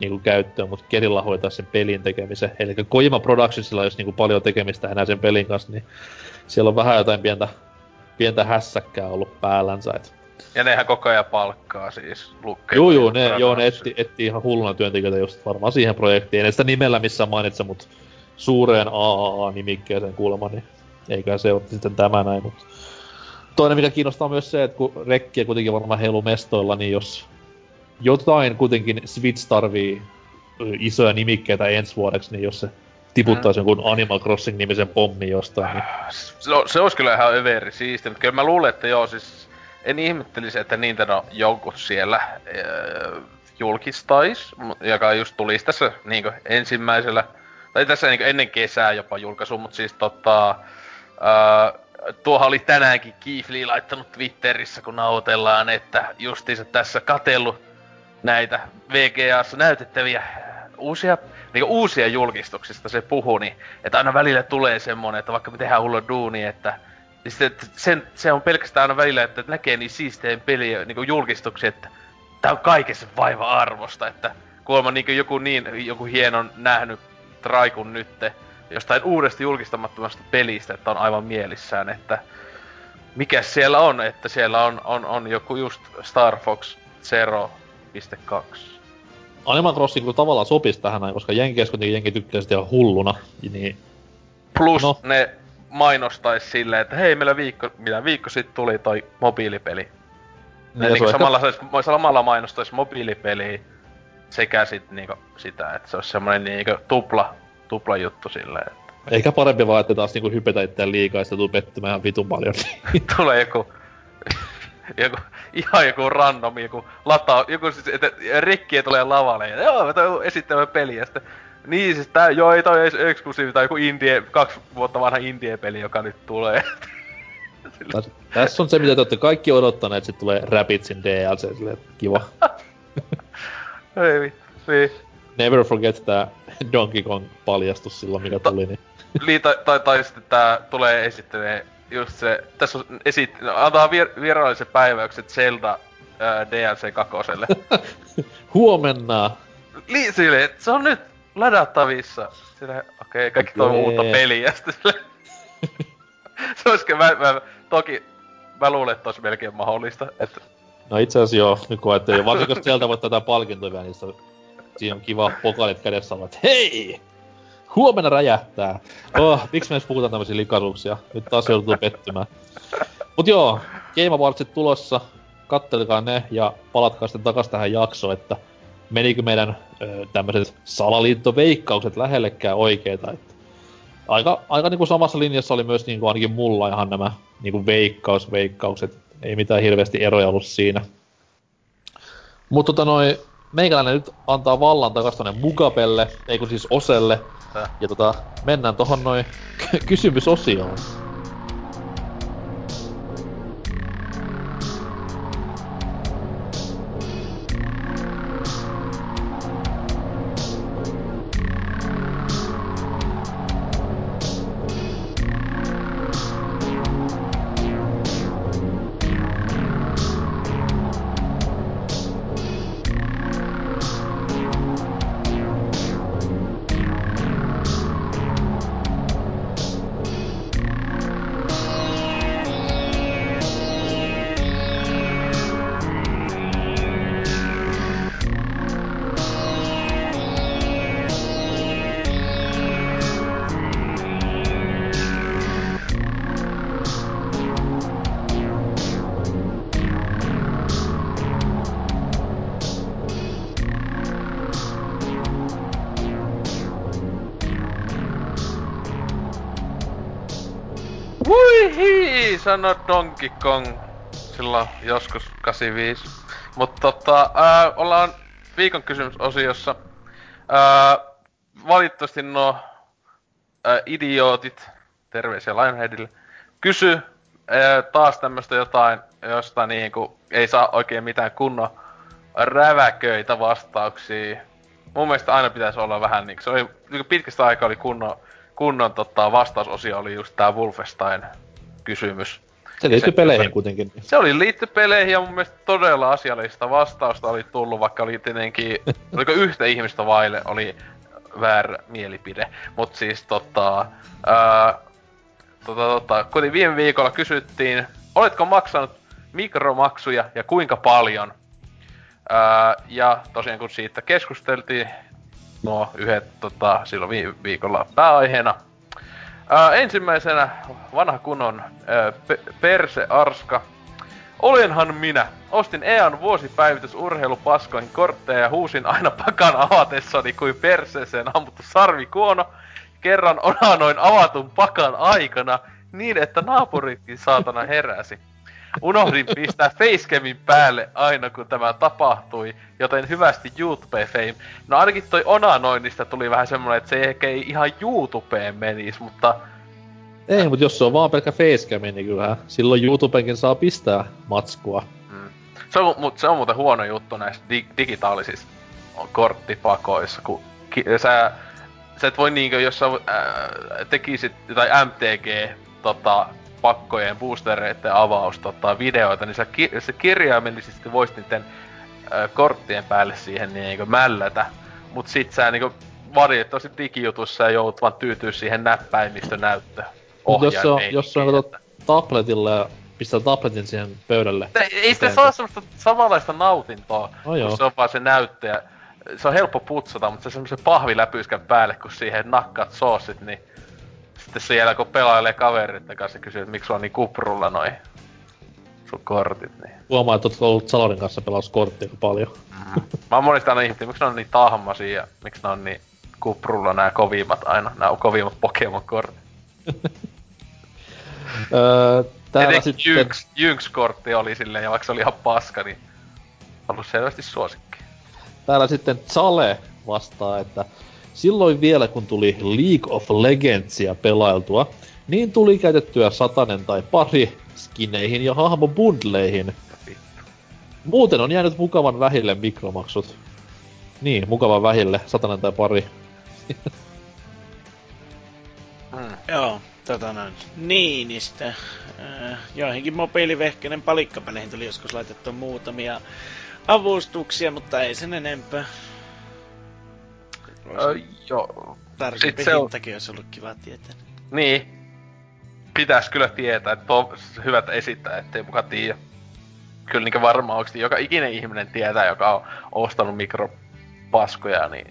[0.01, 2.53] niinku käyttöön, mutta Gerilla hoitaa sen pelin tekemisen.
[2.59, 5.85] Eli Kojima Productionsilla olisi niinku paljon tekemistä enää sen pelin kanssa, niin
[6.47, 7.49] siellä on vähän jotain pientä,
[8.19, 9.93] pientä hässäkkää ollut päällänsä.
[9.97, 10.15] Et.
[10.55, 12.77] Ja nehän koko ajan palkkaa siis lukkeja.
[12.77, 16.47] Joo, joo, ne, joo, ne etti, etti ihan hulluna työntekijöitä just varmaan siihen projektiin.
[16.47, 17.87] En sitä nimellä missään mainitse, mutta
[18.37, 20.65] suureen AAA-nimikkeeseen kuulemma, niin
[21.09, 22.65] eikä se ole sitten tämä näin, mutta
[23.57, 27.27] toinen mikä kiinnostaa myös se, että kun rekkiä kuitenkin varmaan heilu mestoilla, niin jos
[28.01, 30.03] jotain kuitenkin Switch tarvii
[30.81, 32.69] isoja nimikkeitä ensi vuodeksi, niin jos se
[33.15, 33.69] tiputtaisi mm.
[33.69, 35.75] jonkun Animal Crossing-nimisen pommi jostain.
[35.75, 35.85] Niin...
[36.11, 39.46] Se, se olisi kyllä ihan överi siisti, mutta kyllä mä luulen, että joo, siis
[39.87, 43.23] en ihmettelisi, että Nintendo jonkun siellä äh,
[43.59, 47.25] julkistais, joka just tulisi tässä niin ensimmäisellä,
[47.73, 51.81] tai tässä niin ennen kesää jopa julkaisu, mutta siis tota, äh,
[52.23, 57.63] tuohan oli tänäänkin Kiifli laittanut Twitterissä, kun nautellaan, että justiinsa tässä katellut
[58.23, 58.61] näitä
[58.93, 60.23] VGAssa näytettäviä
[60.79, 61.19] uusia,
[61.55, 65.83] niin uusia julkistuksista se puhuu, niin että aina välillä tulee semmonen, että vaikka me tehdään
[65.83, 66.79] hullu duuni, että
[67.27, 71.69] niin sitten, sen, se on pelkästään aina välillä, että näkee niin siisteen peliä, niin julkistuksia,
[71.69, 71.89] että
[72.43, 77.01] tää on kaikessa vaiva arvosta, että kuulemma niin joku niin, joku hienon nähnyt
[77.43, 78.33] traikun nytte,
[78.71, 82.19] jostain uudesta julkistamattomasta pelistä, että on aivan mielissään, että
[83.17, 87.51] mikä siellä on, että siellä on, on, on joku just Star Fox Zero
[88.25, 88.81] 2.
[89.47, 93.15] Animal Crossing kyllä tavallaan sopisi tähän näin, koska Jenkeissä kuitenkin jenki tykkää sitä ihan hulluna,
[93.53, 93.77] niin...
[94.59, 94.99] Plus no.
[95.03, 95.31] ne
[95.77, 99.89] mainostais silleen, että hei, meillä viikko, mitä viikko sitten tuli toi mobiilipeli.
[100.75, 101.83] Ne niin samalla, ehkä...
[101.83, 103.61] samalla mainostais mobiilipeli
[104.31, 107.35] sekä sit niinku sitä, että se olisi semmonen niinku tupla,
[107.69, 108.67] tupla juttu silleen.
[108.67, 108.93] Että...
[109.11, 112.29] Eikä parempi vaan, että taas niinku hypetä itseään liikaa ja sitä tuu pettymään ihan vitun
[112.29, 112.55] paljon.
[113.17, 113.67] Tulee joku
[114.97, 115.17] joku,
[115.53, 120.69] ihan joku random, joku lataa, joku siis, että rikkiä tulee lavalle, ja joo, toi esittämään
[120.69, 121.23] peliä, sitten
[121.67, 126.03] niin siis tää, joo, ei toi eksklusiivi, tai joku indie, kaksi vuotta vanha indie-peli, joka
[126.03, 126.63] nyt tulee.
[127.93, 131.79] Tässä, tässä on se, mitä te olette kaikki odottaneet, että sit tulee Rapidsin DLC, silleen
[131.99, 132.21] kiva.
[134.13, 134.91] ei vittu, niin.
[135.39, 136.29] Never forget tää
[136.73, 138.79] Donkey Kong paljastus silloin, mikä tuli, niin...
[139.27, 144.09] Niin, tai, tai, tai sitten tää tulee esittelee just se, tässä on esit, antaa vier,
[144.21, 145.79] virallisen päiväyksen Zelda
[146.19, 147.47] ää, DLC kakoselle.
[148.55, 149.31] Huomenna!
[149.89, 151.01] Li, sille, se on nyt
[151.37, 152.29] ladattavissa.
[152.59, 154.53] Sille, okei, okay, kaikki tuo uutta peliä.
[154.57, 155.01] Sille,
[156.57, 157.41] se olisikin, mä, mä,
[157.71, 158.03] toki
[158.61, 160.07] mä luulen, että olisi melkein mahdollista.
[160.21, 160.41] Että...
[160.91, 163.95] No itse asiassa joo, nyt kun ajattelin, varsinkin jos sieltä voit tätä palkintoja, niin
[164.77, 167.01] siinä on kiva pokalit kädessä että hei!
[167.77, 168.81] Huomenna räjähtää.
[169.19, 170.97] Oh, miksi me edes puhutaan tämmöisiä likaisuuksia?
[171.15, 172.27] Nyt taas joutuu pettymään.
[173.17, 173.61] Mut joo,
[173.95, 175.01] Game Awardsit tulossa.
[175.47, 178.37] Kattelikaa ne ja palatkaa sitten takas tähän jaksoon, että
[178.91, 183.13] menikö meidän ö, tämmöiset salaliittoveikkaukset lähellekään oikeita.
[183.13, 183.35] Että
[184.09, 188.99] aika, aika niinku samassa linjassa oli myös niinku ainakin mulla ihan nämä niinku veikkausveikkaukset.
[189.23, 190.85] Ei mitään hirveästi eroja ollut siinä.
[192.49, 193.17] Mutta tota noin,
[193.53, 197.25] meikäläinen nyt antaa vallan takas tonne Mugapelle, ei kun siis Oselle.
[197.81, 199.25] Ja tota, mennään tohon noin
[199.87, 200.79] kysymysosioon.
[263.27, 263.79] Donkey Kong
[264.13, 266.05] silloin joskus 85.
[266.57, 268.11] Mutta tota, ää, ollaan
[268.57, 269.75] viikon kysymysosiossa.
[270.49, 270.99] Ää,
[271.69, 272.21] valitettavasti
[273.65, 274.71] ää, idiootit,
[275.11, 276.09] terveisiä Lionheadille,
[276.61, 276.99] kysy
[277.49, 281.71] ää, taas tämmöstä jotain, josta niinku ei saa oikein mitään kunnon
[282.35, 284.41] räväköitä vastauksia.
[284.95, 288.17] Mun mielestä aina pitäisi olla vähän niinku, se oli, niinku pitkästä aikaa oli kunnon,
[288.57, 291.23] kunnon tota, vastausosio oli just tää Wolfenstein
[291.85, 292.46] kysymys.
[292.81, 293.93] Se liittyy peleihin kuitenkin.
[294.01, 298.79] Se oli liitty peleihin ja mun mielestä todella asiallista vastausta oli tullut, vaikka oli tietenkin,
[299.17, 300.77] oliko yhtä ihmistä vaille, oli
[301.41, 302.47] väärä mielipide.
[302.77, 303.87] Mut siis tota,
[304.27, 304.79] ää,
[305.67, 308.91] tota, tota, kuitenkin viime viikolla kysyttiin, oletko maksanut
[309.33, 311.33] mikromaksuja ja kuinka paljon?
[312.29, 314.89] Ää, ja tosiaan kun siitä keskusteltiin,
[315.63, 318.55] nuo yhdet tota, silloin viime viikolla pääaiheena,
[319.75, 320.49] Ensimmäisenä
[320.95, 323.63] vanha kunnon ää, pe- Perse Arska.
[324.43, 325.27] Olenhan minä.
[325.51, 332.47] Ostin EAN vuosipäivitys urheilupaskoihin kortteja ja huusin aina pakan avatessani kuin perseeseen ammuttu sarvikuono.
[333.01, 335.59] Kerran onanoin avatun pakan aikana
[335.93, 338.19] niin, että naapuritkin saatana heräsi.
[338.83, 344.35] Unohdin pistää facecamin päälle aina kun tämä tapahtui, joten hyvästi YouTube-fame.
[344.69, 349.35] No ainakin toi onanoinnista tuli vähän semmonen, että se ehkä ei ihan YouTubeen menisi, mutta...
[350.29, 354.85] Ei, mutta jos se on vaan pelkkä facecami, niin kyllähän silloin YouTubenkin saa pistää matskua.
[355.11, 355.29] Mm.
[355.71, 358.47] Se, on, mut se on muuten huono juttu näissä di- digitaalisissa
[359.13, 360.41] korttipakoissa, kun
[360.71, 361.33] ki- sä,
[362.01, 363.51] sä et voi niinkö, jos sä ää,
[363.91, 366.27] tekisit jotain MTG tota,
[366.63, 371.45] pakkojen boostereiden avaus tota, videoita, niin sä ki- se kirjaimellisesti voisit niiden
[372.11, 374.47] ää, korttien päälle siihen niin mällätä.
[374.93, 375.73] Mut sit sä niinku
[376.15, 379.87] valitettavasti digijutussa ja joudut vaan tyytyä siihen näppäimistönäyttöön.
[380.29, 381.51] Mut jos se on, jos se on kato
[381.87, 382.69] tabletilla ja
[382.99, 384.49] pistää tabletin siihen pöydälle.
[384.61, 387.57] ei, ei sitä saa se- semmoista samanlaista nautintoa, No kun joo.
[387.57, 388.63] se on vaan se näyttö ja
[389.17, 393.39] se on helppo putsata, mutta se semmoisen pahviläpyskän päälle, kun siihen nakkaat soosit, niin
[394.41, 397.73] sitten siellä kun pelailee kavereiden kanssa ja kysyy, että miksi on niin kuprulla noi
[398.91, 399.75] sun kortit, niin...
[399.89, 402.33] Huomaa, että oot ollut Salorin kanssa pelaus korttia paljon.
[403.11, 405.81] Mä oon monesti aina ihmettä, miksi ne on niin tahmasia ja miksi ne on niin
[406.21, 409.21] kuprulla nämä kovimmat aina, nämä kovimmat Pokemon-kortit.
[411.53, 412.93] Öö, täällä sitten...
[412.93, 415.79] Jynx, Jynx-kortti oli silleen, ja vaikka se oli ihan paska, niin
[416.69, 417.79] ollut selvästi suosikki.
[418.47, 420.65] Täällä sitten Chale vastaa, että
[421.17, 424.71] silloin vielä kun tuli League of Legendsia pelailtua,
[425.09, 429.53] niin tuli käytettyä satanen tai pari skineihin ja hahmobundleihin.
[430.85, 433.17] Muuten on jäänyt mukavan vähille mikromaksut.
[434.01, 435.85] Niin, mukavan vähille, satanen tai pari.
[438.93, 439.17] Mm.
[439.29, 440.33] Joo, tota noin.
[440.57, 441.47] Niinistä.
[441.47, 446.01] Äh, joihinkin mobiilivehkeinen palikkapeleihin tuli joskus laitettua muutamia
[446.69, 448.65] avustuksia, mutta ei sen enempää.
[450.81, 450.95] Öö,
[451.31, 451.79] joo.
[451.99, 453.95] Tarkempi se on- hintakin olisi ollut kiva tietää.
[454.31, 454.69] Niin.
[455.75, 457.09] Pitäis kyllä tietää, että on
[457.45, 458.99] hyvät esittää, ettei muka tiedä.
[459.85, 464.87] Kyllä niinkö varmaan oikeesti joka ikinen ihminen tietää, joka on ostanut mikropaskoja, niin...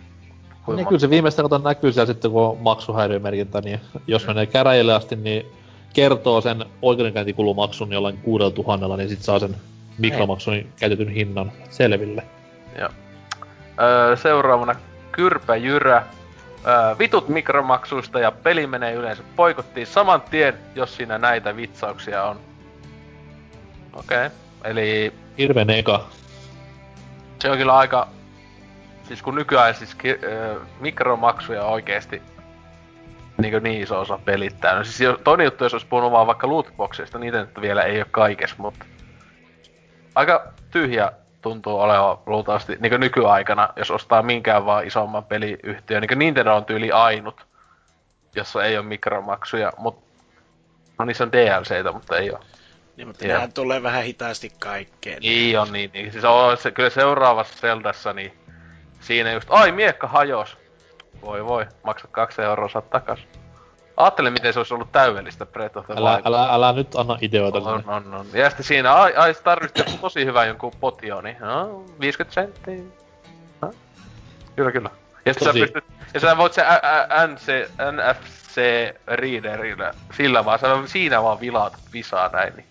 [0.66, 4.28] kuinka Niin kyllä se viimeistä kato näkyy siellä sitten, kun on maksuhäiriömerkintä, niin jos Mm.
[4.28, 5.46] menee käräjille asti, niin
[5.94, 9.56] kertoo sen oikeudenkäyntikulumaksun jollain kuudella tuhannella, niin sit saa sen
[9.98, 12.24] mikromaksun käytetyn hinnan selville.
[12.80, 12.90] Joo.
[13.82, 14.76] Öö, seuraavana
[15.16, 16.04] Kyrpä Jyrä.
[16.68, 22.40] Öö, vitut mikromaksuista ja peli menee yleensä poikottiin saman tien, jos siinä näitä vitsauksia on.
[23.94, 24.26] Okei.
[24.26, 24.30] Okay.
[24.64, 26.08] Eli Hirveen eka.
[27.40, 28.08] se on kyllä aika...
[29.04, 32.22] Siis kun nykyään siis ki- öö, mikromaksuja oikeesti
[33.38, 34.76] niin, niin iso osa pelittää.
[34.76, 37.98] No siis jo- toinen juttu, jos olisi puhunut vaan vaikka lootboxeista, niitä nyt vielä ei
[37.98, 38.86] ole kaikessa, mutta
[40.16, 41.12] aika tyhjä
[41.46, 46.02] tuntuu olevan luultavasti niin nykyaikana, jos ostaa minkään vaan isomman peliyhtiön.
[46.02, 47.46] Niin Nintendo on tyyli ainut,
[48.36, 50.06] jossa ei ole mikromaksuja, mutta
[51.00, 52.40] no niissä on DLCitä, mutta ei ole.
[52.98, 55.22] Niin, mutta nehän tulee vähän hitaasti kaikkeen.
[55.22, 56.12] Niin on, niin, niin.
[56.12, 58.34] Siis on, se, kyllä seuraavassa Zeldassa, niin
[59.00, 60.58] siinä just, ai miekka hajos.
[61.22, 63.20] Voi voi, maksa kaksi euroa, saat takas.
[63.98, 66.22] Ajattelin, miten se olisi ollut täydellistä Breath of the Älä, Wild.
[66.26, 67.58] älä, älä nyt anna ideoita.
[67.58, 67.94] On, sinne.
[67.96, 68.26] on, on.
[68.34, 71.38] Ja sitten siinä, ai, ai tarvitsi joku tosi hyvä jonkun potioni.
[71.40, 72.84] No, 50 senttiä.
[73.62, 73.74] No.
[74.56, 74.90] Kyllä, kyllä.
[75.26, 75.84] Ja sitten sä pystyt,
[76.14, 77.48] ja sä voit se ä, ä, NC,
[77.92, 78.62] NFC
[79.08, 82.66] readerillä, sillä vaan, sä siinä vaan vilaat visaa näin, niin.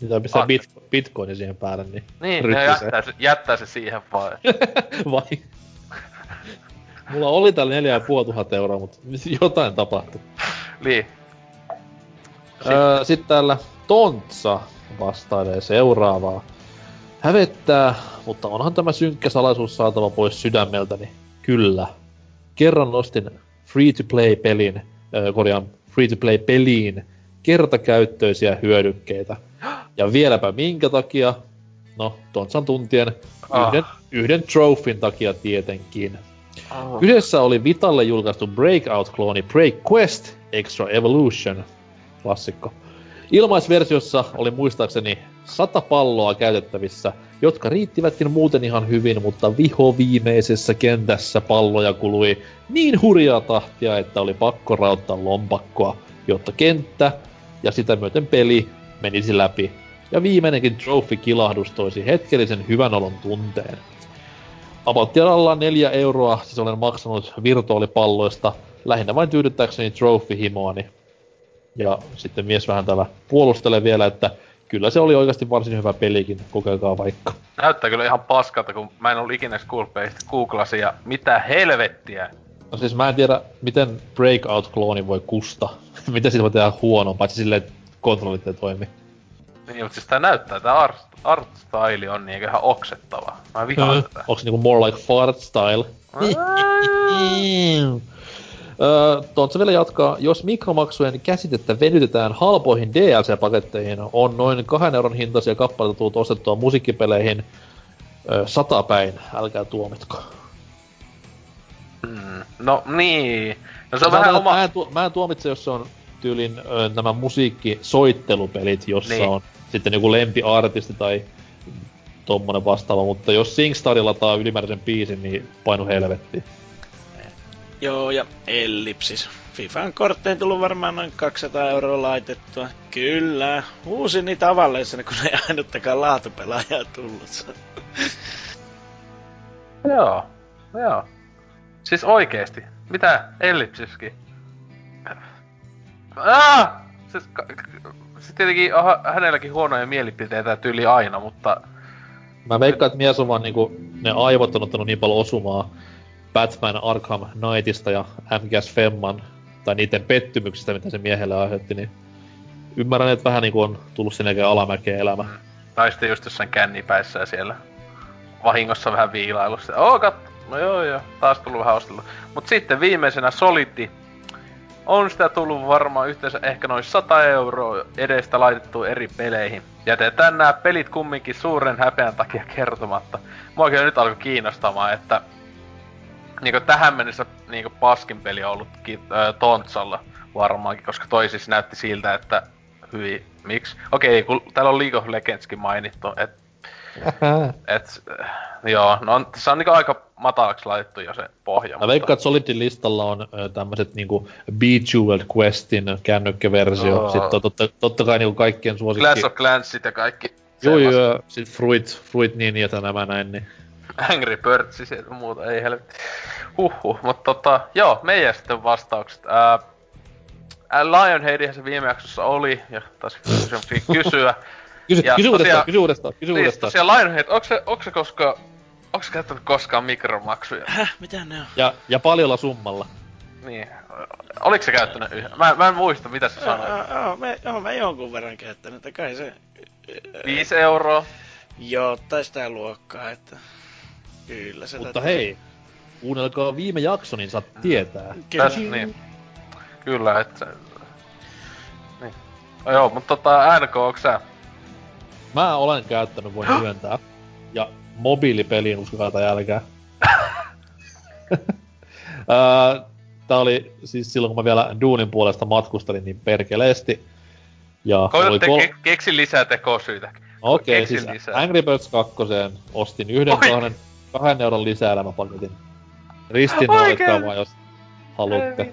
[0.00, 0.46] Mitä pistää Ah.
[0.48, 4.32] bit, bitcoinin siihen päälle, niin, Niin, ne jättää se, jättää se siihen vaan.
[5.12, 5.38] Vai?
[7.10, 8.98] Mulla oli täällä neljä ja puoli tuhatta euroa, mutta
[9.40, 10.20] jotain tapahtui.
[10.84, 11.06] niin.
[12.66, 14.60] Öö, sitten täällä Tontsa
[15.00, 16.44] vastailee seuraavaa.
[17.20, 17.94] Hävettää,
[18.26, 21.08] mutta onhan tämä synkkä salaisuus saatava pois sydämeltäni.
[21.42, 21.86] Kyllä.
[22.54, 23.30] Kerran nostin
[23.66, 27.04] free-to-play-pelin, äh, korjaan free-to-play-peliin
[27.42, 29.36] kertakäyttöisiä hyödykkeitä.
[29.96, 31.34] Ja vieläpä minkä takia?
[31.98, 33.12] No, Tontsan tuntien
[33.50, 33.68] ah.
[33.68, 36.18] yhden, yhden trofin takia tietenkin.
[37.00, 41.64] Kyseessä oli Vitalle julkaistu Breakout-klooni Break Quest Extra Evolution.
[42.22, 42.72] Klassikko.
[43.30, 51.40] Ilmaisversiossa oli muistaakseni sata palloa käytettävissä, jotka riittivätkin muuten ihan hyvin, mutta viho viimeisessä kentässä
[51.40, 55.96] palloja kului niin hurjaa tahtia, että oli pakko rauttaa lompakkoa,
[56.28, 57.12] jotta kenttä
[57.62, 58.68] ja sitä myöten peli
[59.02, 59.70] menisi läpi.
[60.12, 63.78] Ja viimeinenkin trophy-kilahdus toisi hetkellisen hyvän olon tunteen.
[64.86, 68.52] Apottialalla neljä euroa, siis olen maksanut virtuaalipalloista,
[68.84, 70.86] lähinnä vain tyydyttääkseni trophy-himoani.
[71.76, 74.30] Ja sitten mies vähän täällä puolustelee vielä, että
[74.68, 77.32] kyllä se oli oikeasti varsin hyvä pelikin, kokeilkaa vaikka.
[77.62, 79.60] Näyttää kyllä ihan paskalta, kun mä en ollut ikinä
[80.30, 82.30] googlasin ja mitä helvettiä.
[82.72, 85.68] No siis mä en tiedä, miten Breakout-klooni voi kusta.
[86.12, 88.88] miten siitä voi tehdä huono, paitsi silleen, että kontrollit ei toimi.
[89.66, 93.36] Niin, mutta siis tää näyttää, tää art, art style on niin ihan oksettava.
[93.54, 94.02] Mä vihaan mm.
[94.02, 94.24] tätä.
[94.28, 95.84] Onks niinku more like fart style?
[99.34, 105.98] Tontsa vielä jatkaa, jos mikromaksujen käsitettä venytetään halpoihin DLC-paketteihin, on noin kahden euron hintaisia kappaleita
[105.98, 107.44] tullut ostettua musiikkipeleihin
[108.30, 110.22] ö, sata päin, älkää tuomitko.
[112.02, 113.58] Mm, no niin,
[113.92, 114.52] no se on mä vähän oma...
[114.52, 115.86] Mä en, tu- mä en tuomitse, jos se on
[116.24, 119.28] tyylin ö, nämä musiikkisoittelupelit, jossa niin.
[119.28, 121.22] on sitten joku lempiartisti tai
[122.24, 126.44] tommonen vastaava, mutta jos SingStar lataa ylimääräisen biisin, niin painu helvettiin.
[127.80, 129.28] Joo, ja ellipsis.
[129.52, 132.68] FIFAn kortteen tullut varmaan noin 200 euroa laitettua.
[132.90, 137.54] Kyllä, uusin niitä avalleissa, kun ei ainuttakaan laatupelaajaa tullut.
[139.96, 140.26] joo,
[140.80, 141.04] joo.
[141.84, 142.62] Siis oikeesti.
[142.90, 144.12] Mitä ellipsiskin?
[146.16, 146.70] Ah!
[147.08, 147.28] Siis,
[148.18, 151.60] siis tietenkin aha, hänelläkin huonoja mielipiteitä tyyli aina, mutta...
[152.48, 155.70] Mä veikkaan, että mies on vaan niinku, ne aivot on ottanut niin paljon osumaa
[156.32, 158.04] Batman Arkham Knightista ja
[158.42, 159.22] MGS Femman,
[159.64, 161.90] tai niiden pettymyksistä, mitä se miehelle aiheutti, niin
[162.76, 165.24] ymmärrän, että vähän niinku on tullut sen jälkeen alamäkeen elämä.
[165.74, 167.56] Tai sitten just jossain kännipäissä ja siellä
[168.44, 169.76] vahingossa vähän viilailussa.
[169.76, 170.14] Oo, kat...
[170.50, 172.02] No joo joo, taas tullut vähän ostella.
[172.34, 173.90] Mut sitten viimeisenä Solidi.
[174.86, 179.62] On sitä tullut varmaan yhteensä ehkä noin 100 euroa edestä laitettu eri peleihin.
[179.86, 183.18] Jätetään nämä pelit kumminkin suuren häpeän takia kertomatta.
[183.54, 185.20] Mua kyllä nyt alkoi kiinnostamaan, että
[186.40, 188.98] niinku tähän mennessä niinku paskin peli on ollut äh,
[189.38, 190.04] Tontsalla
[190.34, 192.42] varmaankin, koska toi siis näytti siltä, että
[192.92, 193.76] hyi, miksi?
[193.92, 196.30] Okei, kun täällä on League of Legendskin mainittu, et,
[197.76, 198.02] et
[198.64, 201.78] joo, no se on niinku aika matalaksi laitettu jo se pohja.
[201.78, 207.12] Mä veikkaan, että Solidin listalla on ö, tämmöset niinku Bejeweled Questin kännykkäversio, oh.
[207.12, 209.04] sitten totta, totta kai niinku kaikkien suosikki...
[209.04, 210.34] Clash of Clansit ja kaikki.
[210.62, 213.46] Joo, joo, sit Fruit, Fruit niin ja nämä näin, niin
[214.10, 215.94] Angry Birds ja muuta, ei helvetti.
[216.58, 219.26] Huhhuh, mutta tota, joo, meidän sitten vastaukset.
[219.26, 219.58] Ää,
[220.82, 223.18] Lionheadihän se viime jaksossa oli, ja taas
[223.92, 224.34] kysyä.
[224.88, 226.72] Kysy, ja kysy uudestaan, kysy uudestaan, kysy niin, uudestaan.
[226.72, 228.38] Tosiaan Lionhead, onko se, onko se koska,
[228.92, 230.64] onko se käyttänyt koskaan mikromaksuja?
[230.66, 231.46] Häh, mitä ne on?
[231.56, 232.86] Ja, ja paljolla summalla.
[233.44, 233.68] Niin.
[234.40, 235.30] Oliko se käyttänyt yhden?
[235.36, 236.66] Mä, mä en muista, mitä se sanoi.
[236.90, 239.32] Joo, mä, joo, mä jonkun verran käyttänyt, että kai se...
[240.26, 241.04] 5 euroa.
[241.58, 243.36] Joo, tai sitä luokkaa, että...
[244.26, 245.36] Kyllä se Mutta hei,
[246.00, 248.14] kuunnelkaa viime jakso, niin saat tietää.
[248.30, 248.44] Kyllä.
[248.44, 248.94] Täs, niin.
[249.84, 250.46] Kyllä, että...
[252.00, 252.14] Niin.
[252.64, 254.20] No joo, mutta tota, NK, onko sä?
[255.34, 256.98] Mä olen käyttänyt, voin myöntää.
[257.52, 259.60] Ja mobiilipeliin uskokaa tai älkää.
[263.28, 267.06] Tää oli siis silloin, kun mä vielä Duunin puolesta matkustelin niin perkeleesti.
[267.84, 268.60] Ja Koita kol...
[268.60, 270.12] ke- keksi lisää tekosyitä.
[270.42, 271.36] Okei, okay, siis lisää.
[271.36, 272.14] Angry Birds 2
[272.74, 273.74] ostin yhden kahden
[274.18, 275.50] kahden euron lisäelämäpaketin.
[276.30, 277.48] Ristin vaan, jos
[278.18, 278.72] haluatte.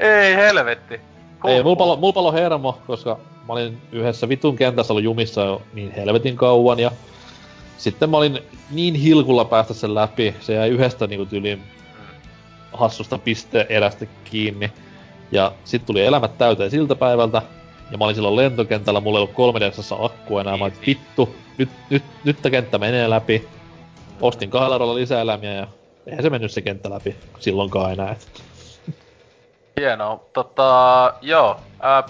[0.00, 1.00] Ei helvetti.
[1.44, 3.18] Ei, mulla palo, mulla palo hermo, koska
[3.50, 6.90] mä olin yhdessä vitun kentässä ollut jumissa jo niin helvetin kauan ja
[7.78, 8.38] sitten mä olin
[8.70, 11.62] niin hilkulla päästä sen läpi, se jäi yhdestä niinku tyyliin
[12.72, 14.72] hassusta piste erästä kiinni.
[15.32, 17.42] Ja sitten tuli elämät täyteen siltä päivältä,
[17.90, 19.60] ja mä olin silloin lentokentällä, mulla ei ollut 3
[20.00, 23.48] akkua enää, mä olin, vittu, nyt, nyt, nyt tää kenttä menee läpi
[24.20, 25.66] ostin kahdella lisää elämiä ja
[26.06, 28.16] eihän se mennyt se kenttä läpi silloinkaan enää.
[29.80, 30.24] Hienoa.
[30.32, 31.56] Tota, joo.
[31.80, 32.04] Ää,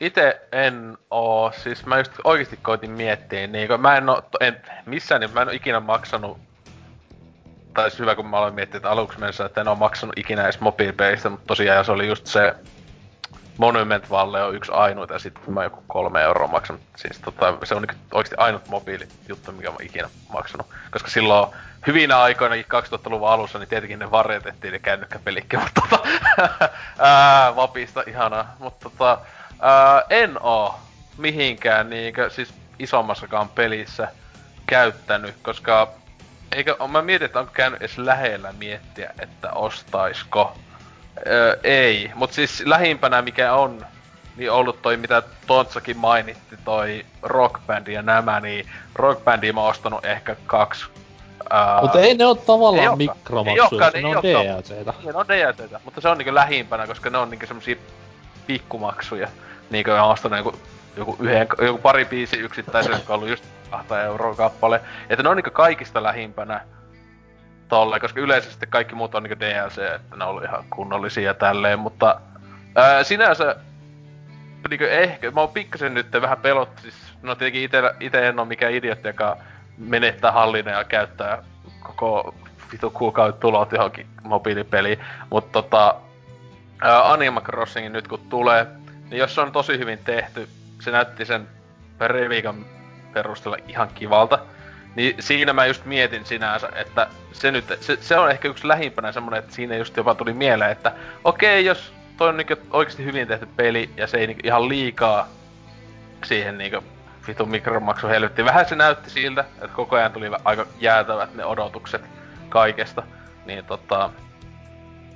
[0.00, 5.20] ite en oo, siis mä just oikeesti koitin miettiä, niin mä en oo, en, missään
[5.20, 6.38] niin mä en oo ikinä maksanut
[7.74, 10.44] tai siis hyvä kun mä aloin miettiä, että aluksi mennessä, että en oo maksanut ikinä
[10.44, 12.54] edes mobiilipeistä, mutta tosiaan se oli just se
[13.58, 16.82] Monument Valle on yksi ainut ja sitten mä joku kolme euroa maksanut.
[16.96, 20.66] Siis tota, se on niinku oikeasti ainut mobiilijuttu, mikä mä ikinä maksanut.
[20.90, 21.52] Koska silloin
[21.86, 26.08] hyvinä aikoina 2000-luvun alussa, niin tietenkin ne varjetettiin ne kännykkäpelikki, mutta tota,
[26.98, 28.56] ää, vapista ihanaa.
[28.58, 29.18] Mutta tota,
[29.60, 30.78] ää, en oo
[31.18, 34.08] mihinkään niinkö, siis isommassakaan pelissä
[34.66, 35.88] käyttänyt, koska
[36.52, 40.56] eikö, mä mietin, että onko käynyt edes lähellä miettiä, että ostaisko
[41.26, 43.86] Öö, ei, mutta siis lähimpänä mikä on,
[44.36, 50.04] niin ollut toi mitä Tontsakin mainitti, toi rockbandi ja nämä, niin rockbandia mä oon ostanut
[50.04, 50.86] ehkä kaksi
[51.40, 54.94] Uh, mutta ei ne oo tavallaan ei mikromaksuja, ei ne on DLCtä.
[55.04, 57.76] Ne on DLCtä, mutta se on niinku lähimpänä, koska ne on niinku semmosia
[58.46, 59.28] pikkumaksuja.
[59.70, 60.58] Niinku mä ostanut joku,
[60.96, 64.80] joku, yhden, joku pari biisi yksittäisen, jotka on ollut just 2 euroa kappale.
[65.10, 66.60] Että ne on niinku kaikista lähimpänä
[67.68, 71.78] tolle, koska yleisesti kaikki muut on niinku DLC, että ne on ollut ihan kunnollisia tälleen,
[71.78, 72.20] mutta
[72.74, 73.56] ää, sinänsä
[74.70, 78.44] niinku ehkä, mä oon pikkasen nyt vähän pelot, siis no tietenkin ite, ite en oo
[78.44, 79.36] mikään idiotti, joka
[79.78, 81.42] menettää hallinnan ja käyttää
[81.80, 82.34] koko
[82.72, 84.98] vitu kuukauden tulot johonkin mobiilipeliin,
[85.30, 85.94] mutta tota,
[86.82, 88.66] ää, Animal Crossingin nyt kun tulee,
[89.10, 90.48] niin jos se on tosi hyvin tehty,
[90.80, 91.48] se näytti sen
[92.00, 92.66] reviikan
[93.12, 94.38] perusteella ihan kivalta,
[94.94, 99.12] niin siinä mä just mietin sinänsä, että se nyt, se, se on ehkä yksi lähimpänä
[99.12, 100.92] semmonen, että siinä just jopa tuli mieleen, että
[101.24, 105.28] okei, jos toi on niinku oikeasti hyvin tehty peli ja se ei niinku ihan liikaa
[106.24, 106.84] siihen niinku
[107.28, 108.44] vitun mikromaksu helvetti.
[108.44, 112.02] Vähän se näytti siltä, että koko ajan tuli aika jäätävät ne odotukset
[112.48, 113.02] kaikesta.
[113.46, 114.10] Niin tota,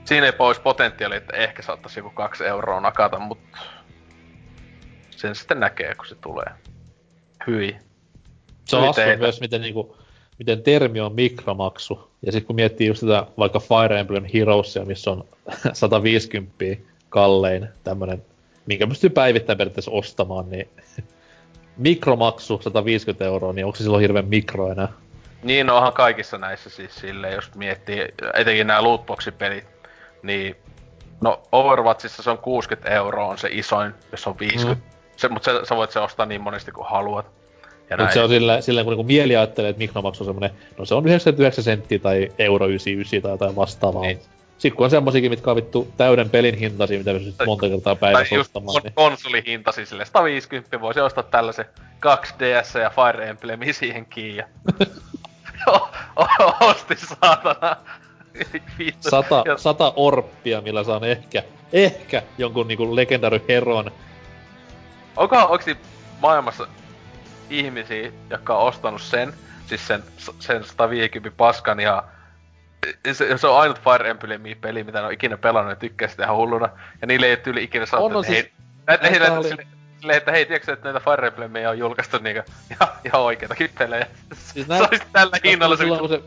[0.05, 3.59] siinä ei pois potentiaali, että ehkä saattaisi joku kaksi euroa nakata, mutta
[5.25, 6.47] sen sitten näkee, kun se tulee.
[7.47, 7.77] Hyi.
[8.65, 9.97] Se on hassu myös, miten, niinku,
[10.39, 12.11] miten termi on mikromaksu.
[12.27, 15.25] Ja sitten kun miettii just tätä vaikka Fire Emblem Heroesia, missä on
[15.73, 16.65] 150
[17.09, 18.23] kallein tämmönen,
[18.67, 20.69] minkä pystyy päivittäin periaatteessa ostamaan, niin
[21.77, 24.89] mikromaksu 150 euroa, niin onko se silloin hirveän mikro enää?
[25.43, 29.67] Niin, onhan kaikissa näissä siis sille, jos miettii, etenkin nämä lootboxipelit,
[30.23, 30.57] niin
[31.21, 34.85] no Overwatchissa se on 60 euroa on se isoin, jos on 50.
[34.85, 34.94] Mm.
[35.17, 37.27] Se, mutta sä, sä voit se ostaa niin monesti kuin haluat.
[37.99, 40.95] Mutta se on sillä, sillä kun niinku mieli ajattelee, että mikromaksu on semmonen, no se
[40.95, 44.03] on 99 senttiä tai euro 99 tai jotain vastaavaa.
[44.03, 44.21] Niin.
[44.59, 48.41] Sitten kun on semmosiakin, mitkä on vittu täyden pelin hintaisia, mitä pystyt monta kertaa päivässä
[48.41, 48.83] ostamaan.
[48.83, 49.45] Tai just niin.
[49.47, 51.65] hintaisia sille 150, voisi ostaa tällaisen
[52.07, 54.43] 2DS ja Fire Emblem siihen kiinni.
[56.61, 57.77] Osti saatana.
[59.11, 63.91] sata, sata orppia, millä saan ehkä, ehkä jonkun niinku legendary heron.
[65.17, 65.65] Onko, onko
[66.21, 66.67] maailmassa
[67.51, 69.35] ihmisiä, jotka on ostanut sen,
[69.67, 70.05] siis sen,
[70.39, 72.05] sen 150 paskan ja
[73.13, 76.25] se, se on ainut Fire Emblem peli, mitä ne on ikinä pelannut ja tykkää sitä
[76.25, 76.69] ihan hulluna.
[77.01, 78.45] Ja niille ei tyyli ikinä sanottu, että siis,
[78.89, 79.49] hei, että, hei, oli...
[80.01, 84.07] sille, että hei, tiedätkö, että näitä Fire Emblemia on julkaistu niinku ihan, ihan oikeitakin pelejä.
[84.33, 85.83] Siis näin, se olisi tällä hinnalla se...
[85.83, 86.23] Silloin, se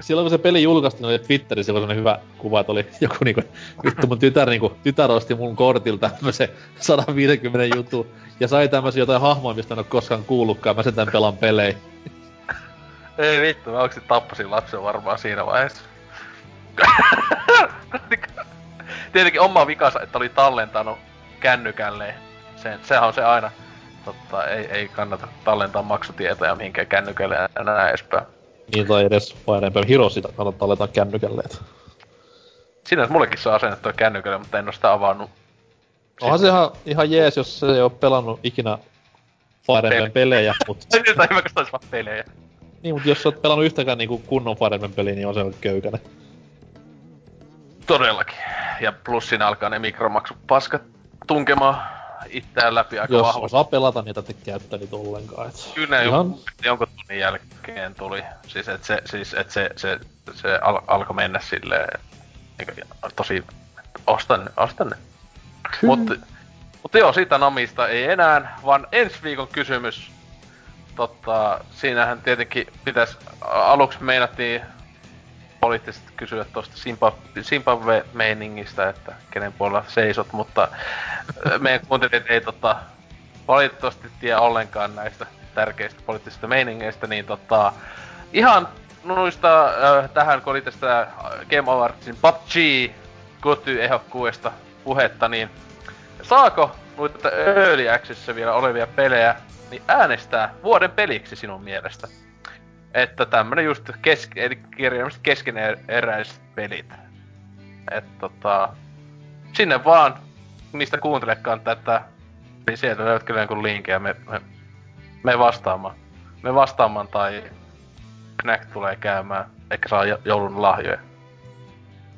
[0.00, 3.42] silloin kun se peli julkaistiin, oli Twitterissä silloin hyvä kuva, että oli joku niinku,
[3.84, 6.48] vittu mun tytär niinku, tytär osti mun kortilta tämmösen
[6.80, 8.06] 150 jutu,
[8.40, 11.76] ja sai tämmösen jotain hahmoja, mistä en oo koskaan kuullutkaan, mä sen tän pelan pelejä.
[13.18, 15.82] Ei vittu, mä oikeesti tappasin lapsen varmaan siinä vaiheessa.
[19.12, 20.98] Tietenkin oma vikansa, että oli tallentanut
[21.40, 22.14] kännykälle.
[22.56, 23.50] Sen, sehän on se aina.
[24.04, 28.33] Totta, ei, ei kannata tallentaa maksutietoja mihinkään kännykälle näin edespäin.
[28.72, 31.42] Niin, tai edes Fire Emblem Heroesita kannattaa aletaan kännykälle.
[32.86, 35.30] Sinänsä mullekin saa asennettua kännykälle, mutta en oo sitä avannut.
[36.20, 38.78] Onhan se ihan, ihan jees, jos se ei oo pelannut ikinä
[39.66, 40.78] Fire Emblem pelejä, mut...
[40.92, 42.24] Nyt tai mä vaan pelejä.
[42.82, 45.40] Niin, mutta jos sä oot pelannut yhtäkään niinku kunnon Fire Emblem peliä, niin on se
[45.60, 46.00] köykäne.
[47.86, 48.36] Todellakin.
[48.80, 50.82] Ja plus siinä alkaa ne mikromaksut paskat
[51.26, 51.82] tunkemaan
[52.28, 53.44] itseään läpi aika Jos vahvasti.
[53.44, 55.48] osaa pelata, niin tätä käyttää niitä ollenkaan.
[55.48, 56.34] Et Kyllä Ihan...
[56.64, 58.24] jonkun tunnin jälkeen tuli.
[58.46, 60.00] Siis et se, siis, et se, se,
[60.34, 62.00] se al- alkoi mennä silleen,
[62.58, 63.44] niin tosi,
[64.06, 64.96] ostan ostan ne.
[65.82, 66.14] Mutta
[66.82, 70.10] mutta joo, siitä namista ei enää, vaan ensi viikon kysymys.
[70.96, 74.60] Totta, siinähän tietenkin pitäisi, aluksi meinattiin
[75.64, 76.74] poliittisesti kysyä tuosta
[77.42, 80.68] Zimbabwe-meiningistä, että kenen puolella seisot, mutta
[81.58, 82.76] meidän kuuntelijat ei tota,
[83.48, 87.72] valitettavasti tiedä ollenkaan näistä tärkeistä poliittisista meiningeistä, niin tota,
[88.32, 88.68] ihan
[89.04, 91.06] noista äh, tähän, kun oli tästä
[91.50, 92.54] Game Awardsin PUBG
[93.40, 94.52] koty-ehokkuudesta
[94.84, 95.50] puhetta, niin
[96.22, 99.36] saako noita Early Accessissa vielä olevia pelejä
[99.70, 102.08] niin äänestää vuoden peliksi sinun mielestä?
[102.94, 106.94] Että tämmönen just keske, eli kirjaimisesti keskeneräiset pelit.
[107.90, 108.68] että tota,
[109.52, 110.14] sinne vaan,
[110.72, 112.02] mistä kuuntelekaan tätä,
[112.66, 114.40] niin sieltä löytät kyllä jonkun linkin ja me, me,
[115.22, 115.94] me vastaamaan.
[116.42, 117.42] Me vastaamaan tai
[118.36, 120.98] Knack tulee käymään, eikä saa joulun lahjoja.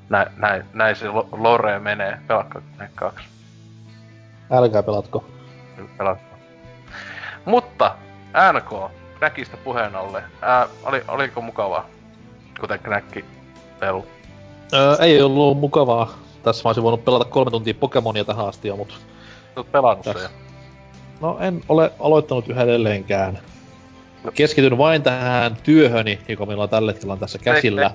[0.08, 2.18] Näin, näin, näin se lore menee.
[2.26, 3.28] Pelakko Knack 2.
[4.50, 5.24] Älkää pelatko.
[5.98, 6.36] Pelatko.
[7.44, 7.96] Mutta,
[8.52, 10.22] NK, Knackista puheen ollen.
[10.42, 11.86] Ää, oli, oliko mukavaa,
[12.60, 13.24] kuten Knacki
[13.80, 14.06] pelu?
[14.72, 16.18] Öö, ei ollut mukavaa.
[16.42, 19.00] Tässä mä olisin voinut pelata kolme tuntia Pokemonia tähän asti jo, mut...
[19.56, 20.30] Olet pelannut sen
[21.20, 23.38] No en ole aloittanut yhä edelleenkään.
[24.34, 27.90] Keskityn vain tähän työhöni, joka meillä on tällä hetkellä tässä käsillä.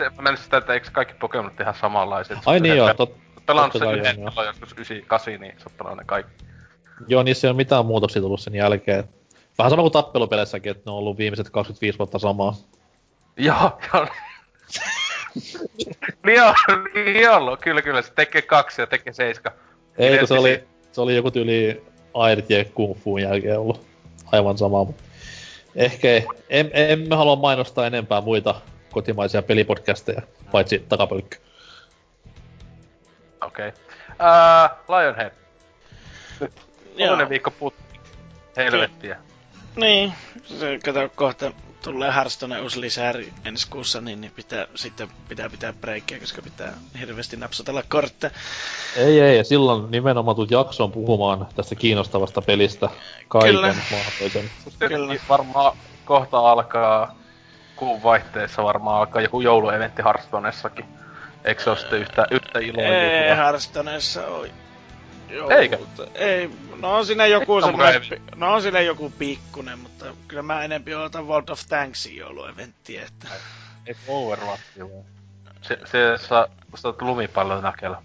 [0.00, 2.38] Ei, mä menisin sitä, että eikö kaikki Pokemonit ihan samanlaiset?
[2.46, 6.44] Ai niin joo, tot, pelannut sen yhden joskus 98, niin sä oot ne kaikki.
[7.08, 9.04] Joo, niissä ei ole mitään muutoksia tullut sen jälkeen.
[9.58, 12.54] Vähän sama kuin tappelupeleissäkin, että ne on ollut viimeiset 25 vuotta samaa.
[13.36, 14.06] Joo, joo.
[16.26, 16.54] niin on,
[16.94, 17.60] niin ollut.
[17.60, 18.02] Kyllä, kyllä.
[18.02, 19.52] Se tekee kaksi ja tekee seiska.
[19.98, 21.82] Ei, se oli, se oli joku tyyli
[22.14, 23.86] Airt ja Kung Fuun jälkeen ollut
[24.32, 25.02] aivan sama, mutta
[25.74, 26.08] ehkä
[26.48, 28.54] en, emme halua mainostaa enempää muita
[28.92, 31.38] kotimaisia pelipodcasteja, paitsi takapölkky.
[33.46, 33.68] Okei.
[33.68, 33.80] Okay.
[34.10, 35.32] Uh, Lionhead.
[36.98, 38.00] Toinen viikko putti.
[38.56, 39.16] Helvettiä.
[39.76, 40.12] Niin,
[40.44, 41.52] se kato kohta
[41.84, 46.72] tulee Hearthstone uusi lisääri ensi kuussa, niin, niin pitää, sitten pitää pitää breikkiä, koska pitää
[47.00, 48.30] hirveästi napsutella kortteja.
[48.96, 52.88] Ei, ei, ja silloin nimenomaan tulet jaksoon puhumaan tästä kiinnostavasta pelistä
[53.28, 53.74] kaiken Kyllä.
[53.92, 54.50] mahdollisen.
[54.78, 55.14] Kyllä.
[55.28, 57.16] Varmaan kohta alkaa
[57.76, 60.84] kuun vaihteessa varmaan alkaa joku joulueventti Hearthstoneessakin.
[61.44, 62.84] Eikö se ole sitten yhtä, yhtä iloa?
[62.84, 64.48] Ei, Hearthstoneessa on
[65.30, 65.78] Joo, Eikö?
[66.14, 68.02] Ei, no on siinä joku semmoinen,
[68.34, 73.28] no on siinä joku pikkunen, mutta kyllä mä enempi otan World of Tanksin joulueventtiä, että...
[73.86, 75.04] Ei Overwatch vaan.
[75.62, 78.02] Se, se saa, saa lumipallon nakella.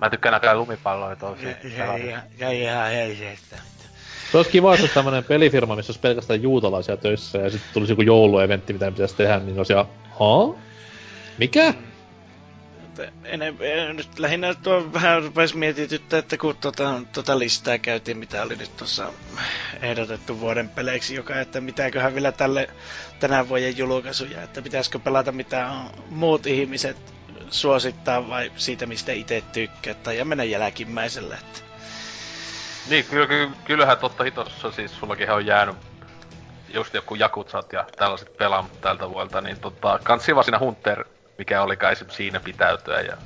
[0.00, 1.46] Mä tykkään näkää lumipalloja tosi.
[1.46, 1.52] Ja,
[1.98, 1.98] ja,
[2.38, 3.36] ja, ja, ja, ja,
[4.32, 7.92] se olisi kiva, jos olisi tämmönen pelifirma, missä olisi pelkästään juutalaisia töissä ja sitten tulisi
[7.92, 10.58] joku joulueventti, mitä pitäisi tehdä, niin olisi ha?
[11.38, 11.70] Mikä?
[11.70, 11.87] Mm
[13.24, 13.40] en,
[13.96, 18.76] nyt lähinnä tuo vähän rupesi mietityttää, että kun tuota, tuota listaa käytiin, mitä oli nyt
[18.76, 19.12] tuossa
[19.82, 22.70] ehdotettu vuoden peleiksi, joka, että mitäköhän vielä tälle
[23.20, 25.70] tänä vuoden julkaisuja, että pitäisikö pelata mitä
[26.10, 26.96] muut ihmiset
[27.50, 31.34] suosittaa vai siitä, mistä itse tykkää, tai ja mennä jälkimmäiselle.
[31.34, 31.60] Että.
[32.88, 35.76] Niin, kyllä, kyllähän totta hitossa siis sullakin on jäänyt
[36.74, 41.04] just joku Jakutsat ja tällaiset pelaamat tältä vuodelta, niin tota, kans siinä Hunter
[41.38, 43.16] mikä oli kai siinä pitäytyä ja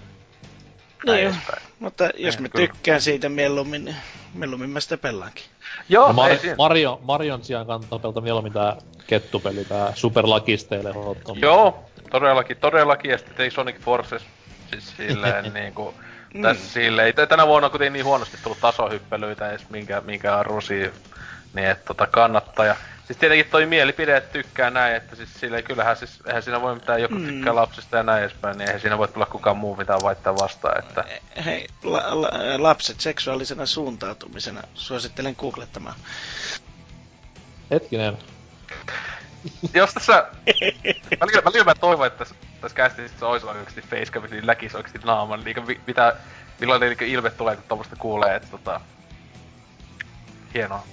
[1.07, 1.37] niin,
[1.79, 2.67] mutta jos mä kyllä.
[2.67, 3.97] tykkään siitä mieluummin, niin
[4.35, 5.45] mieluummin mä sitä pelaankin.
[5.89, 8.77] Joo, no, Mar- Mario, Marion sijaan kannattaa pelata mieluummin tää
[9.07, 10.91] kettupeli, tää Super Lakisteille
[11.41, 14.23] Joo, todellakin, todellakin, ja sitten Sonic Forces,
[14.71, 15.95] siis silleen niinku,
[16.35, 16.43] mm.
[16.43, 20.91] tässä silleen, tänä vuonna kuitenkin niin huonosti tullut tasohyppelyitä edes minkä, minkä arvosi,
[21.55, 22.77] niin että tota kannattaa, ja
[23.13, 26.75] Siis tietenkin toi mielipide, että tykkää näin, että siis sille kyllähän siis, eihän siinä voi
[26.75, 27.27] mitään, joku mm.
[27.27, 27.57] tykkää mm.
[27.57, 31.05] lapsista ja näin edespäin, niin eihän siinä voi tulla kukaan muu mitään vaihtaa vastaan, että...
[31.45, 35.95] Hei, la- la- lapset seksuaalisena suuntautumisena, suosittelen googlettamaan.
[37.71, 38.19] Hetkinen.
[39.75, 40.27] Jos tässä...
[41.21, 45.45] mä, liian, mä toivon, että tässä, tässä kästissä olisi oikeasti facecam, niin läkisi oikeasti naaman,
[45.45, 46.17] niin mitä,
[46.61, 48.81] milloin niin ilme tulee, kun tuommoista kuulee, että tota...
[50.55, 50.87] Hienoa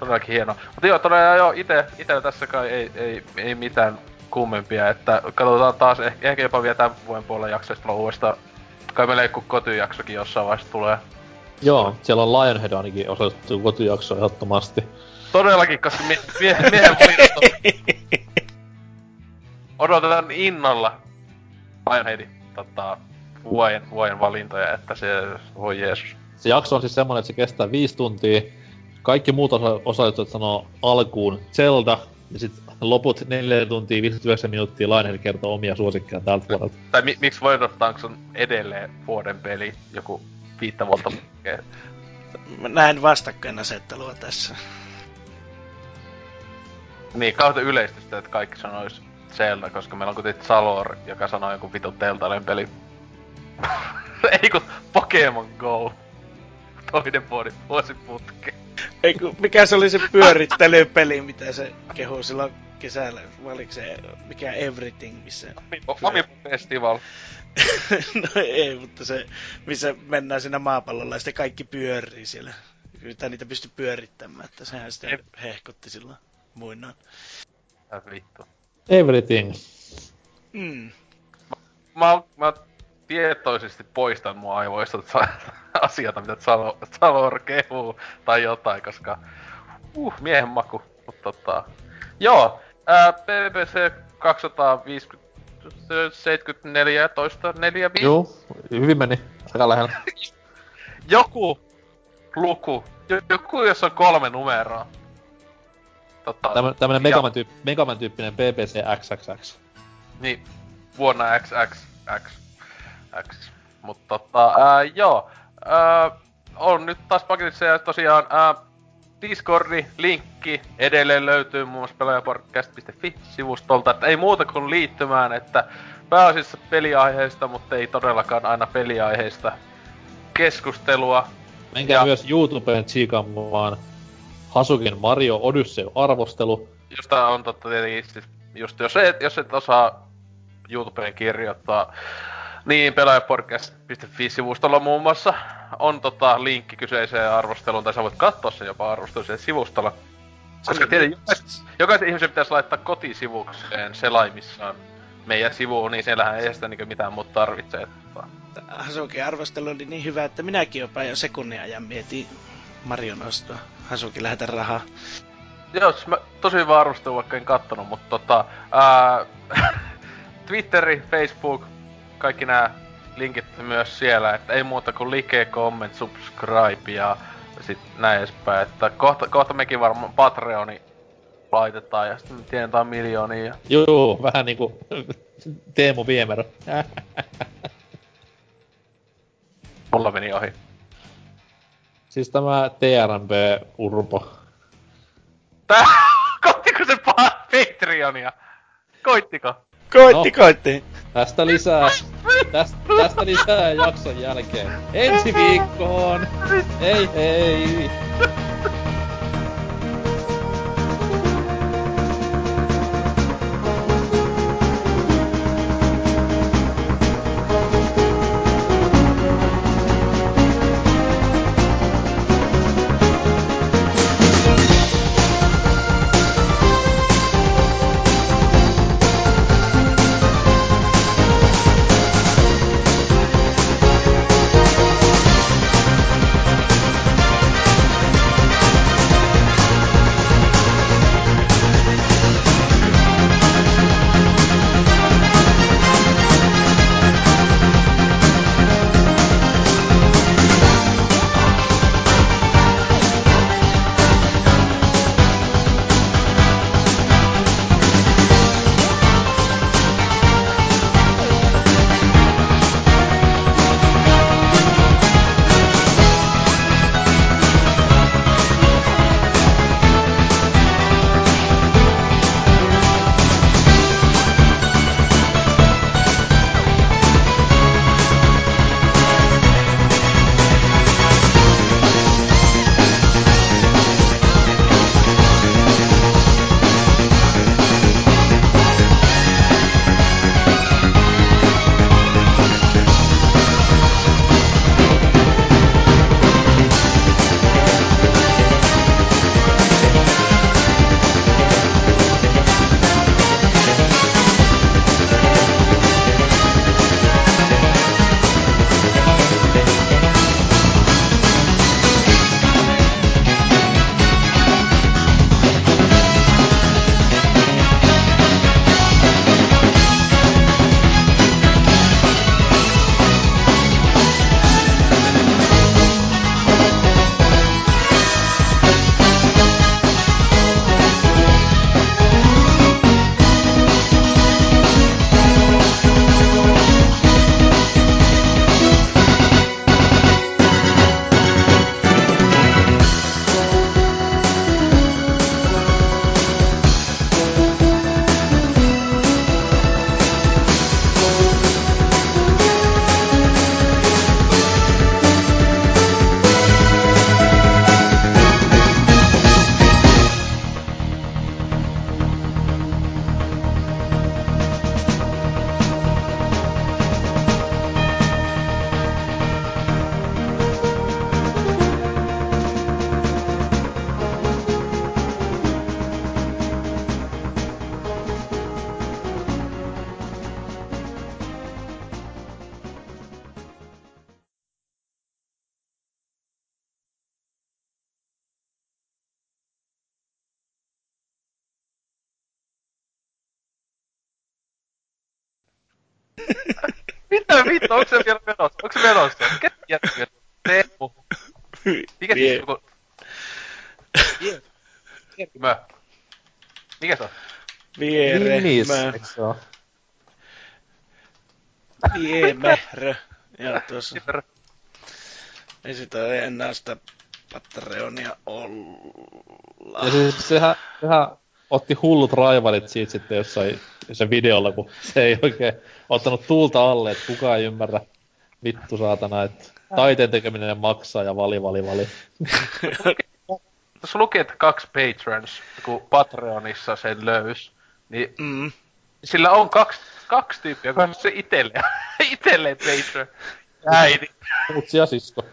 [0.00, 0.56] todellakin hieno.
[0.66, 3.98] Mutta joo, todella joo, ite, ite tässä kai ei, ei, ei mitään
[4.30, 8.36] kummempia, että katsotaan taas, ehkä, ehkä jopa vielä tämän vuoden puolella jaksoista tulla uudestaan.
[8.94, 10.98] Kai meillä joku kotijaksokin jossain vaiheessa tulee.
[11.62, 14.84] Joo, siellä on Lionhead ainakin osallistettu kotijakso ehdottomasti.
[15.32, 17.34] Todellakin, koska mie, mie, miehen valinta
[19.78, 20.96] Odotetaan innolla
[21.90, 22.96] Lionheadin tota,
[23.44, 25.06] vuoden, vuoden valintoja, että se
[25.54, 26.16] voi Jeesus.
[26.36, 28.40] Se jakso on siis semmonen, että se kestää viisi tuntia,
[29.02, 31.98] kaikki muut osa- osallistujat sanoo alkuun Zelda,
[32.30, 36.74] ja sitten loput 4 tuntia 59 minuuttia Lionhead kertoo omia suosikkeja tältä vuodelta.
[36.90, 40.20] Tai mi- miksi voi odottaa, onko on edelleen vuoden peli joku
[40.60, 41.12] viittä vuotta
[42.58, 44.56] Mä näen vastakkainasettelua tässä.
[47.14, 51.72] Niin, kautta yleistystä, että kaikki sanois Zelda, koska meillä on kuitenkin Salor, joka sanoo joku
[51.72, 52.68] vitun Teltalen peli.
[54.42, 54.60] Ei kun
[54.92, 55.92] Pokemon Go.
[56.92, 58.59] Toinen vuosi, vuosi putkeen.
[59.02, 64.52] Eiku, mikä se oli se pyörittelypeli, mitä se kehu silloin kesällä, vai oliko se mikä
[64.52, 65.54] Everything, missä...
[66.02, 66.98] Omi Festival.
[68.22, 69.26] no ei, mutta se,
[69.66, 72.52] missä mennään siinä maapallolla ja sitten kaikki pyörii siellä.
[73.00, 76.18] Kyllä niitä pysty pyörittämään, että sehän sitten hehkutti silloin
[76.54, 76.94] muinaan.
[77.94, 78.42] Äh, vittu.
[78.88, 79.52] Everything.
[80.52, 80.90] Mm.
[81.94, 82.52] Mä, mä
[83.10, 84.98] tietoisesti poistan mun aivoista
[85.82, 86.36] asioita, mitä
[87.00, 89.18] Salor kehuu tai jotain, koska
[89.94, 90.82] uh, miehen maku.
[91.06, 91.64] Mutta tota,
[92.20, 98.32] joo, ää, PPC 274 toista 4 Joo,
[98.70, 99.20] hyvin meni.
[99.54, 99.92] Aika lähellä.
[101.08, 101.60] Joku
[102.36, 102.84] luku,
[103.30, 104.86] joku jos on kolme numeroa.
[106.24, 109.58] Tota, Tämmönen, tämmönen Megaman, tyyp, Megaman tyyppinen BBC XXX.
[110.20, 110.44] Niin,
[110.98, 112.40] vuonna XXX.
[113.28, 113.50] X.
[113.82, 115.30] Mutta tota, ää, joo.
[115.64, 116.10] Ää,
[116.56, 118.54] on nyt taas paketissa ja tosiaan ää,
[119.22, 125.64] Discordi, linkki edelleen löytyy muun muassa pelaajapodcast.fi-sivustolta, että ei muuta kuin liittymään, että
[126.08, 129.52] pääasiassa peliaiheista, mutta ei todellakaan aina peliaiheista
[130.34, 131.26] keskustelua.
[131.74, 132.04] Menkää ja...
[132.04, 133.76] myös YouTubeen tsiikamaan
[134.48, 136.68] Hasukin Mario Odyssey-arvostelu.
[136.96, 138.24] Josta on totta tietenkin, siis
[138.54, 140.08] just jos et, jos et osaa
[140.70, 141.94] YouTubeen kirjoittaa,
[142.64, 145.34] niin pelaajapodcast.fi-sivustolla muun muassa
[145.78, 149.92] on tota linkki kyseiseen arvosteluun, tai sä voit katsoa sen jopa arvosteluun sivustolla.
[150.66, 151.46] Koska tiedän, jokaisen,
[151.78, 154.74] jokaisen ihmisen pitäisi laittaa kotisivukseen selaimissaan
[155.26, 157.76] meidän sivuun, niin siellähän ei sitä niin mitään muuta tarvitse.
[157.76, 158.62] Että...
[158.68, 162.26] Hasukin arvostelu oli niin hyvä, että minäkin jopa jo sekunnin ajan mietin
[162.84, 163.58] Marion ostoa.
[163.88, 164.80] Hasuki lähetä rahaa.
[165.72, 168.44] Joo, siis mä tosi hyvä arvostelu, vaikka en kattonut, mutta tota...
[168.72, 169.26] Ää,
[170.46, 171.64] Twitteri, Facebook,
[172.20, 172.70] kaikki nämä
[173.16, 177.16] linkit myös siellä, että ei muuta kuin like, comment, subscribe ja
[177.60, 180.82] sit näin edespäin, että kohta, kohta mekin varmaan Patreoni
[181.52, 183.44] laitetaan ja sitten tienetään miljoonia.
[183.44, 183.54] Ja...
[183.68, 184.78] Joo, vähän niinku
[185.74, 186.44] Teemu Viemerä.
[189.92, 190.52] Mulla meni ohi.
[192.08, 193.30] Siis tämä TRMP
[193.78, 194.32] Urpo.
[195.66, 195.86] Tää,
[196.44, 198.32] koittiko se Patreonia?
[199.04, 199.54] Koittiko?
[199.92, 200.84] Koitti, no, koitti.
[201.12, 201.88] Tästä lisää,
[202.52, 204.72] tästä, tästä lisää jakson jälkeen.
[204.92, 206.26] Ensi viikkoon!
[206.80, 207.90] Hei hei!
[408.68, 409.34] Vieremö.
[411.94, 412.94] Viemerö.
[413.38, 413.96] Joo, tuossa.
[415.64, 416.76] Ei sitä enää sitä
[417.32, 419.84] Patreonia olla.
[419.84, 421.08] Ja siis sehän, sehän
[421.50, 423.60] otti hullut raivalit siitä sitten jossain
[423.92, 425.52] sen videolla, kun se ei oikein
[425.88, 427.80] ottanut tuulta alle, että kukaan ei ymmärrä
[428.44, 429.44] vittu saatana, että
[429.76, 431.88] taiteen tekeminen maksaa ja vali vali vali.
[433.80, 437.52] Tuossa luki, että kaksi patrons, kun Patreonissa sen löys,
[437.90, 438.52] niin mm.
[439.04, 441.52] sillä on kaksi, kaksi tyyppiä, joka on se itelle,
[442.12, 443.06] itelle patron.
[443.66, 444.10] Äiti.
[444.54, 445.24] Mutsi ja sisko.